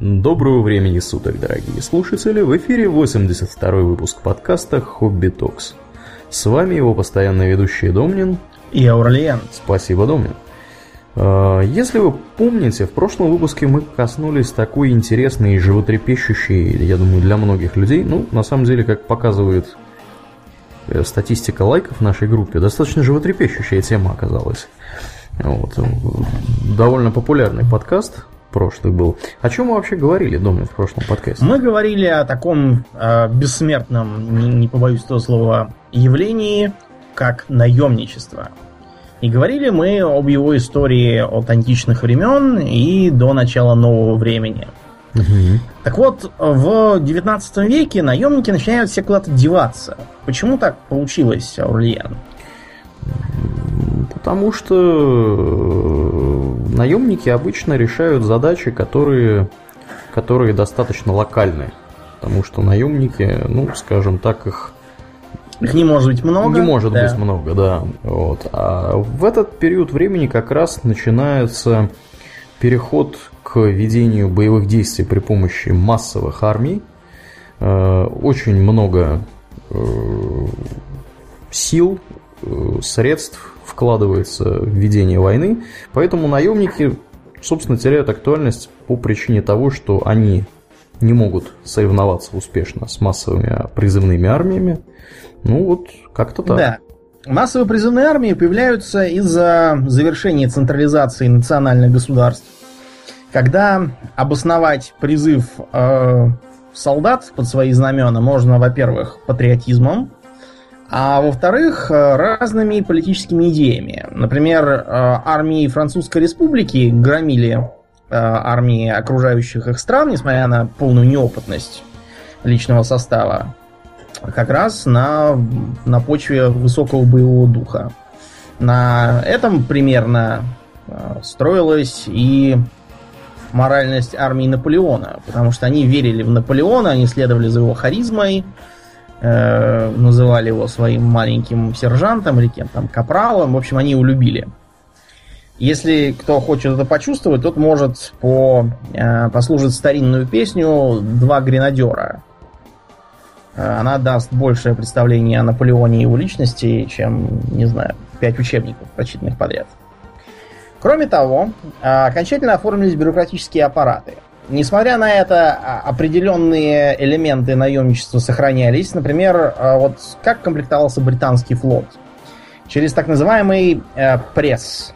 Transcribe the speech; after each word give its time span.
Доброго 0.00 0.62
времени 0.62 1.00
суток, 1.00 1.40
дорогие 1.40 1.82
слушатели! 1.82 2.40
В 2.40 2.56
эфире 2.56 2.88
82 2.88 3.70
выпуск 3.82 4.20
подкаста 4.20 4.80
«Хобби 4.80 5.26
Токс». 5.26 5.74
С 6.30 6.46
вами 6.46 6.76
его 6.76 6.94
постоянный 6.94 7.50
ведущий 7.50 7.88
Домнин 7.88 8.38
и 8.70 8.86
Аурлиен. 8.86 9.40
Спасибо, 9.50 10.06
Домнин. 10.06 10.36
А, 11.16 11.62
если 11.62 11.98
вы 11.98 12.12
помните, 12.12 12.86
в 12.86 12.92
прошлом 12.92 13.32
выпуске 13.32 13.66
мы 13.66 13.80
коснулись 13.80 14.52
такой 14.52 14.90
интересной 14.90 15.56
и 15.56 15.58
животрепещущей, 15.58 16.76
я 16.86 16.96
думаю, 16.96 17.20
для 17.20 17.36
многих 17.36 17.74
людей, 17.74 18.04
ну, 18.04 18.24
на 18.30 18.44
самом 18.44 18.66
деле, 18.66 18.84
как 18.84 19.08
показывает 19.08 19.76
э, 20.86 21.02
статистика 21.02 21.62
лайков 21.62 21.96
в 21.96 22.02
нашей 22.02 22.28
группе, 22.28 22.60
достаточно 22.60 23.02
животрепещущая 23.02 23.82
тема 23.82 24.12
оказалась. 24.12 24.68
Вот. 25.40 25.76
Довольно 26.76 27.10
популярный 27.10 27.64
подкаст 27.68 28.24
прошлый 28.50 28.92
был. 28.92 29.16
О 29.40 29.50
чем 29.50 29.66
мы 29.66 29.74
вообще 29.74 29.96
говорили, 29.96 30.36
Домнин, 30.36 30.66
в 30.66 30.70
прошлом 30.70 31.04
подкасте? 31.08 31.44
Мы 31.44 31.58
говорили 31.58 32.06
о 32.06 32.24
таком 32.24 32.84
э, 32.94 33.28
бессмертном, 33.28 34.38
не, 34.38 34.48
не 34.48 34.68
побоюсь 34.68 35.04
этого 35.04 35.18
слова, 35.18 35.72
явлении, 35.92 36.72
как 37.14 37.44
наемничество. 37.48 38.50
И 39.20 39.28
говорили 39.28 39.70
мы 39.70 40.00
об 40.00 40.28
его 40.28 40.56
истории 40.56 41.18
от 41.18 41.50
античных 41.50 42.02
времен 42.02 42.58
и 42.58 43.10
до 43.10 43.32
начала 43.32 43.74
нового 43.74 44.16
времени. 44.16 44.68
Угу. 45.14 45.58
Так 45.82 45.98
вот, 45.98 46.30
в 46.38 47.00
19 47.00 47.56
веке 47.68 48.02
наемники 48.02 48.50
начинают 48.50 48.90
все 48.90 49.02
куда-то 49.02 49.30
деваться. 49.30 49.96
Почему 50.26 50.58
так 50.58 50.76
получилось, 50.88 51.58
Аурлиен? 51.58 52.16
Потому 54.12 54.52
что 54.52 54.74
э, 54.76 56.07
наемники 56.78 57.28
обычно 57.28 57.74
решают 57.74 58.24
задачи, 58.24 58.70
которые, 58.70 59.48
которые 60.14 60.54
достаточно 60.54 61.12
локальны. 61.12 61.72
Потому 62.20 62.42
что 62.42 62.62
наемники, 62.62 63.44
ну, 63.46 63.68
скажем 63.74 64.18
так, 64.18 64.46
их 64.46 64.72
их 65.60 65.74
не 65.74 65.82
может 65.82 66.10
быть 66.10 66.22
много. 66.22 66.60
Не 66.60 66.64
может 66.64 66.92
да. 66.92 67.02
быть 67.02 67.18
много, 67.18 67.54
да. 67.54 67.82
Вот. 68.04 68.46
А 68.52 68.96
в 68.96 69.24
этот 69.24 69.58
период 69.58 69.92
времени 69.92 70.28
как 70.28 70.52
раз 70.52 70.84
начинается 70.84 71.90
переход 72.60 73.16
к 73.42 73.58
ведению 73.58 74.28
боевых 74.28 74.66
действий 74.66 75.04
при 75.04 75.18
помощи 75.18 75.70
массовых 75.70 76.44
армий. 76.44 76.80
Э, 77.58 78.04
очень 78.04 78.54
много 78.54 79.24
э, 79.70 79.76
сил, 81.50 81.98
э, 82.42 82.78
средств 82.82 83.54
вкладывается 83.68 84.44
в 84.44 84.68
ведение 84.68 85.20
войны, 85.20 85.64
поэтому 85.92 86.26
наемники, 86.26 86.96
собственно, 87.42 87.76
теряют 87.76 88.08
актуальность 88.08 88.70
по 88.86 88.96
причине 88.96 89.42
того, 89.42 89.70
что 89.70 90.02
они 90.06 90.44
не 91.00 91.12
могут 91.12 91.52
соревноваться 91.64 92.36
успешно 92.36 92.88
с 92.88 93.00
массовыми 93.00 93.66
призывными 93.74 94.26
армиями, 94.26 94.80
ну 95.44 95.64
вот, 95.64 95.88
как-то 96.12 96.42
так. 96.42 96.56
Да. 96.56 96.78
Массовые 97.26 97.68
призывные 97.68 98.06
армии 98.06 98.32
появляются 98.32 99.04
из-за 99.04 99.78
завершения 99.86 100.48
централизации 100.48 101.28
национальных 101.28 101.92
государств. 101.92 102.46
Когда 103.32 103.90
обосновать 104.16 104.94
призыв 104.98 105.44
э, 105.72 106.28
солдат 106.72 107.30
под 107.36 107.46
свои 107.46 107.72
знамена 107.72 108.20
можно, 108.20 108.58
во-первых, 108.58 109.18
патриотизмом, 109.26 110.10
а 110.90 111.20
во-вторых, 111.20 111.90
э, 111.90 112.16
разными 112.16 112.80
политическими 112.80 113.50
идеями. 113.50 114.06
Например, 114.10 114.66
э, 114.66 114.82
армии 114.86 115.66
Французской 115.68 116.22
Республики 116.22 116.88
громили 116.90 117.52
э, 117.52 117.60
армии 118.10 118.88
окружающих 118.88 119.68
их 119.68 119.78
стран, 119.78 120.08
несмотря 120.08 120.46
на 120.46 120.66
полную 120.66 121.06
неопытность 121.06 121.82
личного 122.42 122.82
состава 122.84 123.54
как 124.34 124.48
раз 124.48 124.86
на, 124.86 125.36
на 125.84 126.00
почве 126.00 126.48
высокого 126.48 127.04
боевого 127.04 127.46
духа. 127.46 127.92
На 128.58 129.22
этом 129.24 129.62
примерно 129.62 130.42
строилась 131.22 132.04
и 132.06 132.56
моральность 133.52 134.16
армии 134.16 134.48
Наполеона, 134.48 135.20
потому 135.26 135.52
что 135.52 135.66
они 135.66 135.86
верили 135.86 136.24
в 136.24 136.30
Наполеона, 136.30 136.90
они 136.90 137.06
следовали 137.06 137.46
за 137.46 137.60
его 137.60 137.74
харизмой, 137.74 138.44
э, 139.20 139.90
называли 139.90 140.48
его 140.48 140.66
своим 140.68 141.04
маленьким 141.04 141.74
сержантом 141.74 142.40
или 142.40 142.48
кем 142.48 142.68
там, 142.68 142.88
капралом, 142.88 143.52
в 143.52 143.56
общем, 143.56 143.78
они 143.78 143.92
его 143.92 144.04
любили. 144.04 144.48
Если 145.58 146.12
кто 146.12 146.40
хочет 146.40 146.74
это 146.74 146.84
почувствовать, 146.84 147.42
тот 147.42 147.56
может 147.56 148.12
по, 148.20 148.66
э, 148.92 149.28
послушать 149.30 149.74
старинную 149.74 150.26
песню 150.26 151.00
«Два 151.00 151.40
гренадера», 151.40 152.22
Э, 153.58 153.80
она 153.80 153.98
даст 153.98 154.32
большее 154.32 154.74
представление 154.76 155.40
о 155.40 155.42
Наполеоне 155.42 155.98
и 155.98 156.02
его 156.02 156.16
личности, 156.16 156.84
чем, 156.84 157.40
не 157.50 157.66
знаю, 157.66 157.96
пять 158.20 158.38
учебников, 158.38 158.88
прочитанных 158.94 159.36
подряд. 159.36 159.66
Кроме 160.80 161.06
того, 161.06 161.50
э, 161.82 162.06
окончательно 162.06 162.54
оформились 162.54 162.94
бюрократические 162.94 163.64
аппараты. 163.64 164.14
Несмотря 164.48 164.96
на 164.96 165.10
это, 165.10 165.52
а, 165.52 165.80
определенные 165.80 166.96
элементы 167.02 167.54
наемничества 167.54 168.18
сохранялись. 168.18 168.94
Например, 168.94 169.54
э, 169.56 169.78
вот 169.78 169.98
как 170.22 170.42
комплектовался 170.42 171.00
британский 171.00 171.54
флот? 171.54 171.84
Через 172.66 172.92
так 172.92 173.06
называемый 173.06 173.82
пресс. 174.34 174.92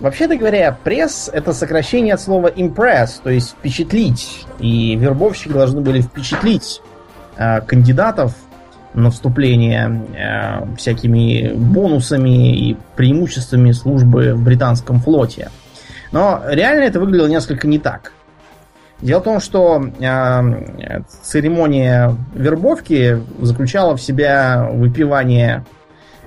Вообще-то 0.00 0.36
говоря, 0.36 0.76
пресс 0.82 1.28
это 1.30 1.52
сокращение 1.52 2.14
от 2.14 2.20
слова 2.22 2.48
impress, 2.48 3.20
то 3.22 3.28
есть 3.28 3.50
впечатлить. 3.50 4.46
И 4.58 4.96
вербовщики 4.96 5.52
должны 5.52 5.82
были 5.82 6.00
впечатлить 6.00 6.80
Э, 7.36 7.60
кандидатов 7.60 8.34
на 8.94 9.10
вступление 9.10 10.02
э, 10.16 10.74
всякими 10.76 11.52
бонусами 11.54 12.70
и 12.70 12.76
преимуществами 12.96 13.72
службы 13.72 14.32
в 14.32 14.42
британском 14.42 15.00
флоте. 15.00 15.50
Но 16.12 16.42
реально 16.48 16.84
это 16.84 17.00
выглядело 17.00 17.26
несколько 17.26 17.66
не 17.66 17.78
так. 17.78 18.12
Дело 19.00 19.20
в 19.20 19.24
том, 19.24 19.40
что 19.40 19.82
э, 20.00 21.00
церемония 21.22 22.16
вербовки 22.34 23.20
заключала 23.40 23.96
в 23.96 24.00
себя 24.00 24.68
выпивание 24.72 25.66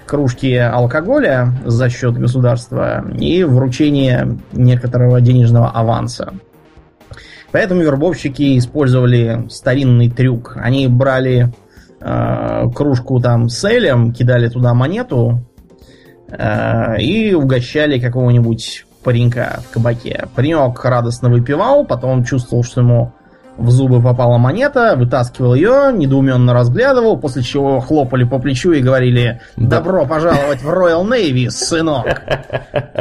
кружки 0.06 0.56
алкоголя 0.56 1.54
за 1.66 1.90
счет 1.90 2.16
государства 2.16 3.06
и 3.12 3.44
вручение 3.44 4.38
некоторого 4.52 5.22
денежного 5.22 5.70
аванса. 5.72 6.34
Поэтому 7.52 7.82
вербовщики 7.82 8.58
использовали 8.58 9.48
старинный 9.50 10.10
трюк. 10.10 10.56
Они 10.56 10.88
брали 10.88 11.52
э, 12.00 12.70
кружку 12.76 13.20
там 13.20 13.50
с 13.50 13.64
элем, 13.64 14.14
кидали 14.14 14.48
туда 14.48 14.76
монету 14.76 15.44
э, 16.28 17.02
и 17.02 17.34
угощали 17.34 18.00
какого-нибудь 18.00 18.86
паренька 19.04 19.62
в 19.68 19.74
кабаке. 19.74 20.28
Паренек 20.36 20.84
радостно 20.84 21.30
выпивал, 21.30 21.86
потом 21.86 22.12
он 22.12 22.24
чувствовал, 22.24 22.64
что 22.64 22.82
ему 22.82 23.14
в 23.60 23.70
зубы 23.72 24.02
попала 24.02 24.38
монета, 24.38 24.96
вытаскивал 24.96 25.54
ее, 25.54 25.92
недоуменно 25.94 26.54
разглядывал, 26.54 27.18
после 27.18 27.44
чего 27.44 27.80
хлопали 27.82 28.24
по 28.24 28.40
плечу 28.40 28.72
и 28.72 28.82
говорили 28.82 29.42
«Добро 29.58 30.06
пожаловать 30.06 30.62
в 30.62 30.70
Royal 30.70 31.04
Navy, 31.04 31.50
сынок!» 31.50 32.22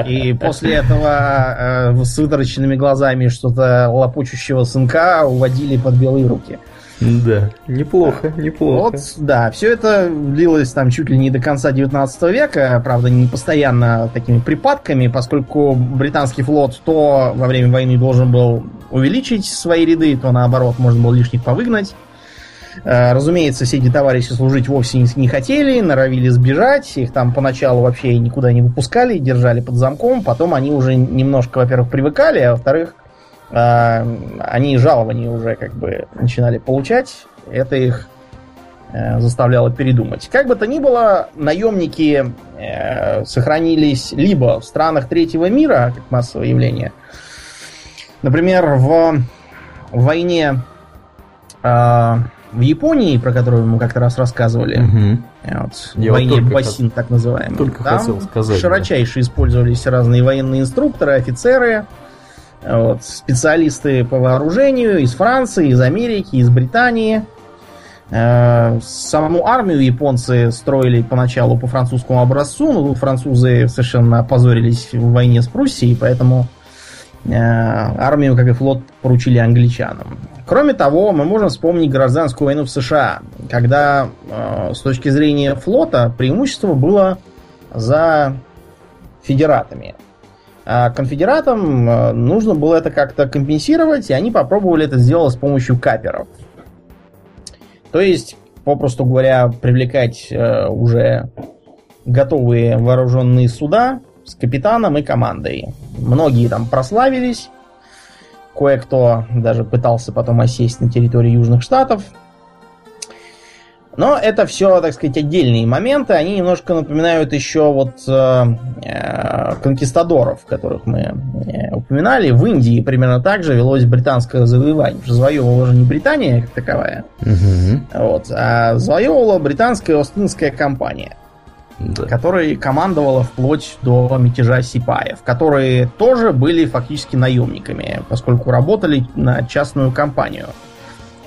И 0.07 0.33
после 0.33 0.75
этого 0.75 1.93
э, 1.93 2.05
с 2.05 2.19
вытаращенными 2.19 2.75
глазами 2.75 3.29
что-то 3.29 3.89
лопучущего 3.89 4.65
сынка 4.65 5.25
уводили 5.25 5.77
под 5.77 5.95
белые 5.95 6.27
руки. 6.27 6.59
Да, 7.01 7.51
неплохо, 7.69 8.33
неплохо. 8.37 8.97
Вот, 8.97 9.01
да, 9.19 9.51
все 9.51 9.73
это 9.73 10.09
длилось 10.11 10.73
там 10.73 10.91
чуть 10.91 11.09
ли 11.09 11.17
не 11.17 11.31
до 11.31 11.39
конца 11.39 11.71
19 11.71 12.23
века, 12.33 12.81
правда, 12.85 13.09
не 13.09 13.27
постоянно 13.27 14.11
такими 14.13 14.41
припадками, 14.41 15.07
поскольку 15.07 15.75
британский 15.75 16.43
флот 16.43 16.81
то 16.85 17.33
во 17.35 17.47
время 17.47 17.73
войны 17.73 17.97
должен 17.97 18.33
был 18.33 18.65
увеличить 18.91 19.45
свои 19.45 19.85
ряды, 19.85 20.17
то 20.17 20.33
наоборот 20.33 20.79
можно 20.79 21.03
было 21.03 21.15
лишних 21.15 21.45
повыгнать. 21.45 21.95
Э, 22.85 23.13
разумеется, 23.13 23.65
все 23.65 23.79
эти 23.79 23.91
товарищи 23.91 24.33
служить 24.33 24.69
вовсе 24.69 25.05
не 25.17 25.29
хотели, 25.29 25.81
норовили 25.81 26.29
сбежать, 26.29 26.97
их 26.97 27.13
там 27.13 27.33
поначалу 27.33 27.83
вообще 27.83 28.19
никуда 28.19 28.53
не 28.53 28.63
выпускали, 28.63 29.19
держали 29.19 29.61
под 29.61 29.77
замком, 29.77 30.23
потом 30.23 30.55
они 30.55 30.71
уже 30.71 30.95
немножко, 30.95 31.59
во-первых, 31.59 31.91
привыкали, 31.91 32.41
а 32.41 32.53
во-вторых, 32.53 32.95
они 33.51 34.77
жалования 34.77 35.31
уже 35.31 35.57
как 35.57 35.73
бы 35.73 36.07
начинали 36.15 36.59
получать, 36.59 37.27
это 37.51 37.77
их 37.77 38.07
э, 38.93 39.21
заставляло 39.21 39.71
передумать. 39.71 40.29
Как 40.31 40.47
бы 40.47 40.55
то 40.55 40.67
ни 40.67 40.79
было, 40.79 41.31
наемники 41.35 42.33
э, 42.59 43.25
сохранились 43.25 44.13
либо 44.13 44.61
в 44.61 44.65
странах 44.65 45.09
третьего 45.09 45.49
мира, 45.49 45.93
как 45.95 46.11
массовое 46.11 46.49
явление, 46.49 46.93
например, 48.23 48.75
в 48.75 49.23
войне 49.93 50.63
э, 51.63 52.17
в 52.53 52.61
Японии, 52.61 53.19
про 53.19 53.33
которую 53.33 53.67
мы 53.67 53.79
как-то 53.79 54.01
раз 54.01 54.19
рассказывали, 54.19 54.79
угу. 54.79 55.23
вот, 55.45 55.93
Я 55.97 56.13
войне 56.13 56.41
вот 56.41 56.53
Басин, 56.53 56.91
так 56.91 57.11
называемый. 57.11 57.57
Только 57.59 57.85
там 57.85 57.99
хотел 57.99 58.21
сказать. 58.21 58.59
Широчайше 58.59 59.15
да. 59.17 59.21
использовались 59.21 59.87
разные 59.87 60.23
военные 60.23 60.63
инструкторы, 60.63 61.13
офицеры, 61.13 61.87
Вот, 62.63 63.05
специалисты 63.05 64.05
по 64.05 64.19
вооружению 64.19 64.99
из 64.99 65.15
Франции, 65.15 65.69
из 65.69 65.81
Америки, 65.81 66.37
из 66.37 66.51
Британии. 66.51 67.25
Э, 68.11 68.81
саму 68.83 69.47
армию 69.47 69.81
японцы 69.81 70.51
строили 70.51 71.03
поначалу 71.03 71.59
по 71.59 71.67
французскому 71.67 72.23
образцу, 72.23 72.73
но 72.73 72.95
французы 72.95 73.69
совершенно 73.69 74.21
опозорились 74.21 74.93
в 74.93 75.13
войне 75.13 75.43
с 75.43 75.49
Пруссией, 75.49 75.97
поэтому 75.97 76.47
э, 77.27 77.35
армию, 77.35 78.35
как 78.35 78.49
и 78.49 78.53
флот, 78.53 78.83
поручили 79.03 79.39
англичанам. 79.39 80.19
Кроме 80.47 80.73
того, 80.73 81.13
мы 81.13 81.27
можем 81.27 81.51
вспомнить 81.51 81.91
гражданскую 81.91 82.47
войну 82.47 82.65
в 82.65 82.71
США, 82.71 83.21
когда 83.51 84.09
э, 84.31 84.73
с 84.75 84.81
точки 84.81 85.11
зрения 85.11 85.55
флота 85.55 86.13
преимущество 86.17 86.73
было 86.73 87.19
за 87.73 88.35
федератами. 89.23 89.95
А 90.71 90.91
конфедератам 90.91 91.89
э, 91.89 92.13
нужно 92.13 92.55
было 92.55 92.75
это 92.75 92.91
как-то 92.91 93.27
компенсировать, 93.27 94.11
и 94.11 94.13
они 94.13 94.31
попробовали 94.31 94.85
это 94.85 94.99
сделать 94.99 95.33
с 95.33 95.37
помощью 95.37 95.81
каперов. 95.81 96.29
То 97.91 98.01
есть, 98.01 98.37
попросту 98.65 99.07
говоря, 99.07 99.49
привлекать 99.49 100.29
э, 100.31 100.69
уже 100.69 101.31
готовые 102.05 102.77
вооруженные 102.77 103.49
суда 103.49 104.01
с 104.27 104.35
капитаном 104.35 104.99
и 104.99 105.03
командой. 105.03 105.75
Многие 105.97 106.49
там 106.49 106.67
прославились, 106.67 107.49
Кое-кто 108.59 109.25
даже 109.33 109.63
пытался 109.63 110.13
потом 110.13 110.41
осесть 110.41 110.81
на 110.81 110.91
территории 110.91 111.31
Южных 111.31 111.63
Штатов. 111.63 112.03
Но 113.99 114.17
это 114.17 114.47
все, 114.47 114.81
так 114.81 114.95
сказать, 114.95 115.17
отдельные 115.17 115.67
моменты. 115.67 116.13
Они 116.13 116.37
немножко 116.37 116.73
напоминают 116.73 117.33
еще 117.33 117.73
вот 117.73 117.95
э, 118.07 118.45
э, 118.85 119.55
конкистадоров, 119.61 120.47
которых 120.47 120.87
мы 120.87 121.01
э, 121.01 121.75
упоминали. 121.75 122.31
В 122.31 122.47
Индии 122.47 122.81
примерно 122.81 123.21
так 123.21 123.43
же 123.43 123.57
велось 123.57 123.85
британское 123.87 124.47
завоевание. 124.47 125.01
Завоевывала 125.05 125.67
же 125.67 125.75
не 125.75 125.85
Британия 125.85 126.43
как 126.43 126.51
таковая, 126.51 127.05
угу. 127.21 127.81
вот, 127.93 128.31
а 128.31 128.77
завоевывала 128.77 129.41
британская 129.41 129.99
Остинская 129.99 130.53
компания 130.53 131.17
да. 131.81 132.05
которой 132.05 132.55
командовала 132.57 133.25
вплоть 133.25 133.79
до 133.83 134.17
мятежа 134.19 134.63
сипаев, 134.63 135.23
которые 135.25 135.89
тоже 135.99 136.33
были 136.33 136.67
фактически 136.67 137.17
наемниками, 137.17 138.03
поскольку 138.09 138.51
работали 138.51 139.07
на 139.17 139.45
частную 139.47 139.91
компанию, 139.91 140.47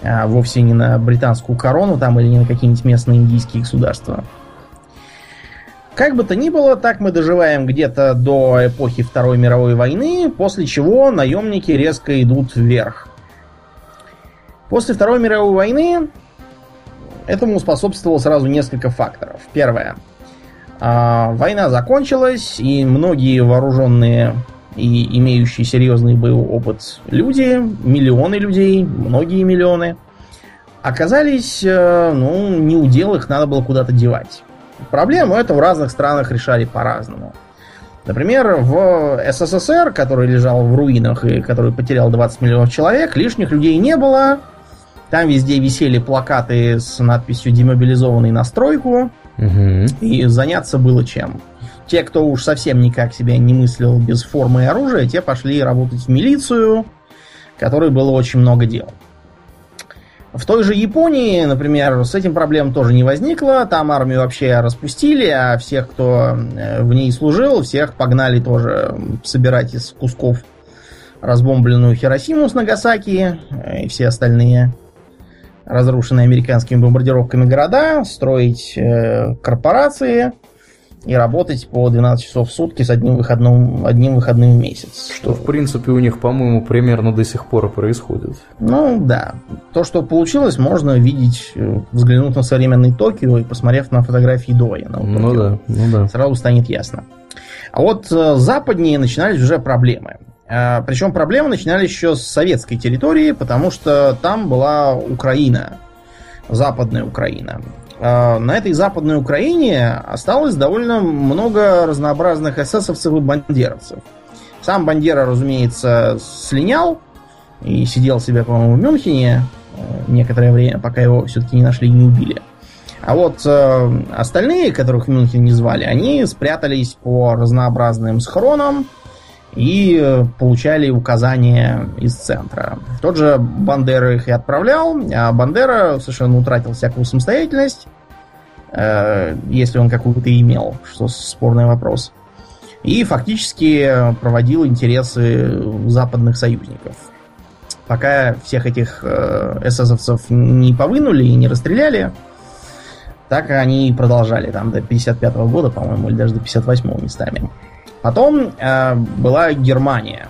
а 0.03 0.27
вовсе 0.27 0.61
не 0.61 0.73
на 0.73 0.97
британскую 0.97 1.57
корону 1.57 1.97
там 1.97 2.19
или 2.19 2.27
не 2.27 2.39
на 2.39 2.45
какие-нибудь 2.45 2.85
местные 2.85 3.19
индийские 3.19 3.61
государства. 3.61 4.23
Как 5.95 6.15
бы 6.15 6.23
то 6.23 6.35
ни 6.35 6.49
было, 6.49 6.75
так 6.75 6.99
мы 6.99 7.11
доживаем 7.11 7.65
где-то 7.65 8.13
до 8.13 8.67
эпохи 8.67 9.03
Второй 9.03 9.37
мировой 9.37 9.75
войны, 9.75 10.31
после 10.35 10.65
чего 10.65 11.11
наемники 11.11 11.71
резко 11.71 12.21
идут 12.23 12.55
вверх. 12.55 13.09
После 14.69 14.95
Второй 14.95 15.19
мировой 15.19 15.53
войны 15.53 16.07
этому 17.27 17.59
способствовало 17.59 18.19
сразу 18.19 18.47
несколько 18.47 18.89
факторов. 18.89 19.41
Первое. 19.53 19.95
А, 20.79 21.33
война 21.33 21.69
закончилась, 21.69 22.59
и 22.59 22.85
многие 22.85 23.41
вооруженные 23.41 24.35
и 24.75 25.17
имеющие 25.17 25.65
серьезный 25.65 26.15
боевой 26.15 26.45
опыт 26.45 27.01
люди, 27.07 27.61
миллионы 27.83 28.35
людей, 28.35 28.83
многие 28.83 29.43
миллионы, 29.43 29.97
оказались, 30.81 31.63
э, 31.63 32.11
ну, 32.13 32.49
не 32.57 32.75
удел, 32.75 33.15
их 33.15 33.29
надо 33.29 33.47
было 33.47 33.61
куда-то 33.61 33.91
девать. 33.91 34.43
Проблему 34.89 35.35
это 35.35 35.53
в 35.53 35.59
разных 35.59 35.91
странах 35.91 36.31
решали 36.31 36.65
по-разному. 36.65 37.33
Например, 38.05 38.55
в 38.59 39.21
СССР, 39.31 39.91
который 39.93 40.27
лежал 40.27 40.65
в 40.65 40.75
руинах 40.75 41.23
и 41.23 41.41
который 41.41 41.71
потерял 41.71 42.09
20 42.09 42.41
миллионов 42.41 42.71
человек, 42.71 43.15
лишних 43.15 43.51
людей 43.51 43.77
не 43.77 43.95
было. 43.95 44.39
Там 45.11 45.27
везде 45.27 45.59
висели 45.59 45.99
плакаты 45.99 46.79
с 46.79 46.97
надписью 46.99 47.51
«Демобилизованный 47.51 48.31
на 48.31 48.43
стройку». 48.43 49.11
Угу. 49.37 49.85
И 50.01 50.25
заняться 50.25 50.77
было 50.77 51.05
чем. 51.05 51.41
Те, 51.91 52.03
кто 52.03 52.25
уж 52.25 52.45
совсем 52.45 52.79
никак 52.79 53.13
себя 53.13 53.37
не 53.37 53.53
мыслил 53.53 53.99
без 53.99 54.23
формы 54.23 54.63
и 54.63 54.65
оружия, 54.65 55.05
те 55.09 55.21
пошли 55.21 55.61
работать 55.61 55.99
в 55.99 56.07
милицию, 56.07 56.85
которой 57.59 57.89
было 57.89 58.11
очень 58.11 58.39
много 58.39 58.65
дел. 58.65 58.87
В 60.31 60.45
той 60.45 60.63
же 60.63 60.73
Японии, 60.73 61.43
например, 61.43 62.05
с 62.05 62.15
этим 62.15 62.33
проблем 62.33 62.73
тоже 62.73 62.93
не 62.93 63.03
возникло. 63.03 63.65
Там 63.65 63.91
армию 63.91 64.21
вообще 64.21 64.61
распустили, 64.61 65.27
а 65.27 65.57
всех, 65.57 65.89
кто 65.89 66.37
э, 66.55 66.81
в 66.81 66.93
ней 66.93 67.11
служил, 67.11 67.61
всех 67.61 67.95
погнали 67.95 68.39
тоже 68.39 68.95
собирать 69.25 69.73
из 69.73 69.89
кусков 69.91 70.37
разбомбленную 71.19 71.95
Хиросиму 71.95 72.47
с 72.47 72.53
Нагасаки 72.53 73.37
э, 73.49 73.81
и 73.81 73.89
все 73.89 74.07
остальные 74.07 74.71
разрушенные 75.65 76.23
американскими 76.23 76.79
бомбардировками 76.79 77.43
города, 77.43 78.05
строить 78.05 78.77
э, 78.77 79.35
корпорации 79.43 80.31
и 81.05 81.15
работать 81.15 81.67
по 81.67 81.89
12 81.89 82.23
часов 82.25 82.49
в 82.49 82.51
сутки 82.51 82.83
с 82.83 82.89
одним 82.89 83.17
выходным, 83.17 83.85
одним 83.85 84.15
выходным 84.15 84.57
в 84.57 84.61
месяц. 84.61 85.11
Что, 85.15 85.33
в 85.33 85.43
принципе, 85.43 85.91
у 85.91 85.99
них, 85.99 86.19
по-моему, 86.19 86.63
примерно 86.63 87.11
до 87.13 87.23
сих 87.23 87.45
пор 87.47 87.69
происходит. 87.71 88.35
Ну, 88.59 88.99
да. 89.01 89.35
То, 89.73 89.83
что 89.83 90.03
получилось, 90.03 90.59
можно 90.59 90.91
видеть, 90.99 91.53
э, 91.55 91.79
взглянув 91.91 92.35
на 92.35 92.43
современный 92.43 92.93
Токио 92.93 93.39
и 93.39 93.43
посмотрев 93.43 93.91
на 93.91 94.03
фотографии 94.03 94.51
до 94.51 94.67
военного 94.67 95.03
Ну 95.03 95.21
Токио. 95.29 95.43
да, 95.43 95.57
ну 95.67 95.91
да. 95.91 96.07
Сразу 96.07 96.35
станет 96.35 96.69
ясно. 96.69 97.03
А 97.71 97.81
вот 97.81 98.11
э, 98.11 98.35
западнее 98.35 98.99
начинались 98.99 99.41
уже 99.41 99.57
проблемы. 99.57 100.17
А, 100.47 100.81
Причем 100.81 101.13
проблемы 101.13 101.49
начинались 101.49 101.89
еще 101.89 102.15
с 102.15 102.21
советской 102.21 102.75
территории, 102.75 103.31
потому 103.31 103.71
что 103.71 104.15
там 104.21 104.49
была 104.49 104.93
Украина, 104.95 105.77
западная 106.49 107.05
Украина. 107.05 107.61
А, 108.03 108.39
на 108.39 108.57
этой 108.57 108.73
западной 108.73 109.17
Украине 109.17 109.89
осталось 109.89 110.55
довольно 110.55 111.01
много 111.01 111.85
разнообразных 111.85 112.57
эсэсовцев 112.57 113.13
и 113.13 113.19
бандеровцев. 113.19 113.99
Сам 114.61 114.85
Бандера, 114.85 115.25
разумеется, 115.25 116.17
слинял 116.19 116.99
и 117.61 117.85
сидел 117.85 118.19
себе, 118.19 118.43
по-моему, 118.43 118.75
в 118.75 118.79
Мюнхене 118.79 119.43
э, 119.75 119.81
некоторое 120.07 120.51
время, 120.51 120.79
пока 120.79 121.01
его 121.01 121.25
все-таки 121.25 121.55
не 121.55 121.63
нашли 121.63 121.87
и 121.87 121.91
не 121.91 122.05
убили. 122.05 122.41
А 123.01 123.15
вот 123.15 123.41
э, 123.45 124.03
остальные, 124.15 124.71
которых 124.71 125.05
в 125.05 125.07
Мюнхен 125.09 125.43
не 125.43 125.51
звали, 125.51 125.83
они 125.83 126.25
спрятались 126.25 126.93
по 126.93 127.35
разнообразным 127.35 128.19
схронам, 128.19 128.87
и 129.55 129.99
э, 130.01 130.25
получали 130.39 130.89
указания 130.89 131.87
из 131.97 132.15
центра. 132.15 132.79
Тот 133.01 133.17
же 133.17 133.37
Бандера 133.37 134.15
их 134.15 134.27
и 134.27 134.31
отправлял, 134.31 134.97
а 135.13 135.31
Бандера 135.31 135.99
совершенно 135.99 136.37
утратил 136.37 136.73
всякую 136.73 137.05
самостоятельность, 137.05 137.87
э, 138.71 139.35
если 139.49 139.79
он 139.79 139.89
какую-то 139.89 140.29
имел, 140.39 140.77
что 140.89 141.07
спорный 141.07 141.65
вопрос. 141.65 142.13
И 142.83 143.03
фактически 143.03 144.13
проводил 144.21 144.65
интересы 144.65 145.61
западных 145.87 146.37
союзников. 146.37 146.95
Пока 147.87 148.35
всех 148.43 148.65
этих 148.65 149.01
э, 149.03 149.59
эсэсовцев 149.65 150.29
не 150.29 150.73
повынули 150.73 151.25
и 151.25 151.35
не 151.35 151.47
расстреляли, 151.47 152.11
так 153.27 153.49
они 153.49 153.93
продолжали 153.97 154.49
там 154.49 154.71
до 154.71 154.81
55 154.81 155.35
-го 155.35 155.49
года, 155.49 155.69
по-моему, 155.69 156.09
или 156.09 156.15
даже 156.15 156.33
до 156.33 156.39
58 156.39 157.01
местами. 157.01 157.49
Потом 158.01 158.51
э, 158.57 158.95
была 158.95 159.53
Германия. 159.53 160.27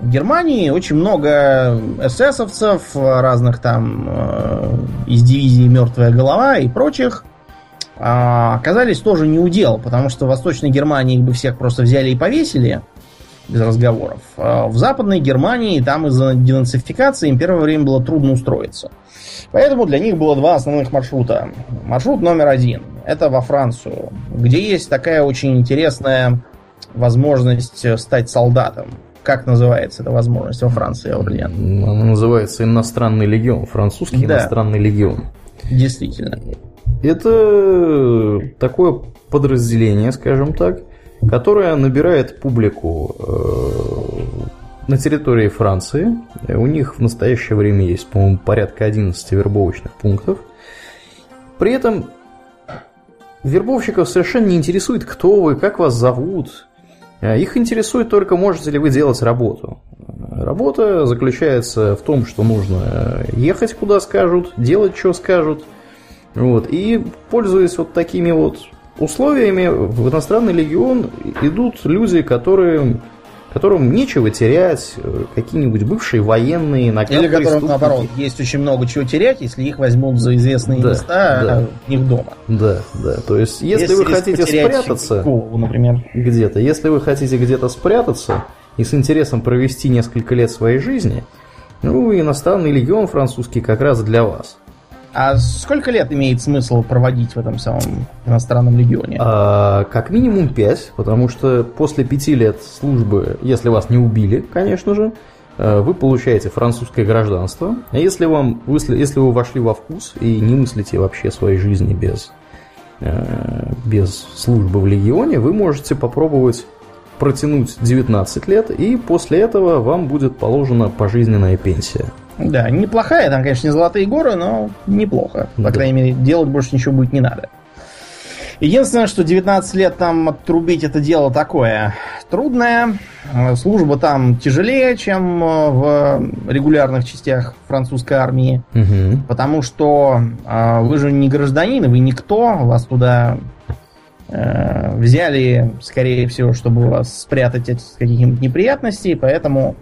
В 0.00 0.10
Германии 0.10 0.68
очень 0.70 0.96
много 0.96 1.80
эсэсовцев, 2.02 2.94
разных 2.94 3.60
там 3.60 4.08
э, 4.08 4.76
из 5.06 5.22
дивизии 5.22 5.68
Мертвая 5.68 6.10
голова 6.10 6.58
и 6.58 6.68
прочих. 6.68 7.24
Э, 7.96 8.54
оказались 8.54 8.98
тоже 8.98 9.26
не 9.26 9.38
удел, 9.38 9.78
потому 9.78 10.08
что 10.08 10.26
в 10.26 10.28
Восточной 10.28 10.70
Германии 10.70 11.16
их 11.16 11.22
бы 11.22 11.32
всех 11.32 11.56
просто 11.56 11.82
взяли 11.82 12.10
и 12.10 12.16
повесили 12.16 12.82
без 13.48 13.60
разговоров. 13.60 14.20
А 14.36 14.66
в 14.66 14.76
Западной 14.76 15.20
Германии 15.20 15.80
там 15.80 16.06
из-за 16.08 16.34
денацификации 16.34 17.28
им 17.28 17.38
первое 17.38 17.60
время 17.60 17.84
было 17.84 18.02
трудно 18.02 18.32
устроиться. 18.32 18.90
Поэтому 19.50 19.86
для 19.86 19.98
них 19.98 20.16
было 20.16 20.34
два 20.36 20.56
основных 20.56 20.92
маршрута. 20.92 21.50
Маршрут 21.84 22.20
номер 22.22 22.48
один– 22.48 22.82
это 23.06 23.28
во 23.28 23.40
Францию, 23.40 24.10
где 24.30 24.60
есть 24.60 24.88
такая 24.88 25.22
очень 25.22 25.58
интересная 25.58 26.40
возможность 26.94 27.84
э, 27.84 27.96
стать 27.96 28.30
солдатом. 28.30 28.86
Как 29.22 29.46
называется 29.46 30.02
эта 30.02 30.10
возможность 30.10 30.62
во 30.62 30.68
Франции, 30.68 31.12
Аурлиан? 31.12 31.52
Она 31.52 32.04
называется 32.04 32.64
иностранный 32.64 33.26
легион, 33.26 33.66
французский 33.66 34.26
да. 34.26 34.34
иностранный 34.34 34.80
легион. 34.80 35.26
Действительно. 35.70 36.38
Это 37.02 38.40
такое 38.58 39.02
подразделение, 39.30 40.12
скажем 40.12 40.52
так, 40.52 40.80
которое 41.28 41.74
набирает 41.76 42.40
публику 42.40 43.14
э, 43.18 44.88
на 44.88 44.98
территории 44.98 45.48
Франции. 45.48 46.16
У 46.48 46.66
них 46.66 46.96
в 46.96 47.00
настоящее 47.00 47.56
время 47.56 47.86
есть, 47.86 48.08
по-моему, 48.08 48.38
порядка 48.38 48.84
11 48.84 49.32
вербовочных 49.32 49.92
пунктов. 49.92 50.38
При 51.58 51.72
этом 51.72 52.10
вербовщиков 53.42 54.08
совершенно 54.08 54.46
не 54.46 54.56
интересует, 54.56 55.04
кто 55.04 55.40
вы, 55.40 55.56
как 55.56 55.78
вас 55.78 55.94
зовут, 55.94 56.66
их 57.22 57.56
интересует 57.56 58.08
только, 58.08 58.36
можете 58.36 58.70
ли 58.72 58.78
вы 58.78 58.90
делать 58.90 59.22
работу. 59.22 59.78
Работа 60.30 61.06
заключается 61.06 61.94
в 61.96 62.02
том, 62.02 62.26
что 62.26 62.42
нужно 62.42 63.24
ехать 63.32 63.74
куда 63.74 64.00
скажут, 64.00 64.52
делать 64.56 64.96
что 64.96 65.12
скажут. 65.12 65.64
Вот. 66.34 66.66
И 66.68 67.04
пользуясь 67.30 67.78
вот 67.78 67.92
такими 67.92 68.32
вот 68.32 68.58
условиями, 68.98 69.68
в 69.68 70.10
иностранный 70.10 70.52
легион 70.52 71.10
идут 71.42 71.84
люди, 71.84 72.22
которые 72.22 73.00
которым 73.52 73.92
нечего 73.92 74.30
терять, 74.30 74.94
э, 74.96 75.24
какие-нибудь 75.34 75.82
бывшие 75.82 76.22
военные, 76.22 76.88
иногда 76.88 77.18
Или 77.18 77.28
которым, 77.28 77.66
наоборот, 77.66 78.06
есть 78.16 78.40
очень 78.40 78.60
много 78.60 78.86
чего 78.86 79.04
терять, 79.04 79.40
если 79.40 79.62
их 79.62 79.78
возьмут 79.78 80.20
за 80.20 80.34
известные 80.36 80.80
да, 80.80 80.90
места 80.90 81.06
да. 81.08 81.58
а 81.58 81.68
не 81.88 81.98
в 81.98 82.08
дома. 82.08 82.32
Да, 82.48 82.78
да. 82.94 83.16
То 83.20 83.38
есть, 83.38 83.60
если, 83.60 83.82
если 83.82 83.94
вы 83.94 84.06
хотите 84.06 84.46
спрятаться 84.46 85.22
голову, 85.22 85.58
например. 85.58 86.02
где-то, 86.14 86.60
если 86.60 86.88
вы 86.88 87.00
хотите 87.00 87.36
где-то 87.36 87.68
спрятаться 87.68 88.44
и 88.76 88.84
с 88.84 88.94
интересом 88.94 89.42
провести 89.42 89.88
несколько 89.88 90.34
лет 90.34 90.50
своей 90.50 90.78
жизни, 90.78 91.22
ну, 91.82 92.12
иностранный 92.18 92.70
легион 92.70 93.06
французский 93.06 93.60
как 93.60 93.80
раз 93.80 94.02
для 94.02 94.24
вас. 94.24 94.56
А 95.14 95.36
сколько 95.36 95.90
лет 95.90 96.10
имеет 96.12 96.40
смысл 96.40 96.82
проводить 96.82 97.34
в 97.34 97.38
этом 97.38 97.58
самом 97.58 98.06
иностранном 98.24 98.78
легионе? 98.78 99.18
А, 99.20 99.84
как 99.84 100.10
минимум 100.10 100.48
пять, 100.48 100.92
потому 100.96 101.28
что 101.28 101.64
после 101.64 102.04
пяти 102.04 102.34
лет 102.34 102.62
службы, 102.62 103.38
если 103.42 103.68
вас 103.68 103.90
не 103.90 103.98
убили, 103.98 104.40
конечно 104.40 104.94
же, 104.94 105.12
э, 105.58 105.80
вы 105.80 105.92
получаете 105.92 106.48
французское 106.48 107.04
гражданство. 107.04 107.76
А 107.90 107.98
если, 107.98 108.24
вам, 108.24 108.62
если 108.66 109.18
вы 109.20 109.32
вошли 109.32 109.60
во 109.60 109.74
вкус 109.74 110.14
и 110.20 110.40
не 110.40 110.54
мыслите 110.54 110.98
вообще 110.98 111.30
своей 111.30 111.58
жизни 111.58 111.92
без, 111.92 112.32
э, 113.00 113.72
без 113.84 114.26
службы 114.34 114.80
в 114.80 114.86
легионе, 114.86 115.40
вы 115.40 115.52
можете 115.52 115.94
попробовать 115.94 116.64
протянуть 117.18 117.76
19 117.80 118.48
лет, 118.48 118.70
и 118.70 118.96
после 118.96 119.40
этого 119.40 119.80
вам 119.80 120.08
будет 120.08 120.38
положена 120.38 120.88
пожизненная 120.88 121.56
пенсия. 121.56 122.06
Да, 122.38 122.70
неплохая, 122.70 123.30
там, 123.30 123.42
конечно, 123.42 123.66
не 123.66 123.72
золотые 123.72 124.06
горы, 124.06 124.34
но 124.36 124.70
неплохо. 124.86 125.48
По 125.56 125.70
крайней 125.70 125.92
мере, 125.92 126.12
делать 126.12 126.48
больше 126.48 126.70
ничего 126.72 126.94
будет 126.94 127.12
не 127.12 127.20
надо. 127.20 127.48
Единственное, 128.62 129.08
что 129.08 129.24
19 129.24 129.74
лет 129.74 129.96
там 129.96 130.28
отрубить 130.28 130.84
это 130.84 131.00
дело 131.00 131.32
такое 131.32 131.94
трудное. 132.30 132.96
Служба 133.56 133.98
там 133.98 134.36
тяжелее, 134.36 134.96
чем 134.96 135.42
э, 135.42 135.70
в 135.70 136.48
регулярных 136.48 137.04
частях 137.04 137.54
французской 137.66 138.14
армии. 138.14 138.62
Угу. 138.72 139.24
Потому 139.26 139.62
что 139.62 140.22
э, 140.46 140.80
вы 140.80 140.96
же 140.98 141.10
не 141.10 141.28
гражданин, 141.28 141.90
вы 141.90 141.98
никто. 141.98 142.56
Вас 142.58 142.86
туда 142.86 143.38
э, 144.28 144.96
взяли, 144.96 145.72
скорее 145.80 146.28
всего, 146.28 146.52
чтобы 146.52 146.88
вас 146.88 147.22
спрятать 147.22 147.68
от 147.68 147.80
каких-нибудь 147.98 148.40
неприятностей. 148.40 149.16
Поэтому 149.16 149.74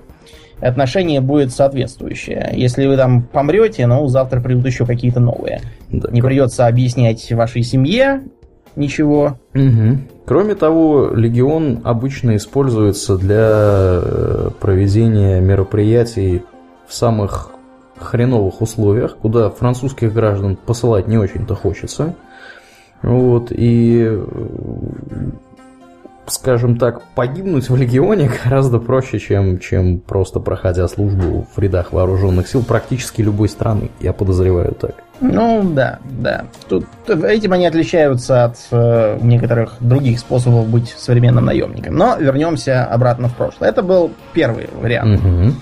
отношение 0.60 1.20
будет 1.20 1.52
соответствующее. 1.52 2.50
Если 2.52 2.86
вы 2.86 2.96
там 2.96 3.22
помрете, 3.22 3.86
ну, 3.86 4.06
завтра 4.08 4.40
придут 4.40 4.66
еще 4.66 4.86
какие-то 4.86 5.20
новые. 5.20 5.60
Да, 5.90 6.10
Не 6.10 6.22
придется 6.22 6.66
объяснять 6.66 7.30
вашей 7.32 7.62
семье 7.62 8.22
ничего. 8.76 9.38
Угу. 9.54 9.98
Кроме 10.26 10.54
того, 10.54 11.10
легион 11.12 11.80
обычно 11.84 12.36
используется 12.36 13.16
для 13.16 14.00
э, 14.02 14.50
проведения 14.60 15.40
мероприятий 15.40 16.42
в 16.86 16.94
самых 16.94 17.50
хреновых 17.98 18.62
условиях, 18.62 19.16
куда 19.16 19.50
французских 19.50 20.12
граждан 20.12 20.56
посылать 20.56 21.06
не 21.08 21.18
очень-то 21.18 21.54
хочется. 21.54 22.14
Вот, 23.02 23.48
и 23.50 24.20
скажем 26.32 26.76
так, 26.76 27.02
погибнуть 27.14 27.68
в 27.68 27.76
легионе 27.76 28.30
гораздо 28.44 28.78
проще, 28.78 29.18
чем, 29.18 29.58
чем 29.58 29.98
просто 29.98 30.40
проходя 30.40 30.88
службу 30.88 31.46
в 31.54 31.58
рядах 31.58 31.92
вооруженных 31.92 32.48
сил 32.48 32.62
практически 32.62 33.22
любой 33.22 33.48
страны, 33.48 33.90
я 34.00 34.12
подозреваю 34.12 34.74
так. 34.74 34.94
Ну 35.20 35.62
да, 35.74 35.98
да. 36.04 36.46
Тут 36.68 36.86
этим 37.08 37.52
они 37.52 37.66
отличаются 37.66 38.44
от 38.44 38.56
э, 38.70 39.18
некоторых 39.20 39.76
других 39.80 40.18
способов 40.18 40.66
быть 40.68 40.88
современным 40.96 41.44
наемником. 41.44 41.94
Но 41.94 42.16
вернемся 42.16 42.86
обратно 42.86 43.28
в 43.28 43.34
прошлое. 43.34 43.68
Это 43.68 43.82
был 43.82 44.10
первый 44.32 44.68
вариант. 44.80 45.20
Угу. 45.20 45.54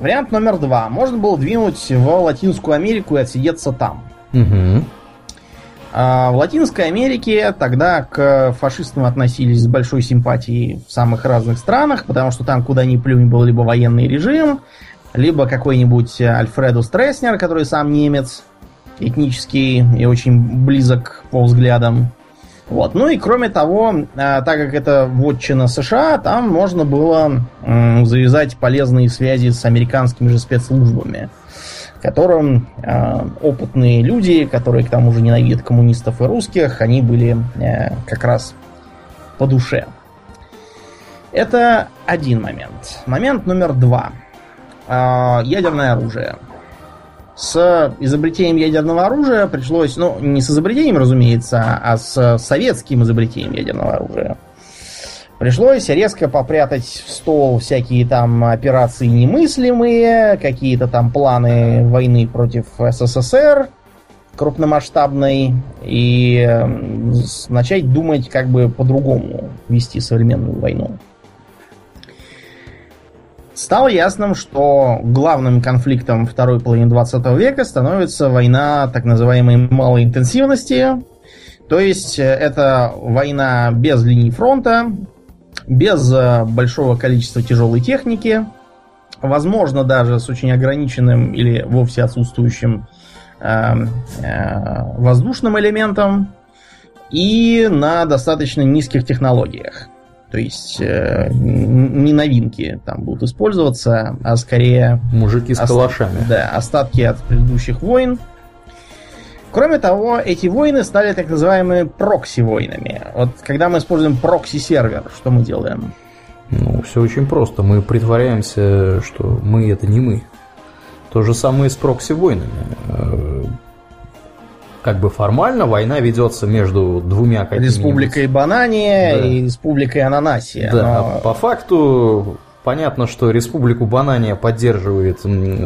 Вариант 0.00 0.32
номер 0.32 0.58
два. 0.58 0.90
Можно 0.90 1.16
было 1.16 1.38
двинуть 1.38 1.90
в 1.90 2.08
Латинскую 2.08 2.74
Америку 2.74 3.16
и 3.16 3.20
отсидеться 3.20 3.72
там. 3.72 4.02
Угу. 4.34 4.84
А 5.98 6.30
в 6.30 6.36
Латинской 6.36 6.88
Америке 6.88 7.54
тогда 7.58 8.02
к 8.02 8.54
фашистам 8.60 9.06
относились 9.06 9.62
с 9.62 9.66
большой 9.66 10.02
симпатией 10.02 10.84
в 10.86 10.92
самых 10.92 11.24
разных 11.24 11.56
странах, 11.56 12.04
потому 12.04 12.30
что 12.30 12.44
там 12.44 12.62
куда 12.62 12.84
ни 12.84 12.98
плюнь 12.98 13.30
был 13.30 13.44
либо 13.44 13.62
военный 13.62 14.06
режим, 14.06 14.60
либо 15.14 15.46
какой-нибудь 15.46 16.20
Альфреду 16.20 16.82
Стресснер, 16.82 17.38
который 17.38 17.64
сам 17.64 17.94
немец, 17.94 18.42
этнический 18.98 19.82
и 19.98 20.04
очень 20.04 20.66
близок 20.66 21.24
по 21.30 21.42
взглядам. 21.42 22.10
Вот. 22.68 22.92
Ну 22.94 23.08
и 23.08 23.16
кроме 23.16 23.48
того, 23.48 23.94
а, 24.16 24.42
так 24.42 24.58
как 24.58 24.74
это 24.74 25.08
вотчина 25.10 25.66
США, 25.66 26.18
там 26.18 26.50
можно 26.50 26.84
было 26.84 27.40
завязать 27.62 28.58
полезные 28.58 29.08
связи 29.08 29.48
с 29.48 29.64
американскими 29.64 30.28
же 30.28 30.38
спецслужбами 30.38 31.30
которым 32.06 32.68
э, 32.84 33.20
опытные 33.42 34.00
люди, 34.00 34.44
которые 34.44 34.84
к 34.84 34.88
тому 34.90 35.10
же 35.10 35.20
ненавидят 35.20 35.62
коммунистов 35.64 36.20
и 36.20 36.24
русских, 36.24 36.80
они 36.80 37.02
были 37.02 37.36
э, 37.56 37.96
как 38.06 38.22
раз 38.22 38.54
по 39.38 39.48
душе. 39.48 39.86
Это 41.32 41.88
один 42.06 42.42
момент. 42.42 43.00
Момент 43.06 43.44
номер 43.44 43.72
два. 43.72 44.12
Э, 44.86 45.40
ядерное 45.42 45.94
оружие. 45.94 46.36
С 47.34 47.92
изобретением 47.98 48.56
ядерного 48.56 49.06
оружия 49.06 49.48
пришлось, 49.48 49.96
ну, 49.96 50.16
не 50.20 50.40
с 50.40 50.48
изобретением, 50.48 50.98
разумеется, 50.98 51.80
а 51.82 51.96
с 51.96 52.38
советским 52.38 53.02
изобретением 53.02 53.52
ядерного 53.54 53.94
оружия. 53.94 54.36
Пришлось 55.38 55.88
резко 55.90 56.28
попрятать 56.28 56.84
в 56.84 57.10
стол 57.10 57.58
всякие 57.58 58.06
там 58.06 58.42
операции 58.44 59.06
немыслимые, 59.06 60.38
какие-то 60.38 60.88
там 60.88 61.10
планы 61.10 61.86
войны 61.88 62.26
против 62.26 62.66
СССР 62.78 63.68
крупномасштабной 64.36 65.54
и 65.82 66.66
начать 67.48 67.92
думать, 67.92 68.28
как 68.28 68.48
бы 68.48 68.68
по-другому 68.68 69.50
вести 69.68 70.00
современную 70.00 70.58
войну. 70.58 70.98
Стало 73.54 73.88
ясным, 73.88 74.34
что 74.34 75.00
главным 75.02 75.62
конфликтом 75.62 76.26
второй 76.26 76.60
половины 76.60 76.90
20 76.90 77.26
века 77.38 77.64
становится 77.64 78.28
война 78.28 78.86
так 78.88 79.04
называемой 79.04 79.56
малой 79.56 80.04
интенсивности. 80.04 81.02
То 81.66 81.80
есть 81.80 82.18
э, 82.18 82.22
это 82.22 82.92
война 82.94 83.70
без 83.72 84.04
линий 84.04 84.30
фронта, 84.30 84.92
без 85.66 86.12
э, 86.12 86.44
большого 86.44 86.96
количества 86.96 87.42
тяжелой 87.42 87.80
техники, 87.80 88.46
возможно 89.20 89.84
даже 89.84 90.20
с 90.20 90.28
очень 90.28 90.52
ограниченным 90.52 91.32
или 91.32 91.62
вовсе 91.62 92.02
отсутствующим 92.02 92.86
э, 93.40 93.74
э, 94.22 94.82
воздушным 94.98 95.58
элементом 95.58 96.28
и 97.10 97.68
на 97.70 98.04
достаточно 98.04 98.62
низких 98.62 99.04
технологиях. 99.04 99.88
То 100.30 100.38
есть 100.38 100.80
э, 100.80 101.28
не 101.32 102.12
новинки 102.12 102.80
там 102.84 103.02
будут 103.02 103.24
использоваться, 103.24 104.16
а 104.24 104.36
скорее... 104.36 105.00
Мужики 105.12 105.54
с 105.54 105.58
калашами. 105.60 106.26
Да, 106.28 106.50
остатки 106.50 107.00
от 107.02 107.18
предыдущих 107.22 107.80
войн. 107.80 108.18
Кроме 109.56 109.78
того, 109.78 110.18
эти 110.18 110.48
войны 110.48 110.84
стали 110.84 111.14
так 111.14 111.30
называемыми 111.30 111.84
прокси-войнами. 111.84 113.00
Вот 113.14 113.30
когда 113.42 113.70
мы 113.70 113.78
используем 113.78 114.18
прокси-сервер, 114.18 115.04
что 115.16 115.30
мы 115.30 115.40
делаем? 115.40 115.94
Ну, 116.50 116.82
все 116.82 117.00
очень 117.00 117.26
просто. 117.26 117.62
Мы 117.62 117.80
притворяемся, 117.80 119.00
что 119.00 119.40
мы 119.42 119.72
это 119.72 119.86
не 119.86 119.98
мы. 119.98 120.24
То 121.10 121.22
же 121.22 121.32
самое 121.32 121.70
с 121.70 121.74
прокси-войнами. 121.74 122.50
Э, 122.88 123.44
как 124.82 125.00
бы 125.00 125.08
формально 125.08 125.64
война 125.64 126.00
ведется 126.00 126.46
между 126.46 127.00
двумя 127.00 127.46
какими 127.46 127.64
Республикой 127.64 128.26
Банания 128.26 129.16
да. 129.16 129.26
и 129.26 129.44
Республикой 129.44 130.02
Ананасия. 130.02 130.70
Да, 130.70 130.82
но... 130.82 131.16
а 131.16 131.20
по 131.20 131.32
факту 131.32 132.36
понятно, 132.62 133.06
что 133.06 133.30
Республику 133.30 133.86
Банания 133.86 134.34
поддерживает, 134.34 135.20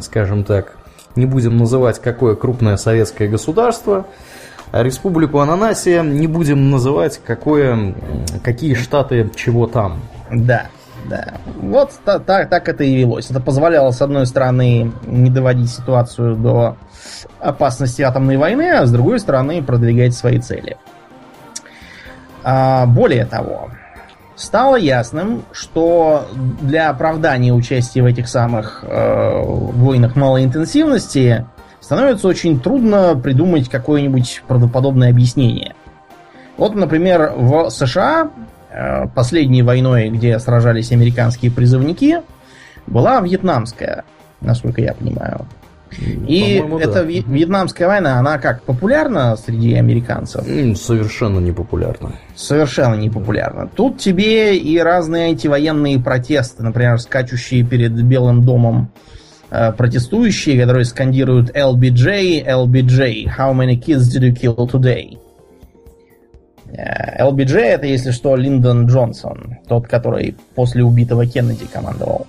скажем 0.04 0.44
так, 0.44 0.76
не 1.16 1.26
будем 1.26 1.56
называть 1.56 2.00
какое 2.00 2.34
крупное 2.34 2.76
советское 2.76 3.28
государство, 3.28 4.06
республику 4.72 5.38
Ананасия 5.40 6.02
не 6.02 6.26
будем 6.26 6.70
называть 6.70 7.20
какое, 7.24 7.94
какие 8.42 8.74
штаты 8.74 9.30
чего 9.34 9.66
там. 9.66 10.00
Да, 10.30 10.66
да. 11.06 11.34
Вот 11.56 11.92
так, 12.04 12.48
так 12.48 12.68
это 12.68 12.84
и 12.84 12.94
велось. 12.94 13.30
Это 13.30 13.40
позволяло, 13.40 13.90
с 13.90 14.00
одной 14.00 14.26
стороны, 14.26 14.92
не 15.06 15.30
доводить 15.30 15.70
ситуацию 15.70 16.36
до 16.36 16.76
опасности 17.40 18.02
атомной 18.02 18.36
войны, 18.36 18.70
а 18.70 18.86
с 18.86 18.92
другой 18.92 19.18
стороны, 19.18 19.62
продвигать 19.62 20.14
свои 20.14 20.38
цели. 20.38 20.76
А, 22.42 22.86
более 22.86 23.26
того, 23.26 23.70
стало 24.40 24.76
ясным, 24.76 25.44
что 25.52 26.26
для 26.62 26.90
оправдания 26.90 27.52
участия 27.52 28.02
в 28.02 28.06
этих 28.06 28.28
самых 28.28 28.82
э, 28.82 29.42
войнах 29.44 30.16
малой 30.16 30.44
интенсивности 30.44 31.46
становится 31.80 32.26
очень 32.28 32.60
трудно 32.60 33.14
придумать 33.16 33.68
какое-нибудь 33.68 34.42
правдоподобное 34.48 35.10
объяснение. 35.10 35.74
Вот, 36.56 36.74
например, 36.74 37.32
в 37.36 37.70
США 37.70 38.30
э, 38.70 39.06
последней 39.14 39.62
войной, 39.62 40.08
где 40.08 40.38
сражались 40.38 40.92
американские 40.92 41.50
призывники, 41.50 42.22
была 42.86 43.20
вьетнамская, 43.20 44.04
насколько 44.40 44.80
я 44.80 44.94
понимаю. 44.94 45.46
И 45.98 46.62
эта 46.80 46.92
да. 46.92 47.02
вьетнамская 47.02 47.88
война, 47.88 48.18
она 48.18 48.38
как, 48.38 48.62
популярна 48.62 49.36
среди 49.36 49.74
американцев? 49.74 50.44
Совершенно 50.76 51.38
не 51.40 51.52
популярна. 51.52 52.12
Совершенно 52.34 52.94
не 52.94 53.10
популярна. 53.10 53.68
Тут 53.74 53.98
тебе 53.98 54.56
и 54.56 54.78
разные 54.78 55.26
антивоенные 55.30 55.98
протесты, 55.98 56.62
например, 56.62 56.98
скачущие 56.98 57.64
перед 57.64 57.92
Белым 57.92 58.44
домом 58.44 58.92
э, 59.50 59.72
протестующие, 59.72 60.60
которые 60.60 60.84
скандируют 60.84 61.50
LBJ, 61.56 62.46
LBJ, 62.46 63.26
how 63.26 63.52
many 63.52 63.76
kids 63.76 64.08
did 64.08 64.22
you 64.22 64.32
kill 64.32 64.56
today? 64.70 65.18
Э, 66.72 67.22
LBJ 67.24 67.58
это, 67.58 67.86
если 67.86 68.12
что, 68.12 68.36
Линдон 68.36 68.86
Джонсон, 68.86 69.58
тот, 69.68 69.88
который 69.88 70.36
после 70.54 70.84
убитого 70.84 71.26
Кеннеди 71.26 71.66
командовал. 71.66 72.26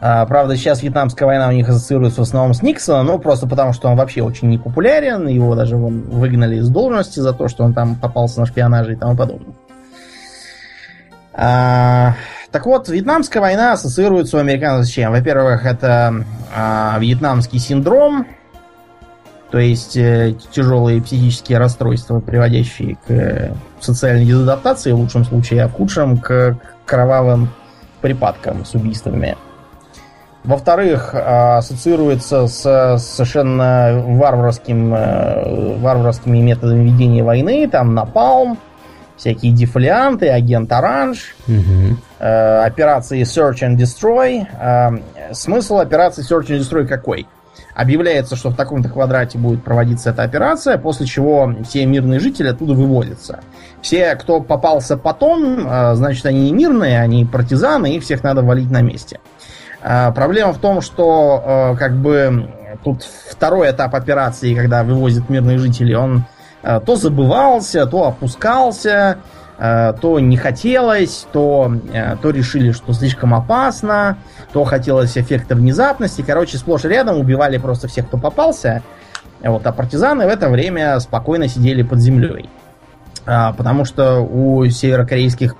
А, 0.00 0.24
правда, 0.24 0.56
сейчас 0.56 0.82
вьетнамская 0.82 1.26
война 1.26 1.48
у 1.48 1.52
них 1.52 1.68
ассоциируется 1.68 2.20
в 2.20 2.22
основном 2.22 2.54
с 2.54 2.62
Никсоном, 2.62 3.06
ну, 3.06 3.18
просто 3.18 3.46
потому, 3.46 3.74
что 3.74 3.88
он 3.88 3.96
вообще 3.96 4.22
очень 4.22 4.48
непопулярен, 4.48 5.28
его 5.28 5.54
даже 5.54 5.76
вон, 5.76 6.00
выгнали 6.08 6.56
из 6.56 6.70
должности 6.70 7.20
за 7.20 7.34
то, 7.34 7.48
что 7.48 7.64
он 7.64 7.74
там 7.74 7.96
попался 7.96 8.40
на 8.40 8.46
шпионаже 8.46 8.94
и 8.94 8.96
тому 8.96 9.14
подобное. 9.14 9.54
А, 11.34 12.14
так 12.50 12.64
вот, 12.64 12.88
вьетнамская 12.88 13.42
война 13.42 13.72
ассоциируется 13.72 14.38
у 14.38 14.40
американцев 14.40 14.90
с 14.90 14.94
чем? 14.94 15.12
Во-первых, 15.12 15.66
это 15.66 16.24
а, 16.56 16.96
вьетнамский 16.98 17.58
синдром, 17.58 18.26
то 19.50 19.58
есть 19.58 19.96
э, 19.96 20.36
тяжелые 20.52 21.02
психические 21.02 21.58
расстройства, 21.58 22.20
приводящие 22.20 22.96
к 23.06 23.10
э, 23.10 23.52
социальной 23.80 24.24
дезадаптации 24.24 24.92
в 24.92 25.00
лучшем 25.00 25.24
случае, 25.24 25.64
а 25.64 25.68
в 25.68 25.72
худшем 25.72 26.18
к 26.18 26.56
кровавым 26.86 27.50
припадкам 28.00 28.64
с 28.64 28.74
убийствами. 28.74 29.36
Во-вторых, 30.42 31.10
а, 31.12 31.58
ассоциируется 31.58 32.46
с 32.46 32.98
совершенно 32.98 34.02
варварским, 34.06 34.94
э, 34.94 35.76
варварскими 35.76 36.38
методами 36.38 36.84
ведения 36.84 37.22
войны. 37.22 37.68
Там 37.68 37.94
напалм, 37.94 38.58
всякие 39.18 39.52
дефолианты, 39.52 40.30
агент 40.30 40.72
Оранж, 40.72 41.36
угу. 41.46 41.96
операции 42.18 43.20
Search 43.22 43.60
and 43.60 43.76
Destroy. 43.76 44.46
Э, 44.58 45.34
смысл 45.34 45.78
операции 45.78 46.22
Search 46.22 46.48
and 46.48 46.60
Destroy 46.60 46.86
какой? 46.86 47.26
Объявляется, 47.74 48.34
что 48.34 48.48
в 48.48 48.56
таком-то 48.56 48.88
квадрате 48.88 49.36
будет 49.36 49.62
проводиться 49.62 50.10
эта 50.10 50.22
операция, 50.22 50.78
после 50.78 51.06
чего 51.06 51.54
все 51.68 51.84
мирные 51.84 52.18
жители 52.18 52.48
оттуда 52.48 52.72
выводятся. 52.72 53.40
Все, 53.82 54.16
кто 54.16 54.40
попался 54.40 54.96
потом, 54.96 55.60
значит, 55.94 56.26
они 56.26 56.50
не 56.50 56.52
мирные, 56.52 57.00
они 57.00 57.24
партизаны, 57.24 57.94
и 57.94 58.00
всех 58.00 58.22
надо 58.22 58.42
валить 58.42 58.70
на 58.70 58.82
месте. 58.82 59.20
А, 59.22 59.39
проблема 59.82 60.52
в 60.52 60.58
том, 60.58 60.80
что 60.80 61.72
э, 61.74 61.76
как 61.78 61.96
бы 61.96 62.48
тут 62.84 63.02
второй 63.02 63.70
этап 63.70 63.94
операции, 63.94 64.54
когда 64.54 64.84
вывозят 64.84 65.28
мирные 65.28 65.58
жители, 65.58 65.94
он 65.94 66.24
э, 66.62 66.80
то 66.84 66.96
забывался, 66.96 67.86
то 67.86 68.08
опускался, 68.08 69.18
э, 69.58 69.94
то 70.00 70.20
не 70.20 70.36
хотелось, 70.36 71.26
то, 71.32 71.72
то 72.22 72.30
решили, 72.30 72.72
что 72.72 72.92
слишком 72.92 73.34
опасно, 73.34 74.18
то 74.52 74.64
хотелось 74.64 75.16
эффекта 75.16 75.54
внезапности. 75.54 76.22
Короче, 76.26 76.58
сплошь 76.58 76.84
и 76.84 76.88
рядом 76.88 77.18
убивали 77.18 77.58
просто 77.58 77.88
всех, 77.88 78.06
кто 78.08 78.18
попался. 78.18 78.82
Вот, 79.42 79.66
а 79.66 79.72
партизаны 79.72 80.26
в 80.26 80.28
это 80.28 80.50
время 80.50 81.00
спокойно 81.00 81.48
сидели 81.48 81.82
под 81.82 82.00
землей. 82.00 82.50
А, 83.26 83.52
потому 83.52 83.84
что 83.84 84.20
у 84.20 84.66
северокорейских, 84.66 85.54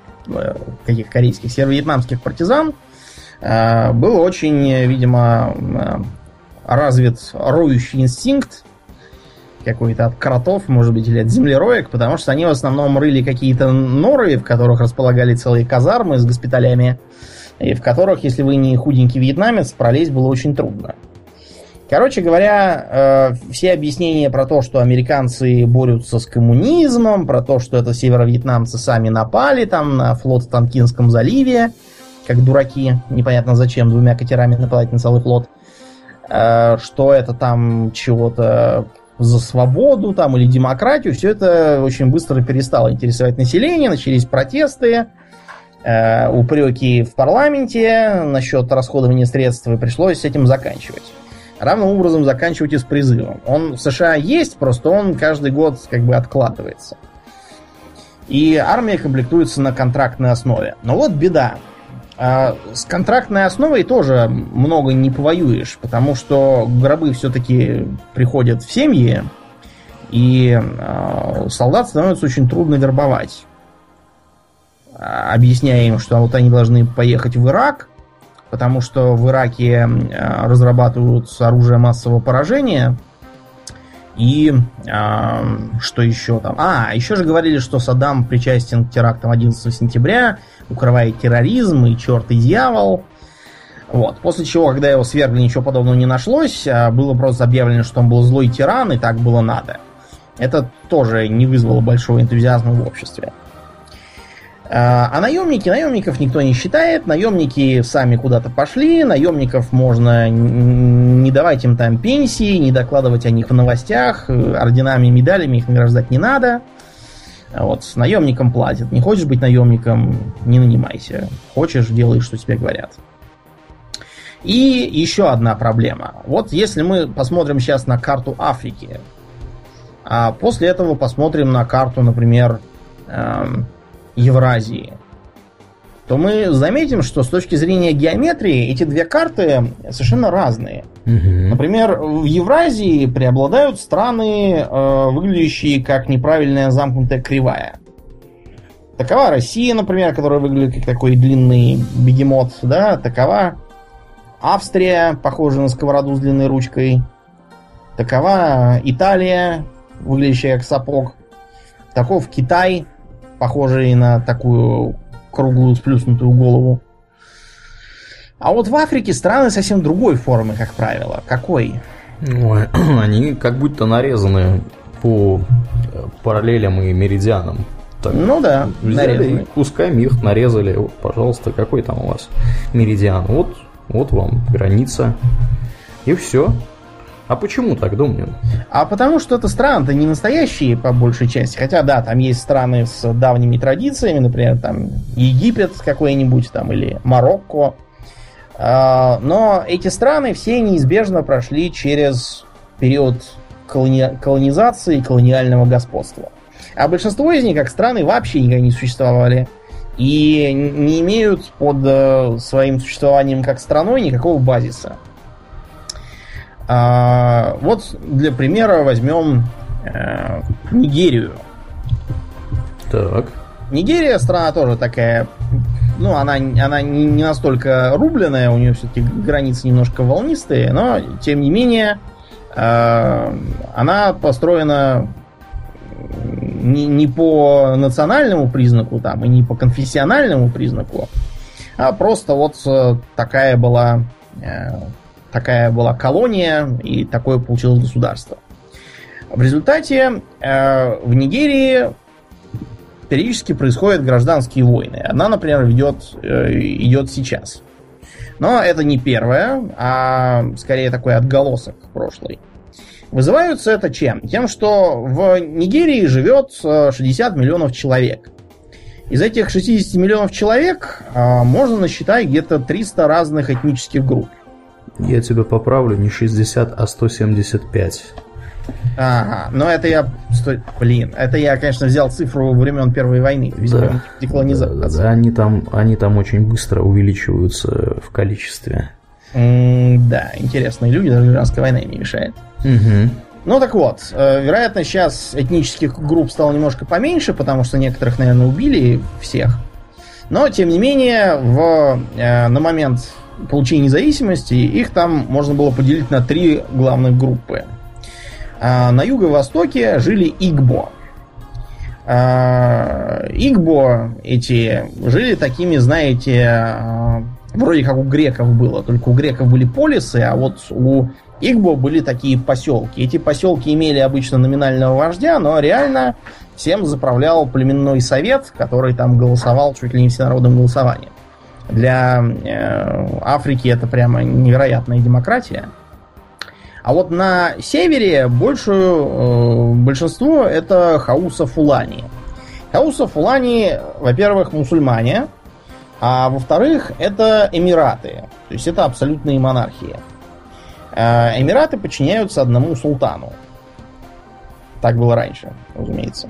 каких 0.85 1.09
корейских, 1.09 1.51
северо-вьетнамских 1.51 2.21
партизан 2.21 2.75
был 3.41 4.21
очень, 4.21 4.87
видимо, 4.87 5.55
э, 5.57 5.97
развит 6.67 7.19
роющий 7.33 8.03
инстинкт 8.03 8.65
какой-то 9.65 10.07
от 10.07 10.17
кротов, 10.17 10.69
может 10.69 10.95
быть, 10.95 11.09
или 11.09 11.21
от 11.21 11.31
землероек, 11.31 11.91
потому 11.91 12.17
что 12.17 12.33
они 12.33 12.47
в 12.47 12.51
основном 12.51 12.99
рыли 12.99 13.23
какие-то 13.23 13.73
норы, 13.73 14.37
в 14.37 14.43
которых 14.43 14.81
располагали 14.81 15.35
целые 15.35 15.67
казармы 15.67 16.19
с 16.19 16.25
госпиталями, 16.25 16.99
и 17.59 17.75
в 17.75 17.83
которых, 17.83 18.25
если 18.25 18.43
вы 18.43 18.57
не 18.57 18.77
худенький 18.77 19.21
вьетнамец, 19.21 19.73
пролезть 19.73 20.13
было 20.13 20.29
очень 20.29 20.57
трудно. 20.57 20.95
Короче 21.91 22.21
говоря, 22.21 22.87
э, 22.89 23.53
все 23.53 23.73
объяснения 23.73 24.31
про 24.31 24.47
то, 24.47 24.63
что 24.63 24.79
американцы 24.79 25.67
борются 25.67 26.21
с 26.21 26.27
коммунизмом, 26.27 27.27
про 27.27 27.43
то, 27.43 27.59
что 27.59 27.77
это 27.77 27.93
северо-вьетнамцы 27.93 28.79
сами 28.79 29.09
напали 29.09 29.65
там 29.65 29.97
на 29.97 30.15
флот 30.15 30.45
в 30.45 30.49
Танкинском 30.49 31.11
заливе, 31.11 31.73
как 32.31 32.45
дураки, 32.45 32.95
непонятно 33.11 33.57
зачем, 33.57 33.91
двумя 33.91 34.15
катерами 34.17 34.55
нападать 34.55 34.93
на 34.93 35.01
целый 35.01 35.21
флот. 35.21 35.49
Э, 36.29 36.77
что 36.79 37.13
это 37.13 37.35
там 37.35 37.91
чего-то 37.91 38.87
за 39.19 39.41
свободу 39.41 40.15
там 40.15 40.37
или 40.37 40.47
демократию, 40.47 41.13
все 41.13 41.31
это 41.31 41.83
очень 41.83 42.07
быстро 42.07 42.41
перестало 42.41 42.93
интересовать 42.93 43.37
население, 43.37 43.91
начались 43.91 44.27
протесты, 44.27 45.07
э, 45.83 46.29
упреки 46.29 47.03
в 47.03 47.17
парламенте 47.17 48.23
насчет 48.25 48.71
расходования 48.71 49.27
средств, 49.27 49.67
и 49.67 49.77
пришлось 49.77 50.21
с 50.21 50.25
этим 50.25 50.47
заканчивать. 50.47 51.13
Равным 51.59 51.89
образом 51.89 52.25
заканчивать 52.25 52.75
и 52.75 52.79
с 52.79 52.85
призывом. 52.85 53.41
Он 53.45 53.73
в 53.73 53.81
США 53.81 54.15
есть, 54.15 54.57
просто 54.57 54.89
он 54.89 55.17
каждый 55.17 55.51
год 55.51 55.81
как 55.91 56.03
бы 56.03 56.15
откладывается. 56.15 56.97
И 58.29 58.57
армия 58.57 58.99
комплектуется 58.99 59.61
на 59.61 59.73
контрактной 59.73 60.31
основе. 60.31 60.77
Но 60.85 60.95
вот 60.95 61.11
беда. 61.11 61.57
А 62.23 62.55
с 62.75 62.85
контрактной 62.85 63.47
основой 63.47 63.83
тоже 63.83 64.29
много 64.29 64.93
не 64.93 65.11
повоюешь, 65.11 65.79
потому 65.81 66.15
что 66.15 66.69
гробы 66.69 67.15
все-таки 67.15 67.89
приходят 68.13 68.63
в 68.63 68.71
семьи, 68.71 69.23
и 70.11 70.61
э, 70.61 71.49
солдат 71.49 71.89
становится 71.89 72.27
очень 72.27 72.47
трудно 72.47 72.75
вербовать. 72.75 73.47
Объясняя 74.95 75.85
им, 75.85 75.99
что 75.99 76.19
вот 76.19 76.35
они 76.35 76.51
должны 76.51 76.85
поехать 76.85 77.37
в 77.37 77.49
Ирак, 77.49 77.89
потому 78.51 78.83
что 78.83 79.15
в 79.15 79.27
Ираке 79.31 79.89
э, 79.89 80.47
разрабатывают 80.47 81.27
оружие 81.41 81.79
массового 81.79 82.21
поражения. 82.21 82.97
И 84.21 84.53
э, 84.87 85.59
что 85.81 86.03
еще 86.03 86.41
там? 86.41 86.55
А, 86.59 86.91
еще 86.95 87.17
же 87.17 87.25
говорили, 87.25 87.57
что 87.57 87.79
Саддам 87.79 88.27
причастен 88.27 88.85
к 88.85 88.91
терактам 88.91 89.31
11 89.31 89.75
сентября, 89.75 90.37
укрывает 90.69 91.19
терроризм 91.19 91.87
и 91.87 91.97
черт 91.97 92.31
и 92.31 92.37
дьявол. 92.37 93.03
Вот. 93.91 94.19
После 94.19 94.45
чего, 94.45 94.69
когда 94.69 94.91
его 94.91 95.05
свергли, 95.05 95.41
ничего 95.41 95.63
подобного 95.63 95.95
не 95.95 96.05
нашлось, 96.05 96.69
а 96.69 96.91
было 96.91 97.15
просто 97.15 97.45
объявлено, 97.45 97.83
что 97.83 98.01
он 98.01 98.11
был 98.11 98.23
злой 98.23 98.49
тиран, 98.49 98.93
и 98.93 98.99
так 98.99 99.17
было 99.17 99.41
надо. 99.41 99.79
Это 100.37 100.71
тоже 100.91 101.27
не 101.27 101.47
вызвало 101.47 101.81
большого 101.81 102.21
энтузиазма 102.21 102.73
в 102.73 102.87
обществе. 102.87 103.33
А 104.73 105.21
наемники, 105.21 105.69
наемников 105.69 106.21
никто 106.21 106.41
не 106.41 106.53
считает, 106.53 107.05
наемники 107.05 107.83
сами 107.83 108.15
куда-то 108.15 108.51
пошли, 108.51 109.03
наемников 109.03 109.73
можно 109.73 110.31
не 110.31 111.33
давать 111.33 111.65
им 111.65 111.77
там 111.77 111.99
пенсии, 111.99 112.57
не 112.57 112.71
докладывать 112.71 113.27
о 113.27 113.31
них 113.31 113.51
в 113.51 113.53
новостях, 113.53 114.31
орденами 114.31 115.09
и 115.09 115.11
медалями 115.11 115.57
их 115.57 115.67
награждать 115.67 116.13
не 116.13 116.19
надо. 116.19 116.61
Вот, 117.53 117.83
с 117.83 117.97
наемником 117.97 118.53
платят. 118.53 118.93
Не 118.93 119.01
хочешь 119.01 119.25
быть 119.25 119.41
наемником, 119.41 120.35
не 120.45 120.61
нанимайся. 120.61 121.29
Хочешь, 121.53 121.89
делай, 121.89 122.21
что 122.21 122.37
тебе 122.37 122.57
говорят. 122.57 122.93
И 124.45 124.89
еще 124.93 125.29
одна 125.31 125.57
проблема. 125.57 126.23
Вот 126.27 126.53
если 126.53 126.83
мы 126.83 127.09
посмотрим 127.09 127.59
сейчас 127.59 127.89
на 127.89 127.99
карту 127.99 128.37
Африки, 128.39 129.01
а 130.05 130.31
после 130.31 130.69
этого 130.69 130.95
посмотрим 130.95 131.51
на 131.51 131.65
карту, 131.65 132.03
например, 132.03 132.61
эм, 133.09 133.67
Евразии, 134.21 134.93
то 136.07 136.17
мы 136.17 136.51
заметим, 136.51 137.03
что 137.03 137.23
с 137.23 137.29
точки 137.29 137.55
зрения 137.55 137.93
геометрии 137.93 138.69
эти 138.71 138.85
две 138.85 139.05
карты 139.05 139.73
совершенно 139.91 140.31
разные. 140.31 140.85
Угу. 141.07 141.51
Например, 141.51 142.01
в 142.01 142.25
Евразии 142.25 143.07
преобладают 143.07 143.79
страны, 143.79 144.57
э, 144.57 145.11
выглядящие 145.11 145.85
как 145.85 146.09
неправильная 146.09 146.71
замкнутая 146.71 147.23
кривая. 147.23 147.75
Такова 148.99 149.31
Россия, 149.31 149.75
например, 149.75 150.15
которая 150.15 150.41
выглядит 150.41 150.75
как 150.75 150.85
такой 150.85 151.17
длинный 151.17 151.79
бегемот, 151.97 152.53
да, 152.63 152.97
такова 152.97 153.57
Австрия, 154.43 155.19
похожая 155.23 155.63
на 155.63 155.69
сковороду 155.69 156.15
с 156.15 156.21
длинной 156.21 156.49
ручкой. 156.49 157.03
Такова 157.97 158.81
Италия, 158.83 159.65
выглядящая 160.01 160.57
как 160.57 160.67
сапог. 160.67 161.15
Таков 161.95 162.29
Китай, 162.29 162.87
похожие 163.41 163.97
на 163.97 164.21
такую 164.21 164.97
круглую 165.33 165.75
сплюснутую 165.75 166.31
голову. 166.31 166.81
А 168.39 168.53
вот 168.53 168.69
в 168.69 168.77
Африке 168.77 169.13
страны 169.15 169.51
совсем 169.51 169.83
другой 169.83 170.17
формы, 170.17 170.55
как 170.55 170.75
правило. 170.75 171.23
Какой? 171.27 171.81
Ой, 172.23 172.69
они 173.03 173.35
как 173.35 173.59
будто 173.59 173.87
нарезаны 173.87 174.61
по 175.01 175.41
э, 175.93 176.05
параллелям 176.23 176.81
и 176.83 176.93
меридианам. 176.93 177.65
Так, 178.03 178.15
ну 178.15 178.41
да, 178.41 178.69
взяли 178.83 179.17
нарезаны. 179.17 179.47
кусками 179.55 180.03
их 180.03 180.23
нарезали. 180.23 180.77
Вот, 180.77 180.93
пожалуйста, 180.93 181.51
какой 181.51 181.83
там 181.83 181.99
у 181.99 182.09
вас 182.09 182.29
меридиан? 182.75 183.25
Вот, 183.25 183.57
вот 183.89 184.13
вам 184.13 184.43
граница. 184.51 185.15
И 186.05 186.15
все. 186.15 186.53
А 187.31 187.37
почему 187.37 187.77
так, 187.77 187.97
Домнин? 187.97 188.35
А 188.71 188.85
потому 188.85 189.21
что 189.21 189.37
это 189.37 189.47
страны-то 189.47 189.95
не 189.95 190.05
настоящие, 190.05 190.77
по 190.77 190.93
большей 190.93 191.29
части. 191.29 191.57
Хотя, 191.57 191.83
да, 191.83 192.03
там 192.03 192.19
есть 192.19 192.41
страны 192.41 192.87
с 192.87 193.09
давними 193.13 193.57
традициями, 193.57 194.19
например, 194.19 194.59
там 194.59 194.89
Египет 195.15 195.71
какой-нибудь, 195.79 196.51
там, 196.51 196.73
или 196.73 196.99
Марокко. 197.05 197.75
А, 198.59 199.21
но 199.23 199.63
эти 199.65 199.87
страны 199.87 200.35
все 200.35 200.61
неизбежно 200.61 201.23
прошли 201.23 201.73
через 201.73 202.45
период 202.81 203.23
колони... 203.69 204.19
колонизации 204.21 204.99
и 204.99 205.01
колониального 205.01 205.67
господства. 205.67 206.33
А 206.75 206.89
большинство 206.89 207.31
из 207.31 207.45
них, 207.45 207.57
как 207.57 207.69
страны, 207.69 208.05
вообще 208.05 208.41
никогда 208.41 208.61
не 208.61 208.73
существовали. 208.73 209.47
И 209.99 210.53
не 210.53 210.99
имеют 210.99 211.45
под 211.61 211.77
э, 211.85 212.39
своим 212.41 212.81
существованием 212.81 213.45
как 213.45 213.61
страной 213.61 214.01
никакого 214.01 214.41
базиса. 214.41 214.97
А, 216.73 217.57
вот 217.63 217.97
для 218.01 218.31
примера 218.31 218.85
возьмем 218.85 219.43
э, 219.85 220.41
Нигерию. 220.71 221.33
Так. 222.93 223.27
Нигерия 223.73 224.21
страна 224.21 224.53
тоже 224.53 224.77
такая, 224.77 225.27
ну, 225.99 226.15
она, 226.15 226.35
она 226.35 226.81
не, 226.81 227.25
настолько 227.25 227.95
рубленная, 227.97 228.51
у 228.51 228.59
нее 228.59 228.75
все-таки 228.75 229.01
границы 229.01 229.67
немножко 229.67 230.05
волнистые, 230.05 230.73
но, 230.73 231.01
тем 231.21 231.41
не 231.41 231.51
менее, 231.51 231.99
э, 232.55 233.35
она 233.75 234.13
построена 234.13 235.09
не, 236.15 236.87
не 236.87 237.09
по 237.09 237.75
национальному 237.75 238.49
признаку 238.49 239.01
там 239.01 239.25
и 239.25 239.29
не 239.29 239.43
по 239.43 239.57
конфессиональному 239.57 240.51
признаку, 240.51 241.09
а 241.77 241.91
просто 241.91 242.35
вот 242.35 242.55
э, 242.65 242.95
такая 243.17 243.57
была 243.57 244.05
э, 244.41 244.71
такая 245.33 245.71
была 245.71 245.95
колония 245.95 246.69
и 246.83 247.05
такое 247.05 247.39
получилось 247.39 247.81
государство. 247.81 248.39
В 249.31 249.41
результате 249.43 250.23
э, 250.41 250.97
в 251.03 251.15
Нигерии 251.15 251.91
периодически 253.09 253.53
происходят 253.53 254.05
гражданские 254.05 254.65
войны. 254.65 254.97
Одна, 254.97 255.29
например, 255.29 255.65
ведет, 255.65 255.97
э, 256.23 256.53
идет 256.53 257.11
сейчас. 257.11 257.63
Но 258.39 258.61
это 258.61 258.83
не 258.83 258.99
первая, 258.99 259.63
а 259.77 260.45
скорее 260.57 260.91
такой 260.91 261.15
отголосок 261.15 261.77
прошлой. 261.93 262.39
Вызываются 263.11 263.73
это 263.73 263.91
чем? 263.91 264.21
Тем, 264.21 264.49
что 264.49 265.03
в 265.03 265.39
Нигерии 265.39 266.07
живет 266.07 266.53
60 266.53 267.33
э, 267.33 267.39
миллионов 267.39 267.73
человек. 267.73 268.31
Из 269.11 269.21
этих 269.21 269.51
60 269.51 270.01
миллионов 270.01 270.31
человек 270.31 271.03
э, 271.13 271.43
можно 271.43 271.77
насчитать 271.77 272.27
где-то 272.27 272.61
300 272.61 273.09
разных 273.09 273.51
этнических 273.51 274.05
групп. 274.07 274.29
Я 275.07 275.21
тебя 275.21 275.45
поправлю, 275.45 275.97
не 275.97 276.09
60, 276.09 276.75
а 276.77 276.87
175. 276.87 278.15
Ага, 278.97 279.49
но 279.53 279.69
это 279.69 279.89
я... 279.89 280.09
Стой, 280.33 280.61
блин, 280.79 281.15
это 281.17 281.37
я, 281.37 281.57
конечно, 281.57 281.87
взял 281.87 282.11
цифру 282.11 282.55
времен 282.55 282.93
Первой 282.93 283.21
войны. 283.21 283.53
Да, 283.57 284.03
деколонизация. 284.21 284.77
Да, 284.77 284.89
да, 284.89 285.11
они, 285.11 285.31
там, 285.31 285.65
они 285.73 285.97
там 285.97 286.19
очень 286.19 286.47
быстро 286.47 286.83
увеличиваются 286.83 287.97
в 288.03 288.11
количестве. 288.11 288.91
М 289.33 290.09
да, 290.09 290.33
интересные 290.37 290.93
люди, 290.93 291.09
даже 291.09 291.23
гражданская 291.23 291.63
война 291.63 291.79
им 291.81 291.91
не 291.91 291.99
мешает. 291.99 292.35
Угу. 292.61 293.11
Ну 293.47 293.59
так 293.59 293.75
вот, 293.75 294.01
э, 294.13 294.45
вероятно, 294.45 294.85
сейчас 294.85 295.31
этнических 295.35 295.99
групп 295.99 296.31
стало 296.31 296.53
немножко 296.53 296.85
поменьше, 296.85 297.33
потому 297.33 297.65
что 297.65 297.79
некоторых, 297.79 298.19
наверное, 298.19 298.47
убили 298.47 299.01
всех. 299.21 299.59
Но, 300.29 300.49
тем 300.49 300.69
не 300.69 300.79
менее, 300.79 301.37
в, 301.37 302.01
э, 302.17 302.49
на 302.49 302.61
момент 302.61 303.01
получения 303.49 303.85
независимости, 303.85 304.55
их 304.55 304.91
там 304.91 305.27
можно 305.29 305.55
было 305.55 305.71
поделить 305.71 306.11
на 306.11 306.21
три 306.21 306.63
главных 306.73 307.17
группы. 307.17 307.65
А 308.61 308.91
на 308.93 309.03
юго-востоке 309.03 309.99
жили 310.01 310.35
Игбо. 310.39 310.91
А, 312.07 313.25
Игбо 313.31 314.15
эти 314.23 314.85
жили 315.05 315.35
такими, 315.35 315.77
знаете, 315.77 316.47
а, 316.47 317.23
вроде 317.55 317.85
как 317.85 317.97
у 317.97 318.03
греков 318.03 318.49
было, 318.49 318.83
только 318.83 319.09
у 319.09 319.13
греков 319.13 319.49
были 319.49 319.65
полисы, 319.65 320.17
а 320.17 320.35
вот 320.37 320.59
у 320.71 321.07
Игбо 321.41 321.75
были 321.75 322.01
такие 322.01 322.39
поселки. 322.39 323.03
Эти 323.03 323.17
поселки 323.17 323.73
имели 323.73 323.99
обычно 323.99 324.39
номинального 324.39 324.97
вождя, 324.97 325.39
но 325.39 325.59
реально 325.59 326.17
всем 326.57 326.85
заправлял 326.85 327.47
племенной 327.47 328.01
совет, 328.01 328.53
который 328.57 328.95
там 328.95 329.17
голосовал 329.17 329.75
чуть 329.75 329.95
ли 329.95 330.03
не 330.03 330.09
всенародным 330.11 330.57
голосованием. 330.57 331.11
Для 331.71 332.23
э, 332.23 333.07
Африки 333.23 333.69
это 333.69 333.87
прямо 333.87 334.23
невероятная 334.23 334.99
демократия. 334.99 335.69
А 336.83 336.93
вот 336.93 337.11
на 337.11 337.61
севере 337.61 338.29
большую, 338.29 339.07
э, 339.07 339.75
большинство 339.75 340.45
это 340.45 340.99
Хауса 340.99 341.47
Фулани. 341.47 342.05
Хауса 342.73 343.07
Фулани, 343.07 343.73
во-первых, 343.99 344.53
мусульмане, 344.53 345.29
а 346.01 346.31
во-вторых, 346.31 346.93
это 346.99 347.49
Эмираты. 347.53 348.25
То 348.49 348.55
есть 348.55 348.67
это 348.67 348.85
абсолютные 348.85 349.39
монархии. 349.39 349.97
Э, 350.93 351.41
Эмираты 351.41 351.77
подчиняются 351.77 352.43
одному 352.43 352.75
султану. 352.75 353.33
Так 354.81 354.97
было 354.97 355.15
раньше, 355.15 355.53
разумеется. 355.75 356.29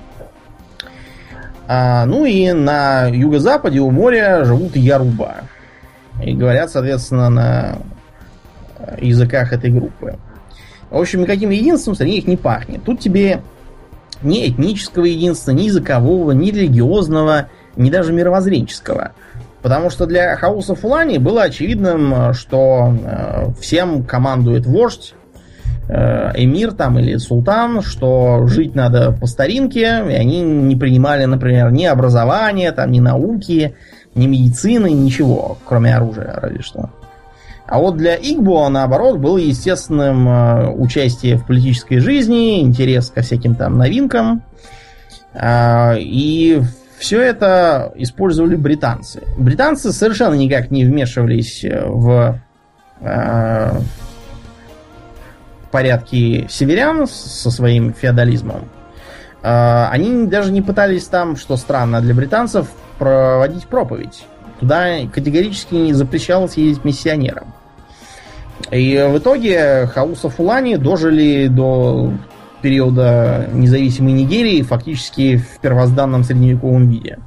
А, 1.73 2.05
ну 2.05 2.25
и 2.25 2.51
на 2.51 3.05
юго-западе 3.07 3.79
у 3.79 3.91
моря 3.91 4.43
живут 4.43 4.75
яруба. 4.75 5.35
И 6.21 6.33
говорят, 6.33 6.69
соответственно, 6.69 7.29
на 7.29 7.77
языках 8.99 9.53
этой 9.53 9.71
группы. 9.71 10.17
В 10.89 10.97
общем, 10.97 11.21
никаким 11.21 11.49
единством 11.49 11.95
среди 11.95 12.15
них 12.15 12.27
не 12.27 12.35
пахнет. 12.35 12.83
Тут 12.83 12.99
тебе 12.99 13.41
ни 14.21 14.49
этнического 14.49 15.05
единства, 15.05 15.51
ни 15.51 15.61
языкового, 15.61 16.33
ни 16.33 16.51
религиозного, 16.51 17.47
ни 17.77 17.89
даже 17.89 18.11
мировоззренческого. 18.11 19.13
Потому 19.61 19.89
что 19.89 20.05
для 20.07 20.35
Хауса 20.35 20.75
Фулани 20.75 21.19
было 21.19 21.43
очевидным, 21.43 22.33
что 22.33 22.93
э, 23.01 23.53
всем 23.61 24.03
командует 24.03 24.65
вождь, 24.65 25.13
Э, 25.13 25.20
эмир 25.91 26.71
там 26.71 26.97
или 26.99 27.17
султан, 27.17 27.81
что 27.81 28.47
жить 28.47 28.75
надо 28.75 29.11
по 29.11 29.27
старинке, 29.27 30.03
и 30.09 30.13
они 30.13 30.41
не 30.41 30.75
принимали, 30.77 31.25
например, 31.25 31.71
ни 31.71 31.83
образования, 31.83 32.71
там, 32.71 32.91
ни 32.91 33.01
науки, 33.01 33.75
ни 34.15 34.27
медицины, 34.27 34.91
ничего, 34.91 35.57
кроме 35.65 35.95
оружия, 35.95 36.39
разве 36.41 36.61
что. 36.61 36.89
А 37.71 37.79
вот 37.79 37.95
для 37.95 38.15
Игбо, 38.15 38.67
наоборот, 38.67 39.19
было 39.19 39.37
естественным 39.37 40.27
э, 40.27 40.71
участие 40.71 41.37
в 41.37 41.45
политической 41.45 41.99
жизни, 41.99 42.61
интерес 42.61 43.09
ко 43.09 43.21
всяким 43.21 43.55
там 43.55 43.77
новинкам. 43.77 44.43
Э, 45.33 45.97
и 45.97 46.61
все 46.99 47.21
это 47.21 47.93
использовали 47.95 48.57
британцы. 48.57 49.23
Британцы 49.37 49.93
совершенно 49.93 50.33
никак 50.33 50.69
не 50.69 50.83
вмешивались 50.83 51.63
в 51.63 52.39
порядки 55.71 56.47
северян 56.49 57.07
со 57.07 57.49
своим 57.49 57.93
феодализмом, 57.93 58.69
а, 59.43 59.89
они 59.91 60.27
даже 60.27 60.51
не 60.51 60.61
пытались 60.61 61.05
там, 61.05 61.35
что 61.35 61.57
странно 61.57 62.01
для 62.01 62.13
британцев, 62.13 62.67
проводить 62.99 63.67
проповедь. 63.67 64.25
Туда 64.59 64.99
категорически 65.11 65.73
не 65.73 65.93
запрещалось 65.93 66.55
ездить 66.57 66.85
миссионерам. 66.85 67.53
И 68.69 68.95
в 69.11 69.17
итоге 69.17 69.87
Хауса 69.87 70.29
Фулани 70.29 70.77
дожили 70.77 71.47
до 71.47 72.13
периода 72.61 73.49
независимой 73.51 74.13
Нигерии 74.13 74.61
фактически 74.61 75.37
в 75.37 75.59
первозданном 75.59 76.23
средневековом 76.23 76.87
виде. 76.87 77.17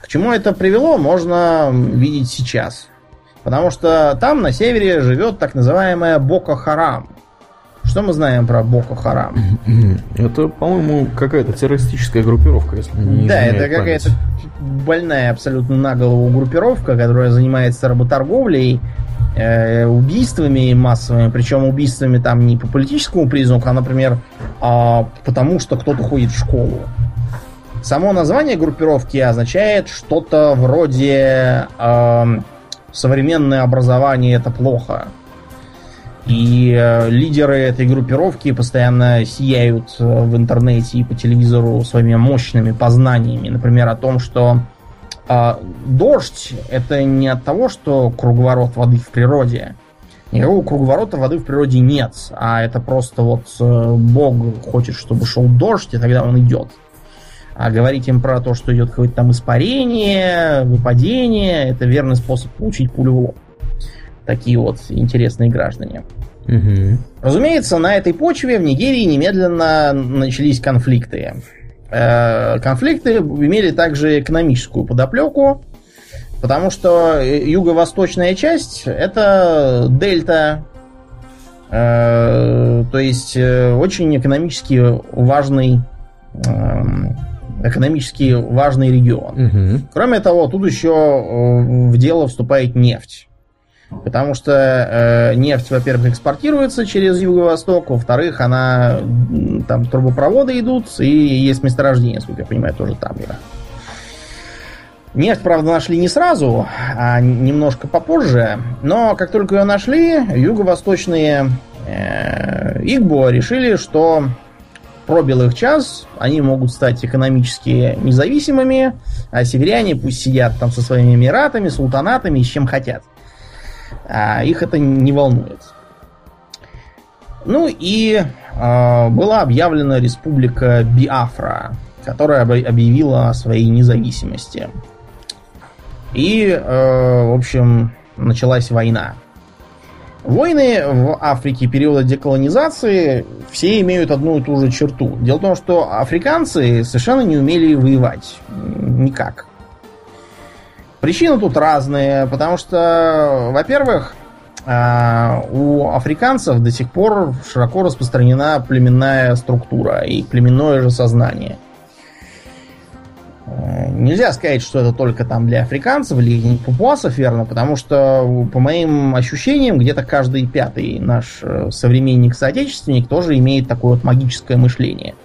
К 0.00 0.06
чему 0.06 0.30
это 0.30 0.52
привело, 0.52 0.98
можно 0.98 1.70
видеть 1.72 2.30
сейчас. 2.30 2.86
Потому 3.42 3.72
что 3.72 4.16
там 4.20 4.40
на 4.40 4.52
севере 4.52 5.00
живет 5.00 5.40
так 5.40 5.56
называемая 5.56 6.20
Боко 6.20 6.54
Харам– 6.54 7.08
что 7.92 8.00
мы 8.00 8.14
знаем 8.14 8.46
про 8.46 8.62
Боко 8.62 8.96
Харам? 8.96 9.36
Это, 10.16 10.48
по-моему, 10.48 11.08
какая-то 11.14 11.52
террористическая 11.52 12.22
группировка, 12.22 12.76
если 12.76 12.98
не 12.98 13.28
Да, 13.28 13.42
это 13.42 13.68
какая-то 13.68 14.08
больная 14.60 15.30
абсолютно 15.30 15.76
на 15.76 15.94
голову 15.94 16.26
группировка, 16.30 16.96
которая 16.96 17.30
занимается 17.30 17.88
работорговлей, 17.88 18.80
э, 19.36 19.84
убийствами 19.84 20.72
массовыми, 20.72 21.30
причем 21.30 21.64
убийствами 21.64 22.16
там 22.16 22.46
не 22.46 22.56
по 22.56 22.66
политическому 22.66 23.28
признаку, 23.28 23.68
а, 23.68 23.74
например, 23.74 24.16
а 24.62 25.10
потому 25.26 25.60
что 25.60 25.76
кто-то 25.76 26.02
ходит 26.02 26.30
в 26.30 26.38
школу. 26.38 26.78
Само 27.82 28.14
название 28.14 28.56
группировки 28.56 29.18
означает 29.18 29.90
что-то 29.90 30.54
вроде 30.54 31.66
э, 31.78 32.24
современное 32.90 33.60
образование 33.60 34.36
это 34.36 34.50
плохо. 34.50 35.08
И 36.26 36.72
э, 36.72 37.10
лидеры 37.10 37.56
этой 37.56 37.86
группировки 37.86 38.52
постоянно 38.52 39.24
сияют 39.24 39.96
э, 39.98 40.04
в 40.04 40.36
интернете 40.36 40.98
и 40.98 41.04
по 41.04 41.14
телевизору 41.14 41.82
своими 41.82 42.14
мощными 42.14 42.70
познаниями. 42.70 43.48
Например, 43.48 43.88
о 43.88 43.96
том, 43.96 44.20
что 44.20 44.60
э, 45.28 45.54
дождь 45.84 46.54
это 46.70 47.02
не 47.02 47.26
от 47.26 47.42
того, 47.44 47.68
что 47.68 48.10
круговорот 48.10 48.76
воды 48.76 48.98
в 48.98 49.08
природе. 49.08 49.74
Никакого 50.30 50.64
круговорота 50.64 51.16
воды 51.16 51.38
в 51.38 51.44
природе 51.44 51.80
нет. 51.80 52.14
А 52.32 52.62
это 52.62 52.80
просто 52.80 53.22
вот 53.22 53.46
э, 53.58 53.94
Бог 53.96 54.64
хочет, 54.64 54.94
чтобы 54.94 55.26
шел 55.26 55.44
дождь, 55.44 55.92
и 55.92 55.98
тогда 55.98 56.22
он 56.22 56.38
идет. 56.38 56.68
А 57.54 57.70
говорить 57.70 58.06
им 58.08 58.20
про 58.20 58.40
то, 58.40 58.54
что 58.54 58.74
идет 58.74 58.90
какое-то 58.90 59.14
там 59.14 59.32
испарение, 59.32 60.64
выпадение, 60.64 61.68
это 61.68 61.84
верный 61.84 62.16
способ 62.16 62.50
получить 62.52 62.92
пулю 62.92 63.12
в 63.12 63.18
лоб. 63.18 63.36
Такие 64.26 64.58
вот 64.58 64.78
интересные 64.88 65.50
граждане. 65.50 66.04
Угу. 66.46 66.98
Разумеется, 67.22 67.78
на 67.78 67.96
этой 67.96 68.14
почве 68.14 68.58
в 68.58 68.62
Нигерии 68.62 69.04
немедленно 69.04 69.92
начались 69.92 70.60
конфликты. 70.60 71.34
Э, 71.90 72.58
конфликты 72.60 73.16
имели 73.18 73.70
также 73.70 74.20
экономическую 74.20 74.84
подоплеку, 74.84 75.62
потому 76.40 76.70
что 76.70 77.20
юго-восточная 77.22 78.34
часть 78.34 78.84
это 78.86 79.86
дельта, 79.90 80.64
э, 81.70 82.84
то 82.90 82.98
есть 82.98 83.36
э, 83.36 83.74
очень 83.74 84.16
экономически 84.16 84.82
важный 85.12 85.80
эм, 86.46 87.16
экономически 87.62 88.32
важный 88.32 88.90
регион. 88.90 89.46
Угу. 89.46 89.80
Кроме 89.92 90.20
того, 90.20 90.48
тут 90.48 90.66
еще 90.66 90.90
в 90.90 91.96
дело 91.98 92.26
вступает 92.26 92.74
нефть. 92.74 93.28
Потому 94.04 94.34
что 94.34 94.52
э, 94.52 95.34
нефть, 95.34 95.70
во-первых, 95.70 96.08
экспортируется 96.10 96.86
через 96.86 97.20
Юго-Восток, 97.20 97.90
во-вторых, 97.90 98.40
она 98.40 98.98
там 99.68 99.86
трубопроводы 99.86 100.58
идут, 100.58 100.86
и 100.98 101.08
есть 101.08 101.62
месторождение, 101.62 102.20
сколько 102.20 102.42
я 102.42 102.46
понимаю, 102.46 102.74
тоже 102.74 102.94
там. 102.96 103.16
Да. 103.26 103.36
Нефть, 105.14 105.42
правда, 105.42 105.72
нашли 105.72 105.98
не 105.98 106.08
сразу, 106.08 106.66
а 106.96 107.20
немножко 107.20 107.86
попозже, 107.86 108.58
но 108.82 109.14
как 109.14 109.30
только 109.30 109.56
ее 109.56 109.64
нашли, 109.64 110.14
юго-восточные 110.34 111.50
э, 111.86 112.82
Игбо 112.82 113.28
решили, 113.28 113.76
что 113.76 114.24
пробил 115.06 115.42
их 115.42 115.54
час, 115.54 116.06
они 116.18 116.40
могут 116.40 116.70
стать 116.70 117.04
экономически 117.04 117.98
независимыми, 118.02 118.94
а 119.30 119.44
северяне 119.44 119.94
пусть 119.94 120.22
сидят 120.22 120.54
там 120.58 120.70
со 120.70 120.80
своими 120.80 121.14
эмиратами, 121.14 121.68
султанатами 121.68 122.38
и 122.38 122.44
с 122.44 122.46
чем 122.46 122.66
хотят. 122.66 123.02
А 124.08 124.44
их 124.44 124.62
это 124.62 124.78
не 124.78 125.12
волнует. 125.12 125.60
Ну 127.44 127.68
и 127.68 128.22
э, 128.22 129.08
была 129.08 129.40
объявлена 129.40 129.98
республика 129.98 130.84
Биафра, 130.84 131.72
которая 132.04 132.42
объявила 132.42 133.28
о 133.28 133.34
своей 133.34 133.68
независимости. 133.68 134.68
И, 136.14 136.46
э, 136.46 137.26
в 137.26 137.34
общем, 137.34 137.92
началась 138.16 138.70
война. 138.70 139.14
Войны 140.24 140.82
в 140.86 141.18
Африке 141.20 141.66
периода 141.66 142.04
деколонизации 142.04 143.26
все 143.50 143.80
имеют 143.80 144.12
одну 144.12 144.38
и 144.38 144.42
ту 144.42 144.56
же 144.60 144.70
черту. 144.70 145.16
Дело 145.20 145.38
в 145.38 145.40
том, 145.40 145.56
что 145.56 145.92
африканцы 145.92 146.84
совершенно 146.84 147.22
не 147.22 147.36
умели 147.36 147.74
воевать. 147.74 148.36
Никак. 148.48 149.46
Причины 151.02 151.36
тут 151.40 151.56
разные, 151.56 152.28
потому 152.28 152.56
что, 152.56 153.50
во-первых, 153.52 154.14
а, 154.64 155.42
у 155.50 155.90
африканцев 155.90 156.60
до 156.60 156.70
сих 156.70 156.92
пор 156.92 157.34
широко 157.52 157.82
распространена 157.82 158.64
племенная 158.66 159.34
структура 159.34 160.02
и 160.04 160.22
племенное 160.22 160.80
же 160.80 160.90
сознание. 160.90 161.58
Э, 163.46 163.90
нельзя 163.90 164.32
сказать, 164.32 164.62
что 164.62 164.78
это 164.78 164.92
только 164.92 165.24
там 165.24 165.48
для 165.48 165.62
африканцев 165.62 166.16
или 166.20 166.56
папуасов 166.58 167.18
верно, 167.18 167.46
потому 167.46 167.74
что, 167.74 168.46
по 168.52 168.60
моим 168.60 169.16
ощущениям, 169.16 169.78
где-то 169.78 170.04
каждый 170.04 170.46
пятый 170.46 171.00
наш 171.00 171.40
э, 171.42 171.72
современник-соотечественник 171.72 173.08
тоже 173.08 173.36
имеет 173.38 173.66
такое 173.66 173.94
вот 173.94 174.04
магическое 174.04 174.56
мышление. 174.56 175.16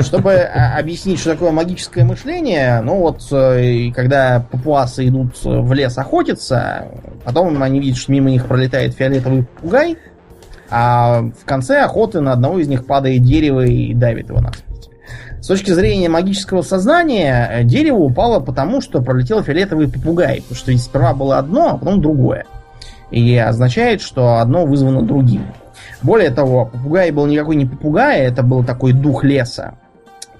Чтобы 0.00 0.34
а, 0.34 0.78
объяснить, 0.78 1.18
что 1.18 1.32
такое 1.32 1.50
магическое 1.50 2.04
мышление, 2.04 2.80
ну 2.82 2.96
вот, 2.96 3.22
э, 3.32 3.90
когда 3.94 4.46
папуасы 4.50 5.08
идут 5.08 5.36
в 5.42 5.72
лес 5.72 5.96
охотиться, 5.98 6.88
потом 7.24 7.62
они 7.62 7.80
видят, 7.80 7.98
что 7.98 8.12
мимо 8.12 8.30
них 8.30 8.46
пролетает 8.46 8.94
фиолетовый 8.94 9.44
попугай, 9.44 9.98
а 10.70 11.22
в 11.22 11.44
конце 11.44 11.80
охоты 11.80 12.20
на 12.20 12.32
одного 12.32 12.58
из 12.58 12.68
них 12.68 12.86
падает 12.86 13.22
дерево 13.22 13.66
и 13.66 13.92
давит 13.94 14.28
его 14.28 14.40
насмерть. 14.40 14.88
С 15.42 15.48
точки 15.48 15.72
зрения 15.72 16.08
магического 16.08 16.62
сознания, 16.62 17.50
э, 17.50 17.64
дерево 17.64 17.98
упало 17.98 18.38
потому, 18.38 18.80
что 18.80 19.02
пролетел 19.02 19.42
фиолетовый 19.42 19.88
попугай. 19.88 20.40
Потому 20.40 20.56
что 20.56 20.78
сперва 20.78 21.14
было 21.14 21.38
одно, 21.38 21.70
а 21.70 21.78
потом 21.78 22.00
другое. 22.00 22.46
И 23.10 23.36
означает, 23.36 24.00
что 24.02 24.36
одно 24.36 24.64
вызвано 24.64 25.02
другим. 25.02 25.44
Более 26.02 26.30
того, 26.30 26.66
попугай 26.66 27.10
был 27.10 27.26
никакой 27.26 27.56
не 27.56 27.66
попугай, 27.66 28.20
это 28.20 28.42
был 28.42 28.64
такой 28.64 28.92
дух 28.92 29.24
леса. 29.24 29.74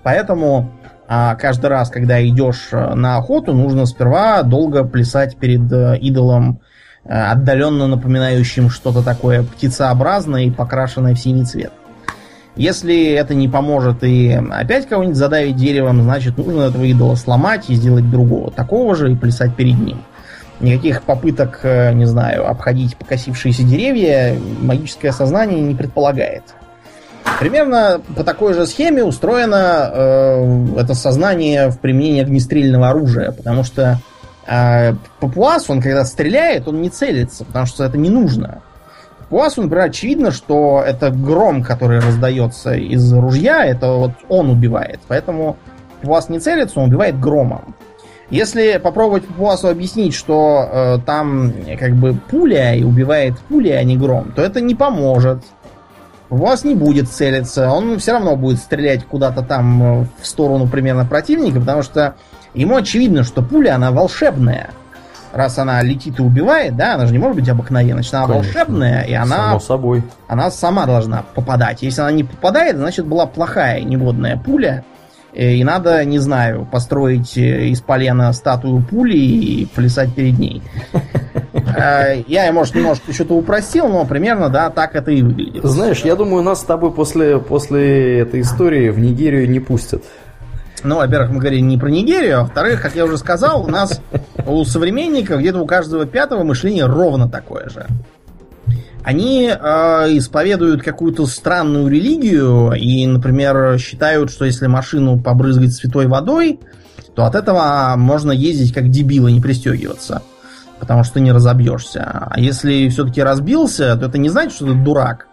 Поэтому 0.03 0.71
а, 1.09 1.35
каждый 1.35 1.67
раз, 1.67 1.91
когда 1.91 2.27
идешь 2.27 2.69
э, 2.73 2.95
на 2.95 3.19
охоту, 3.19 3.53
нужно 3.53 3.87
сперва 3.87 4.43
долго 4.43 4.83
плясать 4.83 5.37
перед 5.37 5.71
э, 5.71 5.99
идолом, 5.99 6.61
э, 7.05 7.13
отдаленно 7.13 7.87
напоминающим 7.87 8.71
что-то 8.71 9.03
такое 9.03 9.43
птицеобразное 9.43 10.45
и 10.45 10.51
покрашенное 10.51 11.15
в 11.15 11.19
синий 11.19 11.45
цвет. 11.45 11.73
Если 12.57 13.13
это 13.13 13.35
не 13.35 13.49
поможет 13.49 14.05
и 14.05 14.33
опять 14.51 14.89
кого-нибудь 14.89 15.17
задавить 15.17 15.57
деревом, 15.57 16.03
значит 16.03 16.39
нужно 16.39 16.63
этого 16.63 16.85
идола 16.85 17.15
сломать 17.15 17.69
и 17.69 17.75
сделать 17.75 18.11
другого 18.11 18.51
такого 18.51 18.95
же 18.95 19.13
и 19.13 19.17
плясать 19.17 19.55
перед 19.55 19.79
ним. 19.79 20.03
Никаких 20.63 21.03
попыток, 21.03 21.61
э, 21.65 21.93
не 21.93 22.05
знаю, 22.05 22.49
обходить 22.49 22.97
покосившиеся 22.97 23.65
деревья 23.65 24.37
магическое 24.61 25.11
сознание 25.11 25.61
не 25.61 25.75
предполагает. 25.75 26.45
Примерно 27.41 28.01
по 28.17 28.23
такой 28.23 28.55
же 28.55 28.67
схеме 28.67 29.03
устроено 29.03 29.91
э, 29.93 30.67
это 30.79 30.95
сознание 30.95 31.69
в 31.69 31.81
применении 31.81 32.23
огнестрельного 32.23 32.91
оружия, 32.91 33.33
потому 33.33 33.65
что 33.65 33.99
э, 34.47 34.95
папуас, 35.19 35.69
он 35.69 35.83
когда 35.83 36.05
стреляет, 36.05 36.69
он 36.69 36.81
не 36.81 36.91
целится, 36.91 37.45
потому 37.45 37.67
что 37.67 37.83
это 37.83 37.99
не 37.99 38.09
нужно. 38.09 38.63
Папуасу, 39.19 39.63
например, 39.63 39.87
очевидно, 39.87 40.31
что 40.31 40.81
это 40.87 41.11
гром, 41.11 41.65
который 41.65 41.99
раздается 41.99 42.75
из 42.75 43.13
ружья, 43.13 43.65
это 43.65 43.95
вот 43.95 44.13
он 44.29 44.49
убивает. 44.49 45.01
Поэтому 45.09 45.57
папуас 46.01 46.29
не 46.29 46.39
целится, 46.39 46.79
он 46.79 46.91
убивает 46.91 47.19
громом. 47.19 47.75
Если 48.33 48.81
попробовать 48.83 49.27
Папуасу 49.27 49.69
объяснить, 49.69 50.15
что 50.15 50.67
э, 50.73 50.99
там 51.05 51.53
как 51.79 51.95
бы 51.95 52.15
пуля 52.15 52.75
и 52.75 52.83
убивает 52.83 53.39
пуля, 53.41 53.75
а 53.75 53.85
не 53.85 53.99
гром, 53.99 54.33
то 54.35 54.41
это 54.41 54.63
не 54.63 54.75
поможет. 54.75 55.45
Папуас 56.31 56.65
не 56.65 56.75
будет 56.75 57.11
целиться, 57.11 57.69
он 57.69 57.99
все 57.99 58.13
равно 58.13 58.35
будет 58.37 58.57
стрелять 58.57 59.05
куда-то 59.05 59.43
там 59.43 59.83
э, 59.83 60.07
в 60.19 60.27
сторону 60.27 60.67
примерно 60.67 61.05
противника, 61.05 61.61
потому 61.61 61.83
что 61.83 62.15
ему 62.55 62.77
очевидно, 62.77 63.23
что 63.23 63.43
пуля, 63.43 63.75
она 63.75 63.91
волшебная. 63.93 64.71
Раз 65.35 65.59
она 65.59 65.83
летит 65.83 66.19
и 66.19 66.23
убивает, 66.23 66.75
да, 66.75 66.95
она 66.95 67.05
же 67.05 67.13
не 67.13 67.19
может 67.19 67.37
быть 67.37 67.51
обыкновенная, 67.51 67.97
значит, 67.97 68.15
она 68.15 68.27
Конечно. 68.29 68.47
волшебная, 68.47 69.03
и 69.03 69.13
она... 69.13 69.37
Само 69.37 69.61
собой. 69.61 70.03
Она 70.27 70.51
сама 70.51 70.87
должна 70.87 71.23
попадать. 71.35 71.83
Если 71.83 72.01
она 72.01 72.13
не 72.13 72.25
попадает, 72.25 72.77
значит, 72.77 73.05
была 73.05 73.27
плохая, 73.27 73.83
негодная 73.83 74.39
пуля, 74.39 74.85
Э, 74.85 74.92
и 75.33 75.65
надо, 75.65 76.05
не 76.05 76.19
знаю, 76.19 76.69
построить 76.71 77.37
э, 77.39 77.69
из 77.69 77.81
полена 77.81 78.33
статую 78.33 78.83
пули 78.83 79.17
и 79.17 79.67
плясать 79.67 80.15
перед 80.15 80.39
ней. 80.39 80.63
Э, 81.75 82.23
я, 82.27 82.51
может, 82.53 82.75
немножко 82.75 83.13
что-то 83.13 83.35
упростил, 83.35 83.89
но 83.89 84.05
примерно, 84.05 84.49
да, 84.51 84.69
так 84.69 84.95
это 84.95 85.11
и 85.11 85.23
выглядит. 85.23 85.65
Знаешь, 85.65 86.01
я 86.01 86.17
думаю, 86.17 86.43
нас 86.43 86.61
с 86.61 86.65
тобой 86.65 86.93
после, 86.93 87.39
после 87.39 88.21
этой 88.21 88.41
истории 88.41 88.91
в 88.91 88.99
Нигерию 88.99 89.49
не 89.49 89.61
пустят. 89.61 90.03
Ну, 90.83 90.97
во-первых, 90.97 91.31
мы 91.31 91.39
говорили 91.39 91.61
не 91.61 91.79
про 91.79 91.89
Нигерию, 91.89 92.41
а 92.41 92.43
во-вторых, 92.43 92.83
как 92.83 92.95
я 92.95 93.05
уже 93.05 93.17
сказал, 93.17 93.65
у 93.65 93.69
нас 93.69 94.03
у 94.47 94.65
современников 94.65 95.41
где-то 95.41 95.61
у 95.61 95.67
каждого 95.67 96.05
пятого 96.05 96.43
мышление 96.43 96.87
ровно 96.87 97.29
такое 97.29 97.69
же 97.69 97.87
они 99.05 99.49
э, 99.49 99.55
исповедуют 100.17 100.83
какую-то 100.83 101.27
странную 101.27 101.89
религию 101.89 102.73
и, 102.73 103.07
например, 103.07 103.79
считают, 103.79 104.31
что 104.31 104.45
если 104.45 104.67
машину 104.67 105.21
побрызгать 105.21 105.73
святой 105.73 106.07
водой, 106.07 106.61
то 107.15 107.25
от 107.25 107.35
этого 107.35 107.95
можно 107.97 108.33
ездить 108.33 108.73
как 108.73 108.91
дебил 108.91 109.27
и 109.27 109.33
не 109.33 109.41
пристегиваться, 109.41 110.23
потому 110.81 111.05
что 111.05 111.15
ты 111.15 111.21
не 111.21 111.33
разобьешься. 111.33 112.29
А 112.31 112.39
если 112.39 112.89
все-таки 112.89 113.23
разбился, 113.23 113.97
то 113.97 114.07
это 114.07 114.19
не 114.19 114.29
значит, 114.29 114.55
что 114.55 114.67
ты 114.67 114.75
дурак. 114.75 115.27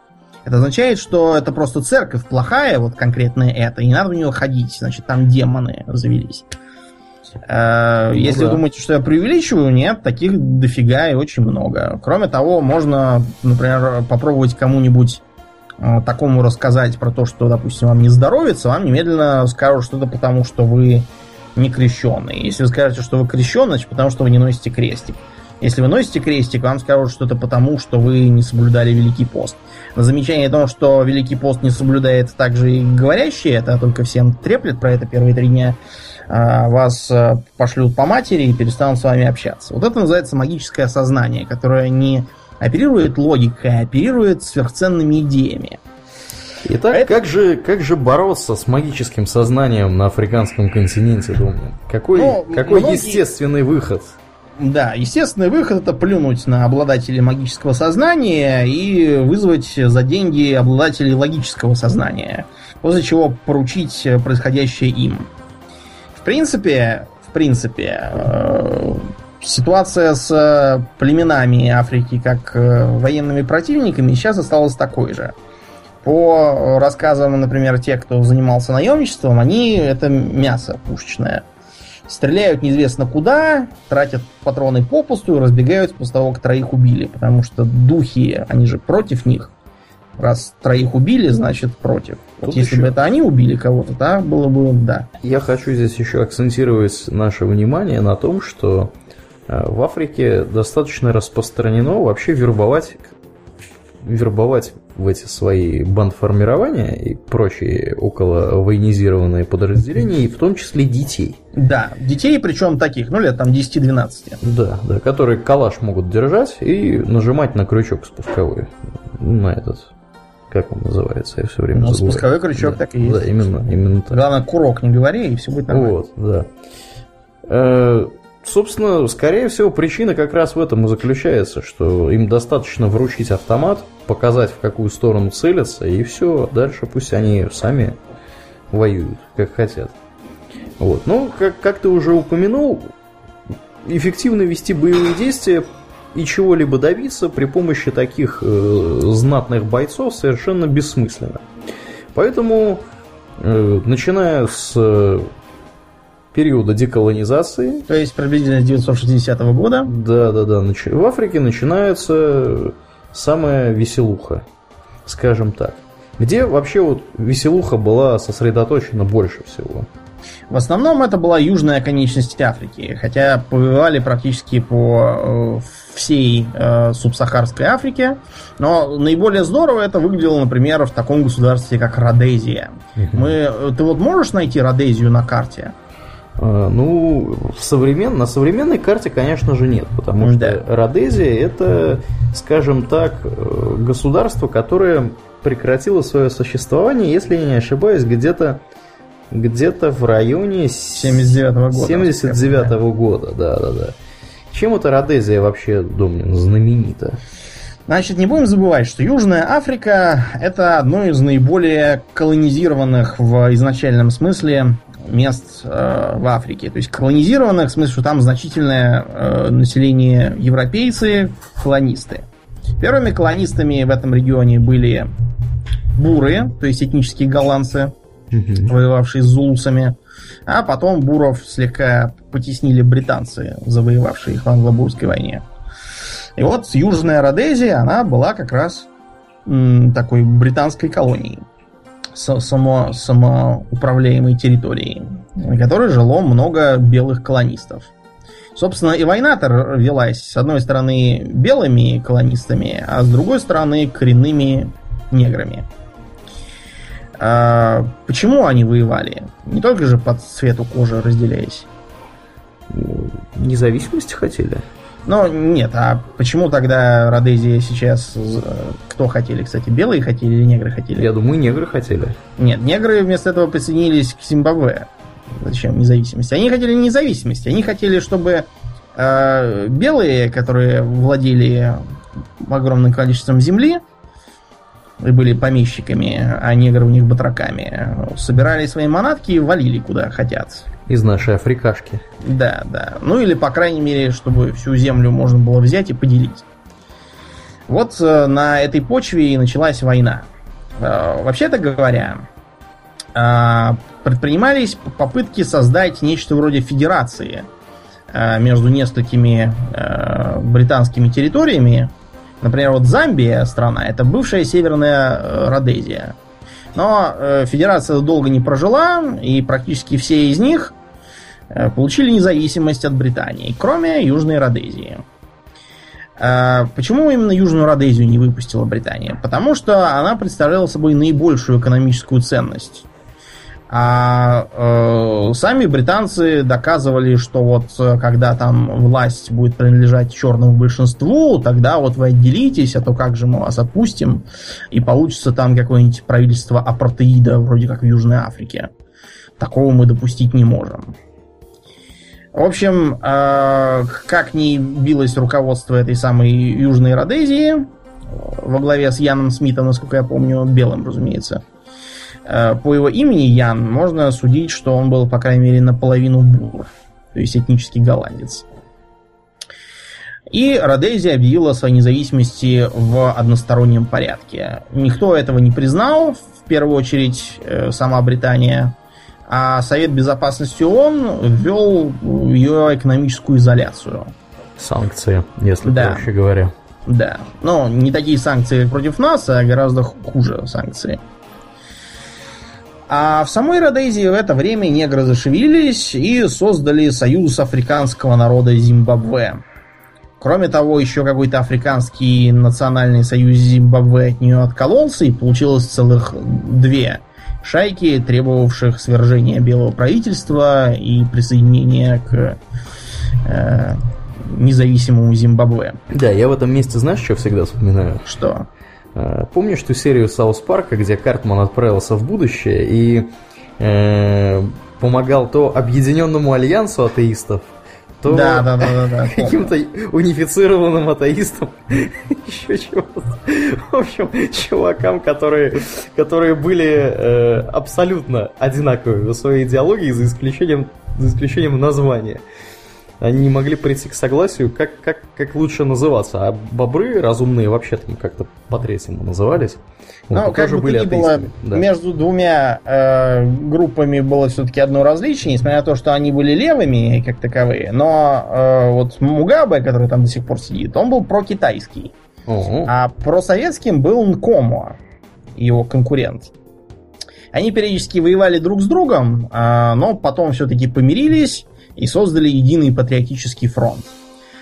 Это 0.45 0.58
означает, 0.58 0.97
что 0.99 1.38
это 1.38 1.51
просто 1.51 1.82
церковь 1.82 2.25
плохая, 2.25 2.79
вот 2.79 2.95
конкретно 2.95 3.43
это, 3.43 3.82
и 3.82 3.88
не 3.88 3.93
надо 3.93 4.10
в 4.10 4.13
нее 4.13 4.32
ходить, 4.32 4.77
значит, 4.79 5.05
там 5.05 5.27
демоны 5.27 5.84
завелись. 5.88 6.43
Э, 7.48 8.10
ну, 8.10 8.15
Если 8.15 8.42
да. 8.42 8.46
вы 8.46 8.52
думаете, 8.52 8.82
что 8.82 8.94
я 8.94 9.00
преувеличиваю, 9.00 9.72
нет, 9.72 10.04
таких 10.04 10.34
дофига 10.60 11.10
и 11.10 11.13
очень 11.13 11.44
много. 11.44 12.00
Кроме 12.04 12.28
того, 12.28 12.62
можно, 12.62 13.22
например, 13.44 14.04
попробовать 14.08 14.56
кому-нибудь 14.56 15.22
э, 15.78 16.02
такому 16.06 16.42
рассказать 16.42 16.98
про 16.98 17.12
то, 17.12 17.26
что, 17.26 17.48
допустим, 17.48 17.88
вам 17.88 18.02
не 18.02 18.10
здоровится, 18.10 18.70
вам 18.70 18.86
немедленно 18.86 19.46
скажут 19.48 19.86
что-то 19.86 20.08
потому, 20.08 20.44
что 20.44 20.65
вы 20.65 21.04
не 21.56 21.70
крещенный. 21.70 22.39
Если 22.39 22.63
вы 22.63 22.70
скажете, 22.70 23.02
что 23.02 23.18
вы 23.18 23.28
крещеный, 23.28 23.70
значит 23.70 23.88
потому, 23.88 24.10
что 24.10 24.24
вы 24.24 24.30
не 24.30 24.38
носите 24.38 24.70
крестик. 24.70 25.15
Если 25.62 25.82
вы 25.82 25.89
носите 25.89 26.22
крестик, 26.22 26.63
вам 26.63 26.80
скажут 26.80 27.12
что-то 27.12 27.36
потому, 27.36 27.80
что 27.80 28.00
вы 28.00 28.30
не 28.30 28.42
соблюдали 28.42 28.92
Великий 28.92 29.26
пост. 29.26 29.58
На 29.96 30.04
замечание 30.04 30.48
о 30.48 30.52
том, 30.52 30.68
что 30.68 31.04
Великий 31.04 31.36
пост 31.36 31.62
не 31.63 31.70
соблюдает 31.70 32.34
также 32.34 32.72
и 32.72 32.96
говорящие, 32.96 33.56
это 33.56 33.78
только 33.78 34.06
всем 34.06 34.34
треплет 34.34 34.80
про 34.80 34.94
это 34.94 35.06
первые 35.06 35.36
три 35.36 35.48
дня, 35.48 35.76
вас 36.30 37.10
а, 37.10 37.42
пошлют 37.58 37.96
по 37.96 38.06
матери 38.06 38.44
и 38.44 38.54
перестанут 38.54 39.00
с 39.00 39.04
вами 39.04 39.26
общаться. 39.26 39.74
Вот 39.74 39.84
это 39.84 40.00
называется 40.00 40.36
магическое 40.36 40.88
сознание, 40.88 41.46
которое 41.46 41.89
не 41.89 42.24
оперирует 42.60 43.18
логикой, 43.18 43.80
а 43.80 43.82
оперирует 43.82 44.44
сверхценными 44.44 45.22
идеями. 45.22 45.80
Итак, 46.65 46.98
а 47.02 47.06
как, 47.06 47.26
же, 47.26 47.56
как 47.56 47.82
же 47.82 47.96
бороться 47.96 48.56
с 48.56 48.68
магическим 48.68 49.26
сознанием 49.26 49.98
на 49.98 50.08
африканском 50.08 50.70
континенте, 50.70 51.34
думаю? 51.34 51.74
Какой, 51.89 52.20
ну, 52.20 52.46
какой 52.54 52.82
многие... 52.82 52.96
естественный 52.96 53.63
выход? 53.63 54.04
Да, 54.60 54.94
естественный 54.94 55.50
выход 55.50 55.84
это 55.84 55.94
плюнуть 55.94 56.46
на 56.46 56.65
обладателей 56.65 57.22
магического 57.22 57.72
сознания 57.72 58.65
и 58.65 59.15
вызвать 59.15 59.74
за 59.74 60.04
деньги 60.04 60.52
обладателей 60.52 61.13
логического 61.13 61.76
сознания, 61.76 62.46
после 62.82 63.02
чего 63.02 63.34
поручить 63.46 64.06
происходящее 64.24 64.89
им. 64.89 65.18
В 66.19 66.21
принципе, 66.21 67.08
в 67.25 67.32
принципе, 67.32 68.12
э, 68.12 68.93
ситуация 69.41 70.15
с 70.15 70.86
племенами 70.97 71.69
Африки 71.69 72.21
как 72.21 72.55
э, 72.55 72.86
военными 72.97 73.41
противниками 73.41 74.13
сейчас 74.13 74.38
осталась 74.38 74.75
такой 74.75 75.13
же. 75.13 75.34
По 76.03 76.77
рассказам, 76.79 77.39
например, 77.39 77.79
тех, 77.79 78.01
кто 78.03 78.21
занимался 78.21 78.73
наемничеством, 78.73 79.39
они 79.39 79.77
это 79.77 80.10
мясо 80.10 80.77
пушечное. 80.88 81.43
Стреляют 82.08 82.63
неизвестно 82.63 83.05
куда, 83.05 83.67
тратят 83.88 84.21
патроны 84.43 84.84
попусту 84.84 85.38
и 85.38 85.39
разбегаются 85.39 85.95
после 85.95 86.13
того, 86.13 86.34
как 86.34 86.41
троих 86.41 86.73
убили. 86.73 87.05
Потому 87.05 87.43
что 87.43 87.63
духи, 87.63 88.43
они 88.49 88.65
же 88.65 88.77
против 88.77 89.25
них. 89.25 89.51
Раз 90.19 90.53
троих 90.62 90.93
убили, 90.95 91.29
значит 91.29 91.75
против. 91.77 92.17
вот 92.41 92.55
если 92.55 92.75
еще... 92.75 92.82
бы 92.82 92.89
это 92.89 93.03
они 93.03 93.21
убили 93.21 93.55
кого-то, 93.55 93.93
да, 93.93 94.19
было 94.19 94.47
бы 94.47 94.73
да. 94.73 95.08
Я 95.23 95.39
хочу 95.39 95.71
здесь 95.71 95.95
еще 95.95 96.21
акцентировать 96.21 97.05
наше 97.08 97.45
внимание 97.45 98.01
на 98.01 98.15
том, 98.15 98.41
что 98.41 98.91
э, 99.47 99.63
в 99.65 99.82
Африке 99.82 100.43
достаточно 100.43 101.13
распространено 101.13 102.01
вообще 102.01 102.34
вербовать 102.34 102.97
вербовать 104.03 104.73
в 104.95 105.08
эти 105.08 105.25
свои 105.25 105.84
бандформирования 105.84 106.91
и 106.91 107.15
прочие 107.15 107.95
около 107.95 108.62
военизированные 108.62 109.45
подразделения, 109.45 110.25
и 110.25 110.27
в 110.27 110.38
том 110.38 110.55
числе 110.55 110.86
детей. 110.86 111.38
Да, 111.53 111.91
детей, 111.99 112.39
причем 112.39 112.77
таких, 112.77 113.10
ну 113.10 113.19
лет 113.19 113.38
там 113.38 113.49
10-12. 113.49 114.38
Да, 114.41 114.79
да, 114.84 114.99
которые 114.99 115.38
калаш 115.38 115.82
могут 115.82 116.10
держать 116.10 116.58
и 116.60 116.97
нажимать 116.97 117.55
на 117.55 117.65
крючок 117.65 118.05
спусковой. 118.05 118.67
На 119.19 119.53
этот, 119.53 119.88
как 120.50 120.72
он 120.72 120.82
называется, 120.84 121.42
я 121.42 121.48
все 121.48 121.62
время 121.62 121.82
ну, 121.82 121.88
забываю. 121.88 122.12
спусковой 122.12 122.40
крючок 122.40 122.72
да, 122.72 122.78
так 122.86 122.96
и 122.96 123.02
есть. 123.02 123.14
Да, 123.14 123.26
именно, 123.26 123.72
именно 123.72 124.02
так. 124.02 124.18
Главное, 124.18 124.42
курок 124.42 124.84
не 124.84 124.90
говори, 124.90 125.34
и 125.34 125.36
все 125.36 125.52
будет 125.52 125.68
нормально. 125.68 125.92
Вот, 125.92 126.12
да. 126.16 126.46
Э, 127.44 128.08
собственно, 128.44 129.08
скорее 129.08 129.48
всего, 129.48 129.70
причина 129.70 130.16
как 130.16 130.34
раз 130.34 130.56
в 130.56 130.60
этом 130.60 130.86
и 130.86 130.88
заключается, 130.88 131.62
что 131.62 132.12
им 132.12 132.28
достаточно 132.28 132.88
вручить 132.88 133.32
автомат, 133.32 133.80
показать, 134.08 134.52
в 134.52 134.60
какую 134.60 134.90
сторону 134.90 135.30
целятся, 135.30 135.86
и 135.86 136.04
все, 136.04 136.50
дальше 136.52 136.86
пусть 136.86 137.14
они 137.14 137.48
сами 137.52 137.96
воюют, 138.72 139.18
как 139.36 139.54
хотят. 139.54 139.92
Вот. 140.80 141.04
Ну, 141.06 141.32
как, 141.38 141.60
как 141.60 141.80
ты 141.80 141.90
уже 141.90 142.14
упомянул, 142.14 142.82
эффективно 143.88 144.44
вести 144.44 144.74
боевые 144.74 145.14
действия 145.14 145.64
и 146.15 146.26
чего-либо 146.26 146.78
добиться 146.78 147.30
при 147.30 147.45
помощи 147.45 147.91
таких 147.91 148.39
э, 148.41 149.00
знатных 149.04 149.65
бойцов 149.65 150.15
совершенно 150.15 150.65
бессмысленно. 150.65 151.41
Поэтому, 152.15 152.80
э, 153.39 153.82
начиная 153.86 154.48
с 154.48 154.76
периода 156.34 156.74
деколонизации. 156.74 157.82
То 157.82 157.95
есть 157.95 158.13
приблизительно 158.13 158.62
с 158.62 158.63
960 158.63 159.39
года. 159.54 159.86
Да, 159.86 160.32
да, 160.32 160.45
да. 160.45 160.62
В 160.62 161.06
Африке 161.06 161.39
начинается 161.39 162.74
самая 163.12 163.72
веселуха, 163.72 164.43
скажем 165.06 165.52
так. 165.52 165.74
Где 166.19 166.45
вообще 166.45 166.82
вот 166.82 167.02
веселуха 167.17 167.78
была 167.78 168.19
сосредоточена 168.19 169.06
больше 169.06 169.43
всего? 169.45 169.86
В 170.49 170.55
основном 170.55 171.03
это 171.03 171.17
была 171.17 171.38
южная 171.39 171.82
конечность 171.82 172.39
Африки, 172.41 172.97
хотя 172.99 173.43
повивали 173.49 173.99
практически 173.99 174.60
по 174.60 175.60
э, 175.60 175.60
всей 175.93 176.47
э, 176.53 176.93
субсахарской 176.93 177.65
Африке. 177.65 178.17
Но 178.58 178.97
наиболее 178.97 179.43
здорово 179.43 179.82
это 179.82 179.99
выглядело, 179.99 180.39
например, 180.39 180.86
в 180.86 180.91
таком 180.91 181.23
государстве, 181.23 181.77
как 181.77 181.97
Родезия. 181.97 182.71
Мы, 182.95 183.29
э, 183.29 183.71
ты 183.77 183.84
вот 183.84 183.99
можешь 183.99 184.34
найти 184.34 184.62
Родезию 184.62 185.12
на 185.12 185.25
карте? 185.25 185.73
А, 186.41 186.69
ну, 186.69 187.36
в 187.58 187.63
современ... 187.63 188.17
на 188.17 188.25
современной 188.25 188.77
карте, 188.77 189.10
конечно 189.10 189.55
же, 189.55 189.67
нет, 189.67 189.88
потому 189.95 190.32
да. 190.34 190.51
что 190.51 190.75
Родезия 190.75 191.45
это, 191.45 191.99
скажем 192.34 192.84
так, 192.84 193.15
э, 193.23 193.75
государство, 193.79 194.47
которое 194.47 195.12
прекратило 195.43 196.01
свое 196.01 196.29
существование, 196.29 197.12
если 197.12 197.36
я 197.36 197.45
не 197.45 197.55
ошибаюсь, 197.55 198.03
где-то 198.03 198.60
где-то 199.32 199.92
в 199.92 200.04
районе 200.06 200.68
79 200.68 201.54
-го 201.54 201.72
года. 201.72 201.88
79 201.88 202.72
-го 202.72 202.94
года, 202.94 203.32
да, 203.38 203.60
да, 203.60 203.72
да. 203.72 203.88
Чем 204.52 204.76
эта 204.76 204.89
Родезия 204.92 205.42
вообще, 205.42 205.82
думаю, 205.82 206.36
знаменита? 206.36 207.13
Значит, 207.86 208.18
не 208.18 208.28
будем 208.28 208.46
забывать, 208.46 208.86
что 208.88 209.02
Южная 209.02 209.52
Африка 209.52 210.26
это 210.39 210.78
одно 210.78 211.06
из 211.06 211.20
наиболее 211.22 212.04
колонизированных 212.13 213.18
в 213.18 213.54
изначальном 213.54 214.12
смысле 214.12 214.76
мест 215.08 215.62
э, 215.63 216.13
в 216.18 216.28
Африке. 216.28 216.70
То 216.70 216.78
есть 216.78 216.89
колонизированных, 216.89 217.70
в 217.70 217.72
смысле, 217.72 217.92
что 217.92 218.04
там 218.04 218.22
значительное 218.22 219.04
э, 219.08 219.50
население 219.50 220.36
европейцы, 220.38 221.32
колонисты. 221.63 222.22
Первыми 222.80 223.10
колонистами 223.10 223.84
в 223.84 223.89
этом 223.89 224.13
регионе 224.13 224.60
были 224.60 225.08
буры, 225.98 226.52
то 226.60 226.68
есть 226.68 226.84
этнические 226.84 227.28
голландцы, 227.28 227.92
угу. 228.32 228.74
воевавшие 228.74 229.22
с 229.22 229.28
зулусами. 229.28 229.96
А 230.46 230.63
потом 230.63 231.02
буров 231.02 231.44
слегка 231.46 232.13
потеснили 232.32 232.82
британцы, 232.82 233.56
завоевавшие 233.65 234.36
их 234.36 234.46
в 234.46 234.50
англобурской 234.50 235.08
войне. 235.08 235.42
И 236.36 236.44
вот 236.44 236.68
Южная 236.74 237.22
Родезия, 237.22 237.80
она 237.80 238.04
была 238.04 238.34
как 238.34 238.52
раз 238.52 238.88
такой 239.46 240.24
британской 240.24 240.89
колонией 240.89 241.39
само, 242.13 242.94
самоуправляемой 242.94 244.36
территории, 244.36 245.02
на 245.36 245.58
которой 245.58 245.89
жило 245.89 246.22
много 246.22 246.78
белых 246.78 247.24
колонистов. 247.24 247.84
Собственно, 248.56 248.92
и 248.92 249.04
война-то 249.04 249.48
велась, 249.78 250.22
с 250.22 250.36
одной 250.36 250.60
стороны, 250.60 251.24
белыми 251.26 252.00
колонистами, 252.00 252.84
а 252.86 253.04
с 253.04 253.10
другой 253.10 253.39
стороны, 253.39 253.88
коренными 253.88 254.70
неграми. 255.12 255.63
А 257.19 257.86
почему 258.08 258.45
они 258.45 258.63
воевали? 258.63 259.23
Не 259.45 259.62
только 259.62 259.86
же 259.86 259.97
по 259.97 260.15
цвету 260.15 260.63
кожи 260.63 261.01
разделяясь. 261.01 261.65
Независимости 263.36 264.13
хотели? 264.13 264.57
Ну, 265.05 265.28
нет, 265.28 265.72
а 265.74 266.03
почему 266.17 266.49
тогда 266.49 267.09
Родезия 267.09 267.59
сейчас... 267.61 268.13
Э, 268.15 268.72
кто 268.89 269.07
хотели, 269.07 269.43
кстати, 269.43 269.70
белые 269.70 270.01
хотели 270.01 270.36
или 270.36 270.43
негры 270.43 270.72
хотели? 270.72 271.01
Я 271.01 271.13
думаю, 271.13 271.39
негры 271.39 271.65
хотели. 271.65 272.15
Нет, 272.38 272.61
негры 272.61 273.01
вместо 273.01 273.32
этого 273.32 273.47
присоединились 273.47 274.13
к 274.13 274.22
Зимбабве. 274.22 274.88
Зачем 275.43 275.80
независимости? 275.80 276.34
Они 276.34 276.49
хотели 276.49 276.74
независимости. 276.74 277.49
Они 277.49 277.63
хотели, 277.63 277.99
чтобы 277.99 278.43
э, 278.95 279.67
белые, 279.67 280.30
которые 280.30 280.84
владели 280.84 281.74
огромным 282.49 282.93
количеством 282.93 283.39
земли, 283.39 283.80
были 285.00 285.34
помещиками, 285.34 286.20
а 286.41 286.54
негры 286.54 286.86
у 286.86 286.89
них 286.89 287.06
батраками, 287.06 287.95
собирали 288.18 288.66
свои 288.66 288.88
манатки 288.88 289.32
и 289.32 289.39
валили 289.39 289.80
куда 289.80 290.10
хотят. 290.10 290.66
Из 290.88 291.04
нашей 291.04 291.36
Африкашки. 291.36 292.02
Да, 292.26 292.64
да. 292.66 292.97
Ну 293.02 293.20
или, 293.20 293.34
по 293.34 293.50
крайней 293.52 293.82
мере, 293.82 294.12
чтобы 294.12 294.52
всю 294.54 294.76
землю 294.76 295.12
можно 295.12 295.38
было 295.38 295.60
взять 295.60 295.89
и 295.89 295.93
поделить. 295.93 296.43
Вот 297.70 297.95
э, 298.02 298.26
на 298.26 298.60
этой 298.62 298.82
почве 298.82 299.34
и 299.34 299.38
началась 299.38 299.84
война. 299.84 300.24
Э, 300.80 301.22
вообще-то 301.24 301.60
говоря, 301.60 302.18
э, 303.14 303.70
предпринимались 304.04 304.76
попытки 304.97 305.43
создать 305.43 306.02
нечто 306.02 306.36
вроде 306.36 306.62
федерации 306.62 307.43
между 308.39 308.70
несколькими 308.70 309.54
британскими 310.41 311.10
территориями. 311.10 311.91
Например, 312.42 312.72
вот 312.72 312.86
Замбия 312.86 313.44
страна, 313.46 313.86
это 313.86 314.04
бывшая 314.04 314.44
Северная 314.46 315.50
Родезия. 315.50 316.16
Но 316.76 317.16
федерация 317.46 318.00
долго 318.00 318.30
не 318.30 318.40
прожила, 318.40 319.04
и 319.22 319.42
практически 319.42 319.98
все 319.98 320.30
из 320.30 320.40
них 320.40 320.74
получили 321.76 322.12
независимость 322.12 322.86
от 322.86 322.94
Британии, 322.94 323.56
кроме 323.58 324.06
Южной 324.06 324.38
Родезии. 324.38 324.98
Почему 326.76 327.10
именно 327.10 327.32
Южную 327.32 327.66
Родезию 327.66 328.08
не 328.08 328.20
выпустила 328.20 328.66
Британия? 328.66 329.18
Потому 329.22 329.56
что 329.56 329.98
она 329.98 330.16
представляла 330.16 330.68
собой 330.68 330.94
наибольшую 330.94 331.60
экономическую 331.60 332.22
ценность. 332.22 332.84
А 333.72 334.47
э, 334.51 335.34
сами 335.36 335.67
британцы 335.67 336.41
доказывали, 336.41 337.17
что 337.17 337.43
вот 337.43 337.65
э, 337.78 337.99
когда 337.99 338.34
там 338.34 338.88
власть 338.88 339.32
будет 339.32 339.55
принадлежать 339.55 340.11
черному 340.11 340.53
большинству, 340.53 341.38
тогда 341.38 341.78
вот 341.78 341.95
вы 341.95 342.07
отделитесь, 342.07 342.76
а 342.76 342.82
то 342.82 342.95
как 342.95 343.15
же 343.15 343.28
мы 343.28 343.41
вас 343.41 343.59
отпустим, 343.59 344.24
и 344.72 344.80
получится 344.80 345.32
там 345.34 345.55
какое-нибудь 345.55 346.01
правительство 346.03 346.59
апартеида, 346.59 347.38
вроде 347.38 347.67
как 347.67 347.84
в 347.84 347.86
Южной 347.86 348.17
Африке. 348.17 348.70
Такого 349.38 349.72
мы 349.72 349.86
допустить 349.86 350.34
не 350.34 350.45
можем. 350.45 350.95
В 352.34 352.41
общем, 352.41 352.95
э, 352.95 353.84
как 354.07 354.34
ни 354.34 354.57
билось 354.57 355.15
руководство 355.15 355.76
этой 355.76 355.95
самой 355.95 356.32
Южной 356.32 356.95
Родезии, 356.95 357.67
во 358.41 358.59
главе 358.59 358.91
с 358.91 358.99
Яном 358.99 359.30
Смитом, 359.30 359.67
насколько 359.67 359.97
я 359.97 360.03
помню, 360.03 360.43
белым, 360.45 360.88
разумеется, 360.88 361.43
по 362.63 362.75
его 362.75 362.89
имени 362.89 363.21
Ян 363.21 363.59
можно 363.71 364.11
судить, 364.11 364.51
что 364.51 364.75
он 364.75 364.89
был, 364.89 365.09
по 365.09 365.19
крайней 365.19 365.43
мере, 365.45 365.61
наполовину 365.61 366.21
бур, 366.21 366.65
то 367.13 367.19
есть 367.19 367.36
этнический 367.36 367.82
голландец. 367.82 368.45
И 370.32 370.59
Родезия 370.61 371.15
объявила 371.15 371.51
о 371.51 371.53
своей 371.55 371.73
независимости 371.73 372.69
в 372.71 373.11
одностороннем 373.11 373.86
порядке. 373.86 374.61
Никто 374.71 375.15
этого 375.15 375.39
не 375.39 375.49
признал, 375.49 376.13
в 376.13 376.47
первую 376.47 376.75
очередь 376.75 377.39
э, 377.43 377.71
сама 377.71 378.01
Британия, 378.01 378.75
а 379.27 379.61
Совет 379.61 379.91
Безопасности 379.91 380.63
ООН 380.63 381.19
ввел 381.36 381.91
ее 382.27 382.75
экономическую 382.75 383.39
изоляцию. 383.39 384.05
Санкции, 384.57 385.23
если 385.41 385.69
да. 385.69 385.91
проще 385.91 386.11
говоря. 386.11 386.51
Да. 386.86 387.17
Но 387.41 387.67
не 387.67 387.91
такие 387.91 388.17
санкции, 388.17 388.63
как 388.63 388.71
против 388.71 388.99
нас, 388.99 389.30
а 389.30 389.43
гораздо 389.43 389.84
хуже 389.84 390.45
санкции. 390.47 390.99
А 392.92 393.24
в 393.24 393.30
самой 393.30 393.60
Родезии 393.60 394.08
в 394.08 394.14
это 394.14 394.34
время 394.34 394.68
негры 394.68 395.04
зашевелились 395.04 395.94
и 395.94 396.28
создали 396.28 396.90
Союз 396.90 397.40
африканского 397.40 398.16
народа 398.16 398.56
Зимбабве. 398.56 399.44
Кроме 400.20 400.48
того, 400.50 400.80
еще 400.80 401.06
какой-то 401.06 401.40
африканский 401.40 402.32
национальный 402.32 403.04
союз 403.04 403.38
Зимбабве 403.38 404.08
от 404.08 404.22
нее 404.22 404.42
откололся, 404.42 405.06
и 405.06 405.12
получилось 405.12 405.68
целых 405.68 406.16
две 406.16 407.00
шайки, 407.44 408.04
требовавших 408.06 408.82
свержения 408.82 409.40
белого 409.40 409.72
правительства 409.72 410.74
и 410.74 411.06
присоединения 411.06 412.02
к 412.10 412.38
э, 413.28 413.76
независимому 414.36 415.14
Зимбабве. 415.14 415.76
Да, 415.90 416.10
я 416.10 416.28
в 416.28 416.32
этом 416.32 416.52
месте 416.52 416.80
знаешь, 416.80 417.04
что 417.04 417.16
всегда 417.16 417.46
вспоминаю? 417.46 418.02
Что? 418.06 418.48
Э, 418.96 419.26
помнишь 419.34 419.62
ту 419.64 419.74
серию 419.74 420.08
Саус 420.08 420.40
Парка, 420.40 420.76
где 420.76 420.98
Картман 420.98 421.40
отправился 421.40 421.96
в 421.96 422.04
будущее 422.04 422.66
и 422.68 423.08
э, 423.60 424.42
помогал 424.80 425.30
то 425.30 425.56
Объединенному 425.56 426.34
Альянсу 426.34 426.86
атеистов, 426.86 427.42
то 428.02 428.14
да, 428.14 428.42
да, 428.42 428.58
да, 428.58 428.68
да, 428.68 428.88
да, 428.88 429.08
каким-то 429.16 429.56
унифицированным 429.92 430.90
атеистам, 430.90 431.50
еще 431.70 432.58
чего-то. 432.58 433.04
В 433.72 433.76
общем, 433.76 434.10
чувакам, 434.32 435.00
которые, 435.00 435.60
которые 435.96 436.34
были 436.36 436.66
э, 436.66 437.40
абсолютно 437.42 438.32
одинаковыми 438.40 439.10
в 439.10 439.14
своей 439.14 439.46
идеологии, 439.46 439.92
за 439.92 440.06
исключением, 440.06 440.68
за 440.98 441.10
исключением 441.10 441.60
названия 441.60 442.22
они 443.00 443.20
не 443.20 443.30
могли 443.30 443.56
прийти 443.56 443.88
к 443.88 443.93
согласию, 443.93 444.50
как, 444.50 444.82
как, 444.82 444.97
как 445.16 445.34
лучше 445.34 445.64
называться. 445.64 446.28
А 446.28 446.32
бобры 446.52 447.02
разумные 447.02 447.47
вообще 447.47 447.78
там 447.78 447.95
как-то 447.95 448.28
по-третьему 448.50 449.04
назывались. 449.04 449.56
Вот, 450.10 450.26
ну, 450.26 450.32
как 450.34 450.50
бы 450.50 450.58
были 450.58 450.86
было, 450.86 451.22
да. 451.43 451.56
между 451.56 451.93
двумя 451.93 452.60
э, 452.66 453.26
группами 453.26 454.02
было 454.02 454.28
все-таки 454.28 454.60
одно 454.60 454.84
различие, 454.84 455.34
несмотря 455.34 455.60
на 455.60 455.64
то, 455.64 455.76
что 455.76 455.93
они 455.93 456.12
были 456.12 456.34
левыми 456.34 457.02
как 457.06 457.20
таковые. 457.20 457.72
Но 457.72 458.26
э, 458.30 458.72
вот 458.72 459.00
Мугабе, 459.00 459.62
который 459.62 459.88
там 459.88 460.04
до 460.04 460.10
сих 460.10 460.26
пор 460.26 460.39
сидит, 460.39 460.76
он 460.76 460.89
был 460.89 461.04
про-китайский. 461.04 461.93
Угу. 462.28 462.66
А 462.68 462.89
просоветским 462.89 463.82
был 463.82 464.04
Нкомо, 464.04 464.76
его 465.38 465.64
конкурент. 465.64 466.32
Они 467.32 467.52
периодически 467.52 468.00
воевали 468.00 468.39
друг 468.39 468.62
с 468.62 468.68
другом, 468.68 469.30
э, 469.32 469.74
но 469.76 469.93
потом 469.93 470.34
все-таки 470.34 470.68
помирились 470.68 471.45
и 471.76 471.88
создали 471.88 472.30
единый 472.30 472.74
патриотический 472.74 473.47
фронт. 473.47 473.86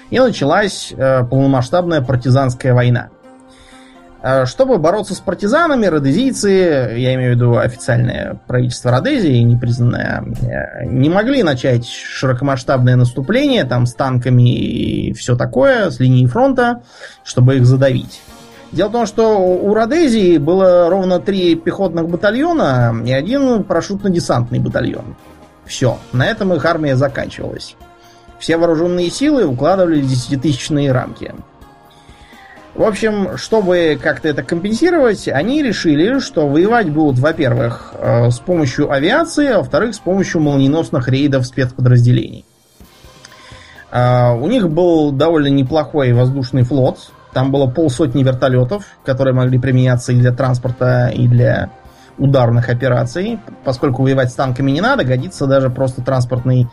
И 0.09 0.19
началась 0.19 0.93
э, 0.95 1.23
полномасштабная 1.25 2.01
партизанская 2.01 2.73
война. 2.73 3.09
Э, 4.21 4.45
чтобы 4.45 4.77
бороться 4.77 5.13
с 5.13 5.19
партизанами, 5.19 5.85
родезийцы, 5.85 6.49
я 6.97 7.13
имею 7.15 7.33
в 7.33 7.35
виду 7.35 7.57
официальное 7.57 8.39
правительство 8.47 8.91
Родезии, 8.91 9.41
непризнанное, 9.41 10.23
э, 10.41 10.85
не 10.85 11.09
могли 11.09 11.43
начать 11.43 11.87
широкомасштабное 11.87 12.95
наступление 12.95 13.63
там 13.63 13.85
с 13.85 13.93
танками 13.93 14.53
и 14.53 15.13
все 15.13 15.35
такое, 15.35 15.91
с 15.91 15.99
линии 15.99 16.25
фронта, 16.25 16.81
чтобы 17.23 17.57
их 17.57 17.65
задавить. 17.65 18.21
Дело 18.71 18.89
в 18.89 18.91
том, 18.91 19.05
что 19.05 19.37
у 19.39 19.73
Родезии 19.73 20.37
было 20.37 20.89
ровно 20.89 21.19
три 21.19 21.55
пехотных 21.55 22.09
батальона 22.09 22.93
и 23.05 23.11
один 23.11 23.63
парашютно-десантный 23.63 24.59
батальон. 24.59 25.15
Все, 25.67 25.99
на 26.13 26.25
этом 26.25 26.53
их 26.53 26.65
армия 26.65 26.95
заканчивалась. 26.95 27.75
Все 28.39 28.57
вооруженные 28.57 29.09
силы 29.09 29.45
укладывали 29.45 30.01
десятитысячные 30.01 30.91
рамки. 30.91 31.33
В 32.75 32.83
общем, 32.83 33.37
чтобы 33.37 33.99
как-то 34.01 34.27
это 34.27 34.43
компенсировать, 34.43 35.27
они 35.27 35.63
решили, 35.63 36.19
что 36.19 36.47
воевать 36.47 36.91
будут, 36.91 37.19
во-первых, 37.19 37.93
э, 37.95 38.29
с 38.29 38.37
помощью 38.37 38.91
авиации, 38.91 39.47
а 39.47 39.57
во-вторых, 39.57 39.95
с 39.95 39.99
помощью 39.99 40.41
молниеносных 40.41 41.07
рейдов 41.07 41.47
спецподразделений. 41.47 42.45
Э, 43.91 44.31
у 44.33 44.47
них 44.47 44.69
был 44.69 45.11
довольно 45.11 45.47
неплохой 45.47 46.13
воздушный 46.13 46.61
флот. 46.61 46.99
Там 47.33 47.51
было 47.51 47.65
полсотни 47.65 48.23
вертолетов, 48.23 48.83
которые 49.03 49.33
могли 49.33 49.57
применяться 49.57 50.11
и 50.11 50.15
для 50.15 50.31
транспорта, 50.31 51.07
и 51.07 51.27
для 51.27 51.71
ударных 52.17 52.69
операций, 52.69 53.39
поскольку 53.63 54.03
воевать 54.03 54.31
с 54.31 54.35
танками 54.35 54.71
не 54.71 54.81
надо, 54.81 55.03
годится 55.03 55.45
даже 55.45 55.69
просто 55.69 56.01
транспортный 56.01 56.67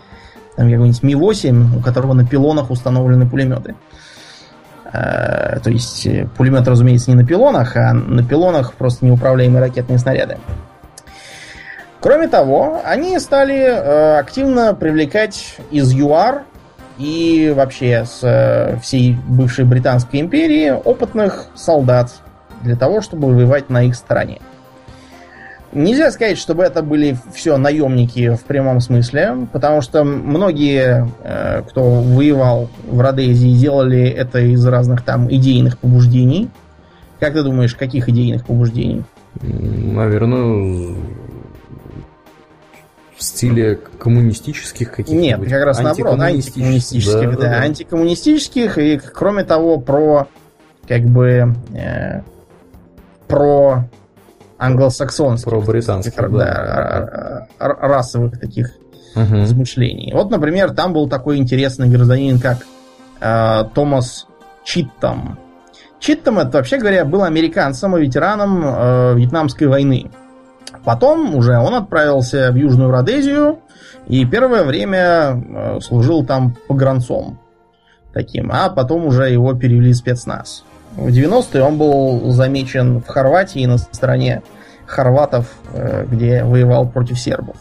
там 0.57 0.71
какой-нибудь 0.71 1.03
Ми-8, 1.03 1.79
у 1.79 1.81
которого 1.81 2.13
на 2.13 2.25
пилонах 2.25 2.71
установлены 2.71 3.29
пулеметы. 3.29 3.75
Э, 4.93 5.59
то 5.61 5.71
есть 5.71 6.07
э, 6.07 6.29
пулемет, 6.37 6.69
разумеется, 6.69 7.11
не 7.11 7.17
на 7.17 7.27
пилонах, 7.27 7.77
а 7.77 7.93
на 7.93 8.23
пилонах 8.23 8.75
просто 8.75 9.05
неуправляемые 9.05 9.61
ракетные 9.61 9.99
снаряды. 9.99 10.39
Кроме 12.01 12.29
того, 12.29 12.81
они 12.85 13.19
стали 13.19 13.57
э, 13.57 14.19
активно 14.19 14.75
привлекать 14.75 15.57
из 15.73 15.93
ЮАР 15.93 16.43
и 16.99 17.53
вообще 17.57 18.05
с 18.05 18.79
всей 18.83 19.19
бывшей 19.27 19.65
Британской 19.65 20.21
империи 20.21 20.71
опытных 20.71 21.47
солдат 21.57 22.13
для 22.63 22.77
того, 22.77 23.01
чтобы 23.01 23.35
воевать 23.35 23.69
на 23.71 23.83
их 23.83 23.97
стороне. 23.97 24.41
Нельзя 25.75 26.13
сказать, 26.13 26.39
чтобы 26.39 26.63
это 26.63 26.83
были 26.83 27.17
все 27.35 27.57
наемники 27.57 28.37
в 28.37 28.45
прямом 28.45 28.81
смысле, 28.81 29.49
потому 29.53 29.81
что 29.81 30.05
многие, 30.05 31.11
э, 31.23 31.63
кто 31.69 31.83
воевал 31.83 32.71
в 32.87 33.01
Родезии, 33.01 33.59
делали 33.59 34.07
это 34.09 34.39
из 34.39 34.65
разных 34.65 35.03
там 35.03 35.29
идейных 35.29 35.79
побуждений. 35.79 36.49
Как 37.19 37.33
ты 37.33 37.43
думаешь, 37.43 37.75
каких 37.75 38.09
идейных 38.09 38.47
побуждений? 38.47 39.03
Наверное, 39.43 40.95
в 43.17 43.23
стиле 43.23 43.77
коммунистических 43.99 44.91
каких-то. 44.91 45.15
Нет, 45.15 45.41
как 45.41 45.65
раз 45.65 45.81
наоборот, 45.81 46.21
антикоммунистических, 46.21 47.31
да, 47.31 47.37
да, 47.37 47.49
да, 47.49 47.61
антикоммунистических 47.63 48.79
и, 48.79 48.99
кроме 48.99 49.45
того, 49.45 49.79
про 49.79 50.29
как 50.87 51.03
бы 51.03 51.55
э, 51.75 52.21
про 53.27 53.85
англосаксонских. 54.67 55.51
Про 55.51 55.61
британских, 55.61 56.15
да, 56.17 56.29
да, 56.29 57.47
расовых 57.59 58.39
таких 58.39 58.71
угу. 59.15 59.43
измышлений. 59.45 60.13
Вот, 60.13 60.31
например, 60.31 60.73
там 60.73 60.93
был 60.93 61.09
такой 61.09 61.39
интересный 61.39 61.89
гражданин, 61.89 62.39
как 62.39 62.59
э, 63.21 63.65
Томас 63.75 64.27
Читтам. 64.65 65.39
Читтом 65.99 66.39
это, 66.39 66.59
вообще 66.59 66.79
говоря, 66.79 67.05
был 67.05 67.23
американцем 67.23 67.97
и 67.97 68.01
ветераном 68.03 68.63
э, 68.65 69.15
Вьетнамской 69.15 69.67
войны. 69.67 70.11
Потом 70.85 71.35
уже 71.35 71.57
он 71.57 71.75
отправился 71.75 72.53
в 72.53 72.57
Южную 72.57 72.91
Родезию 72.91 73.61
и 74.07 74.25
первое 74.27 74.65
время 74.65 74.99
э, 74.99 75.81
служил 75.81 76.25
там 76.25 76.55
погранцом 76.69 77.39
таким, 78.13 78.51
а 78.53 78.69
потом 78.69 79.07
уже 79.07 79.31
его 79.31 79.55
перевели 79.55 79.93
в 79.93 79.97
спецназ. 79.97 80.65
В 80.97 81.09
90-е 81.09 81.63
он 81.63 81.77
был 81.77 82.31
замечен 82.31 83.01
в 83.01 83.07
Хорватии 83.09 83.67
на 83.67 83.79
стороне 83.79 84.43
хорватов, 84.87 85.47
э, 85.73 86.07
где 86.09 86.45
воевал 86.45 86.87
против 86.89 87.19
сербов. 87.19 87.57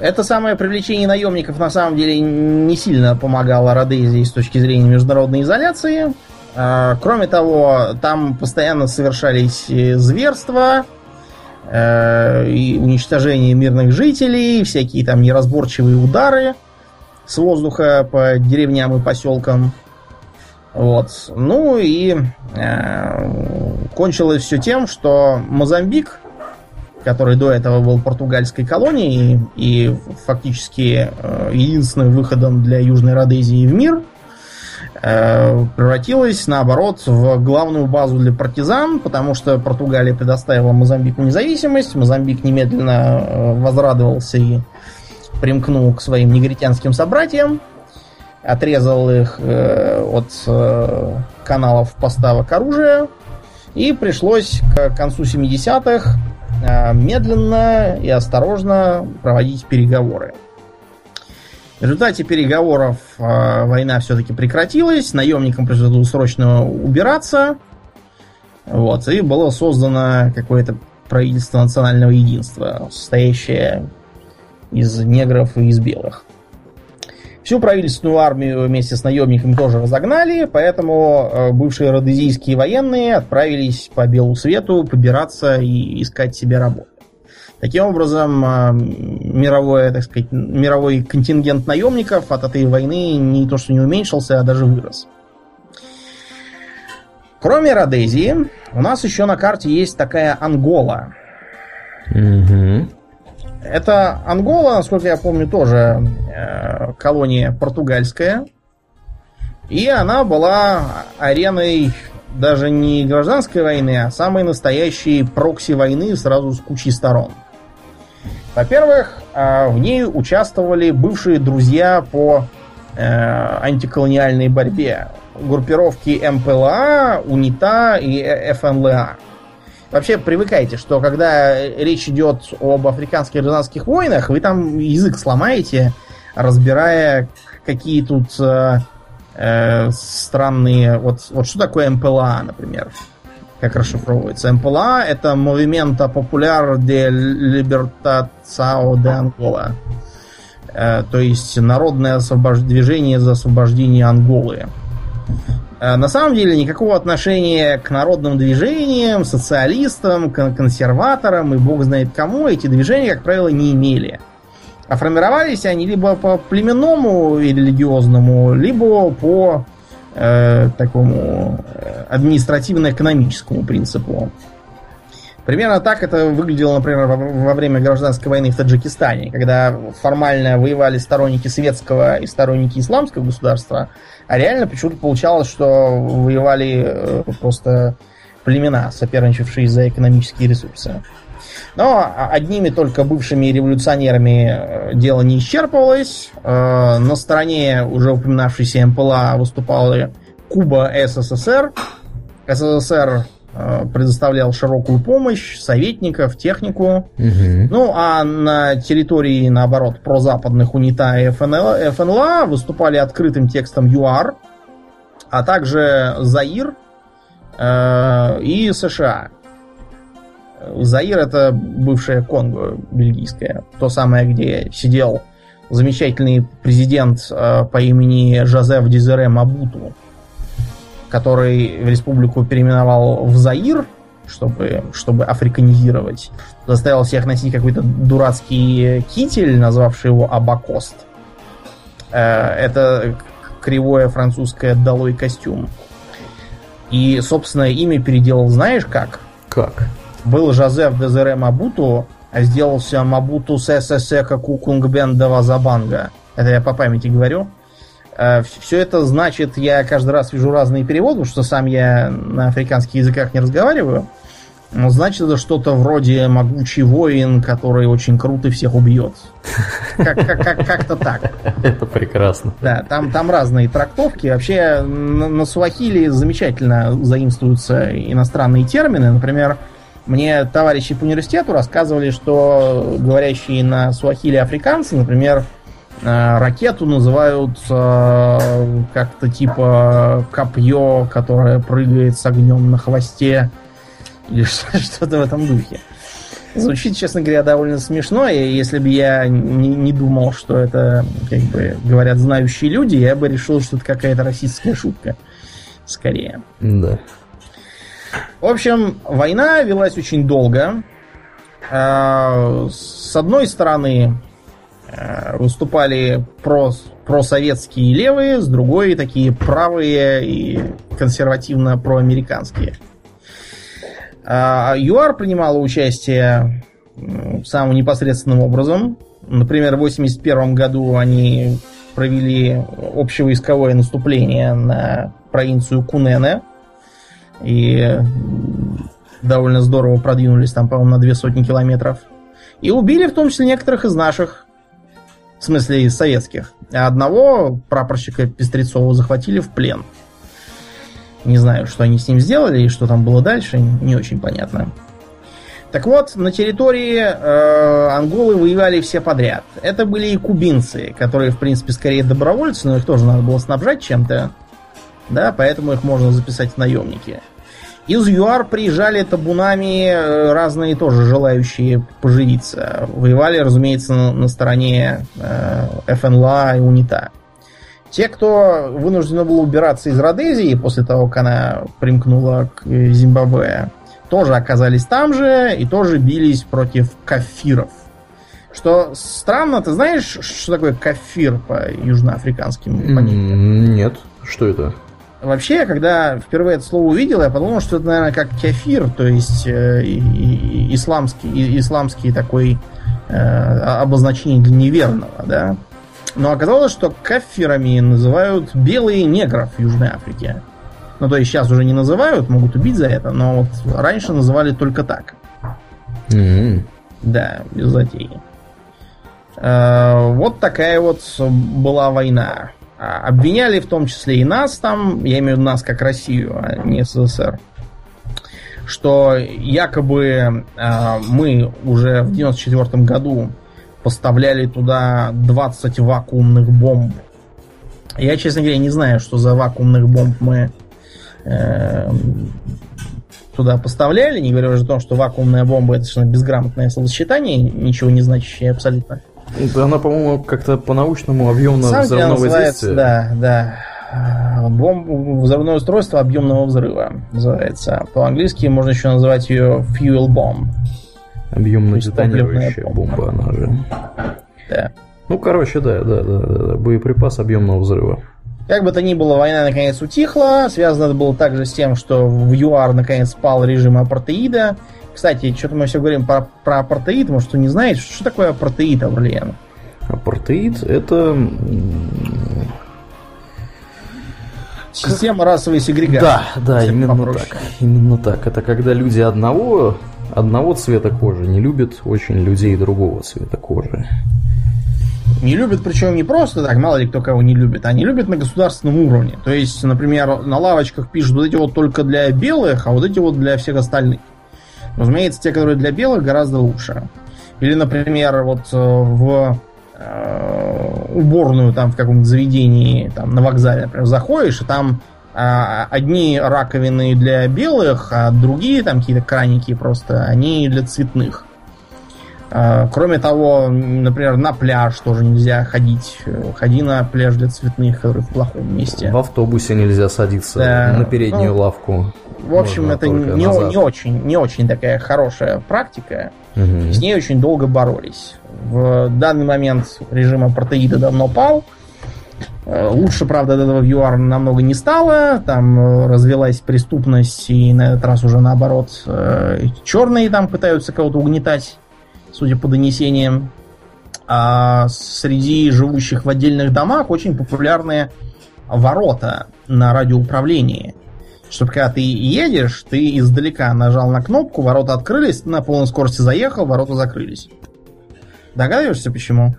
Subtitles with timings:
[0.00, 5.42] Это самое привлечение наемников на самом деле не сильно помогало Родезии с точки зрения международной
[5.42, 6.12] изоляции.
[6.56, 10.84] А, кроме того, там постоянно совершались зверства
[11.70, 16.54] э, и уничтожение мирных жителей, всякие там неразборчивые удары
[17.26, 19.72] с воздуха по деревням и поселкам.
[20.74, 21.32] Вот.
[21.34, 22.16] Ну и
[22.54, 26.20] э, кончилось все тем, что Мозамбик
[27.04, 29.94] который до этого был португальской колонией и
[30.26, 34.00] фактически э, единственным выходом для Южной Родезии в мир,
[35.02, 42.42] э, превратилась, наоборот, в главную базу для партизан, потому что Португалия предоставила Мозамбику независимость, Мозамбик
[42.42, 44.60] немедленно э, возрадовался и
[45.40, 47.60] примкнул к своим негритянским собратьям,
[48.44, 50.26] отрезал их от
[51.44, 53.08] каналов поставок оружия,
[53.74, 56.18] и пришлось к концу 70-х
[56.62, 60.34] Э, медленно и осторожно проводить переговоры.
[61.78, 67.58] В результате переговоров э, война все-таки прекратилась, наемникам пришлось срочно убираться,
[68.64, 70.76] вот, и было создано какое-то
[71.08, 73.90] правительство национального единства, состоящее
[74.70, 76.24] из негров и из белых.
[77.44, 84.06] Всю правительственную армию вместе с наемниками тоже разогнали, поэтому э, бывшие родезийские военные отправились по
[84.06, 86.88] белу свету побираться и искать себе работу.
[87.60, 93.74] Таким образом, э, мировой, так сказать, мировой контингент наемников от этой войны не то что
[93.74, 95.06] не уменьшился, а даже вырос.
[97.42, 101.12] Кроме Родезии, у нас еще на карте есть такая Ангола.
[102.10, 102.88] Угу.
[103.64, 108.44] Это Ангола, насколько я помню, тоже э, колония португальская.
[109.70, 111.92] И она была ареной
[112.34, 117.32] даже не гражданской войны, а самой настоящей прокси-войны сразу с кучей сторон.
[118.54, 122.44] Во-первых, э, в ней участвовали бывшие друзья по
[122.96, 125.08] э, антиколониальной борьбе.
[125.40, 129.16] Группировки МПЛА, УНИТА и ФНЛА.
[129.94, 135.92] Вообще привыкайте, что когда речь идет об африканских гражданских войнах, вы там язык сломаете,
[136.34, 137.28] разбирая,
[137.64, 138.80] какие тут э,
[139.36, 140.98] э, странные...
[140.98, 142.90] Вот, вот что такое МПЛА, например?
[143.60, 144.52] Как расшифровывается?
[144.52, 149.76] МПЛА это Movimento Popular de Libertação de Angola.
[150.72, 152.58] Э, то есть Народное освобож...
[152.58, 154.66] движение за освобождение Анголы.
[155.84, 162.48] Э, на самом деле никакого отношения к народным движениям, социалистам, консерваторам и бог знает кому
[162.48, 164.18] эти движения, как правило, не имели.
[164.88, 169.66] А формировались они либо по племенному и религиозному, либо по
[170.14, 174.30] э, такому э, административно-экономическому принципу.
[175.44, 181.48] Примерно так это выглядело, например, во время гражданской войны в Таджикистане, когда формально воевали сторонники
[181.48, 183.90] светского и сторонники исламского государства,
[184.26, 187.96] а реально почему-то получалось, что воевали э, просто
[188.44, 191.02] племена, соперничавшие за экономические ресурсы.
[191.76, 196.30] Но одними только бывшими революционерами э, дело не исчерпывалось.
[196.42, 200.10] Э, на стороне уже упоминавшейся МПЛА выступала
[200.48, 201.72] Куба СССР.
[202.46, 203.26] СССР
[203.92, 207.08] предоставлял широкую помощь, советников, технику.
[207.18, 207.68] Угу.
[207.70, 214.34] Ну, а на территории, наоборот, прозападных УНИТА и ФНЛ, ФНЛА выступали открытым текстом ЮАР,
[215.30, 216.74] а также Заир
[217.58, 219.28] э, и США.
[220.80, 225.22] Заир это бывшая Конго бельгийская, то самое, где сидел
[225.70, 229.94] замечательный президент э, по имени Жозеф Дезере Мабуту
[231.14, 233.86] который республику переименовал в Заир,
[234.26, 236.32] чтобы, чтобы африканизировать.
[236.66, 240.96] Заставил всех носить какой-то дурацкий китель, назвавший его Абакост.
[242.10, 243.14] Э, это
[243.60, 245.68] кривое французское долой костюм.
[246.90, 249.20] И собственное имя переделал знаешь как?
[249.48, 249.86] Как?
[250.24, 256.10] Был Жозеф Дезере Мабуту, а сделался Мабуту Сесесека Кукунгбен Давазабанга.
[256.34, 257.46] Это я по памяти говорю.
[258.16, 262.48] Э, Все это значит, я каждый раз вижу разные переводы, потому что сам я на
[262.48, 264.06] африканских языках не разговариваю.
[264.76, 269.12] Ну, значит, это что-то вроде могучий воин, который очень круто всех убьет.
[269.96, 271.30] Как-то так.
[271.62, 272.52] Это прекрасно.
[272.60, 274.26] Да, там, там разные трактовки.
[274.26, 279.12] Вообще на, на Суахили замечательно заимствуются иностранные термины.
[279.12, 279.58] Например,
[280.06, 285.44] мне товарищи по университету рассказывали, что говорящие на Суахили африканцы, например,
[286.04, 293.50] ракету называют э, как-то типа копье, которое прыгает с огнем на хвосте
[294.28, 295.80] или что-то в этом духе.
[296.54, 301.40] Звучит, честно говоря, довольно смешно, и если бы я не, не думал, что это, как
[301.40, 305.16] бы, говорят знающие люди, я бы решил, что это какая-то российская шутка.
[305.84, 306.42] Скорее.
[306.60, 306.98] Да.
[308.40, 310.84] В общем, война велась очень долго.
[311.70, 314.14] А, с одной стороны,
[315.38, 316.70] выступали про,
[317.06, 320.60] просоветские левые, с другой такие правые и
[320.98, 322.74] консервативно проамериканские.
[324.24, 326.64] А, ЮАР принимала участие
[327.44, 328.96] самым непосредственным образом.
[329.26, 331.58] Например, в 1981 году они
[331.94, 332.62] провели
[332.94, 336.42] общевойсковое наступление на провинцию Кунене.
[337.42, 337.98] И
[339.22, 341.98] довольно здорово продвинулись там, по-моему, на две сотни километров.
[342.60, 344.43] И убили в том числе некоторых из наших.
[345.38, 346.52] В смысле, советских.
[346.72, 349.84] А одного прапорщика Пестрецова захватили в плен.
[351.24, 354.70] Не знаю, что они с ним сделали и что там было дальше, не очень понятно.
[355.74, 359.42] Так вот, на территории э, Анголы воевали все подряд.
[359.60, 363.82] Это были и кубинцы, которые, в принципе, скорее добровольцы, но их тоже надо было снабжать
[363.82, 364.30] чем-то.
[365.10, 367.20] Да, поэтому их можно записать в наемники.
[367.86, 372.88] Из ЮАР приезжали табунами э, разные тоже желающие поживиться.
[372.88, 377.10] Воевали, разумеется, на, стороне э, ФНЛА и УНИТА.
[377.90, 383.70] Те, кто вынужден был убираться из Родезии после того, как она примкнула к Зимбабве,
[384.08, 387.68] тоже оказались там же и тоже бились против кафиров.
[388.52, 393.74] Что странно, ты знаешь, что такое кафир по южноафриканским понятиям?
[393.74, 394.72] Нет, что это?
[395.24, 399.46] Вообще, когда впервые это слово увидел, я подумал, что это, наверное, как кефир, то есть
[399.46, 402.58] э, исламский, исламский такой
[403.08, 405.56] э, обозначение для неверного, да.
[406.14, 410.42] Но оказалось, что кафирами называют белые негров в Южной Африке.
[411.00, 414.52] Ну, то есть сейчас уже не называют, могут убить за это, но вот раньше называли
[414.52, 415.14] только так.
[416.10, 416.60] Mm-hmm.
[417.02, 418.20] Да, без затеи.
[419.36, 422.50] Э, вот такая вот была война.
[422.84, 426.36] А, обвиняли в том числе и нас там, я имею в виду нас как Россию,
[426.36, 427.38] а не СССР,
[428.66, 433.30] что якобы э, мы уже в 94 году
[433.82, 436.94] поставляли туда 20 вакуумных бомб.
[437.96, 440.50] Я, честно говоря, не знаю, что за вакуумных бомб мы
[441.24, 441.90] э,
[443.34, 447.88] туда поставляли, не говоря уже о том, что вакуумная бомба это совершенно безграмотное словосочетание, ничего
[447.88, 449.00] не значащее абсолютно.
[449.56, 452.74] Она, по-моему, как-то по-научному объемно-взрывное воздействие.
[452.74, 453.54] Да, да.
[454.48, 457.86] Бомб, взрывное устройство объемного взрыва называется.
[457.94, 460.46] По-английски можно еще называть ее fuel bomb.
[461.30, 463.64] Объемно детонирующая бомба, она же.
[464.50, 464.70] Да.
[465.08, 466.54] Ну, короче, да, да, да, да, да.
[466.56, 467.98] Боеприпас объемного взрыва.
[468.48, 470.48] Как бы то ни было, война наконец утихла.
[470.50, 474.56] Связано это было также с тем, что в ЮАР наконец спал режим апартеида.
[474.94, 478.82] Кстати, что-то мы все говорим про, про апартеид, может, кто не знает, что такое апартеид,
[478.82, 479.34] Аурлиен?
[479.88, 481.16] Апартеид это...
[484.72, 486.00] Система расовой сегрегации.
[486.00, 487.26] Да, да, именно попроще.
[487.30, 487.38] так.
[487.60, 488.26] Именно так.
[488.26, 489.78] Это когда люди одного,
[490.12, 493.86] одного цвета кожи не любят очень людей другого цвета кожи.
[495.22, 498.16] Не любят, причем не просто так, мало ли кто кого не любит, они любят на
[498.16, 499.16] государственном уровне.
[499.24, 502.98] То есть, например, на лавочках пишут вот эти вот только для белых, а вот эти
[502.98, 504.00] вот для всех остальных.
[504.76, 506.88] Разумеется, те, которые для белых, гораздо лучше.
[507.40, 509.38] Или, например, вот э, в
[509.76, 514.80] э, уборную там в каком-нибудь заведении, там на вокзале, например, заходишь, и там
[515.14, 521.24] э, одни раковины для белых, а другие там какие-то краники просто, они для цветных.
[522.30, 525.98] Э, кроме того, например, на пляж тоже нельзя ходить.
[526.36, 528.90] Ходи на пляж для цветных, который в плохом месте.
[528.90, 530.78] В автобусе нельзя садиться да.
[530.78, 531.92] на переднюю ну, лавку.
[532.26, 536.10] В общем, это не, не очень, не очень такая хорошая практика.
[536.36, 536.72] Угу.
[536.72, 538.14] С ней очень долго боролись.
[538.44, 541.44] В данный момент режим апартеида давно пал.
[542.46, 545.22] Э, лучше, правда, от этого в ЮАР намного не стало.
[545.24, 550.98] Там э, развелась преступность, и на этот раз уже наоборот э, черные там пытаются кого-то
[550.98, 551.58] угнетать,
[552.14, 553.30] судя по донесениям.
[554.06, 557.90] А среди живущих в отдельных домах очень популярные
[558.46, 560.74] ворота на радиоуправлении
[561.30, 566.44] Чтобы когда ты едешь, ты издалека нажал на кнопку, ворота открылись, на полной скорости заехал,
[566.44, 567.30] ворота закрылись.
[568.34, 569.36] Догадываешься, почему?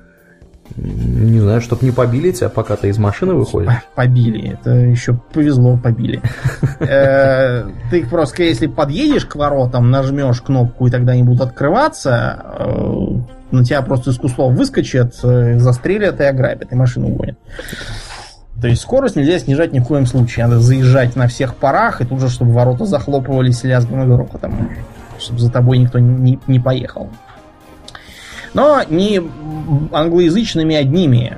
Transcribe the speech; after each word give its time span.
Не 0.76 1.40
знаю, 1.40 1.62
чтобы 1.62 1.86
не 1.86 1.92
побили 1.92 2.32
тебя, 2.32 2.50
пока 2.50 2.76
ты 2.76 2.90
из 2.90 2.98
машины 2.98 3.34
выходишь. 3.34 3.72
Побили. 3.96 4.54
Это 4.54 4.72
еще 4.72 5.14
повезло, 5.34 5.78
побили. 5.78 6.22
Э, 6.78 7.64
ты 7.90 8.06
просто, 8.06 8.44
если 8.44 8.68
подъедешь 8.68 9.26
к 9.26 9.36
воротам, 9.38 9.90
нажмешь 9.90 10.42
кнопку, 10.42 10.88
и 10.88 10.92
тогда 10.92 11.14
они 11.14 11.24
будут 11.24 11.42
открываться, 11.42 12.44
э, 12.60 12.96
на 13.52 13.64
тебя 13.64 13.82
просто 13.82 14.12
из 14.12 14.18
кустов 14.18 14.54
выскочат, 14.54 15.16
э, 15.24 15.58
застрелят 15.58 16.20
и 16.20 16.26
ограбят, 16.26 16.74
и 16.74 16.76
машину 16.76 17.12
угонят. 17.12 17.38
То 18.62 18.68
есть 18.68 18.82
скорость 18.82 19.16
нельзя 19.16 19.40
снижать 19.40 19.72
ни 19.72 19.80
в 19.80 19.86
коем 19.86 20.06
случае. 20.06 20.48
Надо 20.48 20.60
заезжать 20.60 21.16
на 21.16 21.28
всех 21.28 21.56
парах, 21.56 22.02
и 22.02 22.06
тут 22.06 22.20
же, 22.20 22.30
чтобы 22.30 22.52
ворота 22.52 22.86
захлопывались 22.86 23.64
лязгом 23.64 24.04
и 24.04 24.06
грохотом. 24.06 24.70
Чтобы 25.18 25.40
за 25.40 25.50
тобой 25.50 25.78
никто 25.78 26.00
не, 26.00 26.40
не 26.48 26.60
поехал. 26.60 27.10
Но 28.56 28.82
не 28.90 29.22
англоязычными 29.92 30.76
одними. 30.76 31.38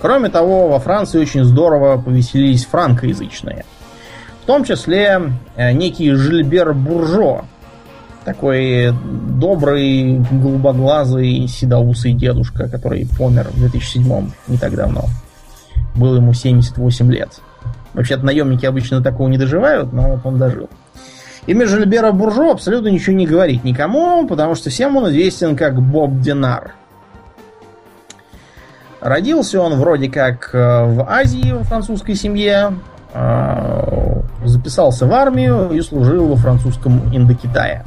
Кроме 0.00 0.28
того, 0.28 0.68
во 0.68 0.80
Франции 0.80 1.20
очень 1.20 1.44
здорово 1.44 2.02
повеселились 2.02 2.66
франкоязычные. 2.66 3.64
В 4.42 4.46
том 4.46 4.64
числе 4.64 5.20
э, 5.54 5.72
некий 5.72 6.10
Жильбер 6.10 6.74
Буржо, 6.74 7.44
такой 8.24 8.92
добрый, 8.92 10.18
голубоглазый, 10.32 11.46
седоусый 11.46 12.12
дедушка, 12.12 12.68
который 12.68 13.06
помер 13.16 13.46
в 13.50 13.60
2007 13.60 14.30
не 14.48 14.58
так 14.58 14.74
давно. 14.74 15.04
Было 15.94 16.16
ему 16.16 16.34
78 16.34 17.12
лет. 17.12 17.40
Вообще-то 17.94 18.26
наемники 18.26 18.66
обычно 18.66 19.00
такого 19.00 19.28
не 19.28 19.38
доживают, 19.38 19.92
но 19.92 20.16
вот 20.16 20.20
он 20.24 20.38
дожил. 20.40 20.68
Имя 21.46 21.66
Жильбера 21.66 22.12
Буржо 22.12 22.52
абсолютно 22.52 22.88
ничего 22.88 23.16
не 23.16 23.26
говорит 23.26 23.64
никому, 23.64 24.26
потому 24.28 24.54
что 24.54 24.70
всем 24.70 24.96
он 24.96 25.08
известен 25.08 25.56
как 25.56 25.80
Боб 25.82 26.20
Динар. 26.20 26.74
Родился 29.00 29.60
он 29.60 29.74
вроде 29.74 30.08
как 30.08 30.54
э, 30.54 30.58
в 30.58 31.04
Азии, 31.10 31.50
во 31.50 31.64
французской 31.64 32.14
семье, 32.14 32.74
э, 33.12 34.20
записался 34.44 35.06
в 35.06 35.12
армию 35.12 35.72
и 35.72 35.80
служил 35.80 36.28
во 36.28 36.36
французском 36.36 37.12
Индокитае. 37.12 37.84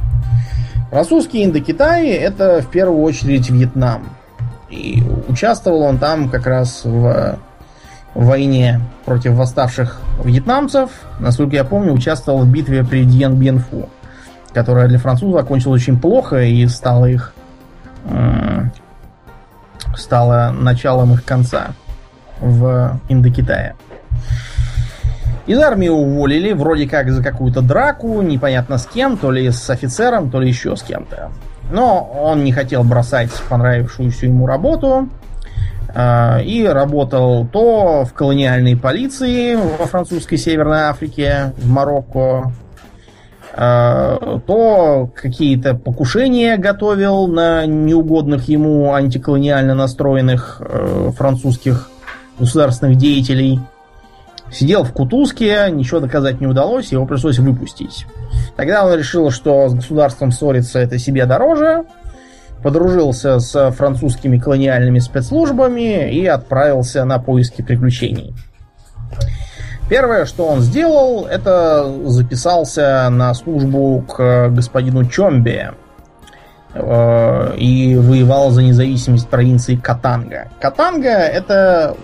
Французский 0.89 1.45
Индокитай 1.45 2.09
это 2.09 2.61
в 2.61 2.67
первую 2.67 3.01
очередь 3.01 3.49
Вьетнам. 3.49 4.09
И 4.69 5.01
участвовал 5.29 5.83
он 5.83 5.97
там 5.97 6.27
как 6.27 6.45
раз 6.47 6.81
в 6.83 7.39
войне 8.23 8.81
против 9.05 9.33
восставших 9.33 10.01
вьетнамцев. 10.23 10.89
Насколько 11.19 11.57
я 11.57 11.63
помню, 11.63 11.93
участвовал 11.93 12.39
в 12.39 12.47
битве 12.47 12.83
при 12.83 13.03
Дьен 13.03 13.35
Бьен 13.35 13.59
Фу, 13.59 13.89
которая 14.53 14.87
для 14.87 14.97
французов 14.97 15.41
окончилась 15.41 15.81
очень 15.81 15.99
плохо 15.99 16.41
и 16.41 16.65
стала 16.67 17.05
их 17.05 17.33
стала 19.95 20.51
началом 20.51 21.13
их 21.13 21.23
конца 21.23 21.69
в 22.39 22.99
Индокитае. 23.09 23.75
Из 25.47 25.59
армии 25.59 25.89
уволили, 25.89 26.53
вроде 26.53 26.87
как 26.87 27.11
за 27.11 27.23
какую-то 27.23 27.61
драку, 27.61 28.21
непонятно 28.21 28.77
с 28.77 28.85
кем, 28.87 29.15
то 29.15 29.31
ли 29.31 29.51
с 29.51 29.69
офицером, 29.69 30.31
то 30.31 30.39
ли 30.39 30.47
еще 30.47 30.75
с 30.75 30.81
кем-то. 30.81 31.31
Но 31.71 32.03
он 32.03 32.43
не 32.43 32.51
хотел 32.51 32.83
бросать 32.83 33.31
понравившуюся 33.47 34.25
ему 34.25 34.47
работу, 34.47 35.09
и 35.95 36.65
работал 36.65 37.47
то 37.47 38.03
в 38.03 38.13
колониальной 38.13 38.75
полиции 38.75 39.55
во 39.55 39.85
французской 39.85 40.37
Северной 40.37 40.81
Африке, 40.81 41.53
в 41.57 41.69
Марокко, 41.69 42.51
а, 43.57 44.39
то 44.45 45.09
какие-то 45.15 45.75
покушения 45.75 46.57
готовил 46.57 47.27
на 47.27 47.65
неугодных 47.65 48.49
ему 48.49 48.93
антиколониально 48.93 49.73
настроенных 49.73 50.57
э, 50.59 51.11
французских 51.15 51.89
государственных 52.37 52.97
деятелей. 52.97 53.61
Сидел 54.51 54.83
в 54.83 54.91
Кутузке, 54.91 55.67
ничего 55.71 56.01
доказать 56.01 56.41
не 56.41 56.47
удалось, 56.47 56.91
его 56.91 57.05
пришлось 57.05 57.39
выпустить. 57.39 58.05
Тогда 58.57 58.85
он 58.85 58.97
решил, 58.97 59.31
что 59.31 59.69
с 59.69 59.73
государством 59.73 60.33
ссориться 60.33 60.79
это 60.79 60.99
себе 60.99 61.25
дороже, 61.25 61.85
подружился 62.65 63.37
с 63.37 63.71
французскими 63.73 64.39
колониальными 64.39 64.97
спецслужбами 64.97 66.11
и 66.11 66.25
отправился 66.25 67.05
на 67.05 67.19
поиски 67.19 67.61
приключений. 67.61 68.33
Первое, 69.87 70.25
что 70.25 70.47
он 70.47 70.61
сделал, 70.61 71.27
это 71.27 71.85
записался 72.05 73.07
на 73.11 73.35
службу 73.35 74.03
к 74.07 74.49
господину 74.49 75.05
Чомбе 75.05 75.73
э, 76.73 77.55
и 77.55 77.95
воевал 77.97 78.49
за 78.49 78.63
независимость 78.63 79.29
провинции 79.29 79.75
Катанга. 79.75 80.47
Катанга 80.59 81.09
это 81.09 81.95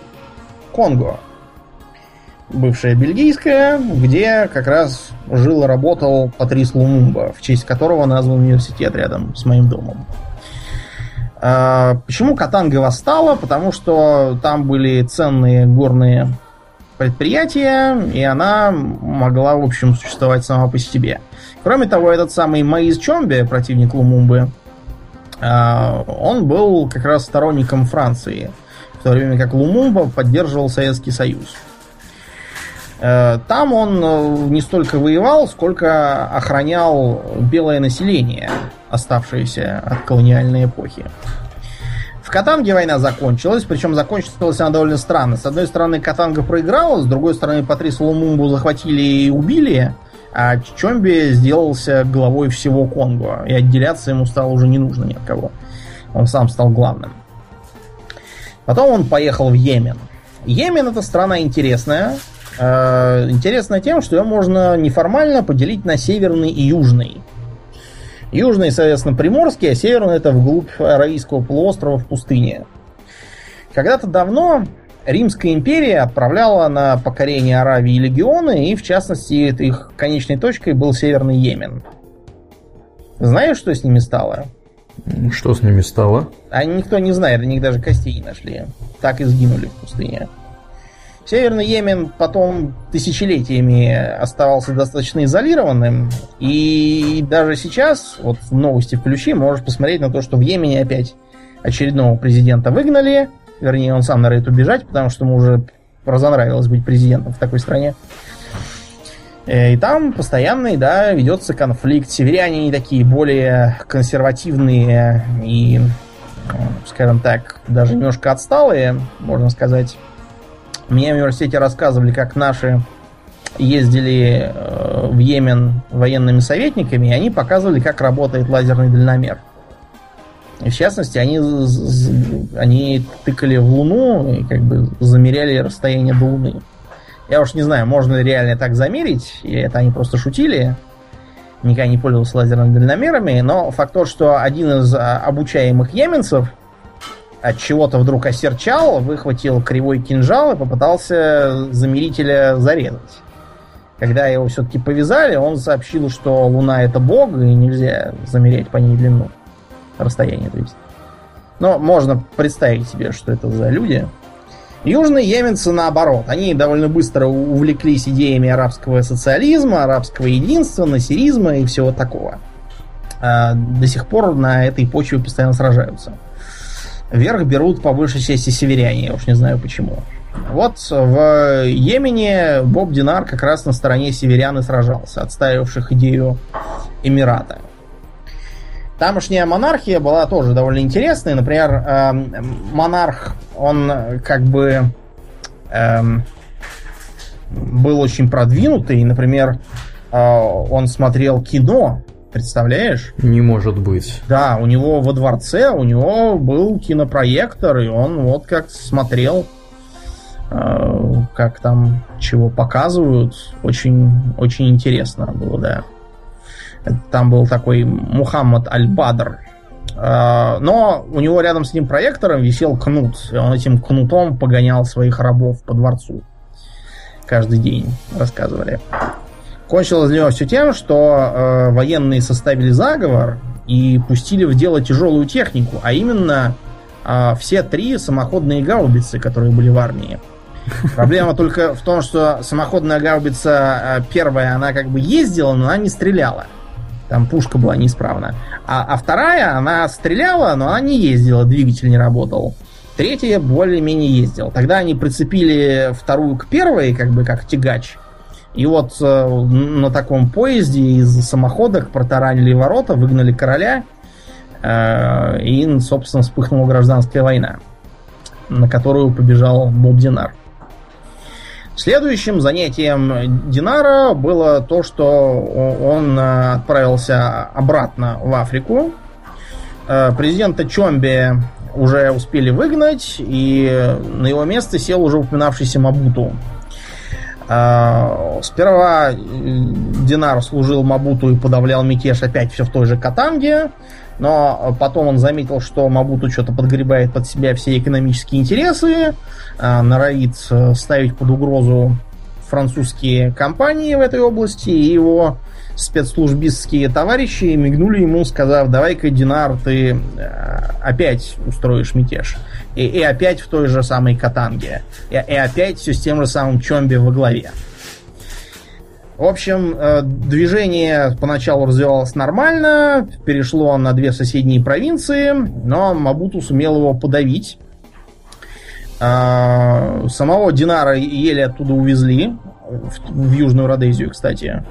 Конго, 0.73 1.19
бывшая 2.49 2.93
бельгийская, 2.93 3.79
где 3.79 4.47
как 4.47 4.67
раз 4.67 5.09
жил 5.31 5.63
и 5.63 5.65
работал 5.65 6.31
Патрис 6.37 6.75
Лумумба, 6.75 7.33
в 7.35 7.41
честь 7.41 7.65
которого 7.65 8.05
назван 8.05 8.41
университет 8.41 8.95
рядом 8.95 9.35
с 9.35 9.43
моим 9.45 9.67
домом. 9.67 10.05
А, 11.41 11.95
почему 12.05 12.35
Катанга 12.35 12.77
восстала? 12.77 13.35
Потому 13.35 13.71
что 13.71 14.37
там 14.43 14.67
были 14.67 15.01
ценные 15.01 15.65
горные 15.65 16.29
предприятия, 16.99 17.99
и 18.13 18.21
она 18.21 18.69
могла, 18.71 19.55
в 19.55 19.63
общем, 19.63 19.95
существовать 19.95 20.45
сама 20.45 20.67
по 20.67 20.77
себе. 20.77 21.19
Кроме 21.63 21.87
того, 21.87 22.11
этот 22.11 22.31
самый 22.31 22.61
Маиз 22.61 22.99
Чомбе, 22.99 23.43
противник 23.43 23.95
Лумумбы, 23.95 24.49
а, 25.41 26.03
он 26.07 26.45
был 26.45 26.87
как 26.87 27.05
раз 27.05 27.25
сторонником 27.25 27.85
Франции, 27.85 28.51
в 28.99 29.03
то 29.03 29.09
время 29.09 29.35
как 29.39 29.55
Лумумба 29.55 30.07
поддерживал 30.09 30.69
Советский 30.69 31.09
Союз. 31.09 31.55
Э, 33.01 33.39
там 33.47 33.73
он 33.73 33.99
э, 34.03 34.37
не 34.49 34.61
столько 34.61 34.99
воевал, 34.99 35.47
сколько 35.47 36.27
охранял 36.27 37.23
белое 37.39 37.79
население, 37.79 38.49
оставшееся 38.89 39.81
от 39.83 40.01
колониальной 40.05 40.65
эпохи. 40.65 41.05
В 42.21 42.29
Катанге 42.29 42.75
война 42.75 42.99
закончилась, 42.99 43.63
причем 43.63 43.95
закончилась 43.95 44.61
она 44.61 44.69
довольно 44.69 44.97
странно. 44.97 45.35
С 45.35 45.45
одной 45.45 45.65
стороны, 45.65 45.99
Катанга 45.99 46.43
проиграла, 46.43 47.01
с 47.01 47.05
другой 47.05 47.33
стороны, 47.33 47.65
Патрис 47.65 47.99
Лумумбу 47.99 48.47
захватили 48.49 49.01
и 49.01 49.29
убили, 49.31 49.95
а 50.31 50.57
Чомби 50.77 51.31
сделался 51.33 52.05
главой 52.05 52.49
всего 52.49 52.85
Конго, 52.85 53.43
и 53.47 53.53
отделяться 53.53 54.11
ему 54.11 54.25
стало 54.25 54.49
уже 54.49 54.67
не 54.67 54.77
нужно 54.77 55.05
ни 55.05 55.13
от 55.13 55.23
кого. 55.25 55.51
Он 56.13 56.27
сам 56.27 56.47
стал 56.47 56.69
главным. 56.69 57.11
Потом 58.65 58.91
он 58.91 59.05
поехал 59.05 59.49
в 59.49 59.53
Йемен. 59.53 59.97
Йемен 60.45 60.87
это 60.87 61.01
страна 61.01 61.41
интересная, 61.41 62.15
Э, 62.59 63.29
интересно 63.29 63.79
тем, 63.79 64.01
что 64.01 64.15
ее 64.15 64.23
можно 64.23 64.77
неформально 64.77 65.43
поделить 65.43 65.85
на 65.85 65.97
северный 65.97 66.49
и 66.49 66.61
южный. 66.61 67.21
Южный, 68.31 68.71
соответственно, 68.71 69.15
приморский, 69.15 69.71
а 69.71 69.75
северный 69.75 70.15
это 70.15 70.31
вглубь 70.31 70.69
Аравийского 70.79 71.41
полуострова 71.41 71.97
в 71.97 72.07
пустыне. 72.07 72.65
Когда-то 73.73 74.07
давно 74.07 74.65
Римская 75.05 75.53
империя 75.53 75.99
отправляла 75.99 76.67
на 76.67 76.97
покорение 76.97 77.59
Аравии 77.59 77.97
легионы, 77.97 78.69
и 78.69 78.75
в 78.75 78.83
частности 78.83 79.33
их 79.33 79.91
конечной 79.97 80.37
точкой 80.37 80.73
был 80.73 80.93
Северный 80.93 81.37
Йемен. 81.37 81.83
Знаешь, 83.19 83.57
что 83.57 83.73
с 83.73 83.83
ними 83.83 83.99
стало? 83.99 84.45
Что 85.31 85.53
с 85.53 85.61
ними 85.63 85.81
стало? 85.81 86.29
А 86.49 86.63
никто 86.63 86.99
не 86.99 87.11
знает, 87.11 87.39
до 87.39 87.45
них 87.45 87.61
даже 87.61 87.81
костей 87.81 88.13
не 88.13 88.21
нашли. 88.21 88.63
Так 88.99 89.21
и 89.21 89.23
сгинули 89.23 89.67
в 89.67 89.71
пустыне. 89.71 90.27
Северный 91.25 91.65
Йемен 91.65 92.11
потом 92.17 92.73
тысячелетиями 92.91 93.93
оставался 93.93 94.73
достаточно 94.73 95.23
изолированным, 95.23 96.09
и 96.39 97.23
даже 97.29 97.55
сейчас, 97.55 98.17
вот 98.21 98.37
в 98.41 98.53
новости 98.53 98.95
включи, 98.95 99.33
можешь 99.33 99.63
посмотреть 99.63 100.01
на 100.01 100.11
то, 100.11 100.21
что 100.21 100.37
в 100.37 100.41
Йемене 100.41 100.81
опять 100.81 101.15
очередного 101.63 102.17
президента 102.17 102.71
выгнали, 102.71 103.29
вернее, 103.61 103.93
он 103.93 104.01
сам 104.01 104.21
норовит 104.21 104.47
убежать, 104.47 104.85
потому 104.87 105.09
что 105.09 105.25
ему 105.25 105.35
уже 105.35 105.63
разонравилось 106.05 106.67
быть 106.67 106.83
президентом 106.83 107.33
в 107.33 107.37
такой 107.37 107.59
стране. 107.59 107.93
Э, 109.45 109.73
и 109.73 109.77
там 109.77 110.13
постоянный, 110.13 110.77
да, 110.77 111.11
ведется 111.13 111.53
конфликт. 111.53 112.09
Северяне 112.09 112.65
не 112.65 112.71
такие 112.71 113.05
более 113.05 113.79
консервативные 113.87 115.23
и, 115.43 115.79
скажем 116.85 117.19
так, 117.19 117.61
даже 117.67 117.95
немножко 117.95 118.31
отсталые, 118.31 118.99
можно 119.19 119.49
сказать. 119.49 119.97
Мне 120.91 121.13
в 121.13 121.15
университете 121.15 121.57
рассказывали, 121.57 122.11
как 122.11 122.35
наши 122.35 122.81
ездили 123.57 124.51
э, 124.53 125.07
в 125.09 125.17
Йемен 125.19 125.83
военными 125.89 126.39
советниками, 126.39 127.07
и 127.07 127.13
они 127.13 127.31
показывали, 127.31 127.79
как 127.79 128.01
работает 128.01 128.49
лазерный 128.49 128.89
дальномер. 128.89 129.37
И 130.59 130.69
в 130.69 130.75
частности, 130.75 131.17
они, 131.17 131.39
они 132.57 133.05
тыкали 133.23 133.55
в 133.55 133.73
Луну 133.73 134.33
и 134.33 134.43
как 134.43 134.59
бы 134.63 134.89
замеряли 134.99 135.59
расстояние 135.59 136.13
до 136.13 136.25
Луны. 136.25 136.61
Я 137.29 137.39
уж 137.39 137.53
не 137.53 137.61
знаю, 137.61 137.87
можно 137.87 138.17
ли 138.17 138.23
реально 138.25 138.57
так 138.57 138.75
замерить, 138.75 139.39
или 139.43 139.61
это 139.61 139.79
они 139.79 139.91
просто 139.91 140.17
шутили. 140.17 140.75
Никогда 141.63 141.87
не 141.87 141.99
пользовался 141.99 142.35
лазерными 142.35 142.77
дальномерами, 142.77 143.39
но 143.39 143.71
факт 143.71 143.93
тот, 143.93 144.09
что 144.09 144.41
один 144.41 144.81
из 144.81 144.93
а, 144.93 145.19
обучаемых 145.19 145.93
йеменцев 145.93 146.49
от 147.41 147.57
чего-то 147.57 147.97
вдруг 147.99 148.25
осерчал, 148.25 148.99
выхватил 148.99 149.61
кривой 149.61 149.99
кинжал 149.99 150.53
и 150.53 150.55
попытался 150.55 151.67
замерителя 151.71 152.57
зарезать. 152.57 152.99
Когда 153.99 154.27
его 154.27 154.47
все-таки 154.47 154.79
повязали, 154.79 155.35
он 155.35 155.57
сообщил, 155.57 156.09
что 156.09 156.47
Луна 156.47 156.83
это 156.83 156.99
бог, 156.99 157.29
и 157.33 157.53
нельзя 157.53 158.13
замерять 158.25 158.69
по 158.69 158.77
ней 158.77 158.95
длину. 158.95 159.29
Расстояние, 159.97 160.49
то 160.49 160.57
есть. 160.57 160.75
Но 161.59 161.77
можно 161.77 162.23
представить 162.35 162.89
себе, 162.89 163.11
что 163.11 163.31
это 163.31 163.49
за 163.49 163.69
люди. 163.69 164.07
Южные 164.83 165.29
йеменцы 165.29 165.71
наоборот. 165.71 166.25
Они 166.27 166.55
довольно 166.55 166.87
быстро 166.87 167.27
увлеклись 167.27 168.09
идеями 168.09 168.49
арабского 168.49 169.03
социализма, 169.03 169.83
арабского 169.83 170.25
единства, 170.25 170.85
насиризма 170.85 171.57
и 171.57 171.65
всего 171.65 171.91
такого. 171.91 172.39
А 173.21 173.53
до 173.53 173.85
сих 173.85 174.07
пор 174.07 174.33
на 174.33 174.65
этой 174.65 174.87
почве 174.87 175.19
постоянно 175.19 175.53
сражаются. 175.53 176.13
Вверх 177.11 177.43
берут 177.43 177.81
по 177.81 177.93
большей 177.93 178.21
части 178.21 178.49
северяне, 178.49 179.05
я 179.07 179.13
уж 179.13 179.27
не 179.27 179.35
знаю 179.35 179.59
почему. 179.59 179.97
Вот 180.51 180.77
в 180.89 181.65
Йемене 181.65 182.61
Боб 182.63 182.91
Динар 182.91 183.25
как 183.25 183.43
раз 183.43 183.65
на 183.65 183.73
стороне 183.73 184.11
северян 184.11 184.57
и 184.57 184.61
сражался, 184.61 185.21
отстаивавших 185.21 185.91
идею 185.91 186.37
Эмирата. 187.03 187.59
Тамошняя 188.97 189.45
монархия 189.45 189.99
была 189.99 190.25
тоже 190.27 190.53
довольно 190.53 190.79
интересной. 190.79 191.33
Например, 191.33 191.71
э, 191.71 192.13
монарх, 192.71 193.35
он 193.57 193.91
как 194.23 194.43
бы 194.43 194.91
э, 195.71 196.01
был 197.49 197.99
очень 197.99 198.29
продвинутый. 198.29 199.03
Например, 199.03 199.57
э, 200.11 200.17
он 200.19 200.85
смотрел 200.85 201.41
кино, 201.41 202.03
представляешь? 202.31 203.13
Не 203.17 203.41
может 203.41 203.77
быть. 203.77 204.21
Да, 204.27 204.57
у 204.59 204.65
него 204.65 205.01
во 205.01 205.13
дворце, 205.13 205.69
у 205.69 205.83
него 205.83 206.37
был 206.37 206.79
кинопроектор, 206.79 207.77
и 207.79 207.87
он 207.87 208.23
вот 208.23 208.45
как 208.45 208.69
смотрел, 208.69 209.45
э, 210.49 211.13
как 211.35 211.59
там 211.59 212.03
чего 212.19 212.49
показывают. 212.49 213.35
Очень, 213.63 214.33
очень 214.37 214.69
интересно 214.69 215.27
было, 215.27 215.59
да. 215.59 215.83
Там 217.11 217.29
был 217.29 217.47
такой 217.47 217.83
Мухаммад 217.83 218.67
Аль-Бадр. 218.67 219.39
А, 219.97 220.57
но 220.59 221.05
у 221.11 221.19
него 221.19 221.41
рядом 221.41 221.63
с 221.63 221.73
ним 221.73 221.87
проектором 221.87 222.41
висел 222.41 222.75
кнут. 222.75 223.29
И 223.31 223.37
он 223.37 223.53
этим 223.53 223.79
кнутом 223.79 224.37
погонял 224.37 224.83
своих 224.85 225.19
рабов 225.19 225.61
по 225.63 225.73
дворцу. 225.73 226.21
Каждый 227.25 227.59
день, 227.59 227.93
рассказывали. 228.17 228.79
Кончилось 229.71 230.11
него 230.11 230.29
все 230.31 230.45
тем, 230.45 230.73
что 230.73 231.31
э, 231.33 231.71
военные 231.71 232.21
составили 232.21 232.71
заговор 232.71 233.37
и 233.67 234.01
пустили 234.05 234.43
в 234.43 234.53
дело 234.53 234.81
тяжелую 234.81 235.25
технику, 235.25 235.77
а 235.81 235.93
именно 235.93 236.55
э, 237.05 237.35
все 237.39 237.63
три 237.63 237.97
самоходные 237.97 238.61
гаубицы, 238.63 239.17
которые 239.17 239.53
были 239.53 239.69
в 239.69 239.77
армии. 239.77 240.19
Проблема 240.97 241.33
только 241.35 241.73
в 241.73 241.79
том, 241.83 242.01
что 242.01 242.39
самоходная 242.43 242.99
гаубица 242.99 243.99
э, 243.99 244.03
первая, 244.13 244.55
она 244.55 244.73
как 244.73 244.89
бы 244.89 244.99
ездила, 244.99 245.53
но 245.53 245.63
она 245.63 245.77
не 245.77 245.87
стреляла. 245.87 246.47
Там 247.07 247.25
пушка 247.25 247.57
была 247.57 247.77
неисправна. 247.77 248.35
А, 248.67 248.83
а 248.89 248.97
вторая, 248.97 249.55
она 249.55 249.87
стреляла, 249.87 250.53
но 250.55 250.67
она 250.67 250.81
не 250.81 250.99
ездила, 250.99 251.45
двигатель 251.45 251.89
не 251.89 251.97
работал. 251.97 252.55
Третья 252.97 253.39
более-менее 253.39 254.11
ездил. 254.11 254.51
Тогда 254.51 254.79
они 254.79 254.95
прицепили 254.95 255.93
вторую 255.93 256.35
к 256.35 256.47
первой, 256.47 256.93
как 256.93 257.11
бы 257.11 257.23
как 257.23 257.47
тягач. 257.47 257.95
И 258.53 258.65
вот 258.65 258.93
э, 259.01 259.27
на 259.27 259.89
таком 259.91 260.29
поезде 260.29 260.81
из 260.81 261.21
самоходок 261.25 261.89
протаранили 261.89 262.53
ворота, 262.53 262.95
выгнали 262.95 263.31
короля. 263.31 263.83
Э, 264.61 265.41
и, 265.41 265.79
собственно, 265.79 266.21
вспыхнула 266.21 266.67
гражданская 266.67 267.23
война, 267.23 267.59
на 268.49 268.67
которую 268.67 269.11
побежал 269.13 269.69
Боб 269.69 269.95
Динар. 269.95 270.33
Следующим 271.75 272.41
занятием 272.41 273.49
Динара 273.49 274.13
было 274.13 274.61
то, 274.61 274.83
что 274.83 275.07
он 275.07 276.19
э, 276.19 276.53
отправился 276.55 277.43
обратно 277.53 278.19
в 278.21 278.35
Африку. 278.35 278.91
Э, 279.87 280.11
президента 280.11 280.67
Чомби 280.67 281.31
уже 281.73 282.11
успели 282.11 282.49
выгнать, 282.49 283.15
и 283.17 283.95
на 284.13 284.27
его 284.27 284.43
место 284.43 284.77
сел 284.77 285.01
уже 285.01 285.17
упоминавшийся 285.17 285.79
Мабуту. 285.79 286.33
Э, 287.53 288.39
сперва 288.43 289.11
Динар 289.11 290.41
служил 290.41 290.83
Мабуту 290.83 291.31
и 291.31 291.35
подавлял 291.35 291.83
мятеж 291.83 292.23
опять 292.23 292.53
все 292.53 292.63
в 292.63 292.71
той 292.71 292.85
же 292.85 292.95
Катанге, 292.95 293.71
но 294.19 294.73
потом 294.79 295.07
он 295.07 295.17
заметил, 295.17 295.59
что 295.59 295.89
Мабуту 295.89 296.31
что-то 296.31 296.53
подгребает 296.53 297.11
под 297.11 297.27
себя 297.27 297.53
все 297.53 297.77
экономические 297.77 298.41
интересы, 298.41 299.15
а, 299.59 299.81
норовит 299.81 300.35
э, 300.49 300.73
ставить 300.75 301.17
под 301.17 301.29
угрозу 301.29 301.97
французские 302.47 303.33
компании 303.33 303.95
в 303.95 303.99
этой 303.99 304.21
области, 304.21 304.69
и 304.69 304.93
его 304.93 305.37
спецслужбистские 305.75 306.89
товарищи 306.89 307.45
мигнули 307.55 308.01
ему, 308.01 308.23
сказав, 308.25 308.69
давай-ка, 308.69 309.09
Динар, 309.09 309.57
ты 309.63 309.95
э, 309.95 310.59
опять 310.81 311.35
устроишь 311.45 311.95
мятеж. 311.95 312.37
И, 312.75 312.85
и 312.85 313.01
опять 313.01 313.41
в 313.41 313.47
той 313.47 313.67
же 313.67 313.83
самой 313.83 314.15
Катанге. 314.15 314.83
И, 315.09 315.15
и 315.15 315.35
опять 315.35 315.79
все 315.79 315.93
с 315.93 316.01
тем 316.01 316.21
же 316.21 316.27
самым 316.27 316.59
Чомби 316.59 316.95
во 316.95 317.11
главе. 317.11 317.51
В 319.17 319.25
общем, 319.25 319.75
э, 319.77 320.01
движение 320.01 321.15
поначалу 321.19 321.67
развивалось 321.67 322.15
нормально, 322.15 323.07
перешло 323.23 323.77
на 323.77 323.93
две 323.93 324.11
соседние 324.13 324.63
провинции, 324.63 325.31
но 325.31 325.93
Мабуту 325.93 326.41
сумел 326.41 326.77
его 326.77 326.93
подавить. 326.95 327.59
А, 328.99 330.07
самого 330.09 330.51
Динара 330.51 330.95
еле 330.95 331.45
оттуда 331.45 331.73
увезли, 331.73 332.33
в, 332.67 333.11
в 333.11 333.31
Южную 333.31 333.67
Родезию, 333.67 334.09
кстати. 334.09 334.63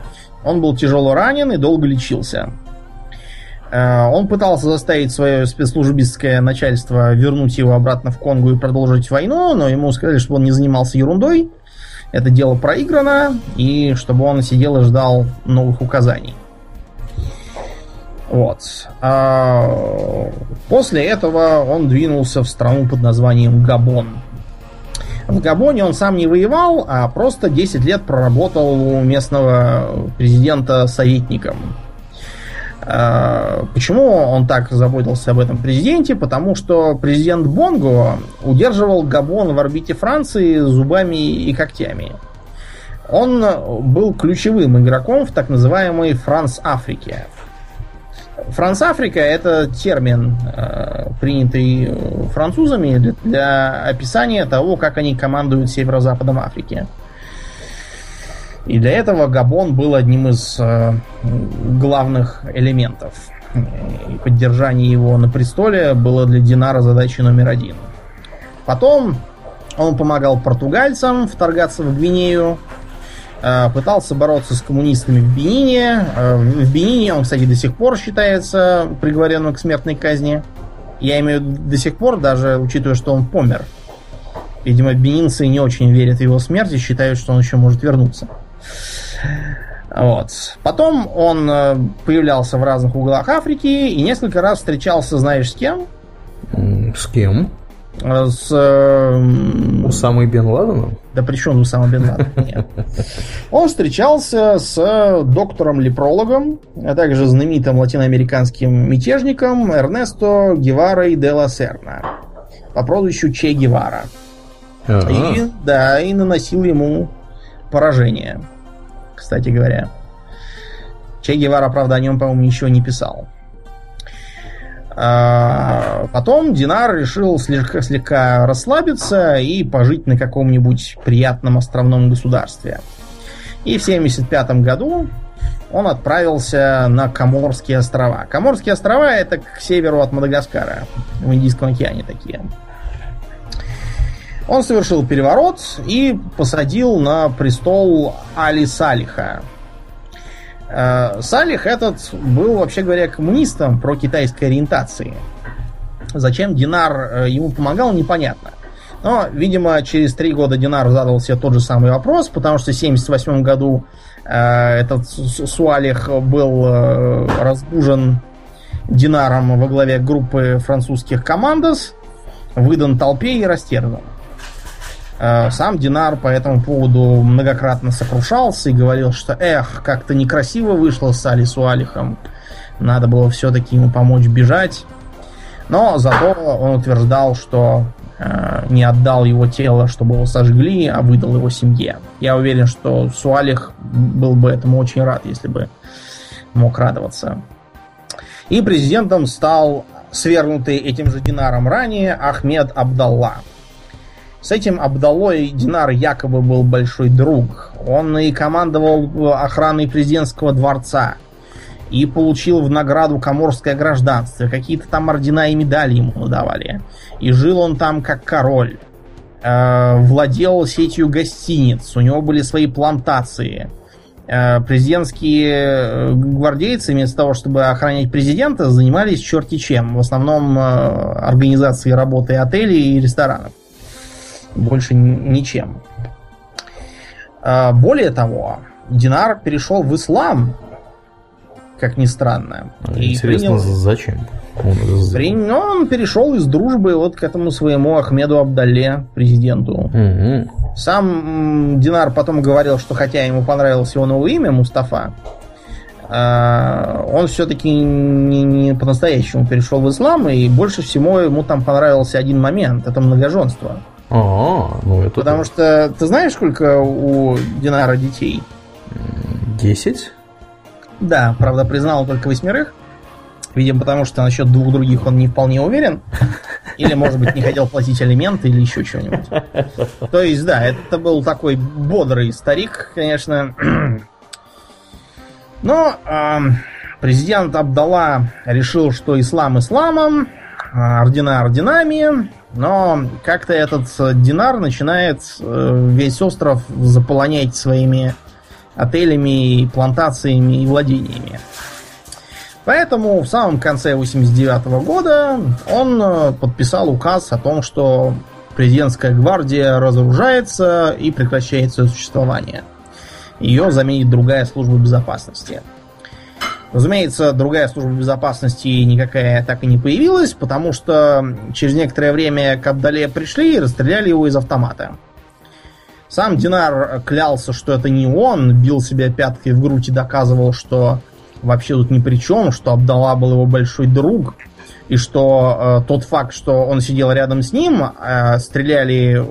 Он 0.44 0.60
был 0.60 0.76
тяжело 0.76 1.14
ранен 1.14 1.52
и 1.52 1.56
долго 1.56 1.86
лечился. 1.86 2.52
А, 3.72 4.08
он 4.08 4.26
пытался 4.26 4.66
заставить 4.66 5.12
свое 5.12 5.46
спецслужбистское 5.46 6.40
начальство 6.40 7.14
вернуть 7.14 7.58
его 7.58 7.74
обратно 7.74 8.10
в 8.10 8.18
Конгу 8.18 8.52
и 8.52 8.58
продолжить 8.58 9.10
войну, 9.10 9.54
но 9.54 9.68
ему 9.68 9.92
сказали, 9.92 10.18
чтобы 10.18 10.36
он 10.36 10.44
не 10.44 10.50
занимался 10.50 10.98
ерундой. 10.98 11.50
Это 12.12 12.30
дело 12.30 12.56
проиграно, 12.56 13.38
и 13.56 13.94
чтобы 13.94 14.24
он 14.24 14.42
сидел 14.42 14.78
и 14.78 14.82
ждал 14.82 15.26
новых 15.44 15.80
указаний. 15.80 16.34
Вот. 18.30 18.88
А 19.00 20.30
после 20.68 21.04
этого 21.04 21.64
он 21.64 21.88
двинулся 21.88 22.42
в 22.42 22.48
страну 22.48 22.88
под 22.88 23.00
названием 23.00 23.62
Габон. 23.62 24.08
В 25.28 25.40
Габоне 25.40 25.84
он 25.84 25.94
сам 25.94 26.16
не 26.16 26.26
воевал, 26.26 26.84
а 26.88 27.08
просто 27.08 27.48
10 27.48 27.84
лет 27.84 28.02
проработал 28.02 28.72
у 28.72 29.00
местного 29.02 30.10
президента 30.16 30.86
советником. 30.86 31.56
А, 32.82 33.66
почему 33.74 34.10
он 34.10 34.46
так 34.46 34.70
заботился 34.70 35.32
об 35.32 35.38
этом 35.38 35.58
президенте? 35.58 36.14
Потому 36.14 36.54
что 36.54 36.96
президент 36.96 37.46
Бонго 37.46 38.18
удерживал 38.42 39.02
Габон 39.02 39.54
в 39.54 39.58
орбите 39.58 39.94
Франции 39.94 40.58
зубами 40.58 41.16
и 41.16 41.52
когтями. 41.54 42.12
Он 43.08 43.44
был 43.92 44.14
ключевым 44.14 44.78
игроком 44.78 45.26
в 45.26 45.32
так 45.32 45.48
называемой 45.48 46.14
Франс-Африке. 46.14 47.26
Франц-Африка 48.48 49.20
это 49.20 49.68
термин, 49.68 50.36
э, 50.54 51.06
принятый 51.20 51.94
французами 52.32 52.98
для, 52.98 53.14
для 53.22 53.82
описания 53.84 54.44
того, 54.46 54.76
как 54.76 54.98
они 54.98 55.14
командуют 55.14 55.70
северо-западом 55.70 56.38
Африки. 56.38 56.86
И 58.66 58.78
для 58.78 58.92
этого 58.92 59.26
Габон 59.26 59.74
был 59.74 59.94
одним 59.94 60.28
из 60.28 60.58
э, 60.58 60.92
главных 61.22 62.42
элементов. 62.54 63.14
И 63.54 64.16
поддержание 64.22 64.90
его 64.90 65.16
на 65.18 65.28
престоле 65.28 65.94
было 65.94 66.26
для 66.26 66.40
Динара 66.40 66.80
задачей 66.80 67.22
номер 67.22 67.48
один. 67.48 67.76
Потом 68.66 69.16
он 69.76 69.96
помогал 69.96 70.38
португальцам 70.38 71.26
вторгаться 71.26 71.82
в 71.82 71.96
Гвинею, 71.96 72.58
пытался 73.72 74.14
бороться 74.14 74.54
с 74.54 74.62
коммунистами 74.62 75.20
в 75.20 75.34
Бенине. 75.34 76.06
Э, 76.16 76.36
в 76.36 76.72
Бенине 76.72 77.14
он, 77.14 77.22
кстати, 77.22 77.44
до 77.44 77.54
сих 77.54 77.74
пор 77.74 77.96
считается 77.96 78.88
приговоренным 79.00 79.54
к 79.54 79.58
смертной 79.58 79.94
казни. 79.94 80.42
Я 81.00 81.18
имею 81.20 81.40
в 81.40 81.44
виду 81.44 81.62
до 81.62 81.76
сих 81.78 81.96
пор, 81.96 82.20
даже 82.20 82.58
учитывая, 82.58 82.94
что 82.94 83.14
он 83.14 83.24
помер. 83.24 83.64
Видимо, 84.64 84.92
бенинцы 84.92 85.46
не 85.46 85.58
очень 85.58 85.90
верят 85.90 86.18
в 86.18 86.20
его 86.20 86.38
смерть 86.38 86.72
и 86.72 86.78
считают, 86.78 87.18
что 87.18 87.32
он 87.32 87.38
еще 87.38 87.56
может 87.56 87.82
вернуться. 87.82 88.28
Вот. 89.94 90.30
Потом 90.62 91.10
он 91.14 91.50
э, 91.50 91.76
появлялся 92.04 92.58
в 92.58 92.62
разных 92.62 92.94
углах 92.94 93.28
Африки 93.28 93.66
и 93.66 94.02
несколько 94.02 94.40
раз 94.40 94.58
встречался, 94.58 95.18
знаешь, 95.18 95.50
с 95.50 95.54
кем? 95.54 95.86
С 96.94 97.06
кем? 97.06 97.50
С... 98.00 98.48
Э, 98.52 99.16
Усамой 99.84 100.26
Бен 100.26 100.46
Ладеном? 100.46 100.98
Да 101.20 101.26
при 101.26 101.36
чем 101.36 101.60
Усама 101.60 101.86
Бен 101.86 102.08
Ладен? 102.08 102.32
Нет. 102.36 102.66
Он 103.50 103.68
встречался 103.68 104.58
с 104.58 104.74
доктором-лепрологом, 105.22 106.60
а 106.82 106.94
также 106.94 107.26
знаменитым 107.26 107.78
латиноамериканским 107.78 108.90
мятежником 108.90 109.70
Эрнесто 109.70 110.54
Геварой 110.56 111.16
де 111.16 111.32
ла 111.32 111.48
Серна 111.48 112.00
по 112.72 112.82
прозвищу 112.84 113.30
Че 113.32 113.52
Гевара. 113.52 114.04
Ага. 114.86 115.12
И, 115.12 115.50
да, 115.62 116.00
и 116.00 116.14
наносил 116.14 116.64
ему 116.64 117.08
поражение, 117.70 118.40
кстати 119.14 119.50
говоря. 119.50 119.90
Че 121.20 121.34
Гевара, 121.34 121.68
правда, 121.68 121.96
о 121.96 122.00
нем, 122.00 122.18
по-моему, 122.18 122.40
ничего 122.40 122.68
не 122.68 122.82
писал. 122.82 123.28
А, 125.02 126.08
потом 126.12 126.52
Динар 126.52 126.94
решил 126.94 127.38
слегка, 127.38 127.80
слегка 127.80 128.46
расслабиться 128.46 129.36
и 129.36 129.64
пожить 129.64 130.06
на 130.06 130.18
каком-нибудь 130.18 130.98
приятном 131.02 131.56
островном 131.56 132.10
государстве. 132.10 132.80
И 133.64 133.78
в 133.78 133.82
1975 133.82 134.62
году 134.62 135.08
он 135.72 135.86
отправился 135.86 136.86
на 136.90 137.08
Коморские 137.08 137.78
острова. 137.78 138.26
Коморские 138.28 138.74
острова 138.74 139.10
это 139.10 139.38
к 139.38 139.62
северу 139.62 140.02
от 140.02 140.12
Мадагаскара, 140.12 140.86
в 141.20 141.32
Индийском 141.32 141.72
океане 141.72 142.02
такие. 142.02 142.42
Он 144.48 144.62
совершил 144.62 145.06
переворот 145.06 145.80
и 145.86 146.20
посадил 146.36 146.98
на 146.98 147.30
престол 147.30 148.16
Али 148.36 148.66
Салиха. 148.66 149.40
Э, 150.72 151.20
Салих 151.20 151.66
этот 151.66 151.96
был, 152.12 152.58
вообще 152.58 152.82
говоря, 152.82 153.08
коммунистом 153.08 153.80
про 153.80 153.96
китайской 153.96 154.44
ориентации. 154.44 155.14
Зачем 156.14 156.54
Динар 156.54 157.24
э, 157.24 157.30
ему 157.30 157.50
помогал, 157.50 157.92
непонятно. 157.92 158.50
Но, 159.02 159.26
видимо, 159.32 159.80
через 159.82 160.14
три 160.14 160.32
года 160.32 160.56
Динар 160.56 160.88
задал 160.90 161.20
себе 161.20 161.36
тот 161.36 161.54
же 161.54 161.60
самый 161.60 161.90
вопрос, 161.90 162.28
потому 162.28 162.58
что 162.58 162.72
в 162.72 162.76
1978 162.76 163.42
году 163.42 163.84
э, 164.24 164.80
этот 164.80 165.08
Су- 165.08 165.46
Суалих 165.46 166.08
был 166.08 166.66
э, 166.66 167.26
разбужен 167.40 168.20
Динаром 168.88 169.58
во 169.58 169.68
главе 169.68 169.98
группы 169.98 170.58
французских 170.58 171.24
командос, 171.24 171.94
выдан 172.54 172.98
толпе 172.98 173.34
и 173.34 173.44
растерзан. 173.44 174.00
Э, 175.20 175.50
Сам 175.50 175.78
Динар 175.78 176.16
по 176.16 176.28
этому 176.28 176.62
поводу 176.62 177.22
многократно 177.22 177.90
сокрушался 177.90 178.70
и 178.70 178.72
говорил, 178.72 179.12
что 179.12 179.34
эх, 179.34 179.82
как-то 179.84 180.14
некрасиво 180.14 180.72
вышло 180.72 181.12
с 181.12 181.24
Али 181.26 181.44
Суалихом. 181.44 182.16
Надо 182.78 183.06
было 183.06 183.28
все-таки 183.28 183.76
ему 183.76 183.90
помочь 183.90 184.26
бежать. 184.26 184.86
Но 185.68 185.98
зато 185.98 186.32
он 186.32 186.76
утверждал, 186.76 187.34
что 187.34 187.84
э, 188.18 188.64
не 188.70 188.82
отдал 188.82 189.26
его 189.26 189.46
тело, 189.46 189.88
чтобы 189.88 190.14
его 190.14 190.24
сожгли, 190.24 190.86
а 190.86 191.02
выдал 191.02 191.36
его 191.36 191.50
семье. 191.50 191.98
Я 192.20 192.36
уверен, 192.36 192.66
что 192.66 193.10
Суалих 193.10 193.72
был 193.78 194.34
бы 194.34 194.50
этому 194.50 194.78
очень 194.78 195.04
рад, 195.04 195.26
если 195.26 195.48
бы 195.48 195.68
мог 196.54 196.78
радоваться. 196.78 197.42
И 198.48 198.62
президентом 198.62 199.26
стал 199.26 199.84
свергнутый 200.10 200.78
этим 200.78 201.10
же 201.10 201.20
Динаром 201.20 201.68
ранее 201.68 202.14
Ахмед 202.14 202.72
Абдалла. 202.74 203.34
С 204.40 204.52
этим 204.52 204.80
Абдалой 204.80 205.50
Динар 205.50 205.90
якобы 205.90 206.40
был 206.40 206.62
большой 206.62 207.10
друг. 207.10 207.72
Он 207.86 208.16
и 208.18 208.32
командовал 208.32 209.34
охраной 209.34 209.86
президентского 209.86 210.52
дворца. 210.52 211.16
И 211.90 212.06
получил 212.06 212.62
в 212.62 212.70
награду 212.70 213.18
коморское 213.18 213.74
гражданство. 213.74 214.48
Какие-то 214.48 214.88
там 214.88 215.10
ордена 215.10 215.50
и 215.50 215.54
медали 215.54 215.94
ему 215.94 216.26
давали. 216.26 216.80
И 217.18 217.32
жил 217.32 217.58
он 217.58 217.76
там 217.76 218.00
как 218.00 218.24
король. 218.24 218.78
Э, 219.42 219.96
владел 219.98 220.64
сетью 220.66 221.08
гостиниц. 221.08 221.94
У 221.96 222.00
него 222.00 222.22
были 222.22 222.40
свои 222.42 222.66
плантации. 222.66 223.68
Э, 224.26 224.60
президентские 224.60 225.52
э, 225.52 226.12
гвардейцы, 226.14 226.92
вместо 226.92 227.16
того, 227.16 227.34
чтобы 227.34 227.66
охранять 227.66 228.10
президента, 228.10 228.70
занимались 228.70 229.20
черти 229.20 229.58
чем. 229.58 229.96
В 229.96 229.98
основном 229.98 230.56
э, 230.56 230.62
организацией 230.62 231.94
работы 231.94 232.36
отелей 232.36 232.96
и 232.96 233.00
ресторанов 233.00 233.52
больше 234.54 234.94
ничем. 234.94 235.80
А, 237.42 237.72
Более 237.72 238.10
того, 238.10 238.58
Динар 238.90 239.38
перешел 239.42 239.82
в 239.82 239.94
ислам, 239.94 240.54
как 241.78 241.96
ни 241.96 242.04
странно. 242.06 242.72
Интересно, 242.96 243.48
принял- 243.48 243.58
зачем? 243.58 244.26
Он 244.62 244.74
при- 245.14 245.32
ну, 245.34 245.58
он 245.58 245.86
перешел 245.88 246.34
из 246.34 246.44
дружбы 246.44 246.94
вот 246.96 247.16
к 247.16 247.22
этому 247.22 247.50
своему 247.50 247.96
Ахмеду 247.96 248.38
Абдалле, 248.38 249.06
президенту. 249.14 249.90
Мгм. 249.94 250.50
Сам 250.76 251.80
Динар 251.80 252.10
потом 252.10 252.42
говорил, 252.42 252.78
что 252.78 252.94
хотя 252.94 253.24
ему 253.24 253.42
понравилось 253.42 253.94
его 253.94 254.04
новое 254.06 254.30
имя, 254.32 254.52
Мустафа, 254.52 255.12
а, 256.08 257.06
он 257.10 257.26
все-таки 257.28 257.70
не, 257.72 258.42
не 258.42 258.74
по-настоящему 258.74 259.46
перешел 259.46 259.80
в 259.80 259.88
ислам, 259.88 260.28
и 260.28 260.48
больше 260.48 260.82
всего 260.82 261.20
ему 261.20 261.42
там 261.44 261.62
понравился 261.62 262.18
один 262.18 262.40
момент, 262.40 262.86
это 262.86 263.00
многоженство. 263.00 263.80
А, 264.10 264.80
ну 264.82 265.02
это 265.02 265.20
Потому 265.20 265.44
что 265.44 265.94
ты 265.96 266.06
знаешь, 266.06 266.32
сколько 266.32 266.80
у 266.80 267.38
Динара 267.60 267.96
детей? 267.96 268.42
10? 269.58 270.12
Да, 271.00 271.34
правда, 271.38 271.64
признал 271.64 272.06
только 272.06 272.28
восьмерых. 272.28 272.74
Видимо, 273.54 273.80
потому 273.80 274.04
что 274.04 274.22
насчет 274.22 274.50
двух 274.50 274.72
других 274.72 275.06
он 275.06 275.16
не 275.16 275.26
вполне 275.26 275.60
уверен. 275.60 276.02
Или, 276.76 276.94
может 276.94 277.18
быть, 277.18 277.34
не 277.34 277.42
хотел 277.42 277.66
платить 277.66 278.00
алименты 278.00 278.48
или 278.48 278.60
еще 278.60 278.84
что-нибудь. 278.84 279.26
То 280.10 280.22
есть, 280.22 280.46
да, 280.46 280.64
это 280.64 280.96
был 280.96 281.22
такой 281.22 281.56
бодрый 281.56 282.32
старик, 282.32 282.92
конечно. 282.94 283.54
Но 285.62 285.94
ам, 286.06 286.58
президент 287.00 287.54
Абдалла 287.54 288.32
решил, 288.46 288.92
что 288.92 289.20
ислам 289.20 289.58
исламом, 289.58 290.28
а 290.72 291.02
ордена 291.02 291.40
орденами, 291.40 292.30
но 292.54 293.04
как-то 293.24 293.52
этот 293.52 293.86
э, 293.98 294.12
Динар 294.14 294.58
начинает 294.58 295.22
э, 295.38 295.86
весь 295.90 296.20
остров 296.20 296.62
заполонять 296.68 297.54
своими 297.54 298.14
отелями, 298.74 299.68
плантациями 299.72 300.62
и 300.62 300.66
владениями. 300.66 301.40
Поэтому 302.64 303.20
в 303.20 303.26
самом 303.26 303.58
конце 303.58 303.94
89 303.94 304.64
года 304.84 305.40
он 305.70 306.02
э, 306.02 306.32
подписал 306.32 306.88
указ 306.90 307.32
о 307.32 307.38
том, 307.38 307.62
что 307.62 308.14
президентская 308.56 309.12
гвардия 309.14 309.78
разоружается 309.78 310.90
и 310.98 311.10
прекращает 311.10 311.72
свое 311.72 311.88
существование. 311.88 312.64
Ее 313.38 313.70
заменит 313.70 314.10
другая 314.10 314.44
служба 314.44 314.76
безопасности. 314.76 315.62
Разумеется, 316.72 317.32
другая 317.32 317.66
служба 317.66 317.90
безопасности 317.90 318.68
никакая 318.68 319.44
так 319.44 319.64
и 319.64 319.66
не 319.66 319.76
появилась, 319.76 320.34
потому 320.34 320.72
что 320.72 321.36
через 321.52 321.74
некоторое 321.74 322.12
время 322.12 322.58
к 322.58 322.66
Абдале 322.66 323.08
пришли 323.08 323.56
и 323.56 323.58
расстреляли 323.58 324.10
его 324.10 324.26
из 324.28 324.36
автомата. 324.36 324.92
Сам 326.08 326.36
Динар 326.36 327.02
клялся, 327.04 327.52
что 327.52 327.72
это 327.72 327.88
не 327.88 328.06
он, 328.06 328.60
бил 328.60 328.80
себя 328.80 329.12
пяткой 329.12 329.52
в 329.52 329.60
грудь 329.60 329.88
и 329.88 329.92
доказывал, 329.92 330.52
что 330.52 331.00
вообще 331.42 331.74
тут 331.74 331.90
ни 331.90 331.98
при 331.98 332.16
чем, 332.16 332.52
что 332.52 332.72
Абдалла 332.72 333.14
был 333.16 333.32
его 333.32 333.46
большой 333.46 333.86
друг, 333.86 334.34
и 334.88 334.96
что 334.96 335.82
э, 335.82 335.88
тот 335.88 336.04
факт, 336.04 336.34
что 336.34 336.64
он 336.64 336.80
сидел 336.80 337.12
рядом 337.12 337.42
с 337.42 337.52
ним, 337.52 337.82
э, 337.82 338.38
стреляли 338.38 339.24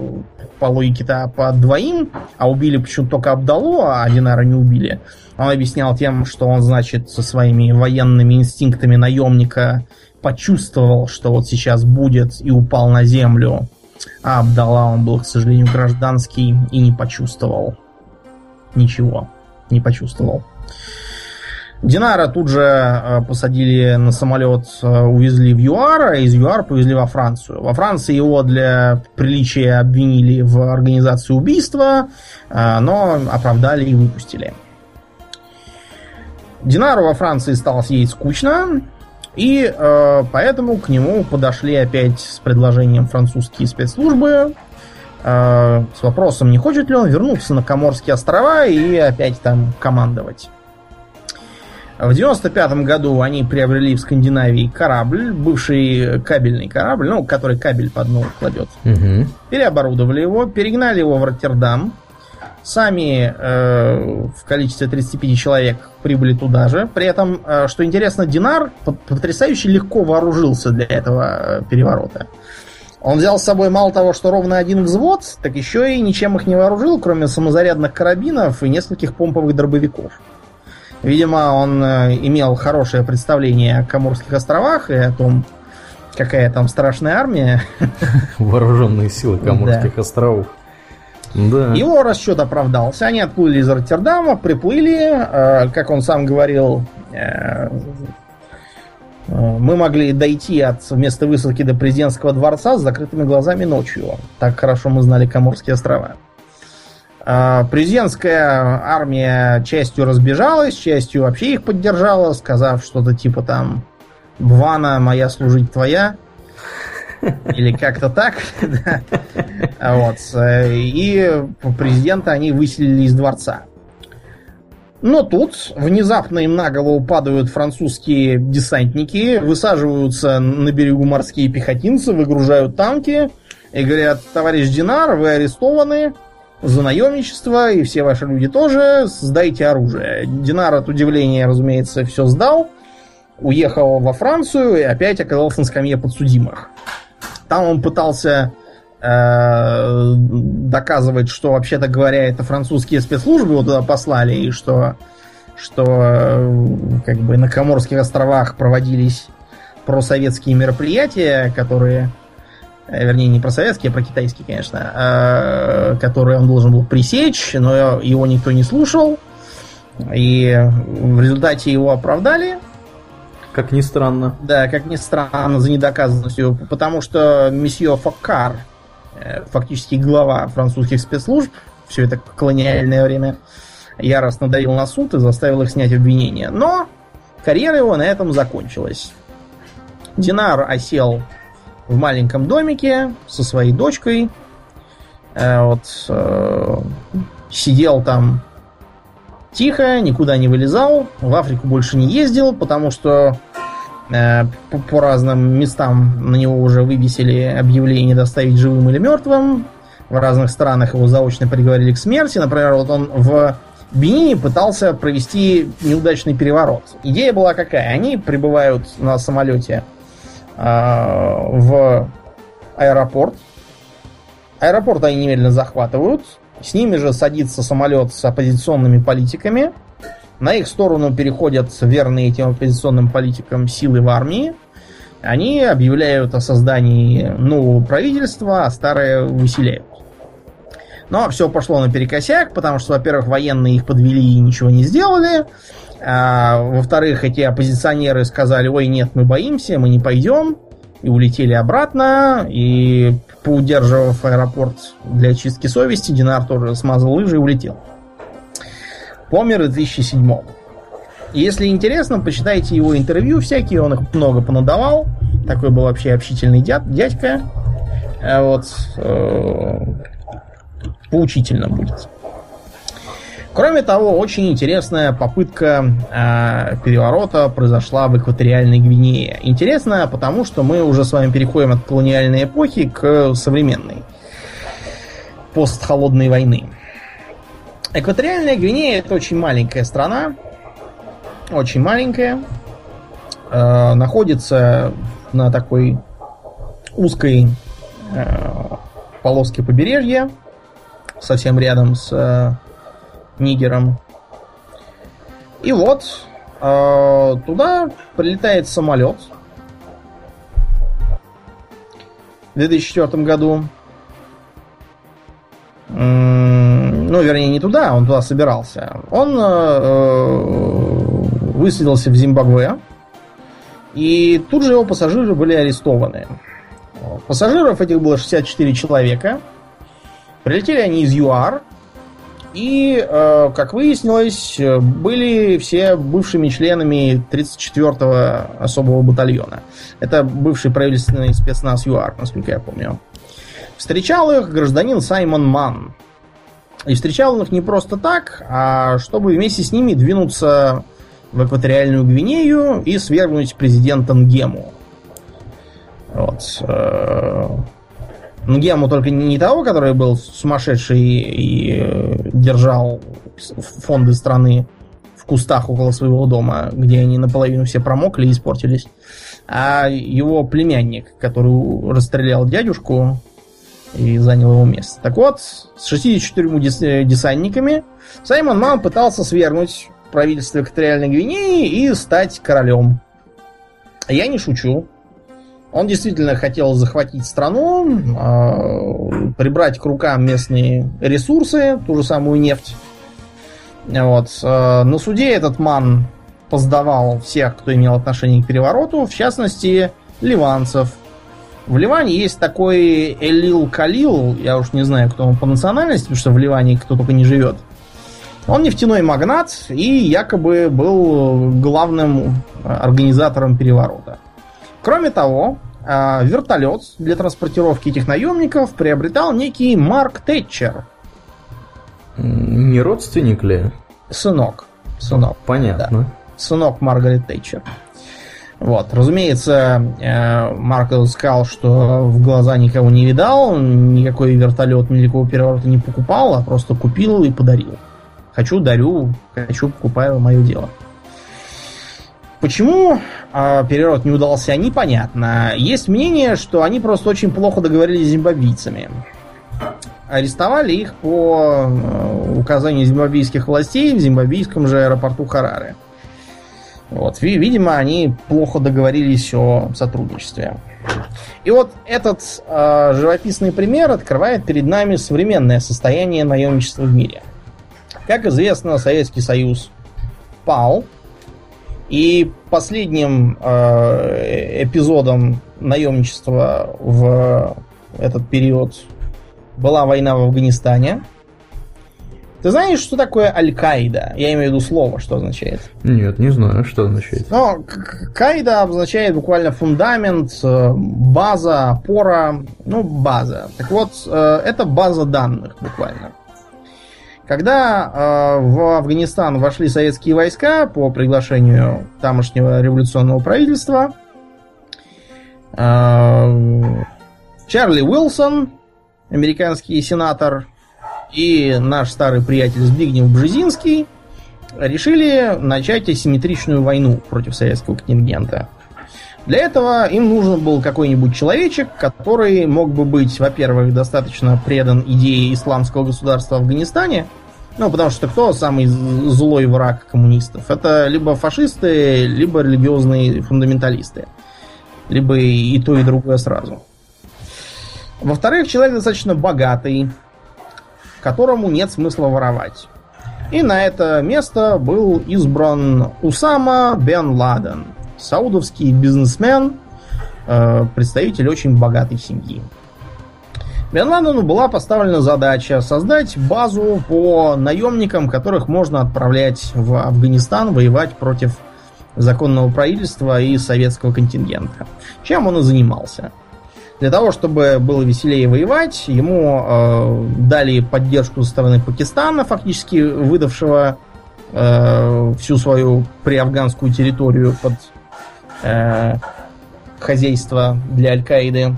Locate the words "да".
89.96-90.02, 91.34-91.74, 174.42-174.70, 426.00-426.06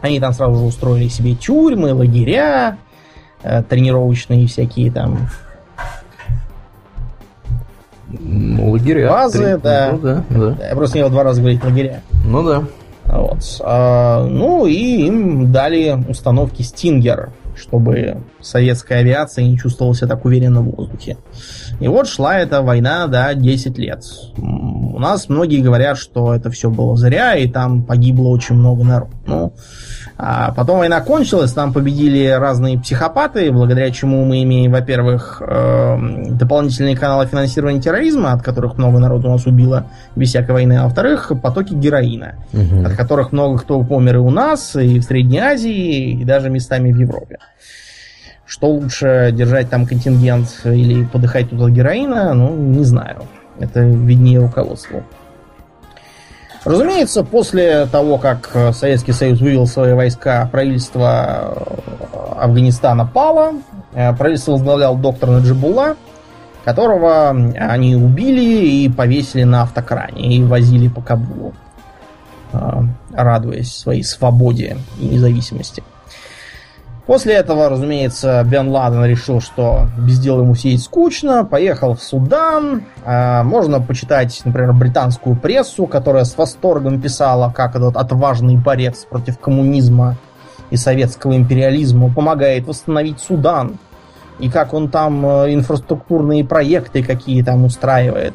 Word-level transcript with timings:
Они 0.00 0.18
там 0.18 0.32
сразу 0.32 0.56
же 0.56 0.64
устроили 0.64 1.06
себе 1.06 1.34
тюрьмы, 1.36 1.94
лагеря, 1.94 2.78
э, 3.44 3.62
тренировочные 3.62 4.48
всякие 4.48 4.90
там 4.90 5.28
лагеря. 8.10 9.08
Базы, 9.08 9.60
да. 9.62 9.90
Ну, 9.92 9.98
да, 9.98 10.24
да. 10.30 10.56
Я 10.68 10.74
просто 10.74 10.98
не 10.98 11.08
два 11.08 11.22
раза 11.22 11.40
говорить 11.40 11.62
лагеря. 11.62 12.00
Ну 12.24 12.42
да. 12.42 12.64
Вот. 13.08 13.60
А, 13.64 14.24
ну 14.26 14.66
и 14.66 15.06
им 15.06 15.50
дали 15.50 15.96
установки 16.08 16.62
Стингер, 16.62 17.30
чтобы 17.56 18.18
советская 18.40 19.00
авиация 19.00 19.44
не 19.44 19.58
чувствовала 19.58 19.94
себя 19.94 20.08
так 20.08 20.24
уверенно 20.24 20.60
в 20.60 20.70
воздухе. 20.70 21.16
И 21.80 21.88
вот 21.88 22.06
шла 22.06 22.38
эта 22.38 22.62
война, 22.62 23.06
да, 23.06 23.34
10 23.34 23.78
лет. 23.78 24.04
У 24.36 24.98
нас 24.98 25.28
многие 25.28 25.60
говорят, 25.60 25.98
что 25.98 26.34
это 26.34 26.50
все 26.50 26.70
было 26.70 26.96
зря, 26.96 27.34
и 27.36 27.48
там 27.48 27.82
погибло 27.82 28.28
очень 28.28 28.56
много 28.56 28.84
народу. 28.84 29.12
Ну, 29.26 29.52
а 30.20 30.50
потом 30.52 30.78
война 30.78 31.00
кончилась, 31.00 31.52
там 31.52 31.72
победили 31.72 32.26
разные 32.26 32.76
психопаты, 32.76 33.52
благодаря 33.52 33.88
чему 33.92 34.24
мы 34.24 34.42
имеем, 34.42 34.72
во-первых, 34.72 35.40
э, 35.40 35.96
дополнительные 36.30 36.96
каналы 36.96 37.26
финансирования 37.26 37.80
терроризма, 37.80 38.32
от 38.32 38.42
которых 38.42 38.78
много 38.78 38.98
народу 38.98 39.28
у 39.28 39.32
нас 39.32 39.46
убило 39.46 39.86
без 40.16 40.30
всякой 40.30 40.50
войны, 40.50 40.72
а 40.72 40.84
во-вторых, 40.84 41.30
потоки 41.40 41.72
героина, 41.72 42.34
угу. 42.52 42.84
от 42.84 42.94
которых 42.94 43.30
много 43.30 43.58
кто 43.58 43.80
помер 43.84 44.16
и 44.16 44.18
у 44.18 44.30
нас, 44.30 44.74
и 44.74 44.98
в 44.98 45.04
Средней 45.04 45.38
Азии, 45.38 46.10
и 46.20 46.24
даже 46.24 46.50
местами 46.50 46.90
в 46.90 46.98
Европе. 46.98 47.38
Что 48.44 48.70
лучше, 48.70 49.30
держать 49.32 49.70
там 49.70 49.86
контингент 49.86 50.62
или 50.64 51.04
подыхать 51.04 51.50
тут 51.50 51.60
от 51.60 51.70
героина, 51.70 52.34
ну, 52.34 52.56
не 52.56 52.82
знаю. 52.82 53.22
Это 53.60 53.82
виднее 53.82 54.40
руководству. 54.40 55.04
Разумеется, 56.64 57.24
после 57.24 57.86
того, 57.86 58.18
как 58.18 58.50
Советский 58.72 59.12
Союз 59.12 59.40
вывел 59.40 59.66
свои 59.66 59.92
войска, 59.92 60.48
правительство 60.50 61.56
Афганистана 62.38 63.06
пало. 63.06 63.54
Э, 63.94 64.14
правительство 64.14 64.52
возглавлял 64.52 64.96
доктор 64.96 65.30
Наджибулла, 65.30 65.96
которого 66.64 67.30
они 67.30 67.96
убили 67.96 68.84
и 68.84 68.88
повесили 68.88 69.44
на 69.44 69.62
автокране 69.62 70.36
и 70.36 70.42
возили 70.42 70.88
по 70.88 71.00
Кабулу, 71.00 71.54
радуясь 73.12 73.74
своей 73.74 74.04
свободе 74.04 74.76
и 75.00 75.06
независимости. 75.06 75.82
После 77.08 77.36
этого, 77.36 77.70
разумеется, 77.70 78.44
Бен 78.44 78.68
Ладен 78.68 79.02
решил, 79.02 79.40
что 79.40 79.86
без 79.96 80.18
дела 80.18 80.42
ему 80.42 80.54
сидеть 80.54 80.82
скучно, 80.82 81.42
поехал 81.42 81.94
в 81.94 82.02
Судан. 82.02 82.82
А, 83.02 83.42
можно 83.44 83.80
почитать, 83.80 84.38
например, 84.44 84.74
британскую 84.74 85.34
прессу, 85.34 85.86
которая 85.86 86.24
с 86.24 86.36
восторгом 86.36 87.00
писала, 87.00 87.50
как 87.50 87.76
этот 87.76 87.96
отважный 87.96 88.58
борец 88.58 89.06
против 89.06 89.38
коммунизма 89.38 90.16
и 90.68 90.76
советского 90.76 91.34
империализма 91.34 92.12
помогает 92.12 92.66
восстановить 92.66 93.20
Судан 93.20 93.78
и 94.38 94.50
как 94.50 94.74
он 94.74 94.90
там 94.90 95.24
э, 95.24 95.54
инфраструктурные 95.54 96.44
проекты 96.44 97.02
какие 97.02 97.42
там 97.42 97.64
устраивает. 97.64 98.34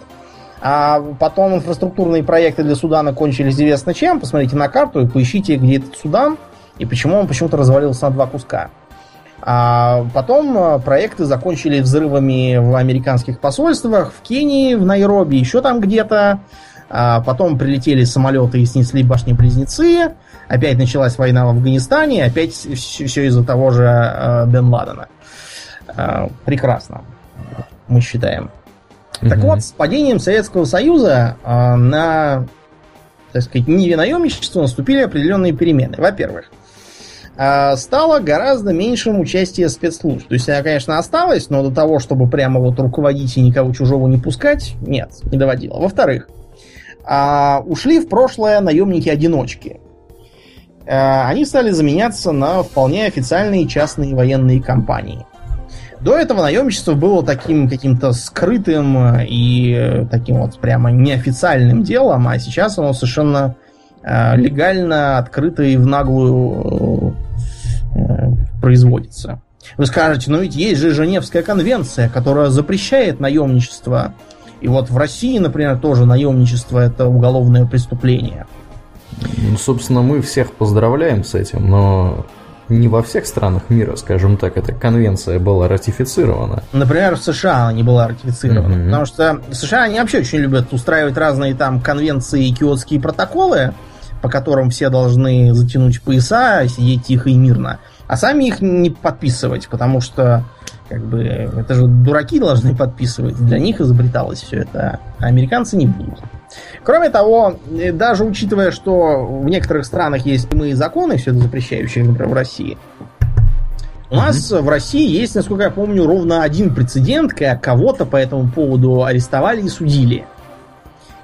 А 0.64 1.00
потом 1.20 1.58
инфраструктурные 1.58 2.24
проекты 2.24 2.64
для 2.64 2.74
Судана 2.74 3.14
кончились 3.14 3.54
известно 3.54 3.94
чем. 3.94 4.20
Посмотрите 4.20 4.56
на 4.56 4.68
карту 4.68 5.02
и 5.02 5.08
поищите, 5.08 5.58
где 5.58 5.78
этот 5.78 5.96
Судан 5.96 6.40
и 6.78 6.86
почему 6.86 7.18
он 7.18 7.28
почему-то 7.28 7.58
развалился 7.58 8.06
на 8.06 8.12
два 8.12 8.28
куска. 8.28 8.70
А 9.46 10.06
потом 10.14 10.58
э, 10.58 10.80
проекты 10.80 11.26
закончили 11.26 11.82
взрывами 11.82 12.58
в 12.58 12.76
американских 12.76 13.40
посольствах, 13.40 14.14
в 14.14 14.22
Кении, 14.22 14.76
в 14.76 14.86
Найроби, 14.86 15.36
еще 15.36 15.62
там 15.62 15.82
где-то. 15.82 16.40
А 16.90 17.22
потом 17.22 17.58
прилетели 17.58 18.04
самолеты 18.04 18.62
и 18.62 18.66
снесли 18.66 19.04
башни-близнецы. 19.04 20.14
Опять 20.48 20.78
началась 20.78 21.18
война 21.18 21.46
в 21.46 21.50
Афганистане. 21.50 22.24
Опять 22.24 22.54
все 22.54 23.28
из-за 23.28 23.44
того 23.44 23.72
же 23.72 23.84
э, 23.84 24.46
Бен 24.48 24.70
Ладена. 24.70 25.08
Э, 25.96 26.28
прекрасно, 26.46 27.02
мы 27.88 28.00
считаем. 28.00 28.50
Угу. 29.22 29.30
Так 29.30 29.40
вот, 29.40 29.62
с 29.62 29.72
падением 29.72 30.20
Советского 30.20 30.66
Союза 30.66 31.38
э, 31.44 31.76
на, 31.76 32.46
так 33.32 33.42
сказать, 33.44 33.68
ниве 33.68 33.98
наемничества 33.98 34.62
наступили 34.62 35.02
определенные 35.02 35.52
перемены. 35.52 35.98
Во-первых, 35.98 36.52
э, 36.52 36.63
стало 37.36 38.20
гораздо 38.20 38.74
меньшим 38.74 39.20
участие 39.20 39.70
спецслужб. 39.70 40.28
То 40.28 40.36
есть 40.36 40.48
она, 40.50 40.62
конечно, 40.62 41.00
осталась, 41.00 41.50
но 41.50 41.64
до 41.64 41.74
того, 41.74 42.00
чтобы 42.00 42.30
прямо 42.30 42.60
вот 42.60 42.80
руководить 42.80 43.38
и 43.38 43.42
никого 43.42 43.74
чужого 43.74 44.08
не 44.08 44.18
пускать, 44.18 44.76
нет, 44.82 45.10
не 45.32 45.38
доводило. 45.38 45.80
Во-вторых, 45.80 46.30
ушли 47.66 48.00
в 48.00 48.08
прошлое 48.08 48.62
наемники-одиночки. 48.62 49.80
Они 50.86 51.46
стали 51.46 51.72
заменяться 51.72 52.32
на 52.32 52.62
вполне 52.62 53.06
официальные 53.06 53.68
частные 53.68 54.14
военные 54.14 54.62
компании. 54.62 55.26
До 56.02 56.18
этого 56.18 56.42
наемничество 56.42 56.94
было 56.94 57.24
таким 57.24 57.70
каким-то 57.70 58.12
скрытым 58.12 59.22
и 59.22 60.06
таким 60.12 60.40
вот 60.40 60.60
прямо 60.60 60.92
неофициальным 60.92 61.84
делом, 61.84 62.28
а 62.28 62.38
сейчас 62.38 62.78
оно 62.78 62.92
совершенно 62.92 63.56
легально, 64.04 65.18
открыто 65.18 65.64
и 65.64 65.78
в 65.78 65.86
наглую 65.86 67.16
э, 67.96 68.30
производится. 68.62 69.42
Вы 69.78 69.86
скажете, 69.86 70.30
ну 70.30 70.42
ведь 70.42 70.56
есть 70.56 70.82
же 70.82 70.92
Женевская 70.92 71.42
конвенция, 71.42 72.10
которая 72.10 72.50
запрещает 72.50 73.20
наемничество. 73.20 74.14
И 74.62 74.68
вот 74.68 74.90
в 74.90 74.98
России, 74.98 75.38
например, 75.40 75.80
тоже 75.80 76.06
наемничество 76.06 76.80
это 76.80 77.08
уголовное 77.08 77.66
преступление. 77.66 78.46
Ну, 79.38 79.58
собственно, 79.58 80.02
мы 80.02 80.22
всех 80.22 80.54
поздравляем 80.54 81.24
с 81.24 81.36
этим, 81.36 81.70
но 81.70 82.26
не 82.70 82.88
во 82.88 83.04
всех 83.04 83.26
странах 83.26 83.64
мира, 83.70 83.96
скажем 83.96 84.38
так, 84.38 84.58
эта 84.58 84.74
конвенция 84.74 85.40
была 85.40 85.68
ратифицирована. 85.68 86.64
Например, 86.72 87.16
в 87.16 87.24
США 87.24 87.64
она 87.64 87.74
не 87.74 87.84
была 87.84 88.08
ратифицирована. 88.08 88.74
Mm-hmm. 88.74 88.86
Потому 88.86 89.06
что 89.06 89.42
США, 89.52 89.84
они 89.84 90.00
вообще 90.00 90.20
очень 90.20 90.40
любят 90.40 90.72
устраивать 90.72 91.18
разные 91.18 91.54
там 91.56 91.82
конвенции 91.82 92.48
и 92.48 92.54
киотские 92.54 93.00
протоколы, 93.00 93.74
по 94.24 94.30
которым 94.30 94.70
все 94.70 94.90
должны 94.90 95.54
затянуть 95.54 96.02
пояса, 96.02 96.66
сидеть 96.70 97.04
тихо 97.04 97.30
и 97.30 97.36
мирно. 97.36 97.80
А 98.08 98.16
сами 98.16 98.46
их 98.46 98.62
не 98.62 98.90
подписывать, 98.90 99.68
потому 99.68 100.00
что 100.00 100.46
как 100.88 101.04
бы 101.04 101.24
это 101.24 101.74
же 101.74 101.88
дураки 101.88 102.40
должны 102.40 102.74
подписывать. 102.74 103.36
Для 103.36 103.60
них 103.60 103.82
изобреталось 103.82 104.42
все 104.42 104.60
это, 104.60 105.02
а 105.20 105.26
американцы 105.26 105.76
не 105.76 105.88
будут. 105.88 106.22
Кроме 106.86 107.10
того, 107.10 107.60
э, 107.78 107.92
даже 107.92 108.24
учитывая, 108.24 108.72
что 108.72 109.26
в 109.26 109.46
некоторых 109.46 109.86
странах 109.86 110.26
есть 110.26 110.48
прямые 110.48 110.78
законы, 110.78 111.18
все 111.18 111.32
это 111.32 111.42
запрещающие, 111.42 112.06
например, 112.06 112.30
в 112.30 112.34
России, 112.34 112.78
у 114.10 114.16
нас 114.16 114.52
в 114.52 114.70
России 114.70 115.10
есть, 115.10 115.36
насколько 115.36 115.64
я 115.64 115.70
помню, 115.70 116.06
ровно 116.06 116.44
один 116.44 116.74
прецедент, 116.74 117.32
когда 117.32 117.58
кого-то 117.58 118.06
по 118.06 118.16
этому 118.16 118.50
поводу 118.50 119.04
арестовали 119.04 119.64
и 119.64 119.68
судили. 119.68 120.26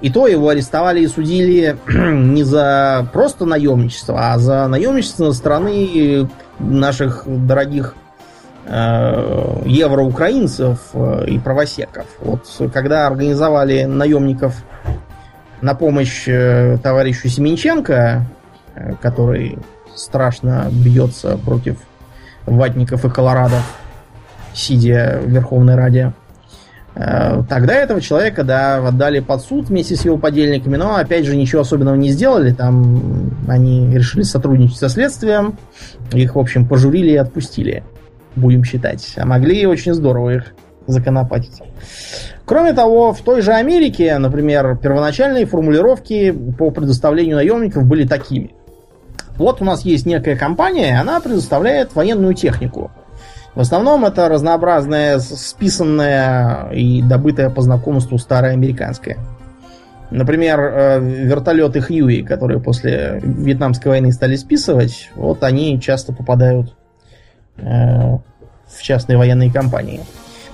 И 0.00 0.10
то 0.10 0.26
его 0.26 0.48
арестовали 0.48 1.00
и 1.00 1.08
судили 1.08 1.76
не 1.88 2.42
за 2.42 3.06
просто 3.12 3.44
наемничество, 3.44 4.32
а 4.32 4.38
за 4.38 4.66
наемничество 4.66 5.26
со 5.26 5.32
стороны 5.32 6.28
наших 6.58 7.24
дорогих 7.26 7.94
э, 8.66 9.62
евроукраинцев 9.66 10.78
э, 10.94 11.24
и 11.26 11.38
правосеков. 11.38 12.06
Вот 12.20 12.46
когда 12.72 13.06
организовали 13.06 13.84
наемников 13.84 14.54
на 15.60 15.74
помощь 15.74 16.24
э, 16.26 16.78
товарищу 16.82 17.28
Семенченко, 17.28 18.24
э, 18.74 18.94
который 19.00 19.58
страшно 19.94 20.68
бьется 20.70 21.36
против 21.44 21.76
ватников 22.46 23.04
и 23.04 23.10
колорадов, 23.10 23.62
сидя 24.54 25.20
в 25.22 25.28
Верховной 25.28 25.74
Раде. 25.74 26.12
Э, 26.94 27.42
тогда 27.48 27.74
этого 27.74 28.00
человека, 28.00 28.42
да, 28.44 28.86
отдали 28.86 29.20
под 29.20 29.42
суд 29.42 29.68
вместе 29.68 29.96
с 29.96 30.04
его 30.04 30.18
подельниками, 30.18 30.76
но, 30.76 30.96
опять 30.96 31.24
же, 31.24 31.36
ничего 31.36 31.62
особенного 31.62 31.94
не 31.94 32.10
сделали. 32.10 32.52
Там 32.52 33.32
они 33.48 33.94
решили 33.94 34.22
сотрудничать 34.22 34.78
со 34.78 34.88
следствием. 34.88 35.56
Их, 36.12 36.34
в 36.34 36.38
общем, 36.38 36.66
пожурили 36.66 37.10
и 37.10 37.16
отпустили, 37.16 37.84
будем 38.36 38.64
считать. 38.64 39.14
А 39.16 39.24
могли 39.24 39.66
очень 39.66 39.94
здорово 39.94 40.30
их 40.30 40.54
законопатить. 40.86 41.62
Кроме 42.44 42.72
того, 42.72 43.12
в 43.12 43.20
той 43.20 43.42
же 43.42 43.52
Америке, 43.52 44.18
например, 44.18 44.76
первоначальные 44.76 45.46
формулировки 45.46 46.32
по 46.58 46.72
предоставлению 46.72 47.36
наемников 47.36 47.84
были 47.84 48.06
такими. 48.06 48.54
Вот 49.36 49.62
у 49.62 49.64
нас 49.64 49.82
есть 49.82 50.04
некая 50.04 50.36
компания, 50.36 51.00
она 51.00 51.20
предоставляет 51.20 51.94
военную 51.94 52.34
технику. 52.34 52.90
В 53.54 53.60
основном 53.60 54.04
это 54.04 54.28
разнообразная, 54.28 55.18
списанная 55.18 56.70
и 56.70 57.02
добытая 57.02 57.50
по 57.50 57.62
знакомству 57.62 58.16
старая 58.16 58.52
американская. 58.52 59.18
Например, 60.10 60.60
э, 60.60 61.00
вертолеты 61.00 61.80
Хьюи, 61.80 62.22
которые 62.22 62.60
после 62.60 63.20
Вьетнамской 63.22 63.90
войны 63.90 64.12
стали 64.12 64.36
списывать, 64.36 65.10
вот 65.14 65.44
они 65.44 65.80
часто 65.80 66.12
попадают 66.12 66.74
э, 67.58 67.62
в 67.64 68.82
частные 68.82 69.18
военные 69.18 69.52
компании. 69.52 70.00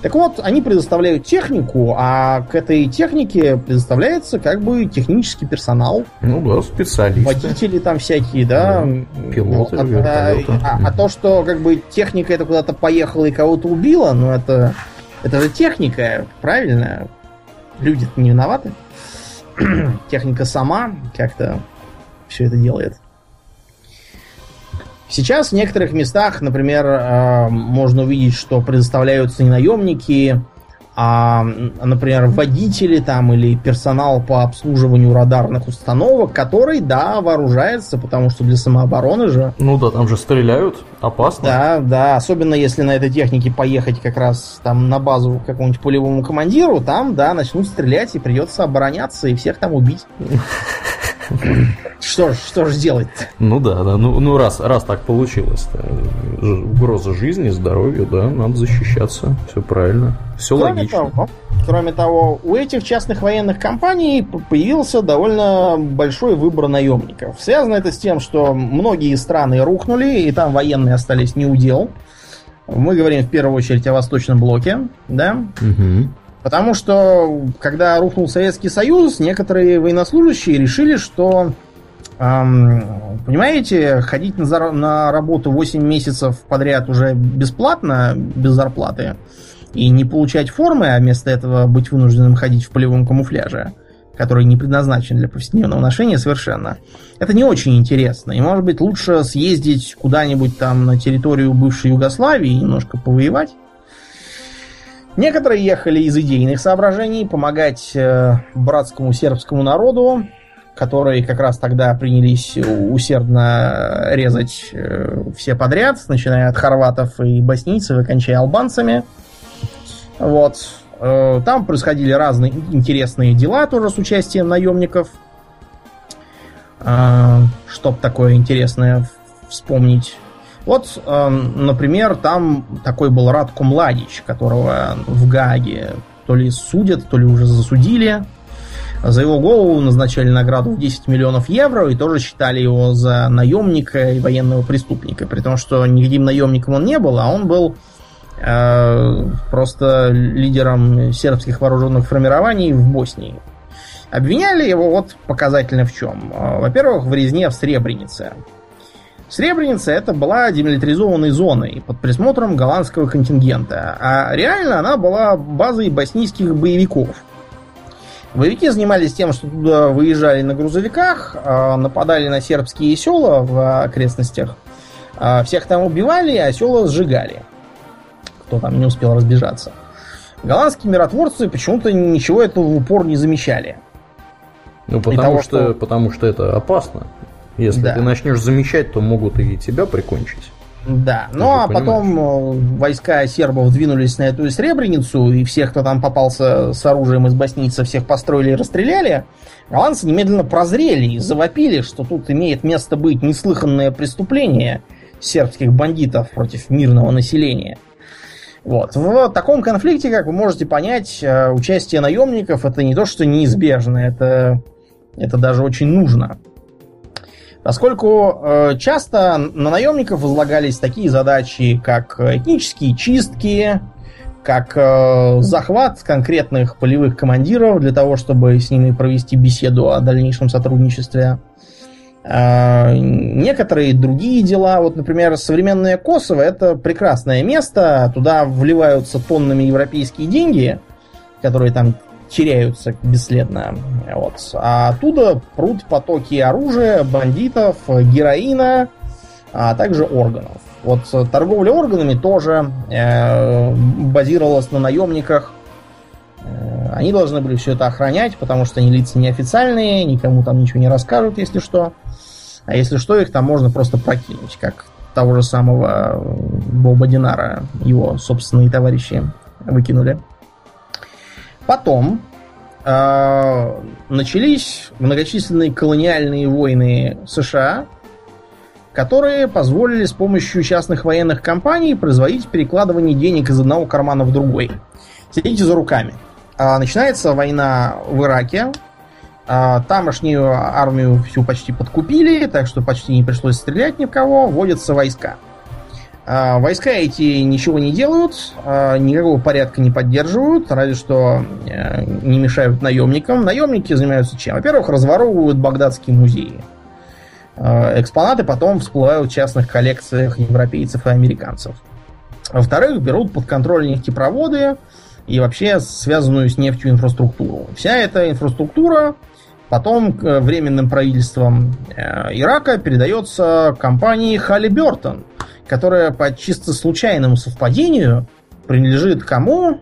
Так 0.01 0.13
вот, 0.13 0.39
они 0.43 0.61
предоставляют 0.61 1.25
технику, 1.25 1.95
а 1.97 2.41
к 2.41 2.55
этой 2.55 2.87
технике 2.87 3.57
предоставляется 3.57 4.39
как 4.39 4.61
бы 4.61 4.85
технический 4.85 5.45
персонал. 5.45 6.05
Ну 6.21 6.41
да, 6.41 6.61
специалисты. 6.61 7.25
Водители 7.25 7.79
там 7.79 7.97
всякие, 7.97 8.45
да. 8.45 8.85
да 8.85 9.31
пилоты, 9.31 9.77
а, 9.77 9.83
вертолеты. 9.83 10.51
А, 10.63 10.77
а, 10.77 10.87
а 10.87 10.91
то, 10.91 11.09
что 11.09 11.43
как 11.43 11.61
бы 11.61 11.81
техника 11.89 12.33
это 12.33 12.45
куда-то 12.45 12.73
поехала 12.73 13.25
и 13.25 13.31
кого-то 13.31 13.67
убила, 13.67 14.13
ну 14.13 14.29
это, 14.29 14.75
это 15.23 15.41
же 15.41 15.49
техника, 15.49 16.27
правильно? 16.41 17.07
люди 17.79 18.07
не 18.15 18.29
виноваты. 18.29 18.71
Техника 20.09 20.45
сама 20.45 20.95
как-то 21.15 21.59
все 22.27 22.45
это 22.45 22.57
делает. 22.57 22.97
Сейчас 25.09 25.49
в 25.49 25.53
некоторых 25.53 25.93
местах, 25.93 26.41
например, 26.41 26.85
э, 26.85 27.49
можно 27.49 28.03
увидеть, 28.03 28.35
что 28.35 28.61
предоставляются 28.61 29.43
не 29.43 29.49
наемники, 29.49 30.41
а, 30.99 31.43
например, 31.43 32.25
водители 32.25 32.97
там 32.97 33.31
или 33.31 33.55
персонал 33.55 34.19
по 34.19 34.41
обслуживанию 34.41 35.13
радарных 35.13 35.67
установок, 35.67 36.33
который, 36.33 36.79
да, 36.79 37.21
вооружается, 37.21 37.99
потому 37.99 38.31
что 38.31 38.43
для 38.43 38.57
самообороны 38.57 39.27
же. 39.27 39.53
Ну 39.59 39.77
да, 39.77 39.91
там 39.91 40.07
же 40.07 40.17
стреляют, 40.17 40.77
опасно. 40.99 41.43
Да, 41.43 41.79
да, 41.81 42.15
особенно 42.15 42.55
если 42.55 42.81
на 42.81 42.95
этой 42.95 43.11
технике 43.11 43.51
поехать 43.51 44.01
как 44.01 44.17
раз 44.17 44.59
там 44.63 44.89
на 44.89 44.97
базу 44.97 45.39
к 45.39 45.45
какому-нибудь 45.45 45.81
полевому 45.81 46.23
командиру, 46.23 46.81
там, 46.81 47.13
да, 47.13 47.35
начнут 47.35 47.67
стрелять 47.67 48.15
и 48.15 48.19
придется 48.19 48.63
обороняться 48.63 49.27
и 49.27 49.35
всех 49.35 49.59
там 49.59 49.73
убить. 49.73 50.07
Что 51.99 52.33
ж, 52.33 52.37
что 52.37 52.65
ж 52.65 52.75
делать 52.75 53.07
-то? 53.07 53.25
Ну 53.39 53.59
да, 53.59 53.83
да. 53.83 53.97
Ну, 53.97 54.19
ну 54.19 54.37
раз, 54.37 54.59
раз 54.59 54.83
так 54.83 55.01
получилось. 55.01 55.67
-то. 55.73 56.63
Угроза 56.63 57.13
жизни, 57.13 57.49
здоровью, 57.49 58.07
да, 58.11 58.29
надо 58.29 58.55
защищаться. 58.55 59.35
Все 59.49 59.61
правильно. 59.61 60.17
Все 60.37 60.57
кроме 60.57 60.73
логично. 60.73 60.97
Того, 60.97 61.29
кроме 61.65 61.91
того, 61.91 62.39
у 62.43 62.55
этих 62.55 62.83
частных 62.83 63.21
военных 63.21 63.59
компаний 63.59 64.27
появился 64.49 65.01
довольно 65.01 65.77
большой 65.77 66.35
выбор 66.35 66.67
наемников. 66.67 67.39
Связано 67.39 67.75
это 67.75 67.91
с 67.91 67.97
тем, 67.97 68.19
что 68.19 68.53
многие 68.53 69.15
страны 69.15 69.63
рухнули, 69.63 70.21
и 70.21 70.31
там 70.31 70.53
военные 70.53 70.93
остались 70.93 71.35
не 71.35 71.45
удел. 71.45 71.89
Мы 72.67 72.95
говорим 72.95 73.23
в 73.23 73.29
первую 73.29 73.55
очередь 73.55 73.87
о 73.87 73.93
Восточном 73.93 74.39
блоке, 74.39 74.87
да? 75.07 75.37
Угу. 75.61 76.09
Потому 76.47 76.73
что, 76.73 77.41
когда 77.59 77.99
рухнул 77.99 78.29
Советский 78.29 78.69
Союз, 78.69 79.19
некоторые 79.19 79.81
военнослужащие 79.81 80.57
решили, 80.57 80.95
что, 80.95 81.51
эм, 82.19 83.19
понимаете, 83.25 83.99
ходить 83.99 84.37
на, 84.37 84.43
зар- 84.43 84.71
на 84.71 85.11
работу 85.11 85.51
8 85.51 85.83
месяцев 85.83 86.39
подряд 86.47 86.87
уже 86.87 87.13
бесплатно, 87.15 88.13
без 88.15 88.51
зарплаты, 88.51 89.17
и 89.73 89.89
не 89.89 90.05
получать 90.05 90.49
формы, 90.49 90.87
а 90.87 90.99
вместо 90.99 91.29
этого 91.29 91.67
быть 91.67 91.91
вынужденным 91.91 92.35
ходить 92.35 92.63
в 92.63 92.69
полевом 92.69 93.05
камуфляже, 93.05 93.73
который 94.17 94.45
не 94.45 94.55
предназначен 94.55 95.17
для 95.17 95.27
повседневного 95.27 95.81
ношения 95.81 96.17
совершенно. 96.17 96.77
Это 97.19 97.33
не 97.33 97.43
очень 97.43 97.77
интересно. 97.77 98.31
И, 98.31 98.39
может 98.39 98.63
быть, 98.63 98.79
лучше 98.79 99.25
съездить 99.25 99.97
куда-нибудь 99.99 100.57
там 100.57 100.85
на 100.85 100.97
территорию 100.97 101.53
бывшей 101.53 101.91
Югославии 101.91 102.51
и 102.51 102.55
немножко 102.61 102.97
повоевать. 102.97 103.49
Некоторые 105.17 105.65
ехали 105.65 105.99
из 105.99 106.15
идейных 106.15 106.59
соображений 106.59 107.25
помогать 107.25 107.91
э, 107.95 108.35
братскому 108.53 109.13
сербскому 109.13 109.63
народу, 109.63 110.27
которые 110.75 111.25
как 111.25 111.39
раз 111.39 111.57
тогда 111.57 111.91
принялись 111.95 112.55
усердно 112.55 114.09
резать 114.11 114.69
э, 114.73 115.23
все 115.35 115.55
подряд, 115.55 115.97
начиная 116.07 116.49
от 116.49 116.55
хорватов 116.55 117.19
и 117.19 117.41
боснийцев 117.41 117.97
и 117.97 118.05
кончая 118.05 118.37
албанцами. 118.37 119.03
Вот. 120.19 120.57
Э, 120.99 121.41
там 121.43 121.65
происходили 121.65 122.11
разные 122.11 122.53
интересные 122.71 123.33
дела 123.33 123.65
тоже 123.65 123.89
с 123.89 123.97
участием 123.97 124.47
наемников. 124.47 125.09
Э, 126.81 127.39
чтоб 127.67 127.99
такое 127.99 128.33
интересное 128.33 129.09
вспомнить. 129.49 130.15
Вот, 130.67 131.01
э, 131.03 131.29
например, 131.29 132.15
там 132.17 132.65
такой 132.83 133.09
был 133.09 133.31
Радко 133.31 133.63
Младич, 133.63 134.21
которого 134.25 134.97
в 135.07 135.25
Гааге 135.29 135.93
то 136.27 136.35
ли 136.35 136.51
судят, 136.51 137.09
то 137.09 137.17
ли 137.17 137.25
уже 137.25 137.45
засудили. 137.45 138.25
За 139.01 139.21
его 139.21 139.39
голову 139.39 139.79
назначали 139.79 140.27
награду 140.27 140.71
в 140.71 140.79
10 140.79 141.07
миллионов 141.07 141.47
евро 141.47 141.89
и 141.89 141.95
тоже 141.95 142.19
считали 142.19 142.59
его 142.59 142.93
за 142.93 143.29
наемника 143.29 144.11
и 144.11 144.19
военного 144.19 144.61
преступника. 144.61 145.25
При 145.25 145.39
том, 145.39 145.55
что 145.55 145.85
никаким 145.85 146.25
наемником 146.25 146.73
он 146.73 146.83
не 146.83 146.99
был, 146.99 147.17
а 147.17 147.31
он 147.31 147.47
был 147.47 147.77
э, 148.41 149.25
просто 149.49 150.09
лидером 150.11 151.13
сербских 151.13 151.61
вооруженных 151.61 152.09
формирований 152.09 152.73
в 152.73 152.85
Боснии. 152.89 153.35
Обвиняли 154.11 154.67
его 154.67 154.89
вот 154.89 155.15
показательно 155.27 155.85
в 155.85 155.95
чем. 155.95 156.33
Во-первых, 156.35 157.05
в 157.05 157.13
резне 157.13 157.49
в 157.49 157.53
Сребренице. 157.53 158.33
Сребреница 159.29 159.91
это 159.91 160.13
была 160.13 160.49
демилитаризованной 160.51 161.31
зоной 161.31 161.83
под 161.85 161.99
присмотром 161.99 162.55
голландского 162.55 163.07
контингента, 163.07 163.97
а 163.99 164.33
реально 164.33 164.79
она 164.79 164.95
была 164.95 165.35
базой 165.35 165.89
боснийских 165.89 166.55
боевиков. 166.55 167.09
Боевики 168.33 168.69
занимались 168.69 169.13
тем, 169.13 169.33
что 169.33 169.47
туда 169.47 169.87
выезжали 169.89 170.43
на 170.43 170.53
грузовиках, 170.53 171.35
нападали 171.43 172.29
на 172.29 172.39
сербские 172.39 172.95
села 172.95 173.41
в 173.41 173.83
окрестностях, 173.83 174.55
всех 175.45 175.65
там 175.65 175.83
убивали, 175.83 176.37
а 176.37 176.51
села 176.53 176.87
сжигали. 176.87 177.41
Кто 178.45 178.59
там 178.59 178.79
не 178.79 178.85
успел 178.85 179.13
разбежаться. 179.15 179.73
Голландские 180.43 180.91
миротворцы 180.93 181.49
почему-то 181.49 181.91
ничего 181.91 182.43
этого 182.43 182.63
в 182.63 182.77
упор 182.77 183.05
не 183.05 183.17
замечали. 183.17 183.77
Ну, 184.87 185.01
потому, 185.01 185.21
того, 185.21 185.41
что, 185.41 185.63
что... 185.63 185.73
потому 185.73 186.11
что 186.11 186.27
это 186.27 186.55
опасно. 186.55 187.07
Если 187.57 187.81
да. 187.81 187.95
ты 187.95 188.01
начнешь 188.01 188.39
замечать, 188.39 188.91
то 188.91 189.01
могут 189.01 189.39
и 189.39 189.57
тебя 189.57 189.85
прикончить. 189.85 190.51
Да, 190.87 191.27
ну 191.33 191.51
а 191.51 191.67
понимаешь. 191.67 191.85
потом 191.85 192.19
э, 192.19 192.77
войска 192.77 193.27
сербов 193.27 193.73
двинулись 193.73 194.17
на 194.19 194.23
эту 194.23 194.49
Сребреницу, 194.49 195.31
и 195.33 195.43
всех, 195.43 195.71
кто 195.71 195.83
там 195.83 196.01
попался 196.01 196.71
с 196.71 196.85
оружием 196.85 197.27
из 197.27 197.33
боснийца, 197.33 197.83
всех 197.83 198.05
построили 198.05 198.51
и 198.51 198.55
расстреляли. 198.55 199.25
Голландцы 199.69 200.07
немедленно 200.07 200.45
прозрели 200.45 201.05
и 201.15 201.19
завопили, 201.19 201.81
что 201.81 202.05
тут 202.05 202.29
имеет 202.29 202.63
место 202.63 202.95
быть 202.95 203.21
неслыханное 203.21 203.91
преступление 203.91 204.81
сербских 205.19 205.73
бандитов 205.73 206.29
против 206.31 206.69
мирного 206.69 207.11
населения. 207.11 207.77
Вот. 208.63 208.95
В 208.95 209.29
таком 209.29 209.61
конфликте, 209.61 210.09
как 210.09 210.25
вы 210.25 210.31
можете 210.31 210.65
понять, 210.65 211.19
э, 211.21 211.51
участие 211.51 211.99
наемников 211.99 212.63
это 212.63 212.81
не 212.83 212.95
то, 212.95 213.05
что 213.05 213.25
неизбежно, 213.25 213.97
это, 213.97 214.61
это 215.17 215.37
даже 215.37 215.63
очень 215.63 215.87
нужно. 215.87 216.37
Поскольку 217.63 218.39
э, 218.43 218.77
часто 218.79 219.37
на 219.37 219.69
наемников 219.69 220.21
возлагались 220.21 220.79
такие 220.79 221.09
задачи, 221.09 221.81
как 221.83 222.19
этнические 222.19 222.95
чистки, 222.95 223.81
как 224.47 224.77
э, 224.77 225.41
захват 225.41 226.01
конкретных 226.03 226.77
полевых 226.77 227.17
командиров 227.17 227.81
для 227.81 227.91
того, 227.91 228.15
чтобы 228.15 228.57
с 228.57 228.71
ними 228.71 228.91
провести 228.91 229.35
беседу 229.35 229.91
о 229.91 229.99
дальнейшем 229.99 230.47
сотрудничестве. 230.47 231.39
Э, 232.23 232.95
некоторые 232.95 233.93
другие 233.93 234.43
дела, 234.43 234.79
вот, 234.79 234.95
например, 234.95 235.35
современное 235.35 235.97
Косово, 235.97 236.41
это 236.41 236.75
прекрасное 236.75 237.43
место, 237.43 238.09
туда 238.15 238.45
вливаются 238.45 239.19
тоннами 239.19 239.63
европейские 239.63 240.27
деньги, 240.27 240.79
которые 241.41 241.73
там 241.73 241.95
теряются 242.29 242.95
бесследно. 243.03 243.75
Вот. 244.13 244.33
А 244.53 244.89
оттуда 244.89 245.41
прут 245.55 245.85
потоки 245.85 246.39
оружия, 246.39 247.03
бандитов, 247.03 247.77
героина, 247.87 248.89
а 249.53 249.75
также 249.75 250.03
органов. 250.03 250.61
Вот 250.83 251.01
торговля 251.31 251.71
органами 251.71 252.13
тоже 252.13 252.71
э, 252.89 253.73
базировалась 253.73 254.71
на 254.71 254.79
наемниках. 254.79 255.51
Э, 256.43 256.89
они 256.93 257.11
должны 257.11 257.41
были 257.41 257.55
все 257.55 257.73
это 257.73 257.87
охранять, 257.87 258.37
потому 258.37 258.65
что 258.65 258.79
они 258.79 258.91
лица 258.91 259.19
неофициальные, 259.19 260.05
никому 260.05 260.43
там 260.43 260.59
ничего 260.59 260.79
не 260.79 260.87
расскажут, 260.87 261.37
если 261.37 261.59
что. 261.59 261.93
А 262.65 262.75
если 262.75 262.97
что, 262.97 263.17
их 263.17 263.31
там 263.31 263.45
можно 263.45 263.69
просто 263.69 263.97
прокинуть, 263.97 264.57
как 264.59 264.85
того 265.13 265.33
же 265.33 265.41
самого 265.41 266.21
Боба 266.71 267.07
Динара, 267.07 267.63
его 267.83 268.17
собственные 268.17 268.69
товарищи 268.69 269.23
выкинули. 269.61 270.19
Потом 271.67 272.21
э, 272.85 273.81
начались 274.07 274.91
многочисленные 274.99 275.73
колониальные 275.73 276.47
войны 276.47 277.17
США, 277.27 277.85
которые 278.93 279.49
позволили 279.49 280.05
с 280.05 280.13
помощью 280.13 280.63
частных 280.63 281.03
военных 281.03 281.41
компаний 281.41 281.93
производить 281.93 282.47
перекладывание 282.47 283.13
денег 283.13 283.49
из 283.49 283.59
одного 283.59 283.85
кармана 283.85 284.23
в 284.23 284.31
другой. 284.31 284.71
Следите 285.31 285.65
за 285.65 285.75
руками. 285.75 286.13
Э, 286.57 286.77
начинается 286.77 287.33
война 287.33 287.97
в 288.07 288.23
Ираке. 288.23 288.71
Э, 289.45 289.81
тамошнюю 289.85 290.49
армию 290.49 291.21
всю 291.23 291.43
почти 291.43 291.73
подкупили, 291.73 292.45
так 292.45 292.65
что 292.65 292.81
почти 292.81 293.13
не 293.13 293.25
пришлось 293.25 293.57
стрелять 293.57 293.99
ни 293.99 294.05
в 294.05 294.09
кого. 294.09 294.47
Вводятся 294.47 294.93
войска. 294.93 295.35
А, 296.29 296.59
войска 296.59 296.89
эти 296.89 297.39
ничего 297.41 297.79
не 297.79 297.93
делают, 297.93 298.51
а, 298.65 298.97
никакого 298.97 299.39
порядка 299.39 299.79
не 299.79 299.91
поддерживают, 299.91 300.69
разве 300.69 300.93
что 300.93 301.45
э, 301.65 302.03
не 302.03 302.37
мешают 302.37 302.81
наемникам. 302.81 303.45
Наемники 303.45 303.93
занимаются 303.93 304.37
чем? 304.37 304.55
Во-первых, 304.55 304.89
разворовывают 304.89 305.55
багдадские 305.57 306.17
музеи. 306.17 306.61
А, 307.55 307.97
экспонаты 307.97 308.43
потом 308.43 308.81
всплывают 308.81 309.31
в 309.31 309.33
частных 309.33 309.69
коллекциях 309.69 310.37
европейцев 310.37 311.05
и 311.05 311.09
американцев. 311.09 311.77
Во-вторых, 312.51 313.01
берут 313.01 313.31
под 313.31 313.45
контроль 313.45 313.87
нефтепроводы 313.87 314.75
и 315.27 315.39
вообще 315.39 315.79
связанную 315.79 316.49
с 316.49 316.57
нефтью 316.57 316.91
инфраструктуру. 316.91 317.67
Вся 317.77 317.95
эта 317.95 318.29
инфраструктура 318.29 319.15
потом 319.69 320.11
временным 320.11 320.89
правительством 320.89 321.77
э, 321.95 322.33
Ирака 322.33 322.79
передается 322.79 323.73
компании 323.79 324.35
Халибертон– 324.35 325.23
которая 325.67 326.11
по 326.11 326.33
чисто 326.33 326.73
случайному 326.73 327.37
совпадению 327.37 328.27
принадлежит 328.67 329.23
кому? 329.23 329.79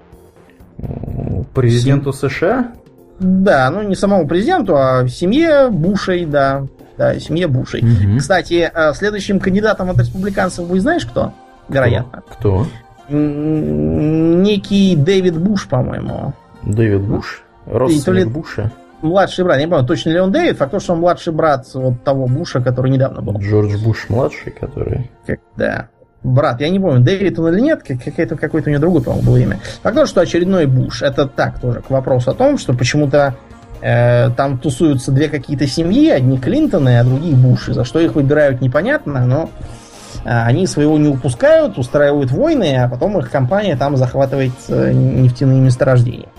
Президенту 1.53 2.11
Сем... 2.11 2.29
США? 2.29 2.71
Да, 3.19 3.69
ну 3.71 3.81
не 3.81 3.95
самому 3.95 4.27
президенту, 4.27 4.75
а 4.77 5.07
семье 5.07 5.69
Бушей, 5.69 6.25
да. 6.25 6.65
Да, 6.97 7.19
семье 7.19 7.47
Бушей. 7.47 7.81
Угу. 7.81 8.19
Кстати, 8.19 8.69
э, 8.73 8.93
следующим 8.93 9.39
кандидатом 9.39 9.89
от 9.89 9.99
республиканцев 9.99 10.65
вы 10.65 10.79
знаешь 10.79 11.05
кто? 11.05 11.33
Вероятно. 11.67 12.23
Кто? 12.31 12.67
Некий 13.09 14.95
Дэвид 14.95 15.37
Буш, 15.37 15.67
по-моему. 15.67 16.33
Дэвид 16.63 17.01
Буш? 17.01 17.43
Родственник 17.65 18.29
Буша? 18.29 18.71
Младший 19.01 19.45
брат. 19.45 19.59
Не 19.59 19.67
помню, 19.67 19.85
точно 19.85 20.09
ли 20.09 20.19
он 20.19 20.31
Дэвид. 20.31 20.57
Факт 20.57 20.71
то, 20.71 20.79
что 20.79 20.93
он 20.93 20.99
младший 20.99 21.33
брат 21.33 21.65
вот 21.73 22.03
того 22.03 22.27
Буша, 22.27 22.61
который 22.61 22.91
недавно 22.91 23.21
был. 23.21 23.39
Джордж 23.39 23.77
Буш 23.83 24.09
младший, 24.09 24.51
который... 24.51 25.09
Как, 25.25 25.39
да. 25.55 25.89
Брат, 26.23 26.59
я 26.61 26.69
не 26.69 26.79
помню, 26.79 27.03
Дэвид 27.03 27.37
он 27.37 27.53
или 27.53 27.61
нет, 27.61 27.83
какое-то, 27.83 28.35
какое-то 28.35 28.69
у 28.69 28.73
него 28.73 28.81
другое, 28.81 29.03
по-моему, 29.03 29.27
было 29.27 29.37
имя. 29.37 29.59
Факт 29.83 29.95
то, 29.95 30.05
что 30.07 30.21
очередной 30.21 30.65
Буш. 30.65 31.03
Это 31.03 31.27
так 31.27 31.59
тоже 31.59 31.81
к 31.81 31.89
вопросу 31.91 32.31
о 32.31 32.33
том, 32.33 32.57
что 32.57 32.73
почему-то 32.73 33.35
э, 33.81 34.31
там 34.31 34.57
тусуются 34.57 35.11
две 35.11 35.29
какие-то 35.29 35.67
семьи, 35.67 36.09
одни 36.09 36.39
Клинтоны, 36.39 36.99
а 36.99 37.03
другие 37.03 37.35
Буши. 37.35 37.73
За 37.73 37.83
что 37.83 37.99
их 37.99 38.15
выбирают, 38.15 38.61
непонятно, 38.61 39.25
но 39.25 39.49
э, 40.23 40.29
они 40.29 40.65
своего 40.65 40.97
не 40.97 41.09
упускают, 41.09 41.77
устраивают 41.77 42.31
войны, 42.31 42.75
а 42.75 42.89
потом 42.89 43.19
их 43.19 43.29
компания 43.29 43.75
там 43.75 43.95
захватывает 43.95 44.53
э, 44.67 44.91
нефтяные 44.91 45.61
месторождения. 45.61 46.29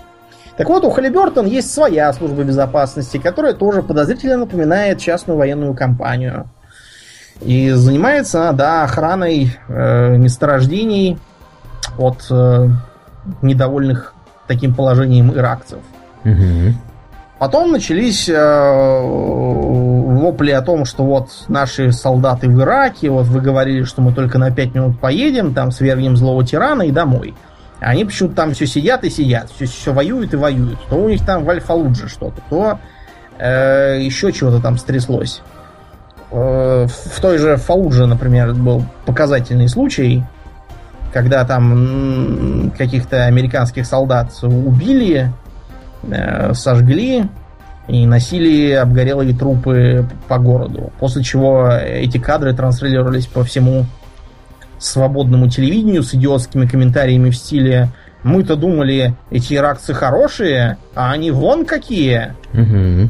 Так 0.57 0.67
вот, 0.69 0.83
у 0.83 0.89
Халибертон 0.89 1.45
есть 1.45 1.71
своя 1.71 2.11
служба 2.13 2.43
безопасности, 2.43 3.17
которая 3.17 3.53
тоже 3.53 3.83
подозрительно 3.83 4.37
напоминает 4.37 4.99
частную 4.99 5.37
военную 5.37 5.75
компанию. 5.75 6.49
И 7.41 7.69
занимается 7.69 8.41
она, 8.41 8.53
да, 8.53 8.83
охраной 8.83 9.55
э, 9.67 10.17
месторождений 10.17 11.19
от 11.99 12.25
э, 12.31 12.69
недовольных 13.43 14.15
таким 14.47 14.73
положением 14.73 15.31
иракцев. 15.31 15.79
Угу. 16.25 16.73
Потом 17.37 17.71
начались 17.71 18.27
э, 18.27 19.01
вопли 20.17 20.49
о 20.49 20.63
том, 20.63 20.85
что 20.85 21.03
вот 21.03 21.29
наши 21.47 21.91
солдаты 21.91 22.49
в 22.49 22.59
Ираке, 22.59 23.11
вот 23.11 23.27
вы 23.27 23.41
говорили, 23.41 23.83
что 23.83 24.01
мы 24.01 24.11
только 24.11 24.39
на 24.39 24.49
5 24.49 24.73
минут 24.73 24.99
поедем, 24.99 25.53
там 25.53 25.69
свергнем 25.69 26.17
злого 26.17 26.43
тирана 26.43 26.81
и 26.81 26.91
домой. 26.91 27.35
Они 27.79 28.05
почему-то 28.05 28.35
там 28.35 28.53
все 28.53 28.65
сидят 28.65 29.03
и 29.03 29.09
сидят, 29.09 29.51
все, 29.51 29.65
все 29.65 29.93
воюют 29.93 30.33
и 30.33 30.37
воюют. 30.37 30.79
То 30.89 30.95
у 30.95 31.09
них 31.09 31.25
там 31.25 31.43
в 31.43 31.49
Альфа-Лудже 31.49 32.07
что-то, 32.09 32.41
то 32.49 32.79
э, 33.37 33.99
еще 34.01 34.31
чего-то 34.31 34.59
там 34.59 34.77
стряслось. 34.77 35.41
Э, 36.31 36.87
в 36.87 37.21
той 37.21 37.37
же 37.37 37.57
Фалудже, 37.57 38.05
например, 38.05 38.53
был 38.53 38.83
показательный 39.05 39.67
случай, 39.67 40.23
когда 41.13 41.45
там 41.45 42.71
каких-то 42.77 43.25
американских 43.25 43.85
солдат 43.85 44.31
убили, 44.41 45.31
э, 46.03 46.53
сожгли 46.53 47.25
и 47.87 48.05
носили 48.05 48.71
обгорелые 48.71 49.33
трупы 49.33 50.05
по 50.27 50.37
городу. 50.37 50.91
После 50.99 51.23
чего 51.23 51.69
эти 51.69 52.17
кадры 52.17 52.53
транслировались 52.53 53.27
по 53.27 53.43
всему 53.43 53.85
свободному 54.79 55.49
телевидению 55.49 56.03
с 56.03 56.13
идиотскими 56.13 56.65
комментариями 56.65 57.29
в 57.29 57.35
стиле 57.35 57.89
«Мы-то 58.23 58.55
думали, 58.55 59.15
эти 59.31 59.53
иракцы 59.53 59.93
хорошие, 59.93 60.77
а 60.95 61.11
они 61.11 61.31
вон 61.31 61.65
какие!» 61.65 62.33
Угу. 62.53 63.09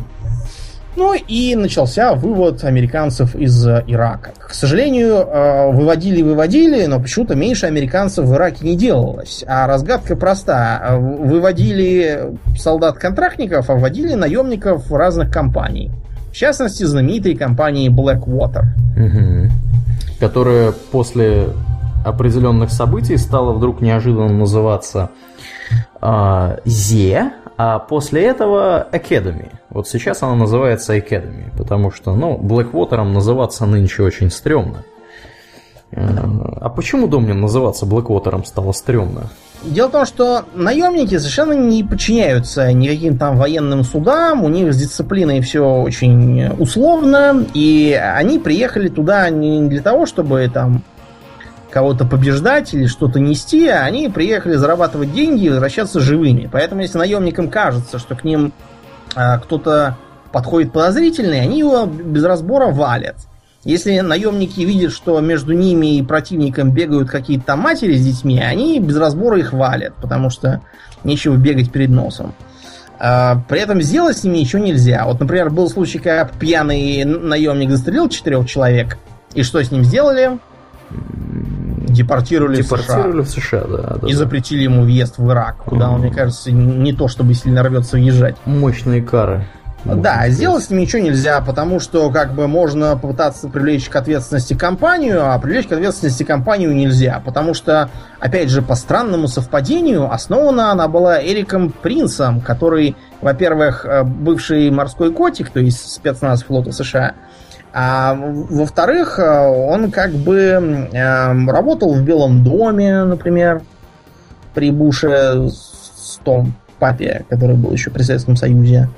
Ну 0.97 1.13
и 1.13 1.55
начался 1.55 2.15
вывод 2.15 2.63
американцев 2.63 3.35
из 3.35 3.67
Ирака. 3.67 4.31
К 4.39 4.51
сожалению, 4.51 5.17
э, 5.17 5.71
выводили-выводили, 5.71 6.87
но 6.87 6.99
почему-то 6.99 7.35
меньше 7.35 7.67
американцев 7.67 8.25
в 8.25 8.33
Ираке 8.33 8.65
не 8.65 8.75
делалось. 8.75 9.43
А 9.47 9.67
разгадка 9.67 10.15
проста. 10.15 10.97
Выводили 10.97 12.31
солдат-контрактников, 12.57 13.69
а 13.69 13.75
вводили 13.75 14.15
наемников 14.15 14.91
разных 14.91 15.31
компаний. 15.31 15.91
В 16.31 16.35
частности, 16.35 16.83
знаменитой 16.83 17.35
компании 17.35 17.91
Blackwater. 17.91 18.63
Угу. 18.95 19.51
Которая 20.19 20.71
после 20.71 21.49
определенных 22.05 22.71
событий 22.71 23.17
стала 23.17 23.53
вдруг 23.53 23.81
неожиданно 23.81 24.29
называться 24.29 25.11
э, 26.01 26.57
Зе, 26.65 27.33
а 27.57 27.79
после 27.79 28.25
этого 28.25 28.87
Academy. 28.91 29.51
Вот 29.69 29.87
сейчас 29.87 30.23
она 30.23 30.35
называется 30.35 30.95
Academy, 30.95 31.55
потому 31.57 31.91
что, 31.91 32.15
ну, 32.15 32.37
Blackwater 32.37 33.03
называться 33.03 33.65
нынче 33.65 34.03
очень 34.03 34.29
стрёмно. 34.29 34.83
Э, 35.91 36.07
а 36.61 36.69
почему, 36.69 37.07
Домнин, 37.07 37.39
называться 37.39 37.85
Blackwater 37.85 38.45
стало 38.45 38.71
стрёмно? 38.71 39.29
Дело 39.63 39.89
в 39.89 39.91
том, 39.91 40.05
что 40.05 40.45
наемники 40.53 41.17
совершенно 41.17 41.53
не 41.53 41.83
подчиняются 41.83 42.71
никаким 42.71 43.17
там 43.17 43.37
военным 43.37 43.83
судам, 43.83 44.43
у 44.43 44.49
них 44.49 44.73
с 44.73 44.77
дисциплиной 44.77 45.41
все 45.41 45.65
очень 45.65 46.49
условно, 46.59 47.45
и 47.53 47.93
они 47.93 48.39
приехали 48.39 48.87
туда 48.87 49.29
не 49.29 49.67
для 49.67 49.81
того, 49.81 50.05
чтобы 50.05 50.49
там 50.53 50.83
кого-то 51.71 52.05
побеждать 52.05 52.73
или 52.73 52.85
что-то 52.85 53.19
нести, 53.19 53.67
а 53.67 53.83
они 53.83 54.09
приехали 54.09 54.55
зарабатывать 54.55 55.11
деньги 55.11 55.45
и 55.45 55.49
возвращаться 55.49 55.99
живыми. 55.99 56.49
Поэтому, 56.51 56.81
если 56.81 56.97
наемникам 56.97 57.49
кажется, 57.49 57.99
что 57.99 58.15
к 58.15 58.23
ним 58.23 58.53
а, 59.15 59.39
кто-то 59.39 59.97
подходит 60.31 60.71
подозрительный, 60.71 61.41
они 61.41 61.59
его 61.59 61.85
без 61.85 62.23
разбора 62.23 62.67
валят. 62.67 63.15
Если 63.67 63.99
наемники 63.99 64.61
видят, 64.61 64.93
что 64.93 65.19
между 65.19 65.51
ними 65.51 65.97
и 65.97 66.01
противником 66.01 66.71
бегают 66.71 67.09
какие-то 67.09 67.57
матери 67.57 67.97
с 67.97 68.05
детьми, 68.05 68.39
они 68.39 68.79
без 68.79 68.95
разбора 68.95 69.39
их 69.39 69.51
валят, 69.51 69.93
потому 69.95 70.29
что 70.29 70.61
нечего 71.03 71.35
бегать 71.35 71.69
перед 71.69 71.89
носом. 71.89 72.33
А, 72.97 73.41
при 73.49 73.59
этом 73.59 73.81
сделать 73.81 74.19
с 74.19 74.23
ними 74.23 74.37
ничего 74.37 74.63
нельзя. 74.63 75.03
Вот, 75.05 75.19
например, 75.19 75.49
был 75.49 75.69
случай, 75.69 75.99
когда 75.99 76.23
пьяный 76.23 77.03
наемник 77.03 77.69
застрелил 77.69 78.07
четырех 78.07 78.47
человек. 78.47 78.97
И 79.33 79.43
что 79.43 79.61
с 79.61 79.69
ним 79.69 79.83
сделали? 79.83 80.39
депортировали, 81.89 82.61
депортировали 82.61 83.21
в 83.21 83.29
США. 83.29 83.39
в 83.39 83.41
США, 83.41 83.63
да, 83.65 83.97
да. 84.01 84.07
И 84.07 84.13
запретили 84.13 84.63
ему 84.63 84.83
въезд 84.83 85.17
в 85.17 85.29
Ирак, 85.29 85.57
куда 85.57 85.89
он, 85.89 86.01
мне 86.01 86.11
кажется, 86.13 86.51
не 86.53 86.93
то 86.93 87.09
чтобы 87.09 87.33
сильно 87.33 87.63
рвется 87.63 87.97
въезжать. 87.97 88.37
Мощные 88.45 89.01
кары. 89.01 89.45
Да, 89.95 90.27
сделать 90.29 90.63
с 90.63 90.69
ним 90.69 90.79
ничего 90.79 91.01
нельзя, 91.01 91.41
потому 91.41 91.79
что 91.79 92.09
как 92.09 92.33
бы 92.33 92.47
можно 92.47 92.97
попытаться 92.97 93.47
привлечь 93.47 93.89
к 93.89 93.95
ответственности 93.95 94.53
компанию, 94.53 95.31
а 95.31 95.39
привлечь 95.39 95.67
к 95.67 95.71
ответственности 95.71 96.23
компанию 96.23 96.75
нельзя, 96.75 97.21
потому 97.25 97.53
что, 97.53 97.89
опять 98.19 98.49
же, 98.49 98.61
по 98.61 98.75
странному 98.75 99.27
совпадению, 99.27 100.11
основана 100.11 100.71
она 100.71 100.87
была 100.87 101.23
Эриком 101.23 101.71
Принцем, 101.71 102.41
который, 102.41 102.95
во-первых, 103.21 103.85
э, 103.85 104.03
бывший 104.03 104.69
морской 104.71 105.13
котик, 105.13 105.49
то 105.49 105.59
есть 105.59 105.91
спецназ 105.91 106.43
флота 106.43 106.71
США, 106.71 107.13
а 107.73 108.15
во-вторых, 108.15 109.19
э, 109.19 109.47
он 109.47 109.91
как 109.91 110.11
бы 110.11 110.89
э, 110.91 111.45
работал 111.51 111.93
в 111.93 112.03
Белом 112.03 112.43
доме, 112.43 113.03
например, 113.03 113.61
при 114.53 114.71
Буше 114.71 115.49
с 115.49 116.19
том 116.23 116.53
папе, 116.79 117.25
который 117.29 117.55
был 117.55 117.71
еще 117.71 117.91
при 117.91 118.01
Советском 118.03 118.35
Союзе. 118.35 118.89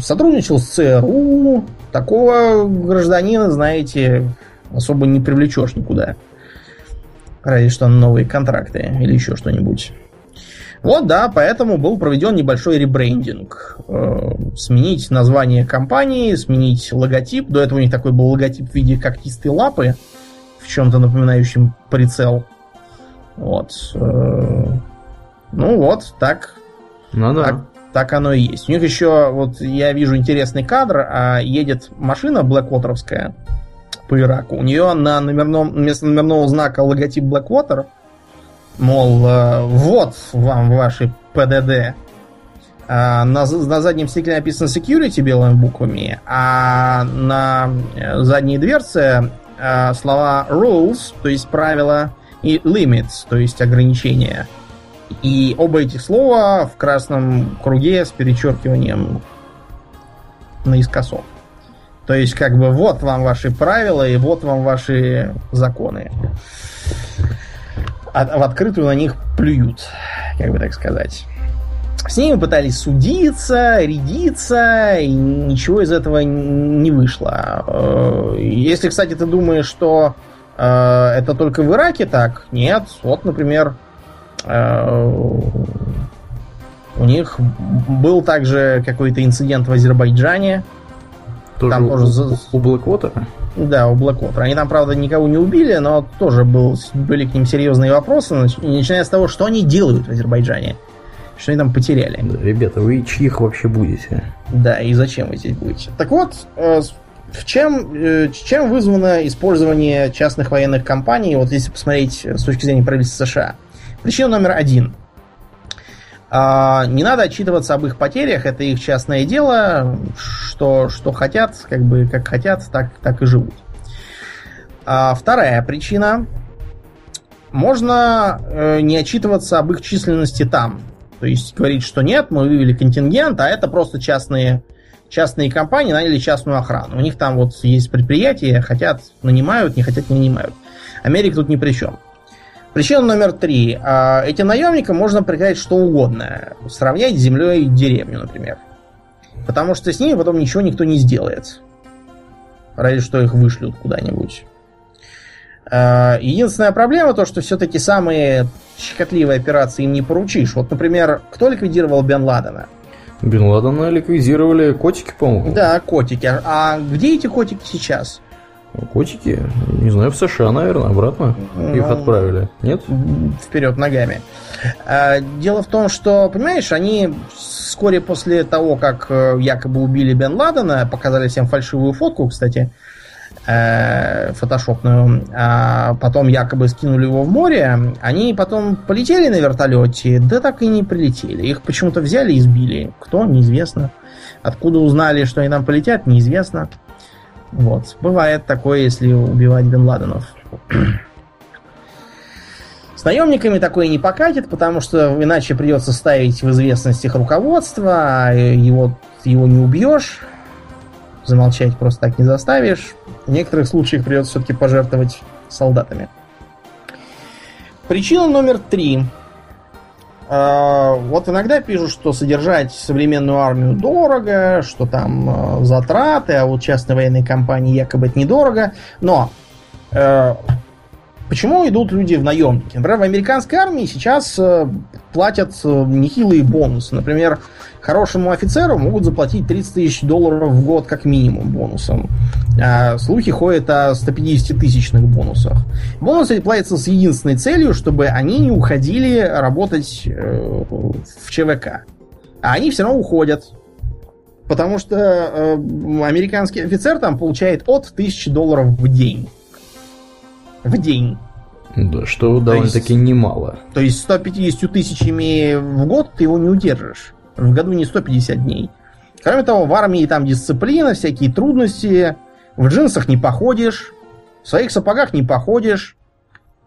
Сотрудничал 0.00 0.58
с 0.58 0.68
ЦРУ. 0.68 1.64
Такого 1.92 2.68
гражданина, 2.68 3.50
знаете, 3.50 4.30
особо 4.72 5.06
не 5.06 5.20
привлечешь 5.20 5.74
никуда. 5.74 6.16
Разве 7.42 7.68
что 7.68 7.88
новые 7.88 8.26
контракты 8.26 8.78
или 9.00 9.12
еще 9.12 9.36
что-нибудь. 9.36 9.92
Вот, 10.82 11.06
да, 11.06 11.30
поэтому 11.32 11.76
был 11.76 11.98
проведен 11.98 12.34
небольшой 12.34 12.78
ребрендинг. 12.78 13.78
Э, 13.86 14.32
сменить 14.56 15.10
название 15.10 15.66
компании, 15.66 16.34
сменить 16.34 16.90
логотип. 16.92 17.48
До 17.48 17.60
этого 17.60 17.78
у 17.78 17.82
них 17.82 17.90
такой 17.90 18.12
был 18.12 18.28
логотип 18.28 18.70
в 18.70 18.74
виде 18.74 18.96
когтистой 18.98 19.50
лапы, 19.50 19.94
в 20.58 20.68
чем-то 20.68 20.98
напоминающем 20.98 21.74
прицел. 21.90 22.44
Вот. 23.36 23.72
Э, 23.94 24.66
ну 25.52 25.76
вот, 25.76 26.14
так. 26.18 26.54
Ну 27.12 27.34
да. 27.34 27.44
Так, 27.44 27.60
так 27.92 28.12
оно 28.12 28.32
и 28.32 28.40
есть. 28.40 28.68
У 28.68 28.72
них 28.72 28.82
еще, 28.82 29.30
вот 29.30 29.60
я 29.60 29.92
вижу 29.92 30.16
интересный 30.16 30.64
кадр, 30.64 31.06
а 31.10 31.38
едет 31.38 31.90
машина 31.98 32.42
Блэквотеровская 32.42 33.34
по 34.08 34.18
Ираку. 34.18 34.56
У 34.56 34.62
нее 34.62 34.92
на 34.94 35.20
номерном, 35.20 35.70
вместо 35.70 36.06
номерного 36.06 36.48
знака 36.48 36.80
логотип 36.80 37.24
Blackwater– 37.24 37.86
Мол, 38.80 39.26
э, 39.26 39.62
вот 39.66 40.14
вам 40.32 40.70
ваши 40.70 41.12
ПДД. 41.34 41.94
А, 42.88 43.24
на, 43.24 43.44
на 43.46 43.80
заднем 43.80 44.08
стекле 44.08 44.36
написано 44.36 44.68
security 44.68 45.20
белыми 45.20 45.52
буквами, 45.52 46.18
а 46.26 47.04
на 47.04 47.70
э, 47.94 48.22
задней 48.22 48.58
дверце 48.58 49.30
э, 49.58 49.94
слова 49.94 50.46
rules, 50.48 51.14
то 51.22 51.28
есть 51.28 51.46
правила, 51.48 52.12
и 52.42 52.56
limits, 52.56 53.26
то 53.28 53.36
есть 53.36 53.60
ограничения. 53.60 54.48
И 55.22 55.54
оба 55.58 55.82
этих 55.82 56.00
слова 56.00 56.66
в 56.66 56.76
красном 56.76 57.58
круге 57.62 58.04
с 58.04 58.10
перечеркиванием 58.10 59.20
наискосок. 60.64 61.24
То 62.06 62.14
есть, 62.14 62.34
как 62.34 62.58
бы, 62.58 62.70
вот 62.70 63.02
вам 63.02 63.22
ваши 63.22 63.50
правила 63.50 64.08
и 64.08 64.16
вот 64.16 64.42
вам 64.44 64.62
ваши 64.62 65.34
законы 65.52 66.10
а 68.12 68.38
в 68.38 68.42
открытую 68.42 68.86
на 68.86 68.94
них 68.94 69.14
плюют, 69.36 69.88
как 70.38 70.50
бы 70.50 70.58
так 70.58 70.74
сказать. 70.74 71.24
С 72.08 72.16
ними 72.16 72.38
пытались 72.38 72.78
судиться, 72.78 73.80
рядиться, 73.80 74.96
и 74.96 75.08
ничего 75.08 75.82
из 75.82 75.92
этого 75.92 76.18
не 76.18 76.90
вышло. 76.90 77.64
Э, 77.66 78.36
если, 78.38 78.88
кстати, 78.88 79.14
ты 79.14 79.26
думаешь, 79.26 79.66
что 79.66 80.14
э, 80.56 80.64
это 81.18 81.34
только 81.34 81.62
в 81.62 81.70
Ираке 81.72 82.06
так, 82.06 82.46
нет. 82.52 82.84
Вот, 83.02 83.24
например, 83.24 83.74
у 86.96 87.04
них 87.04 87.36
был 87.88 88.22
также 88.22 88.82
какой-то 88.84 89.24
инцидент 89.24 89.68
в 89.68 89.72
Азербайджане. 89.72 90.62
Тоже 91.58 91.72
Там 91.72 91.88
тоже 91.88 92.06
у, 92.52 92.58
Blackwater? 92.58 93.24
Да, 93.56 93.88
у 93.88 93.96
Blackwater. 93.96 94.40
Они 94.40 94.54
там, 94.54 94.68
правда, 94.68 94.94
никого 94.94 95.28
не 95.28 95.36
убили, 95.36 95.74
но 95.76 96.06
тоже 96.18 96.44
был, 96.44 96.78
были 96.94 97.26
к 97.26 97.34
ним 97.34 97.44
серьезные 97.44 97.92
вопросы, 97.92 98.34
начиная 98.34 99.04
с 99.04 99.08
того, 99.08 99.28
что 99.28 99.44
они 99.44 99.62
делают 99.62 100.06
в 100.06 100.10
Азербайджане. 100.10 100.76
Что 101.36 101.52
они 101.52 101.58
там 101.58 101.72
потеряли. 101.72 102.20
Да, 102.22 102.38
ребята, 102.42 102.80
вы 102.80 103.02
чьих 103.02 103.40
вообще 103.40 103.68
будете? 103.68 104.24
Да, 104.48 104.80
и 104.80 104.92
зачем 104.92 105.28
вы 105.28 105.36
здесь 105.36 105.56
будете? 105.56 105.90
Так 105.96 106.10
вот, 106.10 106.34
э, 106.56 106.82
в 107.32 107.44
чем, 107.44 107.94
э, 107.94 108.28
чем 108.44 108.68
вызвано 108.68 109.26
использование 109.26 110.10
частных 110.12 110.50
военных 110.50 110.84
компаний, 110.84 111.36
вот 111.36 111.50
если 111.50 111.70
посмотреть 111.70 112.26
с 112.26 112.44
точки 112.44 112.64
зрения 112.64 112.82
правительства 112.82 113.24
США? 113.24 113.54
Причина 114.02 114.28
номер 114.28 114.52
один. 114.52 114.94
А, 116.30 116.86
не 116.86 117.02
надо 117.02 117.24
отчитываться 117.24 117.74
об 117.74 117.84
их 117.86 117.96
потерях, 117.96 118.46
это 118.46 118.62
их 118.62 118.80
частное 118.80 119.24
дело, 119.24 119.98
что, 120.16 120.88
что 120.88 121.12
хотят, 121.12 121.56
как 121.68 121.82
бы 121.82 122.06
как 122.06 122.28
хотят, 122.28 122.64
так, 122.70 122.92
так 123.02 123.20
и 123.20 123.26
живут. 123.26 123.54
А 124.86 125.14
вторая 125.14 125.62
причина. 125.62 126.26
Можно 127.52 128.40
э, 128.46 128.80
не 128.80 128.96
отчитываться 128.96 129.58
об 129.58 129.72
их 129.72 129.80
численности 129.82 130.44
там. 130.44 130.82
То 131.18 131.26
есть 131.26 131.54
говорить, 131.54 131.82
что 131.82 132.00
нет, 132.00 132.30
мы 132.30 132.44
вывели 132.44 132.72
контингент, 132.72 133.40
а 133.40 133.48
это 133.48 133.66
просто 133.66 134.00
частные, 134.00 134.62
частные 135.08 135.50
компании 135.50 135.92
наняли 135.92 136.18
частную 136.18 136.58
охрану. 136.58 136.96
У 136.96 137.00
них 137.00 137.18
там 137.18 137.36
вот 137.36 137.52
есть 137.64 137.90
предприятия, 137.90 138.60
хотят 138.60 139.02
нанимают, 139.22 139.76
не 139.76 139.82
хотят 139.82 140.08
не 140.10 140.18
нанимают. 140.18 140.54
Америка 141.02 141.36
тут 141.36 141.48
ни 141.48 141.56
при 141.56 141.72
чем. 141.72 141.98
Причина 142.72 143.02
номер 143.02 143.32
три. 143.32 143.78
А, 143.82 144.22
этим 144.24 144.46
наемникам 144.46 144.96
можно 144.96 145.22
приказать 145.22 145.58
что 145.58 145.76
угодно. 145.76 146.54
Сравнять 146.68 147.16
с 147.16 147.18
землей 147.18 147.64
деревню, 147.64 148.20
например. 148.20 148.58
Потому 149.46 149.74
что 149.74 149.92
с 149.92 149.98
ними 149.98 150.16
потом 150.16 150.38
ничего 150.38 150.60
никто 150.60 150.84
не 150.84 150.96
сделает. 150.98 151.60
Разве 152.76 153.00
что 153.00 153.20
их 153.20 153.34
вышлют 153.34 153.76
куда-нибудь. 153.76 154.44
А, 155.70 156.18
единственная 156.20 156.72
проблема 156.72 157.12
то, 157.14 157.24
что 157.24 157.40
все-таки 157.40 157.78
самые 157.78 158.46
щекотливые 158.78 159.40
операции 159.40 159.84
им 159.84 159.92
не 159.92 160.02
поручишь. 160.02 160.54
Вот, 160.54 160.70
например, 160.70 161.22
кто 161.30 161.48
ликвидировал 161.48 162.02
Бен 162.02 162.22
Ладена? 162.22 162.66
Бен 163.20 163.42
Ладена 163.42 163.90
ликвидировали 163.90 164.72
котики, 164.72 165.12
по-моему. 165.18 165.52
Да, 165.52 165.80
котики. 165.80 166.26
А 166.44 166.78
где 166.78 167.16
эти 167.16 167.26
котики 167.26 167.62
сейчас? 167.64 168.20
Котики? 168.92 169.38
Не 169.80 169.90
знаю, 169.90 170.10
в 170.10 170.16
США, 170.16 170.52
наверное, 170.52 170.90
обратно 170.90 171.34
ну, 171.56 171.74
их 171.74 171.84
отправили. 171.88 172.48
Нет? 172.62 172.82
Вперед 173.42 173.76
ногами. 173.76 174.20
А, 174.86 175.20
дело 175.20 175.62
в 175.62 175.66
том, 175.66 175.88
что, 175.88 176.28
понимаешь, 176.28 176.70
они 176.70 177.12
вскоре 177.36 178.00
после 178.00 178.44
того, 178.44 178.76
как 178.76 179.06
э, 179.08 179.36
якобы 179.40 179.82
убили 179.82 180.14
Бен 180.14 180.34
Ладена, 180.34 180.88
показали 180.90 181.28
всем 181.28 181.46
фальшивую 181.46 181.92
фотку, 181.94 182.28
кстати, 182.28 182.70
э, 183.46 184.32
фотошопную, 184.34 185.24
а 185.34 185.94
потом 185.94 186.28
якобы 186.28 186.68
скинули 186.68 187.06
его 187.06 187.24
в 187.24 187.28
море, 187.28 187.94
они 188.00 188.34
потом 188.34 188.76
полетели 188.76 189.28
на 189.28 189.40
вертолете, 189.40 190.20
да 190.20 190.40
так 190.40 190.62
и 190.62 190.68
не 190.68 190.84
прилетели. 190.84 191.46
Их 191.46 191.62
почему-то 191.62 192.00
взяли 192.00 192.34
и 192.34 192.40
сбили. 192.40 192.92
Кто? 193.00 193.24
Неизвестно. 193.24 193.90
Откуда 194.42 194.78
узнали, 194.78 195.24
что 195.24 195.40
они 195.40 195.50
там 195.50 195.64
полетят, 195.64 196.06
неизвестно. 196.06 196.68
Вот. 197.52 197.96
Бывает 198.00 198.46
такое, 198.46 198.80
если 198.80 199.12
убивать 199.12 199.64
Бен 199.64 199.84
Ладенов. 199.86 200.26
С 202.96 203.04
наемниками 203.04 203.58
такое 203.58 203.88
не 203.88 203.98
покатит, 203.98 204.48
потому 204.50 204.80
что 204.82 205.16
иначе 205.22 205.54
придется 205.54 205.92
ставить 205.92 206.42
в 206.42 206.50
известность 206.50 207.04
их 207.04 207.14
руководство, 207.14 207.92
а 208.26 208.32
его, 208.32 208.98
его 209.24 209.46
не 209.46 209.58
убьешь, 209.58 210.20
замолчать 211.24 211.76
просто 211.78 212.00
так 212.02 212.18
не 212.18 212.26
заставишь. 212.26 212.94
В 213.26 213.30
некоторых 213.30 213.68
случаях 213.68 214.04
придется 214.04 214.32
все-таки 214.32 214.52
пожертвовать 214.52 215.20
солдатами. 215.48 216.08
Причина 217.88 218.28
номер 218.28 218.58
три 218.58 219.04
вот 220.30 221.28
иногда 221.28 221.60
пишут, 221.60 221.90
что 221.90 222.12
содержать 222.12 222.72
современную 222.72 223.38
армию 223.38 223.74
дорого, 223.74 224.62
что 224.62 224.86
там 224.86 225.58
э, 225.60 225.64
затраты, 225.64 226.34
а 226.34 226.46
вот 226.46 226.62
частной 226.62 226.94
военной 226.94 227.24
компании 227.24 227.74
якобы 227.74 228.06
это 228.06 228.16
недорого. 228.16 228.72
Но 229.00 229.30
э, 229.90 230.36
почему 231.28 231.68
идут 231.68 231.90
люди 231.90 232.14
в 232.14 232.22
наемники? 232.22 232.76
Например, 232.76 232.98
в 233.00 233.02
американской 233.02 233.58
армии 233.58 233.86
сейчас 233.86 234.38
э, 234.38 234.68
платят 235.12 235.52
нехилые 235.64 236.44
бонусы. 236.44 236.94
Например, 236.94 237.40
хорошему 237.80 238.30
офицеру 238.30 238.78
могут 238.78 239.04
заплатить 239.04 239.46
30 239.46 239.74
тысяч 239.74 240.02
долларов 240.02 240.52
в 240.52 240.64
год 240.64 240.86
как 240.86 241.04
минимум 241.04 241.50
бонусом. 241.50 242.10
А 242.62 242.98
слухи 242.98 243.30
ходят 243.30 243.68
о 243.70 243.92
150-тысячных 243.92 245.02
бонусах. 245.02 245.64
Бонусы 246.00 246.40
платятся 246.40 246.76
с 246.76 246.86
единственной 246.86 247.36
целью, 247.36 247.74
чтобы 247.74 248.06
они 248.06 248.38
не 248.38 248.50
уходили 248.50 249.18
работать 249.18 250.02
э, 250.06 250.64
в 250.68 251.30
ЧВК. 251.30 251.84
А 252.42 252.52
они 252.52 252.70
все 252.70 252.82
равно 252.84 252.98
уходят. 252.98 253.44
Потому 254.46 254.78
что 254.78 254.96
э, 254.96 255.54
американский 255.54 256.60
офицер 256.60 256.98
там 256.98 257.18
получает 257.18 257.62
от 257.66 257.90
1000 257.92 258.30
долларов 258.30 258.66
в 258.68 258.88
день. 258.88 259.28
В 260.64 260.76
день. 260.76 261.16
Да, 261.76 262.04
что 262.04 262.40
довольно-таки 262.40 262.94
немало. 262.94 263.60
То 263.74 263.80
есть 263.80 264.00
150 264.00 264.72
тысячами 264.72 265.54
в 265.54 265.86
год 265.86 266.10
ты 266.16 266.24
его 266.24 266.36
не 266.36 266.48
удержишь 266.48 267.14
в 267.40 267.52
году 267.52 267.72
не 267.72 267.84
150 267.84 268.42
дней. 268.42 268.70
Кроме 269.22 269.42
того, 269.42 269.66
в 269.66 269.74
армии 269.74 270.06
там 270.06 270.26
дисциплина, 270.26 270.94
всякие 270.94 271.32
трудности. 271.32 272.16
В 272.56 272.68
джинсах 272.68 273.08
не 273.08 273.16
походишь, 273.16 273.92
в 274.42 274.48
своих 274.48 274.70
сапогах 274.70 275.14
не 275.14 275.22
походишь, 275.22 275.96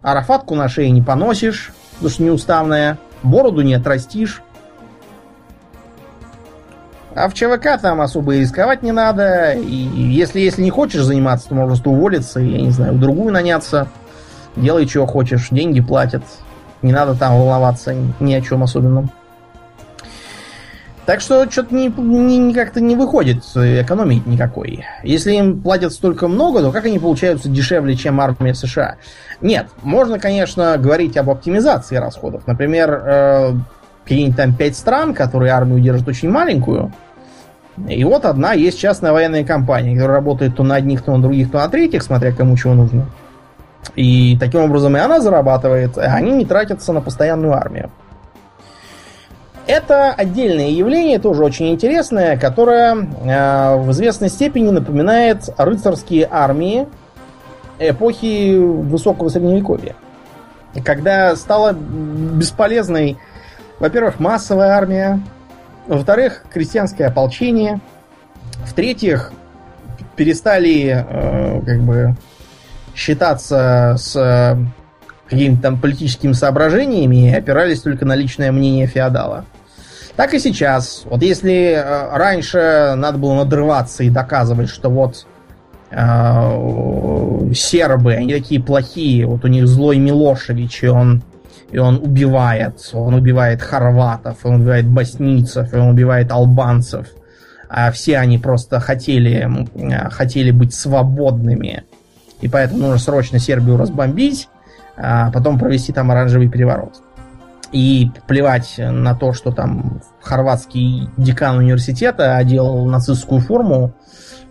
арафатку 0.02 0.56
на 0.56 0.68
шее 0.68 0.92
не 0.92 1.02
поносишь, 1.02 1.72
потому 1.94 2.10
что 2.10 2.24
неуставная, 2.24 2.98
бороду 3.22 3.62
не 3.62 3.74
отрастишь. 3.74 4.42
А 7.16 7.30
в 7.30 7.34
ЧВК 7.36 7.80
там 7.80 8.02
особо 8.02 8.36
рисковать 8.36 8.82
не 8.82 8.92
надо. 8.92 9.52
И 9.52 9.76
если, 9.76 10.40
если 10.40 10.64
не 10.64 10.72
хочешь 10.72 11.04
заниматься, 11.04 11.50
то 11.50 11.56
можно 11.56 11.92
уволиться, 11.92 12.40
я 12.40 12.62
не 12.62 12.72
знаю, 12.72 12.94
в 12.94 13.00
другую 13.00 13.32
наняться. 13.32 13.88
Делай, 14.56 14.88
чего 14.88 15.06
хочешь, 15.06 15.50
деньги 15.52 15.80
платят. 15.80 16.24
Не 16.82 16.92
надо 16.92 17.14
там 17.14 17.38
волноваться 17.38 17.96
ни 18.20 18.34
о 18.34 18.42
чем 18.42 18.64
особенном. 18.64 19.12
Так 21.06 21.20
что 21.20 21.50
что-то 21.52 21.76
не, 21.76 21.88
не, 21.88 22.54
как-то 22.54 22.80
не 22.80 22.96
выходит 22.96 23.44
экономить 23.56 24.26
никакой. 24.26 24.86
Если 25.04 25.34
им 25.34 25.62
платят 25.62 25.92
столько 25.92 26.30
много, 26.30 26.62
то 26.62 26.72
как 26.72 26.86
они 26.86 26.98
получаются 26.98 27.50
дешевле, 27.50 27.96
чем 27.96 28.22
армия 28.22 28.54
США? 28.54 28.96
Нет, 29.42 29.68
можно, 29.82 30.18
конечно, 30.18 30.78
говорить 30.78 31.18
об 31.18 31.30
оптимизации 31.30 31.98
расходов. 31.98 32.48
Например, 32.48 33.04
э, 33.06 33.54
какие-нибудь 34.04 34.38
там 34.38 34.56
пять 34.56 34.78
стран, 34.78 35.14
которые 35.14 35.52
армию 35.52 35.82
держат 35.82 36.08
очень 36.08 36.30
маленькую. 36.30 36.94
И 37.90 38.04
вот 38.06 38.24
одна 38.24 38.54
есть 38.54 38.80
частная 38.80 39.12
военная 39.12 39.44
компания, 39.44 39.96
которая 39.96 40.18
работает 40.18 40.56
то 40.56 40.64
на 40.64 40.76
одних, 40.76 41.02
то 41.02 41.16
на 41.16 41.22
других, 41.22 41.52
то 41.52 41.58
на 41.58 41.68
третьих, 41.68 42.04
смотря 42.04 42.32
кому 42.32 42.56
чего 42.56 42.76
нужно. 42.76 43.08
И 43.96 44.38
таким 44.40 44.62
образом 44.62 44.96
и 44.96 45.00
она 45.00 45.20
зарабатывает, 45.20 45.98
а 45.98 46.16
они 46.16 46.32
не 46.32 46.46
тратятся 46.46 46.94
на 46.94 47.02
постоянную 47.02 47.54
армию. 47.54 47.92
Это 49.66 50.12
отдельное 50.12 50.70
явление, 50.70 51.20
тоже 51.20 51.44
очень 51.44 51.72
интересное, 51.72 52.38
которое 52.38 52.96
э, 52.96 53.78
в 53.78 53.92
известной 53.92 54.30
степени 54.30 54.70
напоминает 54.72 55.50
рыцарские 55.58 56.28
армии 56.30 56.88
эпохи 57.80 58.58
высокого 58.58 59.30
средневековья. 59.30 59.96
Когда 60.84 61.36
стала 61.38 61.74
бесполезной, 61.74 63.18
во-первых, 63.80 64.20
массовая 64.20 64.72
армия, 64.72 65.22
во-вторых, 65.88 66.44
крестьянское 66.52 67.06
ополчение, 67.06 67.80
в-третьих, 68.66 69.32
перестали 70.18 71.06
э, 71.08 71.62
как 71.66 71.82
бы 71.82 72.16
считаться 72.96 73.96
с 73.98 74.16
э, 74.16 74.58
какими-то 75.30 75.62
там 75.62 75.80
политическими 75.80 76.34
соображениями 76.34 77.30
и 77.30 77.34
опирались 77.34 77.82
только 77.82 78.06
на 78.06 78.16
личное 78.16 78.52
мнение 78.52 78.88
феодала. 78.88 79.46
Так 80.16 80.34
и 80.34 80.40
сейчас. 80.40 81.04
Вот 81.06 81.24
если 81.24 81.74
э, 81.74 82.16
раньше 82.16 82.94
надо 82.96 83.18
было 83.18 83.36
надрываться 83.36 84.04
и 84.04 84.10
доказывать, 84.10 84.70
что 84.70 84.90
вот 84.90 85.26
э, 85.90 87.54
сербы, 87.56 88.14
они 88.14 88.34
такие 88.34 88.62
плохие, 88.62 89.26
вот 89.26 89.44
у 89.44 89.48
них 89.48 89.68
злой 89.68 89.98
Милошевич, 89.98 90.84
и 90.84 90.88
он, 90.88 91.24
и 91.72 91.80
он 91.80 91.96
убивает, 91.96 92.92
он 92.94 93.16
убивает 93.16 93.64
хорватов, 93.64 94.38
он 94.44 94.62
убивает 94.62 94.88
боснийцев, 94.88 95.74
он 95.74 95.90
убивает 95.90 96.32
албанцев, 96.32 97.08
а 97.68 97.92
все 97.92 98.20
они 98.20 98.38
просто 98.38 98.80
хотели, 98.80 99.50
э, 99.74 100.10
хотели 100.12 100.52
быть 100.52 100.76
свободными, 100.76 101.86
и 102.42 102.48
поэтому 102.48 102.82
нужно 102.82 103.00
срочно 103.00 103.40
Сербию 103.40 103.78
разбомбить, 103.78 104.48
а 104.96 105.32
потом 105.32 105.58
провести 105.58 105.92
там 105.92 106.12
оранжевый 106.12 106.50
переворот. 106.50 107.02
И 107.74 108.12
плевать 108.28 108.76
на 108.78 109.16
то, 109.16 109.34
что 109.34 109.52
там 109.52 110.00
хорватский 110.22 111.10
декан 111.18 111.58
университета 111.58 112.38
одел 112.38 112.86
нацистскую 112.86 113.42
форму 113.42 113.94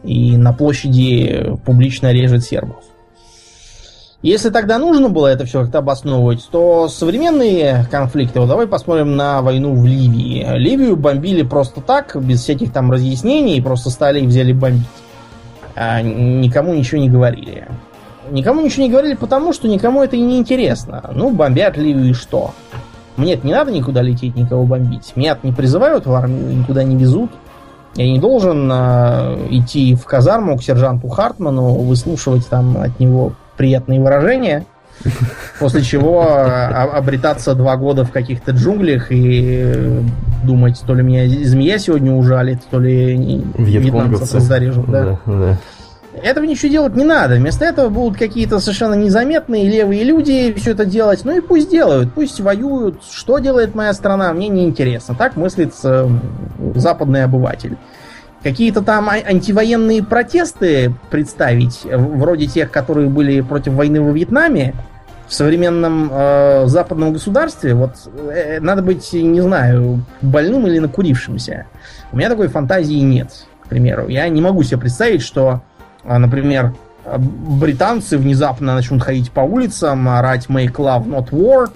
и 0.02 0.36
на 0.36 0.52
площади 0.52 1.56
публично 1.64 2.12
режет 2.12 2.42
сербов. 2.42 2.82
Если 4.22 4.50
тогда 4.50 4.78
нужно 4.78 5.08
было 5.08 5.28
это 5.28 5.44
все 5.44 5.62
как-то 5.62 5.78
обосновывать, 5.78 6.48
то 6.50 6.88
современные 6.88 7.86
конфликты, 7.90 8.38
вот 8.38 8.48
давай 8.48 8.68
посмотрим 8.68 9.16
на 9.16 9.40
войну 9.42 9.74
в 9.74 9.84
Ливии. 9.84 10.46
Ливию 10.56 10.96
бомбили 10.96 11.42
просто 11.42 11.80
так, 11.80 12.16
без 12.20 12.40
всяких 12.40 12.72
там 12.72 12.90
разъяснений, 12.90 13.60
просто 13.60 13.90
стали 13.90 14.20
и 14.20 14.26
взяли 14.26 14.52
бомбить. 14.52 14.86
А 15.74 16.02
никому 16.02 16.74
ничего 16.74 17.00
не 17.00 17.08
говорили. 17.08 17.68
Никому 18.30 18.60
ничего 18.60 18.84
не 18.84 18.90
говорили, 18.90 19.14
потому 19.14 19.52
что 19.52 19.66
никому 19.66 20.02
это 20.02 20.14
и 20.16 20.20
не 20.20 20.38
интересно. 20.38 21.10
Ну, 21.12 21.30
бомбят 21.30 21.76
Ливию 21.76 22.10
и 22.10 22.14
что? 22.14 22.52
Мне 23.16 23.38
не 23.42 23.52
надо 23.52 23.70
никуда 23.70 24.02
лететь, 24.02 24.36
никого 24.36 24.64
бомбить. 24.64 25.12
Меня 25.16 25.36
не 25.42 25.52
призывают 25.52 26.06
в 26.06 26.12
армию, 26.12 26.56
никуда 26.56 26.82
не 26.82 26.96
везут. 26.96 27.30
Я 27.94 28.10
не 28.10 28.18
должен 28.18 28.70
э, 28.72 29.46
идти 29.50 29.94
в 29.94 30.04
казарму 30.04 30.56
к 30.56 30.62
сержанту 30.62 31.08
Хартману, 31.08 31.74
выслушивать 31.74 32.46
там 32.48 32.78
от 32.78 32.98
него 32.98 33.32
приятные 33.58 34.00
выражения, 34.00 34.64
после 35.60 35.82
чего 35.82 36.24
э, 36.24 36.68
обретаться 36.72 37.54
два 37.54 37.76
года 37.76 38.04
в 38.04 38.10
каких-то 38.10 38.52
джунглях 38.52 39.08
и 39.10 40.00
думать, 40.42 40.82
то 40.86 40.94
ли 40.94 41.02
меня 41.02 41.28
змея 41.44 41.78
сегодня 41.78 42.12
ужалит, 42.12 42.62
то 42.70 42.80
ли 42.80 43.44
вьетнамцев 43.58 44.40
зарежут. 44.40 44.90
Да. 44.90 45.04
Да, 45.04 45.18
да. 45.26 45.58
Этого 46.14 46.44
ничего 46.44 46.70
делать 46.70 46.94
не 46.94 47.04
надо. 47.04 47.36
Вместо 47.36 47.64
этого 47.64 47.88
будут 47.88 48.18
какие-то 48.18 48.58
совершенно 48.58 48.94
незаметные 48.94 49.68
левые 49.68 50.04
люди 50.04 50.52
все 50.56 50.72
это 50.72 50.84
делать. 50.84 51.24
Ну 51.24 51.36
и 51.36 51.40
пусть 51.40 51.70
делают, 51.70 52.12
пусть 52.12 52.40
воюют. 52.40 53.02
Что 53.10 53.38
делает 53.38 53.74
моя 53.74 53.92
страна, 53.94 54.32
мне 54.32 54.48
не 54.48 54.64
интересно. 54.64 55.14
Так 55.14 55.36
мыслит 55.36 55.72
э, 55.84 56.08
западный 56.74 57.24
обыватель. 57.24 57.78
Какие-то 58.42 58.82
там 58.82 59.08
а, 59.08 59.14
антивоенные 59.14 60.02
протесты 60.02 60.92
представить, 61.10 61.82
вроде 61.84 62.46
тех, 62.46 62.70
которые 62.70 63.08
были 63.08 63.40
против 63.40 63.72
войны 63.74 64.02
во 64.02 64.10
Вьетнаме, 64.10 64.74
в 65.28 65.34
современном 65.34 66.10
э, 66.12 66.64
западном 66.66 67.14
государстве, 67.14 67.74
вот 67.74 67.92
э, 68.16 68.60
надо 68.60 68.82
быть, 68.82 69.14
не 69.14 69.40
знаю, 69.40 70.04
больным 70.20 70.66
или 70.66 70.78
накурившимся. 70.78 71.66
У 72.12 72.18
меня 72.18 72.28
такой 72.28 72.48
фантазии 72.48 73.00
нет, 73.00 73.46
к 73.64 73.68
примеру. 73.68 74.08
Я 74.08 74.28
не 74.28 74.42
могу 74.42 74.62
себе 74.62 74.78
представить, 74.78 75.22
что 75.22 75.62
например, 76.04 76.74
британцы 77.06 78.18
внезапно 78.18 78.74
начнут 78.74 79.02
ходить 79.02 79.30
по 79.30 79.40
улицам, 79.40 80.08
орать 80.08 80.46
«Make 80.46 80.74
love, 80.76 81.06
not 81.06 81.30
war», 81.30 81.70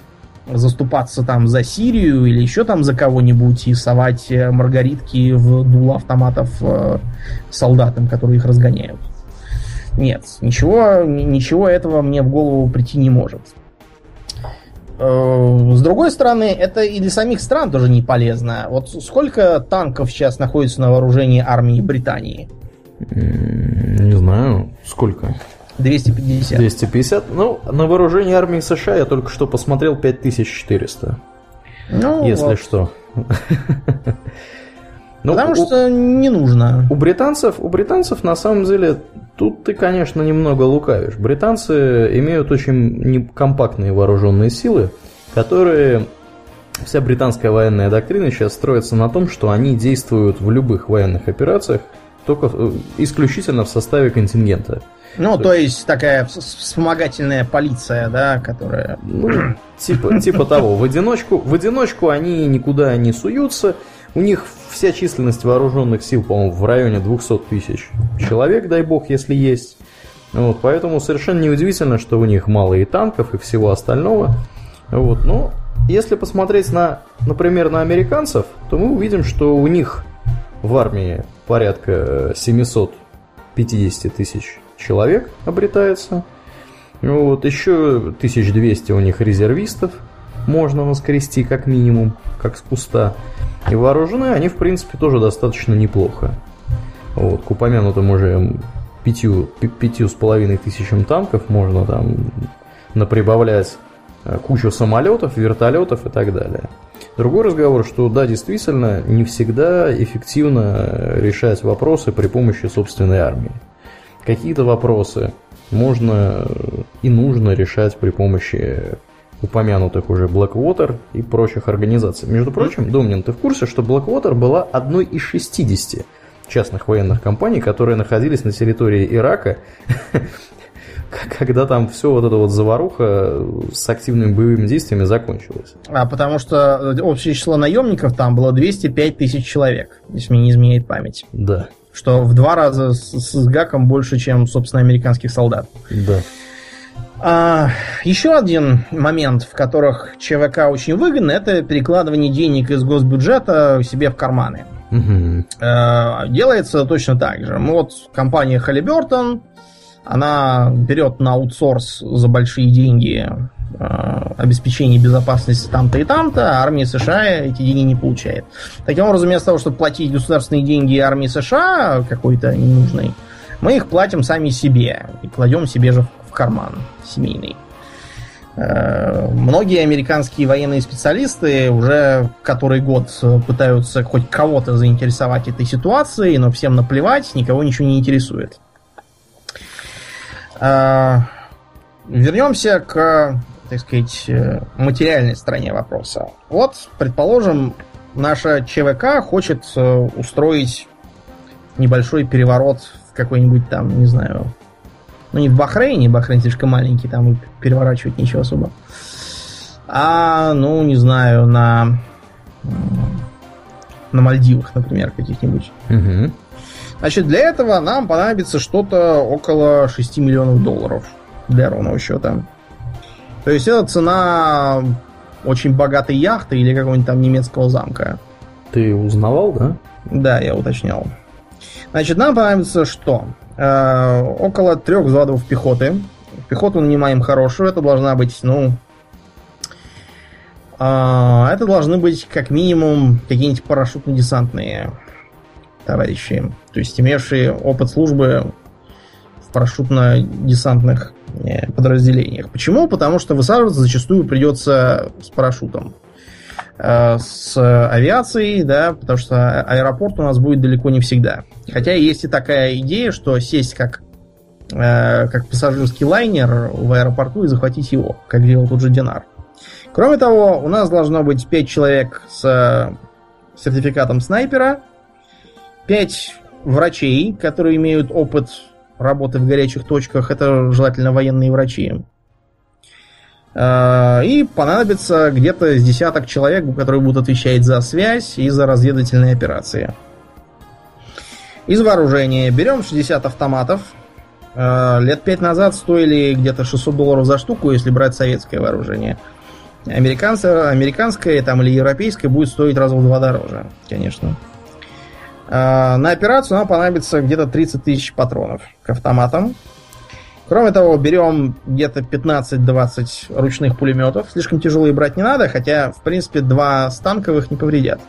заступаться 0.53 1.23
там 1.23 1.47
за 1.47 1.63
Сирию 1.63 2.25
или 2.25 2.41
еще 2.41 2.63
там 2.63 2.83
за 2.83 2.93
кого-нибудь 2.93 3.67
и 3.67 3.73
совать 3.73 4.31
э, 4.31 4.49
маргаритки 4.51 5.31
в 5.33 5.69
дуло 5.69 5.95
автоматов 5.95 6.49
э, 6.61 6.99
солдатам, 7.49 8.07
которые 8.07 8.37
их 8.37 8.45
разгоняют. 8.45 8.99
Нет, 9.97 10.23
ничего, 10.41 11.03
ничего 11.03 11.67
этого 11.67 12.01
мне 12.01 12.21
в 12.21 12.29
голову 12.29 12.69
прийти 12.69 12.97
не 12.97 13.09
может. 13.09 13.41
Э, 14.99 15.73
с 15.73 15.81
другой 15.81 16.11
стороны, 16.11 16.45
это 16.45 16.81
и 16.81 16.99
для 16.99 17.11
самих 17.11 17.41
стран 17.41 17.71
тоже 17.71 17.89
не 17.89 18.01
полезно. 18.01 18.67
Вот 18.69 18.89
сколько 18.89 19.59
танков 19.59 20.11
сейчас 20.11 20.39
находится 20.39 20.81
на 20.81 20.91
вооружении 20.91 21.43
армии 21.45 21.81
Британии? 21.81 22.49
Не 22.99 24.15
знаю, 24.17 24.71
сколько? 24.85 25.35
250. 25.77 26.57
250. 26.57 27.25
Ну, 27.33 27.59
на 27.71 27.85
вооружении 27.85 28.33
армии 28.33 28.59
США 28.59 28.95
я 28.95 29.05
только 29.05 29.29
что 29.29 29.47
посмотрел 29.47 29.95
5400. 29.95 31.17
Ну, 31.89 32.27
если 32.27 32.43
вот. 32.43 32.59
что. 32.59 32.91
Ну, 35.23 35.33
Потому 35.33 35.51
у, 35.51 35.55
что 35.55 35.89
не 35.89 36.29
нужно. 36.29 36.87
У 36.89 36.95
британцев, 36.95 37.55
у 37.57 37.67
британцев 37.67 38.23
на 38.23 38.35
самом 38.35 38.63
деле 38.63 38.97
тут 39.35 39.63
ты, 39.65 39.73
конечно, 39.73 40.21
немного 40.21 40.63
лукавишь. 40.63 41.17
Британцы 41.17 42.17
имеют 42.19 42.49
очень 42.49 43.27
компактные 43.33 43.91
вооруженные 43.91 44.49
силы, 44.49 44.89
которые 45.33 46.05
вся 46.85 47.01
британская 47.01 47.49
военная 47.49 47.89
доктрина 47.89 48.31
сейчас 48.31 48.53
строится 48.53 48.95
на 48.95 49.09
том, 49.09 49.27
что 49.27 49.49
они 49.49 49.75
действуют 49.75 50.39
в 50.39 50.49
любых 50.49 50.87
военных 50.87 51.27
операциях 51.27 51.81
только 52.27 52.51
э, 52.53 52.71
исключительно 52.99 53.63
в 53.63 53.69
составе 53.69 54.11
контингента. 54.11 54.83
Ну, 55.17 55.37
то, 55.37 55.43
то 55.43 55.53
есть 55.53 55.85
такая 55.87 56.25
вспомогательная 56.25 57.43
полиция, 57.43 58.09
да, 58.09 58.39
которая... 58.39 58.99
Ну, 59.01 59.55
типа, 59.77 60.19
типа 60.19 60.45
того. 60.45 60.75
В 60.75 60.83
одиночку, 60.83 61.39
в 61.39 61.53
одиночку 61.53 62.09
они 62.09 62.45
никуда 62.45 62.95
не 62.97 63.13
суются. 63.13 63.75
У 64.13 64.21
них 64.21 64.45
вся 64.69 64.91
численность 64.91 65.43
вооруженных 65.43 66.03
сил, 66.03 66.23
по-моему, 66.23 66.51
в 66.51 66.65
районе 66.65 66.99
200 66.99 67.37
тысяч 67.49 67.89
человек, 68.19 68.67
дай 68.67 68.83
бог, 68.83 69.09
если 69.09 69.33
есть. 69.33 69.77
Вот, 70.33 70.59
поэтому 70.61 70.99
совершенно 70.99 71.39
неудивительно, 71.39 71.97
что 71.97 72.19
у 72.19 72.25
них 72.25 72.47
мало 72.47 72.75
и 72.75 72.85
танков, 72.85 73.33
и 73.33 73.37
всего 73.37 73.71
остального. 73.71 74.35
Вот, 74.91 75.25
но 75.25 75.53
если 75.87 76.15
посмотреть 76.15 76.71
на, 76.71 77.01
например, 77.25 77.69
на 77.69 77.81
американцев, 77.81 78.45
то 78.69 78.77
мы 78.77 78.91
увидим, 78.91 79.23
что 79.23 79.55
у 79.55 79.67
них 79.67 80.03
в 80.61 80.75
армии 80.75 81.23
порядка 81.47 82.33
750 82.35 84.13
тысяч 84.13 84.59
человек 84.77 85.29
обретается. 85.45 86.23
Вот, 87.01 87.45
еще 87.45 87.97
1200 87.97 88.91
у 88.91 88.99
них 88.99 89.21
резервистов 89.21 89.91
можно 90.47 90.83
воскрести 90.83 91.43
как 91.43 91.67
минимум, 91.67 92.17
как 92.41 92.57
с 92.57 92.61
куста. 92.61 93.15
И 93.69 93.75
вооружены 93.75 94.27
они, 94.27 94.49
в 94.49 94.55
принципе, 94.55 94.97
тоже 94.97 95.19
достаточно 95.19 95.73
неплохо. 95.73 96.35
Вот, 97.15 97.43
к 97.43 97.51
упомянутым 97.51 98.09
уже 98.09 98.55
пятью, 99.03 99.49
пятью 99.79 100.07
с 100.07 100.13
половиной 100.13 100.57
тысячам 100.57 101.03
танков 101.03 101.49
можно 101.49 101.85
там 101.85 102.31
наприбавлять 102.93 103.77
э, 104.25 104.37
кучу 104.37 104.71
самолетов, 104.71 105.37
вертолетов 105.37 106.05
и 106.05 106.09
так 106.09 106.33
далее. 106.33 106.69
Другой 107.17 107.45
разговор, 107.45 107.83
что 107.83 108.09
да, 108.09 108.27
действительно, 108.27 109.01
не 109.01 109.23
всегда 109.23 109.91
эффективно 109.91 111.15
решать 111.15 111.63
вопросы 111.63 112.11
при 112.11 112.27
помощи 112.27 112.67
собственной 112.67 113.17
армии. 113.17 113.51
Какие-то 114.23 114.63
вопросы 114.63 115.33
можно 115.71 116.45
и 117.01 117.09
нужно 117.09 117.51
решать 117.51 117.97
при 117.97 118.11
помощи 118.11 118.97
упомянутых 119.41 120.11
уже 120.11 120.25
Blackwater 120.25 120.97
и 121.13 121.23
прочих 121.23 121.67
организаций. 121.67 122.29
Между 122.29 122.51
прочим, 122.51 122.91
Домнин, 122.91 123.23
ты 123.23 123.31
в 123.31 123.37
курсе, 123.37 123.65
что 123.65 123.81
Blackwater 123.81 124.35
была 124.35 124.61
одной 124.61 125.05
из 125.05 125.21
60 125.21 126.05
частных 126.47 126.87
военных 126.87 127.21
компаний, 127.21 127.61
которые 127.61 127.95
находились 127.95 128.43
на 128.43 128.51
территории 128.51 129.07
Ирака 129.09 129.57
когда 131.37 131.65
там 131.65 131.87
все 131.87 132.11
вот 132.11 132.25
это 132.25 132.35
вот 132.35 132.51
заваруха 132.51 133.45
с 133.73 133.87
активными 133.89 134.33
боевыми 134.33 134.67
действиями 134.67 135.05
закончилась. 135.05 135.73
А 135.87 136.05
потому 136.05 136.39
что 136.39 136.95
общее 137.01 137.33
число 137.33 137.57
наемников 137.57 138.15
там 138.15 138.35
было 138.35 138.51
205 138.51 139.17
тысяч 139.17 139.45
человек, 139.45 140.01
если 140.09 140.33
мне 140.33 140.43
не 140.43 140.51
изменяет 140.51 140.87
память. 140.87 141.25
Да. 141.31 141.69
Что 141.93 142.21
в 142.21 142.33
два 142.33 142.55
раза 142.55 142.93
с, 142.93 143.11
с 143.11 143.45
гаком 143.45 143.87
больше, 143.87 144.17
чем, 144.17 144.45
собственно, 144.47 144.81
американских 144.81 145.31
солдат. 145.31 145.67
Да. 145.89 146.19
А, 147.19 147.69
еще 148.03 148.35
один 148.35 148.85
момент, 148.91 149.43
в 149.43 149.53
которых 149.53 150.15
ЧВК 150.19 150.69
очень 150.69 150.95
выгодно, 150.95 151.31
это 151.31 151.63
перекладывание 151.63 152.31
денег 152.31 152.69
из 152.69 152.83
госбюджета 152.83 153.81
себе 153.83 154.11
в 154.11 154.15
карманы. 154.15 154.65
Угу. 154.91 155.45
А, 155.61 156.27
делается 156.27 156.85
точно 156.85 157.17
так 157.17 157.45
же. 157.45 157.57
Вот 157.57 157.91
компания 158.13 158.61
Halliburton 158.65 159.41
она 160.09 160.71
берет 160.71 161.19
на 161.19 161.33
аутсорс 161.33 161.99
за 161.99 162.27
большие 162.27 162.71
деньги 162.71 163.29
э, 163.79 164.33
обеспечение 164.37 164.99
безопасности 164.99 165.69
там-то 165.69 165.97
и 165.99 166.03
там-то, 166.03 166.49
а 166.49 166.63
армия 166.63 166.85
США 166.85 167.25
эти 167.25 167.61
деньги 167.61 167.81
не 167.81 167.95
получает. 167.95 168.45
Таким 168.85 169.05
образом, 169.05 169.27
вместо 169.27 169.47
того, 169.47 169.57
чтобы 169.57 169.77
платить 169.77 170.11
государственные 170.11 170.63
деньги 170.63 170.97
армии 170.97 171.27
США 171.27 172.03
какой-то 172.07 172.55
ненужной, 172.55 173.13
мы 173.61 173.75
их 173.75 173.87
платим 173.87 174.23
сами 174.23 174.49
себе 174.49 175.07
и 175.23 175.27
кладем 175.27 175.67
себе 175.67 175.91
же 175.91 176.05
в 176.27 176.31
карман 176.31 176.73
семейный. 177.03 177.55
Э, 178.55 179.27
многие 179.29 179.81
американские 179.81 180.47
военные 180.47 180.81
специалисты 180.81 181.69
уже 181.69 182.29
который 182.43 182.79
год 182.79 183.09
пытаются 183.45 184.03
хоть 184.03 184.29
кого-то 184.29 184.77
заинтересовать 184.77 185.47
этой 185.47 185.65
ситуацией, 185.65 186.37
но 186.37 186.49
всем 186.49 186.75
наплевать, 186.75 187.35
никого 187.35 187.63
ничего 187.63 187.87
не 187.87 187.99
интересует. 187.99 188.59
А, 190.59 191.23
вернемся 192.07 192.79
к, 192.79 193.39
так 193.69 193.79
сказать, 193.79 194.25
э, 194.27 194.61
материальной 194.77 195.35
стороне 195.35 195.73
вопроса. 195.73 196.29
Вот, 196.49 196.89
предположим, 196.97 197.73
наша 198.15 198.63
ЧВК 198.63 199.21
хочет 199.21 199.65
э, 199.75 199.95
устроить 200.15 200.87
небольшой 201.77 202.25
переворот 202.25 202.79
в 203.11 203.15
какой-нибудь 203.15 203.69
там, 203.69 203.99
не 203.99 204.05
знаю, 204.05 204.47
ну 205.31 205.39
не 205.39 205.49
в 205.49 205.55
Бахрейне, 205.55 206.09
Бахрейн 206.09 206.41
слишком 206.41 206.69
маленький, 206.69 207.07
там 207.07 207.37
переворачивать 207.59 208.17
ничего 208.17 208.41
особо. 208.41 208.71
А, 209.87 210.53
ну, 210.53 210.83
не 210.83 210.95
знаю, 210.95 211.45
на 211.45 211.99
на 214.11 214.21
Мальдивах, 214.21 214.73
например, 214.73 215.11
каких-нибудь. 215.11 215.71
Угу. 215.89 216.31
Значит, 216.99 217.27
для 217.27 217.49
этого 217.49 217.79
нам 217.79 218.07
понадобится 218.07 218.59
что-то 218.59 219.19
около 219.19 219.87
6 219.87 220.17
миллионов 220.17 220.63
долларов 220.63 221.05
для 221.47 221.69
ровного 221.69 221.99
счета. 221.99 222.43
То 223.45 223.51
есть 223.51 223.67
это 223.67 223.85
цена 223.85 224.83
очень 225.45 225.73
богатой 225.73 226.15
яхты 226.15 226.57
или 226.57 226.75
какого-нибудь 226.75 227.07
там 227.07 227.21
немецкого 227.21 227.69
замка. 227.69 228.19
Ты 228.71 228.93
узнавал, 228.95 229.53
да? 229.53 229.77
Да, 230.05 230.39
я 230.39 230.55
уточнял. 230.55 231.07
Значит, 231.91 232.17
нам 232.17 232.35
понадобится 232.35 232.85
что? 232.85 233.25
Э, 233.55 234.21
около 234.21 234.75
трех 234.75 235.05
взводов 235.05 235.45
пехоты. 235.45 236.01
Пехоту 236.49 236.81
нанимаем 236.81 237.21
хорошую. 237.21 237.69
Это 237.69 237.81
должна 237.81 238.15
быть, 238.15 238.39
ну, 238.43 238.73
А, 240.79 241.51
это 241.51 241.65
должны 241.65 241.97
быть 241.97 242.27
как 242.31 242.49
минимум 242.51 243.19
какие-нибудь 243.27 243.63
парашютно-десантные 243.63 244.91
товарищи. 245.87 246.43
То 246.73 246.79
есть 246.79 246.99
имевшие 246.99 247.51
опыт 247.51 247.89
службы 247.89 248.53
в 249.41 249.51
парашютно-десантных 249.51 251.13
э, 251.43 251.71
подразделениях. 251.71 252.49
Почему? 252.49 252.87
Потому 252.87 253.17
что 253.17 253.33
высаживаться 253.33 253.79
зачастую 253.79 254.25
придется 254.25 255.11
с 255.23 255.29
парашютом. 255.29 255.95
Э, 256.77 257.17
с 257.17 257.57
авиацией, 257.57 258.63
да, 258.63 258.93
потому 258.93 259.17
что 259.17 259.61
аэропорт 259.61 260.19
у 260.19 260.23
нас 260.23 260.37
будет 260.37 260.61
далеко 260.61 260.89
не 260.89 260.99
всегда. 260.99 261.45
Хотя 261.71 261.93
есть 261.93 262.25
и 262.25 262.27
такая 262.27 262.75
идея, 262.75 263.11
что 263.11 263.39
сесть 263.39 263.73
как, 263.73 264.01
э, 264.71 265.27
как 265.29 265.47
пассажирский 265.47 266.05
лайнер 266.05 266.69
в 266.73 266.91
аэропорту 266.91 267.45
и 267.45 267.47
захватить 267.47 267.91
его, 267.93 268.17
как 268.27 268.45
делал 268.45 268.67
тот 268.67 268.81
же 268.81 268.89
Динар. 268.89 269.23
Кроме 269.93 270.17
того, 270.17 270.59
у 270.59 270.67
нас 270.67 270.89
должно 270.89 271.23
быть 271.23 271.47
5 271.47 271.67
человек 271.67 272.21
с 272.29 272.93
сертификатом 273.55 274.21
снайпера, 274.21 274.81
5 275.87 276.35
врачей, 276.65 277.33
которые 277.33 277.77
имеют 277.77 278.11
опыт 278.11 278.49
работы 278.99 279.39
в 279.39 279.47
горячих 279.47 279.85
точках, 279.85 280.31
это 280.31 280.71
желательно 280.71 281.11
военные 281.11 281.51
врачи. 281.51 281.93
А, 283.55 284.21
и 284.21 284.43
понадобится 284.43 285.31
где-то 285.31 285.79
с 285.79 285.83
десяток 285.83 286.27
человек, 286.27 286.75
которые 286.75 287.01
будут 287.01 287.23
отвечать 287.23 287.63
за 287.63 287.81
связь 287.81 288.37
и 288.37 288.49
за 288.49 288.65
разведывательные 288.65 289.33
операции. 289.33 289.93
Из 291.65 291.81
вооружения 291.81 292.51
берем 292.51 292.83
60 292.83 293.25
автоматов. 293.25 293.81
А, 294.53 294.99
лет 294.99 295.23
5 295.23 295.41
назад 295.41 295.73
стоили 295.73 296.33
где-то 296.33 296.65
600 296.65 296.95
долларов 296.95 297.25
за 297.25 297.37
штуку, 297.37 297.71
если 297.71 297.89
брать 297.89 298.13
советское 298.13 298.59
вооружение. 298.59 299.17
Американское, 299.85 300.69
американское 300.69 301.41
там, 301.41 301.61
или 301.61 301.69
европейское 301.69 302.29
будет 302.29 302.49
стоить 302.49 302.77
раза 302.77 302.95
в 302.95 303.03
два 303.03 303.19
дороже, 303.19 303.65
конечно. 303.89 304.35
А, 305.49 305.97
на 305.97 306.11
операцию 306.11 306.57
нам 306.57 306.67
понадобится 306.67 307.21
где-то 307.21 307.47
30 307.47 307.83
тысяч 307.83 308.13
патронов 308.13 308.61
к 308.83 308.89
автоматам. 308.89 309.55
Кроме 310.47 310.71
того, 310.71 310.95
берем 310.97 311.55
где-то 311.65 312.01
15-20 312.01 313.37
ручных 313.37 313.77
пулеметов. 313.77 314.27
Слишком 314.31 314.61
тяжелые 314.61 314.93
брать 314.93 315.17
не 315.17 315.23
надо, 315.23 315.49
хотя, 315.49 315.91
в 315.91 316.01
принципе, 316.01 316.39
два 316.39 316.89
станковых 316.89 317.51
не 317.51 317.57
повредят. 317.57 317.99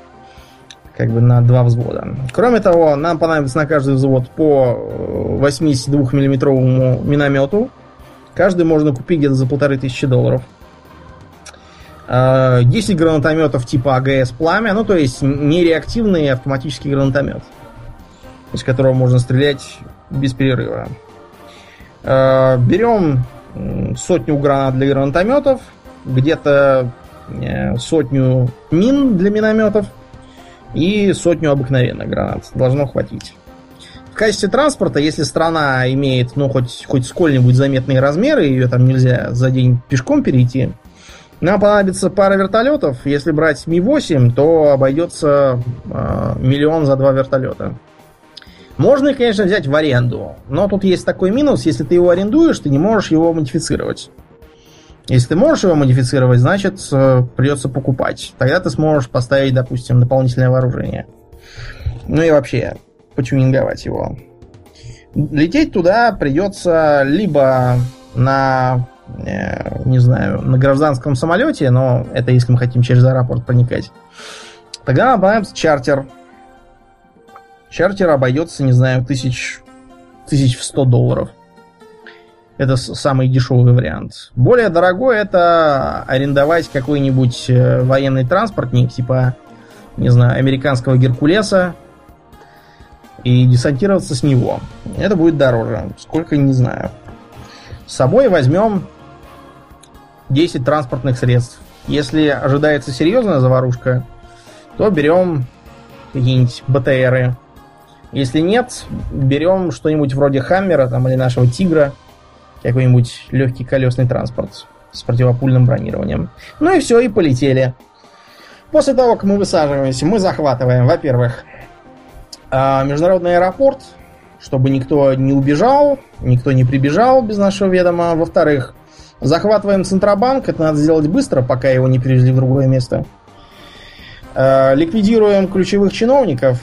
Как 0.96 1.10
бы 1.10 1.20
на 1.20 1.40
два 1.42 1.64
взвода. 1.64 2.16
Кроме 2.32 2.60
того, 2.60 2.96
нам 2.96 3.18
понадобится 3.18 3.58
на 3.58 3.66
каждый 3.66 3.94
взвод 3.94 4.30
по 4.30 4.74
82 4.74 6.00
э, 6.00 6.16
миллиметровому 6.16 7.02
миномету. 7.02 7.70
Каждый 8.34 8.64
можно 8.64 8.94
купить 8.94 9.18
где-то 9.18 9.34
за 9.34 9.46
полторы 9.46 9.78
тысячи 9.78 10.06
долларов. 10.06 10.42
10 12.08 12.10
э, 12.10 12.94
гранатометов 12.94 13.66
типа 13.66 13.96
АГС 13.96 14.30
«Пламя», 14.30 14.72
ну 14.72 14.82
то 14.82 14.96
есть 14.96 15.20
нереактивный 15.20 16.30
автоматический 16.30 16.88
гранатомет, 16.88 17.42
из 18.54 18.64
которого 18.64 18.94
можно 18.94 19.18
стрелять 19.18 19.78
без 20.08 20.32
перерыва. 20.32 20.88
Э, 22.02 22.56
берем 22.58 23.24
сотню 23.98 24.38
гранат 24.38 24.76
для 24.76 24.88
гранатометов, 24.88 25.60
где-то 26.06 26.90
э, 27.28 27.76
сотню 27.76 28.48
мин 28.70 29.18
для 29.18 29.30
минометов 29.30 29.86
и 30.72 31.12
сотню 31.12 31.50
обыкновенных 31.52 32.08
гранат. 32.08 32.50
Должно 32.54 32.86
хватить. 32.86 33.34
В 34.12 34.14
качестве 34.14 34.48
транспорта, 34.48 34.98
если 34.98 35.24
страна 35.24 35.92
имеет, 35.92 36.36
ну, 36.36 36.48
хоть, 36.48 36.86
хоть 36.86 37.06
сколь-нибудь 37.06 37.54
заметные 37.54 38.00
размеры, 38.00 38.46
ее 38.46 38.66
там 38.66 38.86
нельзя 38.86 39.28
за 39.32 39.50
день 39.50 39.78
пешком 39.88 40.22
перейти, 40.22 40.70
нам 41.40 41.60
понадобится 41.60 42.10
пара 42.10 42.34
вертолетов. 42.36 43.06
Если 43.06 43.30
брать 43.30 43.66
Ми-8, 43.66 44.32
то 44.32 44.72
обойдется 44.72 45.62
э, 45.84 46.32
миллион 46.38 46.86
за 46.86 46.96
два 46.96 47.12
вертолета. 47.12 47.74
Можно 48.76 49.08
их, 49.08 49.16
конечно, 49.16 49.44
взять 49.44 49.66
в 49.66 49.74
аренду, 49.74 50.36
но 50.48 50.68
тут 50.68 50.84
есть 50.84 51.04
такой 51.04 51.32
минус, 51.32 51.66
если 51.66 51.82
ты 51.82 51.94
его 51.94 52.10
арендуешь, 52.10 52.60
ты 52.60 52.70
не 52.70 52.78
можешь 52.78 53.10
его 53.10 53.32
модифицировать. 53.32 54.10
Если 55.08 55.28
ты 55.28 55.36
можешь 55.36 55.64
его 55.64 55.74
модифицировать, 55.74 56.38
значит 56.38 56.78
э, 56.92 57.22
придется 57.36 57.68
покупать. 57.68 58.34
Тогда 58.38 58.60
ты 58.60 58.70
сможешь 58.70 59.08
поставить, 59.08 59.54
допустим, 59.54 60.00
дополнительное 60.00 60.50
вооружение. 60.50 61.06
Ну 62.06 62.22
и 62.22 62.30
вообще, 62.30 62.76
потюнинговать 63.14 63.84
его. 63.84 64.16
Лететь 65.14 65.72
туда 65.72 66.12
придется 66.12 67.02
либо 67.04 67.78
на, 68.14 68.86
не 69.84 69.98
знаю, 69.98 70.42
на 70.42 70.58
гражданском 70.58 71.16
самолете, 71.16 71.70
но 71.70 72.06
это 72.12 72.30
если 72.30 72.52
мы 72.52 72.58
хотим 72.58 72.82
через 72.82 73.04
аэропорт 73.04 73.44
проникать. 73.44 73.90
Тогда 74.84 75.06
нам 75.06 75.20
понадобится 75.20 75.54
чартер 75.54 76.06
Чартер 77.70 78.10
обойдется, 78.10 78.64
не 78.64 78.72
знаю, 78.72 79.04
тысяч, 79.04 79.60
тысяч 80.26 80.58
в 80.58 80.64
100 80.64 80.84
долларов. 80.86 81.30
Это 82.56 82.76
самый 82.76 83.28
дешевый 83.28 83.72
вариант. 83.72 84.32
Более 84.34 84.68
дорогой 84.68 85.18
это 85.18 86.02
арендовать 86.04 86.68
какой-нибудь 86.68 87.44
э, 87.48 87.82
военный 87.82 88.26
транспортник, 88.26 88.90
типа, 88.90 89.36
не 89.96 90.08
знаю, 90.08 90.38
американского 90.38 90.96
Геркулеса, 90.96 91.74
и 93.22 93.44
десантироваться 93.46 94.14
с 94.14 94.22
него. 94.22 94.60
Это 94.96 95.14
будет 95.14 95.36
дороже. 95.36 95.90
Сколько, 95.98 96.36
не 96.36 96.52
знаю. 96.52 96.90
С 97.86 97.94
собой 97.94 98.28
возьмем 98.28 98.86
10 100.30 100.64
транспортных 100.64 101.18
средств. 101.18 101.58
Если 101.86 102.28
ожидается 102.28 102.90
серьезная 102.90 103.40
заварушка, 103.40 104.04
то 104.76 104.90
берем 104.90 105.46
какие-нибудь 106.12 106.62
БТРы, 106.66 107.36
если 108.12 108.40
нет, 108.40 108.84
берем 109.10 109.70
что-нибудь 109.70 110.14
вроде 110.14 110.40
Хаммера 110.40 110.88
там, 110.88 111.06
или 111.08 111.14
нашего 111.14 111.46
Тигра, 111.46 111.92
какой-нибудь 112.62 113.26
легкий 113.30 113.64
колесный 113.64 114.08
транспорт 114.08 114.66
с 114.92 115.02
противопульным 115.02 115.66
бронированием. 115.66 116.30
Ну 116.60 116.74
и 116.74 116.80
все, 116.80 117.00
и 117.00 117.08
полетели. 117.08 117.74
После 118.70 118.94
того, 118.94 119.14
как 119.14 119.24
мы 119.24 119.36
высаживаемся, 119.36 120.06
мы 120.06 120.18
захватываем, 120.18 120.86
во-первых, 120.86 121.44
а, 122.50 122.82
международный 122.84 123.36
аэропорт, 123.36 123.80
чтобы 124.40 124.70
никто 124.70 125.12
не 125.14 125.32
убежал, 125.32 125.98
никто 126.20 126.52
не 126.52 126.64
прибежал 126.64 127.22
без 127.22 127.36
нашего 127.36 127.68
ведома. 127.68 128.14
Во-вторых, 128.14 128.74
захватываем 129.20 129.84
Центробанк, 129.84 130.48
это 130.48 130.62
надо 130.62 130.78
сделать 130.78 131.06
быстро, 131.08 131.42
пока 131.42 131.68
его 131.68 131.88
не 131.88 131.98
перевезли 131.98 132.32
в 132.32 132.36
другое 132.36 132.66
место. 132.66 133.04
А, 134.34 134.74
ликвидируем 134.74 135.48
ключевых 135.48 135.92
чиновников, 135.92 136.60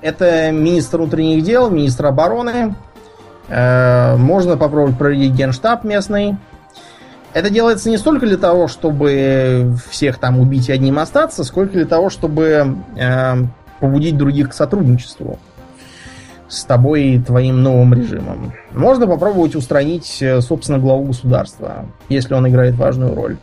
это 0.00 0.50
министр 0.52 0.98
внутренних 0.98 1.42
дел, 1.42 1.70
министр 1.70 2.06
обороны. 2.06 2.74
Э, 3.48 4.16
можно 4.16 4.56
попробовать 4.56 4.98
проводить 4.98 5.32
генштаб 5.32 5.82
местный. 5.84 6.36
Это 7.32 7.50
делается 7.50 7.90
не 7.90 7.96
столько 7.96 8.26
для 8.26 8.36
того, 8.36 8.68
чтобы 8.68 9.76
всех 9.90 10.18
там 10.18 10.38
убить 10.38 10.68
и 10.68 10.72
одним 10.72 10.98
остаться, 10.98 11.44
сколько 11.44 11.72
для 11.72 11.86
того, 11.86 12.10
чтобы 12.10 12.76
э, 12.96 13.34
побудить 13.80 14.16
других 14.16 14.50
к 14.50 14.52
сотрудничеству 14.52 15.38
с 16.48 16.64
тобой 16.64 17.02
и 17.04 17.20
твоим 17.20 17.62
новым 17.62 17.94
режимом. 17.94 18.52
Можно 18.72 19.06
попробовать 19.06 19.54
устранить, 19.54 20.18
э, 20.20 20.40
собственно, 20.40 20.78
главу 20.78 21.04
государства, 21.04 21.86
если 22.08 22.34
он 22.34 22.48
играет 22.48 22.74
важную 22.74 23.14
роль. 23.14 23.36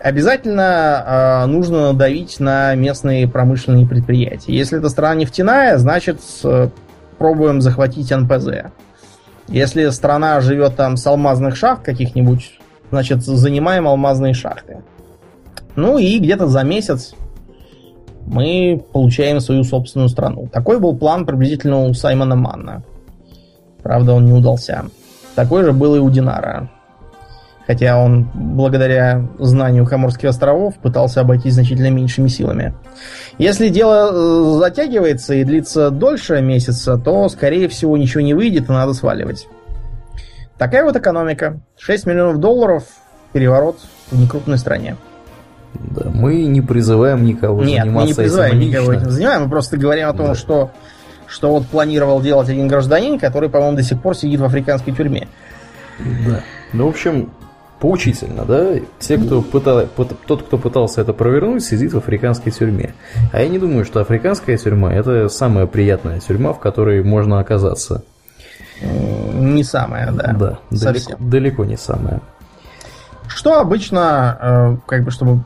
Обязательно 0.00 1.44
э, 1.44 1.46
нужно 1.46 1.92
давить 1.94 2.40
на 2.40 2.74
местные 2.74 3.28
промышленные 3.28 3.86
предприятия. 3.86 4.52
Если 4.52 4.78
это 4.78 4.88
страна 4.88 5.14
нефтяная, 5.14 5.78
значит 5.78 6.20
э, 6.42 6.68
пробуем 7.18 7.60
захватить 7.60 8.10
НПЗ. 8.10 8.70
Если 9.48 9.88
страна 9.90 10.40
живет 10.40 10.76
там 10.76 10.96
с 10.96 11.06
алмазных 11.06 11.56
шахт 11.56 11.84
каких-нибудь, 11.84 12.58
значит 12.90 13.22
занимаем 13.22 13.86
алмазные 13.86 14.32
шахты. 14.32 14.82
Ну 15.76 15.98
и 15.98 16.18
где-то 16.18 16.46
за 16.46 16.62
месяц 16.62 17.14
мы 18.26 18.82
получаем 18.92 19.40
свою 19.40 19.64
собственную 19.64 20.08
страну. 20.08 20.48
Такой 20.52 20.78
был 20.78 20.96
план 20.96 21.26
приблизительно 21.26 21.84
у 21.84 21.94
Саймона 21.94 22.36
Манна. 22.36 22.82
Правда, 23.82 24.14
он 24.14 24.24
не 24.24 24.32
удался. 24.32 24.86
Такой 25.34 25.64
же 25.64 25.72
был 25.72 25.94
и 25.94 25.98
у 25.98 26.10
Динара. 26.10 26.70
Хотя 27.66 27.98
он, 27.98 28.28
благодаря 28.34 29.26
знанию 29.38 29.86
Коморских 29.86 30.28
островов, 30.28 30.74
пытался 30.76 31.22
обойтись 31.22 31.54
значительно 31.54 31.90
меньшими 31.90 32.28
силами. 32.28 32.74
Если 33.38 33.68
дело 33.68 34.10
э, 34.12 34.58
затягивается 34.58 35.34
и 35.34 35.44
длится 35.44 35.90
дольше 35.90 36.42
месяца, 36.42 36.98
то, 36.98 37.28
скорее 37.28 37.68
всего, 37.68 37.96
ничего 37.96 38.20
не 38.20 38.34
выйдет 38.34 38.68
и 38.68 38.72
надо 38.72 38.92
сваливать. 38.92 39.48
Такая 40.58 40.84
вот 40.84 40.96
экономика. 40.96 41.60
6 41.78 42.06
миллионов 42.06 42.38
долларов, 42.38 42.84
переворот 43.32 43.78
в 44.10 44.20
некрупной 44.20 44.58
стране. 44.58 44.96
Да, 45.74 46.10
мы 46.10 46.44
не 46.44 46.60
призываем 46.60 47.24
никого 47.24 47.62
Нет, 47.62 47.84
заниматься 47.84 48.00
мы 48.00 48.06
не 48.06 48.14
призываем 48.14 48.58
этим 48.58 48.68
никого 48.68 48.92
этим 48.92 49.10
занимаем, 49.10 49.42
мы 49.44 49.50
просто 49.50 49.76
говорим 49.76 50.08
о 50.08 50.12
том, 50.12 50.26
да. 50.28 50.34
что, 50.34 50.70
что 51.26 51.50
вот 51.50 51.66
планировал 51.66 52.20
делать 52.20 52.48
один 52.48 52.68
гражданин, 52.68 53.18
который, 53.18 53.48
по-моему, 53.48 53.76
до 53.76 53.82
сих 53.82 54.00
пор 54.00 54.16
сидит 54.16 54.40
в 54.40 54.44
африканской 54.44 54.92
тюрьме. 54.92 55.28
Да. 55.98 56.40
Ну, 56.72 56.86
в 56.86 56.90
общем, 56.90 57.30
поучительно, 57.80 58.44
да? 58.44 58.76
Те, 58.98 59.18
кто 59.18 59.42
пытал, 59.42 59.86
тот, 60.26 60.42
кто 60.42 60.58
пытался 60.58 61.00
это 61.02 61.12
провернуть, 61.12 61.64
сидит 61.64 61.92
в 61.92 61.98
африканской 61.98 62.50
тюрьме. 62.50 62.94
А 63.32 63.42
я 63.42 63.48
не 63.48 63.58
думаю, 63.58 63.84
что 63.84 64.00
африканская 64.00 64.56
тюрьма– 64.56 64.92
это 64.94 65.28
самая 65.28 65.66
приятная 65.66 66.20
тюрьма, 66.20 66.52
в 66.52 66.60
которой 66.60 67.02
можно 67.02 67.40
оказаться. 67.40 68.02
Не 68.80 69.62
самая, 69.62 70.10
да. 70.12 70.32
Да, 70.32 70.58
далеко, 70.70 71.14
далеко 71.18 71.64
не 71.64 71.76
самая. 71.76 72.20
Что 73.26 73.60
обычно, 73.60 74.38
э, 74.40 74.76
как 74.86 75.04
бы, 75.04 75.10
чтобы 75.10 75.44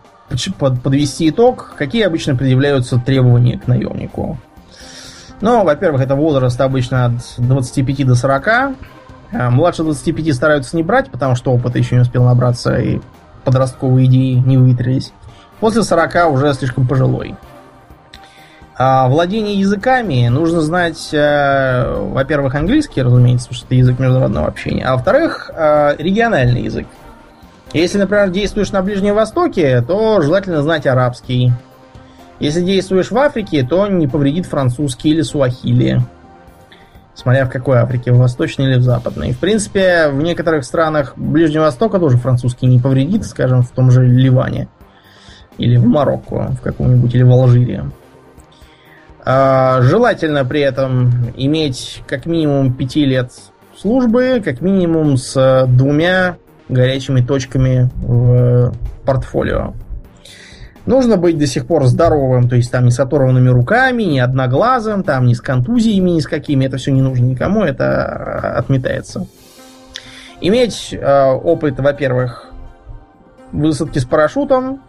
подвести 0.59 1.31
итог, 1.31 1.75
какие 1.77 2.05
обычно 2.05 2.37
предъявляются 2.37 2.99
требования 2.99 3.59
к 3.59 3.67
наемнику? 3.67 4.39
Ну, 5.41 5.65
во-первых, 5.65 6.03
это 6.03 6.15
возраст 6.15 6.61
обычно 6.61 7.07
от 7.07 7.13
25 7.39 8.07
до 8.07 8.15
40. 8.15 8.49
Э, 9.31 9.51
младше 9.51 9.83
25 9.83 10.35
стараются 10.35 10.77
не 10.77 10.83
брать, 10.83 11.11
потому 11.11 11.37
что 11.37 11.53
опыта 11.53 11.79
еще 11.79 11.95
не 11.95 12.03
успел 12.03 12.25
набраться, 12.25 12.77
и 12.77 13.01
подростковые 13.45 14.07
идеи 14.07 14.35
не 14.35 14.57
выветрились. 14.57 15.13
После 15.61 15.83
40 15.83 16.33
уже 16.33 16.53
слишком 16.55 16.87
пожилой. 16.87 17.37
А 18.77 19.09
владение 19.09 19.59
языками 19.59 20.29
нужно 20.29 20.61
знать, 20.61 21.09
э, 21.13 22.01
во-первых, 22.13 22.55
английский, 22.55 23.03
разумеется, 23.03 23.49
потому 23.49 23.57
что 23.59 23.67
это 23.67 23.75
язык 23.75 23.99
международного 23.99 24.47
общения, 24.47 24.85
а 24.85 24.95
во-вторых, 24.95 25.51
э, 25.53 25.97
региональный 25.99 26.63
язык. 26.63 26.87
Если, 27.73 27.99
например, 27.99 28.31
действуешь 28.31 28.73
на 28.73 28.83
Ближнем 28.83 29.15
Востоке, 29.15 29.83
то 29.83 30.23
желательно 30.23 30.63
знать 30.63 30.87
арабский. 30.87 31.53
Если 32.41 32.63
действуешь 32.63 33.11
в 33.11 33.19
Африке, 33.19 33.67
то 33.69 33.87
не 33.89 34.07
повредит 34.07 34.47
французский 34.47 35.11
или 35.11 35.23
суахили. 35.23 36.01
Смотря 37.15 37.47
в 37.47 37.51
какой 37.51 37.79
Африке, 37.79 38.13
в 38.13 38.19
восточной 38.19 38.67
или 38.67 38.77
в 38.77 38.83
западной. 38.83 39.33
В 39.33 39.39
принципе, 39.39 40.09
в 40.09 40.23
некоторых 40.23 40.65
странах 40.65 41.15
Ближнего 41.17 41.63
Востока 41.65 41.99
тоже 41.99 42.17
французский 42.17 42.67
не 42.67 42.79
повредит, 42.79 43.25
скажем, 43.25 43.63
в 43.63 43.71
том 43.71 43.91
же 43.91 44.07
Ливане. 44.07 44.69
Или 45.59 45.77
в 45.77 45.85
Марокко, 45.85 46.53
в 46.53 46.61
каком-нибудь, 46.63 47.13
или 47.13 47.25
в 47.25 47.33
Алжире. 47.33 47.91
А, 49.25 49.83
желательно 49.83 50.45
при 50.45 50.61
этом 50.61 51.11
иметь 51.37 52.03
как 52.07 52.25
минимум 52.25 52.73
5 52.73 52.97
лет 52.97 53.33
службы, 53.77 54.41
как 54.43 54.61
минимум 54.61 55.17
с 55.17 55.67
двумя 55.69 56.37
горячими 56.69 57.21
точками 57.21 57.91
в 58.03 58.73
портфолио. 59.05 59.75
Нужно 60.89 61.19
быть 61.19 61.37
до 61.37 61.47
сих 61.47 61.67
пор 61.67 61.85
здоровым, 61.85 62.49
то 62.49 62.57
есть 62.57 62.71
там 62.71 62.87
не 62.87 62.91
с 62.91 62.99
оторванными 62.99 63.51
руками, 63.51 64.05
не 64.05 64.21
одноглазым, 64.21 65.03
там 65.03 65.27
не 65.27 65.35
с 65.35 65.41
контузиями, 65.43 66.11
ни 66.11 66.21
с 66.21 66.27
какими. 66.27 66.65
Это 66.65 66.79
все 66.79 66.93
не 66.93 67.03
нужно 67.03 67.27
никому, 67.27 67.63
это 67.63 67.85
э, 67.85 68.59
отметается. 68.59 69.27
Иметь 70.41 70.95
э, 70.99 71.25
опыт, 71.27 71.79
во-первых, 71.79 72.51
высадки 73.53 73.99
с 73.99 74.07
парашютом, 74.07 74.81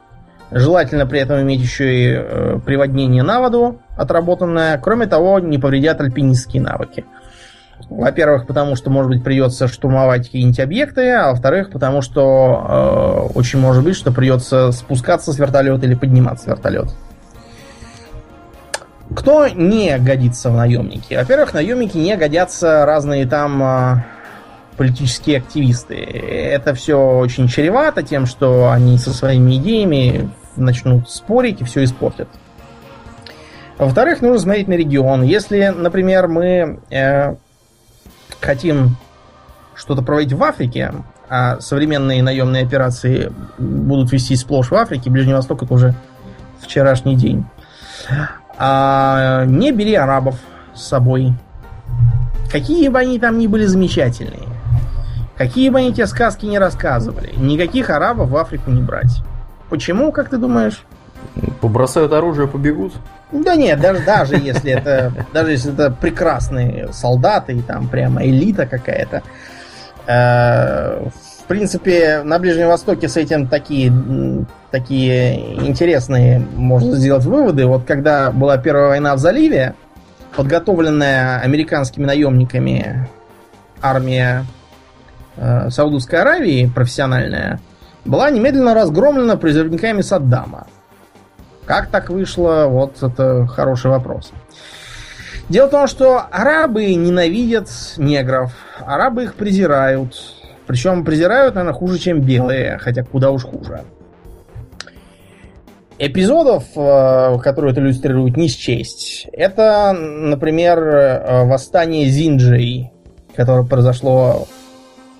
желательно 0.51 1.05
при 1.05 1.19
этом 1.19 1.41
иметь 1.41 1.59
еще 1.59 1.93
и 1.93 2.13
э, 2.13 2.59
приводнение 2.65 3.23
на 3.23 3.41
воду 3.41 3.81
отработанное. 3.97 4.77
Кроме 4.77 5.05
того, 5.05 5.39
не 5.39 5.57
повредят 5.57 5.99
альпинистские 5.99 6.61
навыки. 6.61 7.03
Во-первых, 7.89 8.45
потому 8.45 8.75
что, 8.75 8.89
может 8.89 9.09
быть, 9.09 9.23
придется 9.23 9.67
штурмовать 9.67 10.25
какие-нибудь 10.25 10.59
объекты, 10.59 11.09
а 11.11 11.29
во-вторых, 11.29 11.71
потому 11.71 12.01
что 12.01 13.29
э, 13.33 13.37
очень 13.37 13.59
может 13.59 13.83
быть, 13.83 13.95
что 13.95 14.11
придется 14.11 14.71
спускаться 14.71 15.31
с 15.31 15.39
вертолета 15.39 15.85
или 15.85 15.95
подниматься 15.95 16.45
с 16.45 16.47
вертолета. 16.47 16.91
Кто 19.15 19.47
не 19.47 19.97
годится 19.97 20.51
в 20.51 20.55
наемники? 20.55 21.15
Во-первых, 21.15 21.53
наемники 21.53 21.97
не 21.97 22.15
годятся 22.15 22.85
разные 22.85 23.25
там 23.25 23.63
э, 23.63 24.03
политические 24.77 25.39
активисты. 25.39 25.95
Это 25.95 26.75
все 26.75 26.95
очень 26.95 27.47
чревато 27.47 28.03
тем, 28.03 28.27
что 28.27 28.69
они 28.69 28.97
со 28.97 29.11
своими 29.11 29.57
идеями 29.57 30.29
начнут 30.55 31.09
спорить 31.09 31.61
и 31.61 31.63
все 31.63 31.83
испортят. 31.83 32.29
Во-вторых, 33.79 34.21
нужно 34.21 34.39
смотреть 34.39 34.67
на 34.67 34.73
регион. 34.73 35.23
Если, 35.23 35.73
например, 35.75 36.27
мы 36.27 36.79
э, 36.91 37.35
хотим 38.41 38.95
что-то 39.75 40.01
проводить 40.01 40.33
в 40.33 40.43
Африке, 40.43 40.93
а 41.29 41.59
современные 41.59 42.23
наемные 42.23 42.65
операции 42.65 43.31
будут 43.57 44.11
вести 44.11 44.35
сплошь 44.35 44.71
в 44.71 44.75
Африке, 44.75 45.09
Ближний 45.09 45.33
Восток 45.33 45.63
это 45.63 45.73
уже 45.73 45.93
вчерашний 46.59 47.15
день. 47.15 47.45
А, 48.57 49.45
не 49.45 49.71
бери 49.71 49.95
арабов 49.95 50.35
с 50.73 50.83
собой. 50.83 51.33
Какие 52.51 52.89
бы 52.89 52.99
они 52.99 53.19
там 53.19 53.37
ни 53.37 53.47
были 53.47 53.65
замечательные, 53.65 54.47
какие 55.37 55.69
бы 55.69 55.79
они 55.79 55.93
тебе 55.93 56.07
сказки 56.07 56.45
не 56.45 56.57
рассказывали, 56.57 57.33
никаких 57.37 57.91
арабов 57.91 58.29
в 58.29 58.37
Африку 58.37 58.71
не 58.71 58.81
брать. 58.81 59.21
Почему, 59.69 60.11
как 60.11 60.29
ты 60.29 60.37
думаешь? 60.37 60.83
Побросают 61.61 62.11
оружие, 62.11 62.47
побегут. 62.47 62.93
Да 63.31 63.55
нет, 63.55 63.79
даже, 63.79 64.03
даже 64.03 64.35
если 64.37 64.71
это 64.71 65.13
даже 65.33 65.51
если 65.51 65.73
это 65.73 65.91
прекрасные 65.91 66.91
солдаты 66.91 67.53
и 67.53 67.61
там 67.61 67.87
прямо 67.87 68.25
элита 68.25 68.65
какая-то. 68.65 69.21
Э, 70.07 71.05
в 71.05 71.47
принципе, 71.47 72.21
на 72.23 72.39
Ближнем 72.39 72.67
Востоке 72.67 73.07
с 73.07 73.17
этим 73.17 73.47
такие, 73.47 73.91
такие 74.71 75.67
интересные 75.67 76.39
можно 76.39 76.95
сделать 76.95 77.25
выводы. 77.25 77.65
Вот 77.65 77.85
когда 77.85 78.31
была 78.31 78.57
Первая 78.57 78.89
война 78.89 79.15
в 79.15 79.19
заливе, 79.19 79.73
подготовленная 80.35 81.39
американскими 81.39 82.05
наемниками 82.05 83.07
армия 83.81 84.45
э, 85.37 85.69
Саудовской 85.69 86.21
Аравии, 86.21 86.71
профессиональная, 86.73 87.59
была 88.05 88.29
немедленно 88.29 88.73
разгромлена 88.73 89.37
призывниками 89.37 90.01
Саддама. 90.01 90.67
Как 91.69 91.89
так 91.89 92.09
вышло, 92.09 92.65
вот 92.67 93.03
это 93.03 93.45
хороший 93.45 93.91
вопрос. 93.91 94.31
Дело 95.49 95.67
в 95.67 95.69
том, 95.69 95.85
что 95.85 96.17
арабы 96.19 96.95
ненавидят 96.95 97.69
негров. 97.97 98.53
Арабы 98.79 99.25
их 99.25 99.35
презирают. 99.35 100.15
Причем 100.65 101.05
презирают, 101.05 101.53
наверное, 101.53 101.77
хуже, 101.77 101.99
чем 101.99 102.21
белые, 102.21 102.79
хотя 102.79 103.03
куда 103.03 103.29
уж 103.29 103.43
хуже. 103.43 103.83
Эпизодов, 105.99 106.63
э, 106.75 107.37
которые 107.37 107.73
это 107.73 107.81
иллюстрирует, 107.81 108.35
не 108.35 108.47
счесть. 108.47 109.27
Это, 109.31 109.93
например, 109.93 110.79
э, 110.79 111.45
восстание 111.45 112.07
Зинджей, 112.07 112.91
которое 113.35 113.63
произошло 113.67 114.47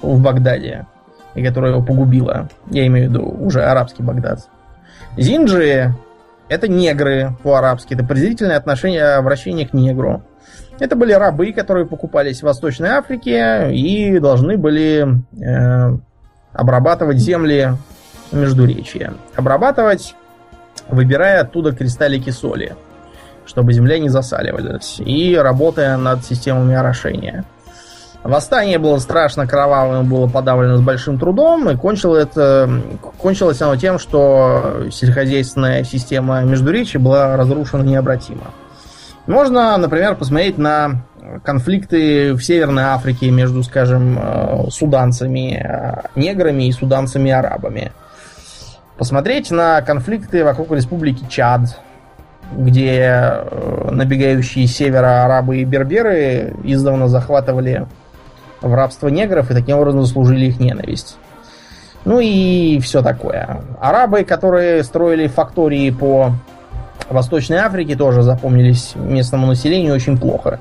в 0.01 0.19
Багдаде 0.19 0.87
и 1.35 1.43
которое 1.43 1.73
его 1.73 1.83
погубило. 1.83 2.49
Я 2.71 2.87
имею 2.87 3.07
в 3.07 3.11
виду 3.11 3.37
уже 3.39 3.61
арабский 3.61 4.01
Багдад. 4.01 4.49
Зинджи 5.15 5.93
это 6.49 6.67
негры 6.67 7.35
по-арабски. 7.43 7.93
Это 7.93 8.03
презрительное 8.03 8.57
отношение, 8.57 9.03
обращение 9.13 9.67
к 9.67 9.73
негру. 9.73 10.23
Это 10.79 10.95
были 10.95 11.13
рабы, 11.13 11.53
которые 11.53 11.85
покупались 11.85 12.39
в 12.39 12.43
Восточной 12.43 12.89
Африке 12.89 13.71
и 13.71 14.17
должны 14.19 14.57
были 14.57 15.23
э, 15.41 15.97
обрабатывать 16.53 17.17
земли 17.17 17.73
Междуречия. 18.31 19.13
Обрабатывать, 19.35 20.15
выбирая 20.87 21.41
оттуда 21.41 21.73
кристаллики 21.73 22.29
соли, 22.29 22.75
чтобы 23.45 23.73
земля 23.73 23.99
не 23.99 24.09
засаливалась, 24.09 24.99
и 24.99 25.35
работая 25.35 25.97
над 25.97 26.23
системами 26.23 26.75
орошения. 26.75 27.45
Восстание 28.23 28.79
было 28.79 28.97
страшно 28.99 29.47
кровавым, 29.47 30.09
было 30.09 30.27
подавлено 30.27 30.77
с 30.77 30.81
большим 30.81 31.17
трудом, 31.17 31.69
и 31.69 31.77
кончилось, 31.77 32.23
это, 32.23 32.69
кончилось 33.17 33.61
оно 33.61 33.77
тем, 33.77 33.97
что 33.97 34.87
сельскохозяйственная 34.91 35.83
система 35.83 36.41
Междуречия 36.41 36.99
была 36.99 37.37
разрушена 37.37 37.83
необратимо. 37.83 38.51
Можно, 39.25 39.77
например, 39.77 40.15
посмотреть 40.15 40.57
на 40.57 41.03
конфликты 41.43 42.33
в 42.33 42.41
Северной 42.41 42.83
Африке 42.83 43.31
между, 43.31 43.63
скажем, 43.63 44.17
э, 44.19 44.69
суданцами, 44.69 45.63
э, 45.63 46.01
неграми 46.15 46.63
и 46.67 46.71
суданцами-арабами. 46.71 47.91
Посмотреть 48.97 49.51
на 49.51 49.81
конфликты 49.81 50.43
вокруг 50.43 50.71
республики 50.71 51.25
Чад, 51.29 51.79
где 52.51 53.01
э, 53.01 53.89
набегающие 53.91 54.67
севера 54.67 55.25
арабы 55.25 55.59
и 55.59 55.65
берберы 55.65 56.55
издавна 56.63 57.07
захватывали 57.07 57.87
в 58.61 58.73
рабство 58.73 59.07
негров 59.07 59.51
и 59.51 59.53
таким 59.53 59.77
образом 59.77 60.01
заслужили 60.01 60.45
их 60.45 60.59
ненависть. 60.59 61.17
Ну 62.05 62.19
и 62.19 62.79
все 62.79 63.01
такое. 63.01 63.61
Арабы, 63.79 64.23
которые 64.23 64.83
строили 64.83 65.27
фактории 65.27 65.89
по 65.91 66.31
Восточной 67.09 67.57
Африке, 67.57 67.95
тоже 67.95 68.21
запомнились 68.21 68.93
местному 68.95 69.47
населению 69.47 69.95
очень 69.95 70.17
плохо. 70.17 70.59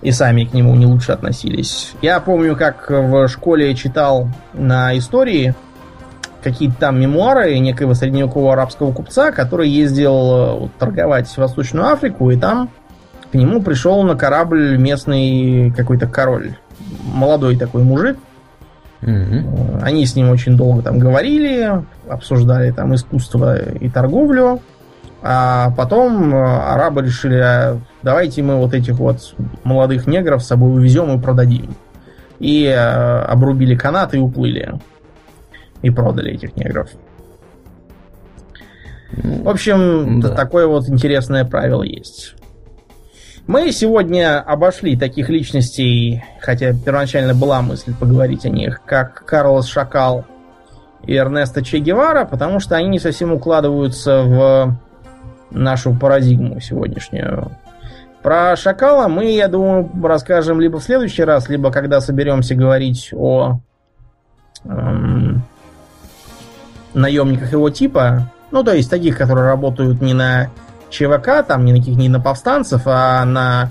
И 0.00 0.10
сами 0.10 0.44
к 0.44 0.52
нему 0.52 0.74
не 0.74 0.86
лучше 0.86 1.12
относились. 1.12 1.92
Я 2.02 2.18
помню, 2.20 2.56
как 2.56 2.90
в 2.90 3.28
школе 3.28 3.74
читал 3.74 4.28
на 4.52 4.96
истории 4.98 5.54
какие-то 6.42 6.74
там 6.76 7.00
мемуары 7.00 7.56
некоего 7.60 7.94
средневекового 7.94 8.54
арабского 8.54 8.92
купца, 8.92 9.30
который 9.30 9.68
ездил 9.68 10.70
торговать 10.80 11.28
в 11.28 11.38
Восточную 11.38 11.86
Африку, 11.86 12.30
и 12.30 12.36
там 12.36 12.68
к 13.30 13.34
нему 13.34 13.62
пришел 13.62 14.02
на 14.02 14.16
корабль 14.16 14.76
местный 14.76 15.72
какой-то 15.76 16.08
король 16.08 16.56
молодой 17.04 17.56
такой 17.56 17.82
мужик, 17.82 18.18
Угу. 19.02 19.80
Они 19.82 20.06
с 20.06 20.14
ним 20.14 20.30
очень 20.30 20.56
долго 20.56 20.82
там 20.82 20.98
говорили, 20.98 21.82
обсуждали 22.08 22.70
там 22.70 22.94
искусство 22.94 23.58
и 23.58 23.88
торговлю. 23.88 24.60
А 25.24 25.70
потом 25.76 26.34
э, 26.34 26.38
арабы 26.38 27.02
решили, 27.02 27.36
«А 27.36 27.78
давайте 28.02 28.42
мы 28.42 28.56
вот 28.56 28.74
этих 28.74 28.94
вот 28.94 29.34
молодых 29.62 30.06
негров 30.06 30.42
с 30.42 30.46
собой 30.46 30.72
увезем 30.72 31.16
и 31.16 31.22
продадим. 31.22 31.74
И 32.38 32.64
э, 32.64 32.76
обрубили 32.76 33.76
канат 33.76 34.14
и 34.14 34.18
уплыли. 34.18 34.74
И 35.82 35.90
продали 35.90 36.32
этих 36.32 36.56
негров. 36.56 36.88
В 39.12 39.48
общем, 39.48 40.20
да. 40.20 40.30
такое 40.30 40.66
вот 40.66 40.88
интересное 40.88 41.44
правило 41.44 41.82
есть. 41.82 42.34
Мы 43.46 43.72
сегодня 43.72 44.40
обошли 44.40 44.96
таких 44.96 45.28
личностей, 45.28 46.22
хотя 46.40 46.72
первоначально 46.72 47.34
была 47.34 47.60
мысль 47.60 47.92
поговорить 47.98 48.44
о 48.46 48.48
них, 48.48 48.80
как 48.84 49.24
Карлос 49.24 49.66
Шакал 49.66 50.24
и 51.04 51.16
Эрнесто 51.16 51.64
Че 51.64 51.78
Гевара, 51.78 52.24
потому 52.24 52.60
что 52.60 52.76
они 52.76 52.88
не 52.88 52.98
совсем 53.00 53.32
укладываются 53.32 54.22
в 54.22 54.76
нашу 55.50 55.92
парадигму 55.94 56.60
сегодняшнюю. 56.60 57.50
Про 58.22 58.54
Шакала 58.54 59.08
мы, 59.08 59.32
я 59.32 59.48
думаю, 59.48 59.90
расскажем 60.00 60.60
либо 60.60 60.78
в 60.78 60.84
следующий 60.84 61.24
раз, 61.24 61.48
либо 61.48 61.72
когда 61.72 62.00
соберемся 62.00 62.54
говорить 62.54 63.10
о 63.12 63.58
эм, 64.64 65.42
наемниках 66.94 67.52
его 67.52 67.68
типа. 67.70 68.30
Ну, 68.52 68.62
то 68.62 68.72
есть 68.72 68.88
таких, 68.88 69.18
которые 69.18 69.46
работают 69.46 70.00
не 70.00 70.14
на 70.14 70.50
ЧВК, 70.92 71.44
там, 71.46 71.64
не 71.64 71.72
на 71.72 71.78
каких 71.78 71.96
не 71.96 72.08
на 72.08 72.20
повстанцев, 72.20 72.82
а 72.84 73.24
на 73.24 73.70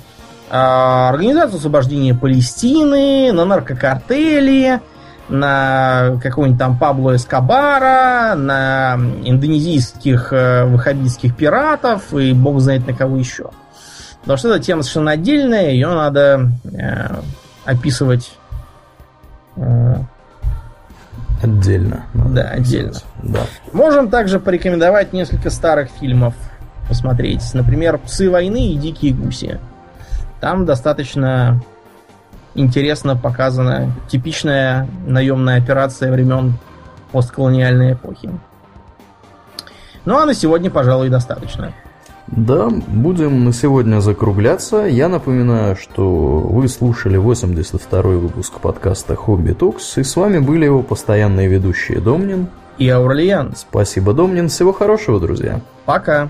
э, 0.49 0.55
Организацию 0.55 1.59
освобождения 1.59 2.13
Палестины, 2.13 3.31
на 3.31 3.45
наркокартели, 3.45 4.81
на 5.29 6.19
какого-нибудь 6.21 6.59
там 6.59 6.77
Пабло 6.77 7.15
Эскобара, 7.15 8.35
на 8.35 8.95
индонезийских 9.23 10.33
э, 10.33 10.65
ваххабитских 10.65 11.35
пиратов 11.35 12.13
и 12.13 12.33
бог 12.33 12.59
знает 12.59 12.85
на 12.85 12.93
кого 12.93 13.17
еще. 13.17 13.51
Потому 14.21 14.37
что 14.37 14.49
эта 14.49 14.63
тема 14.63 14.83
совершенно 14.83 15.11
отдельная, 15.11 15.71
ее 15.71 15.87
надо 15.87 16.51
э, 16.63 17.21
описывать 17.65 18.33
э, 19.55 19.95
отдельно. 21.41 22.05
Да, 22.13 22.49
отдельно. 22.49 22.99
Да. 23.23 23.41
Можем 23.73 24.09
также 24.09 24.39
порекомендовать 24.39 25.13
несколько 25.13 25.49
старых 25.49 25.89
фильмов 25.99 26.33
посмотреть. 26.91 27.53
Например, 27.53 27.97
«Псы 27.97 28.29
войны» 28.29 28.73
и 28.73 28.75
«Дикие 28.75 29.13
гуси». 29.13 29.61
Там 30.41 30.65
достаточно 30.65 31.63
интересно 32.53 33.15
показана 33.15 33.93
типичная 34.09 34.89
наемная 35.07 35.57
операция 35.57 36.11
времен 36.11 36.55
постколониальной 37.13 37.93
эпохи. 37.93 38.29
Ну 40.03 40.17
а 40.17 40.25
на 40.25 40.33
сегодня, 40.33 40.69
пожалуй, 40.69 41.07
достаточно. 41.07 41.71
Да, 42.27 42.67
будем 42.69 43.45
на 43.45 43.53
сегодня 43.53 44.01
закругляться. 44.01 44.79
Я 44.79 45.07
напоминаю, 45.07 45.77
что 45.77 46.39
вы 46.39 46.67
слушали 46.67 47.17
82-й 47.17 48.17
выпуск 48.17 48.59
подкаста 48.59 49.15
«Хобби 49.15 49.53
Токс», 49.53 49.97
и 49.97 50.03
с 50.03 50.17
вами 50.17 50.39
были 50.39 50.65
его 50.65 50.83
постоянные 50.83 51.47
ведущие 51.47 52.01
Домнин 52.01 52.47
и 52.77 52.89
Аурлиан. 52.89 53.53
Спасибо, 53.55 54.13
Домнин. 54.13 54.49
Всего 54.49 54.73
хорошего, 54.73 55.21
друзья. 55.21 55.61
Пока. 55.85 56.29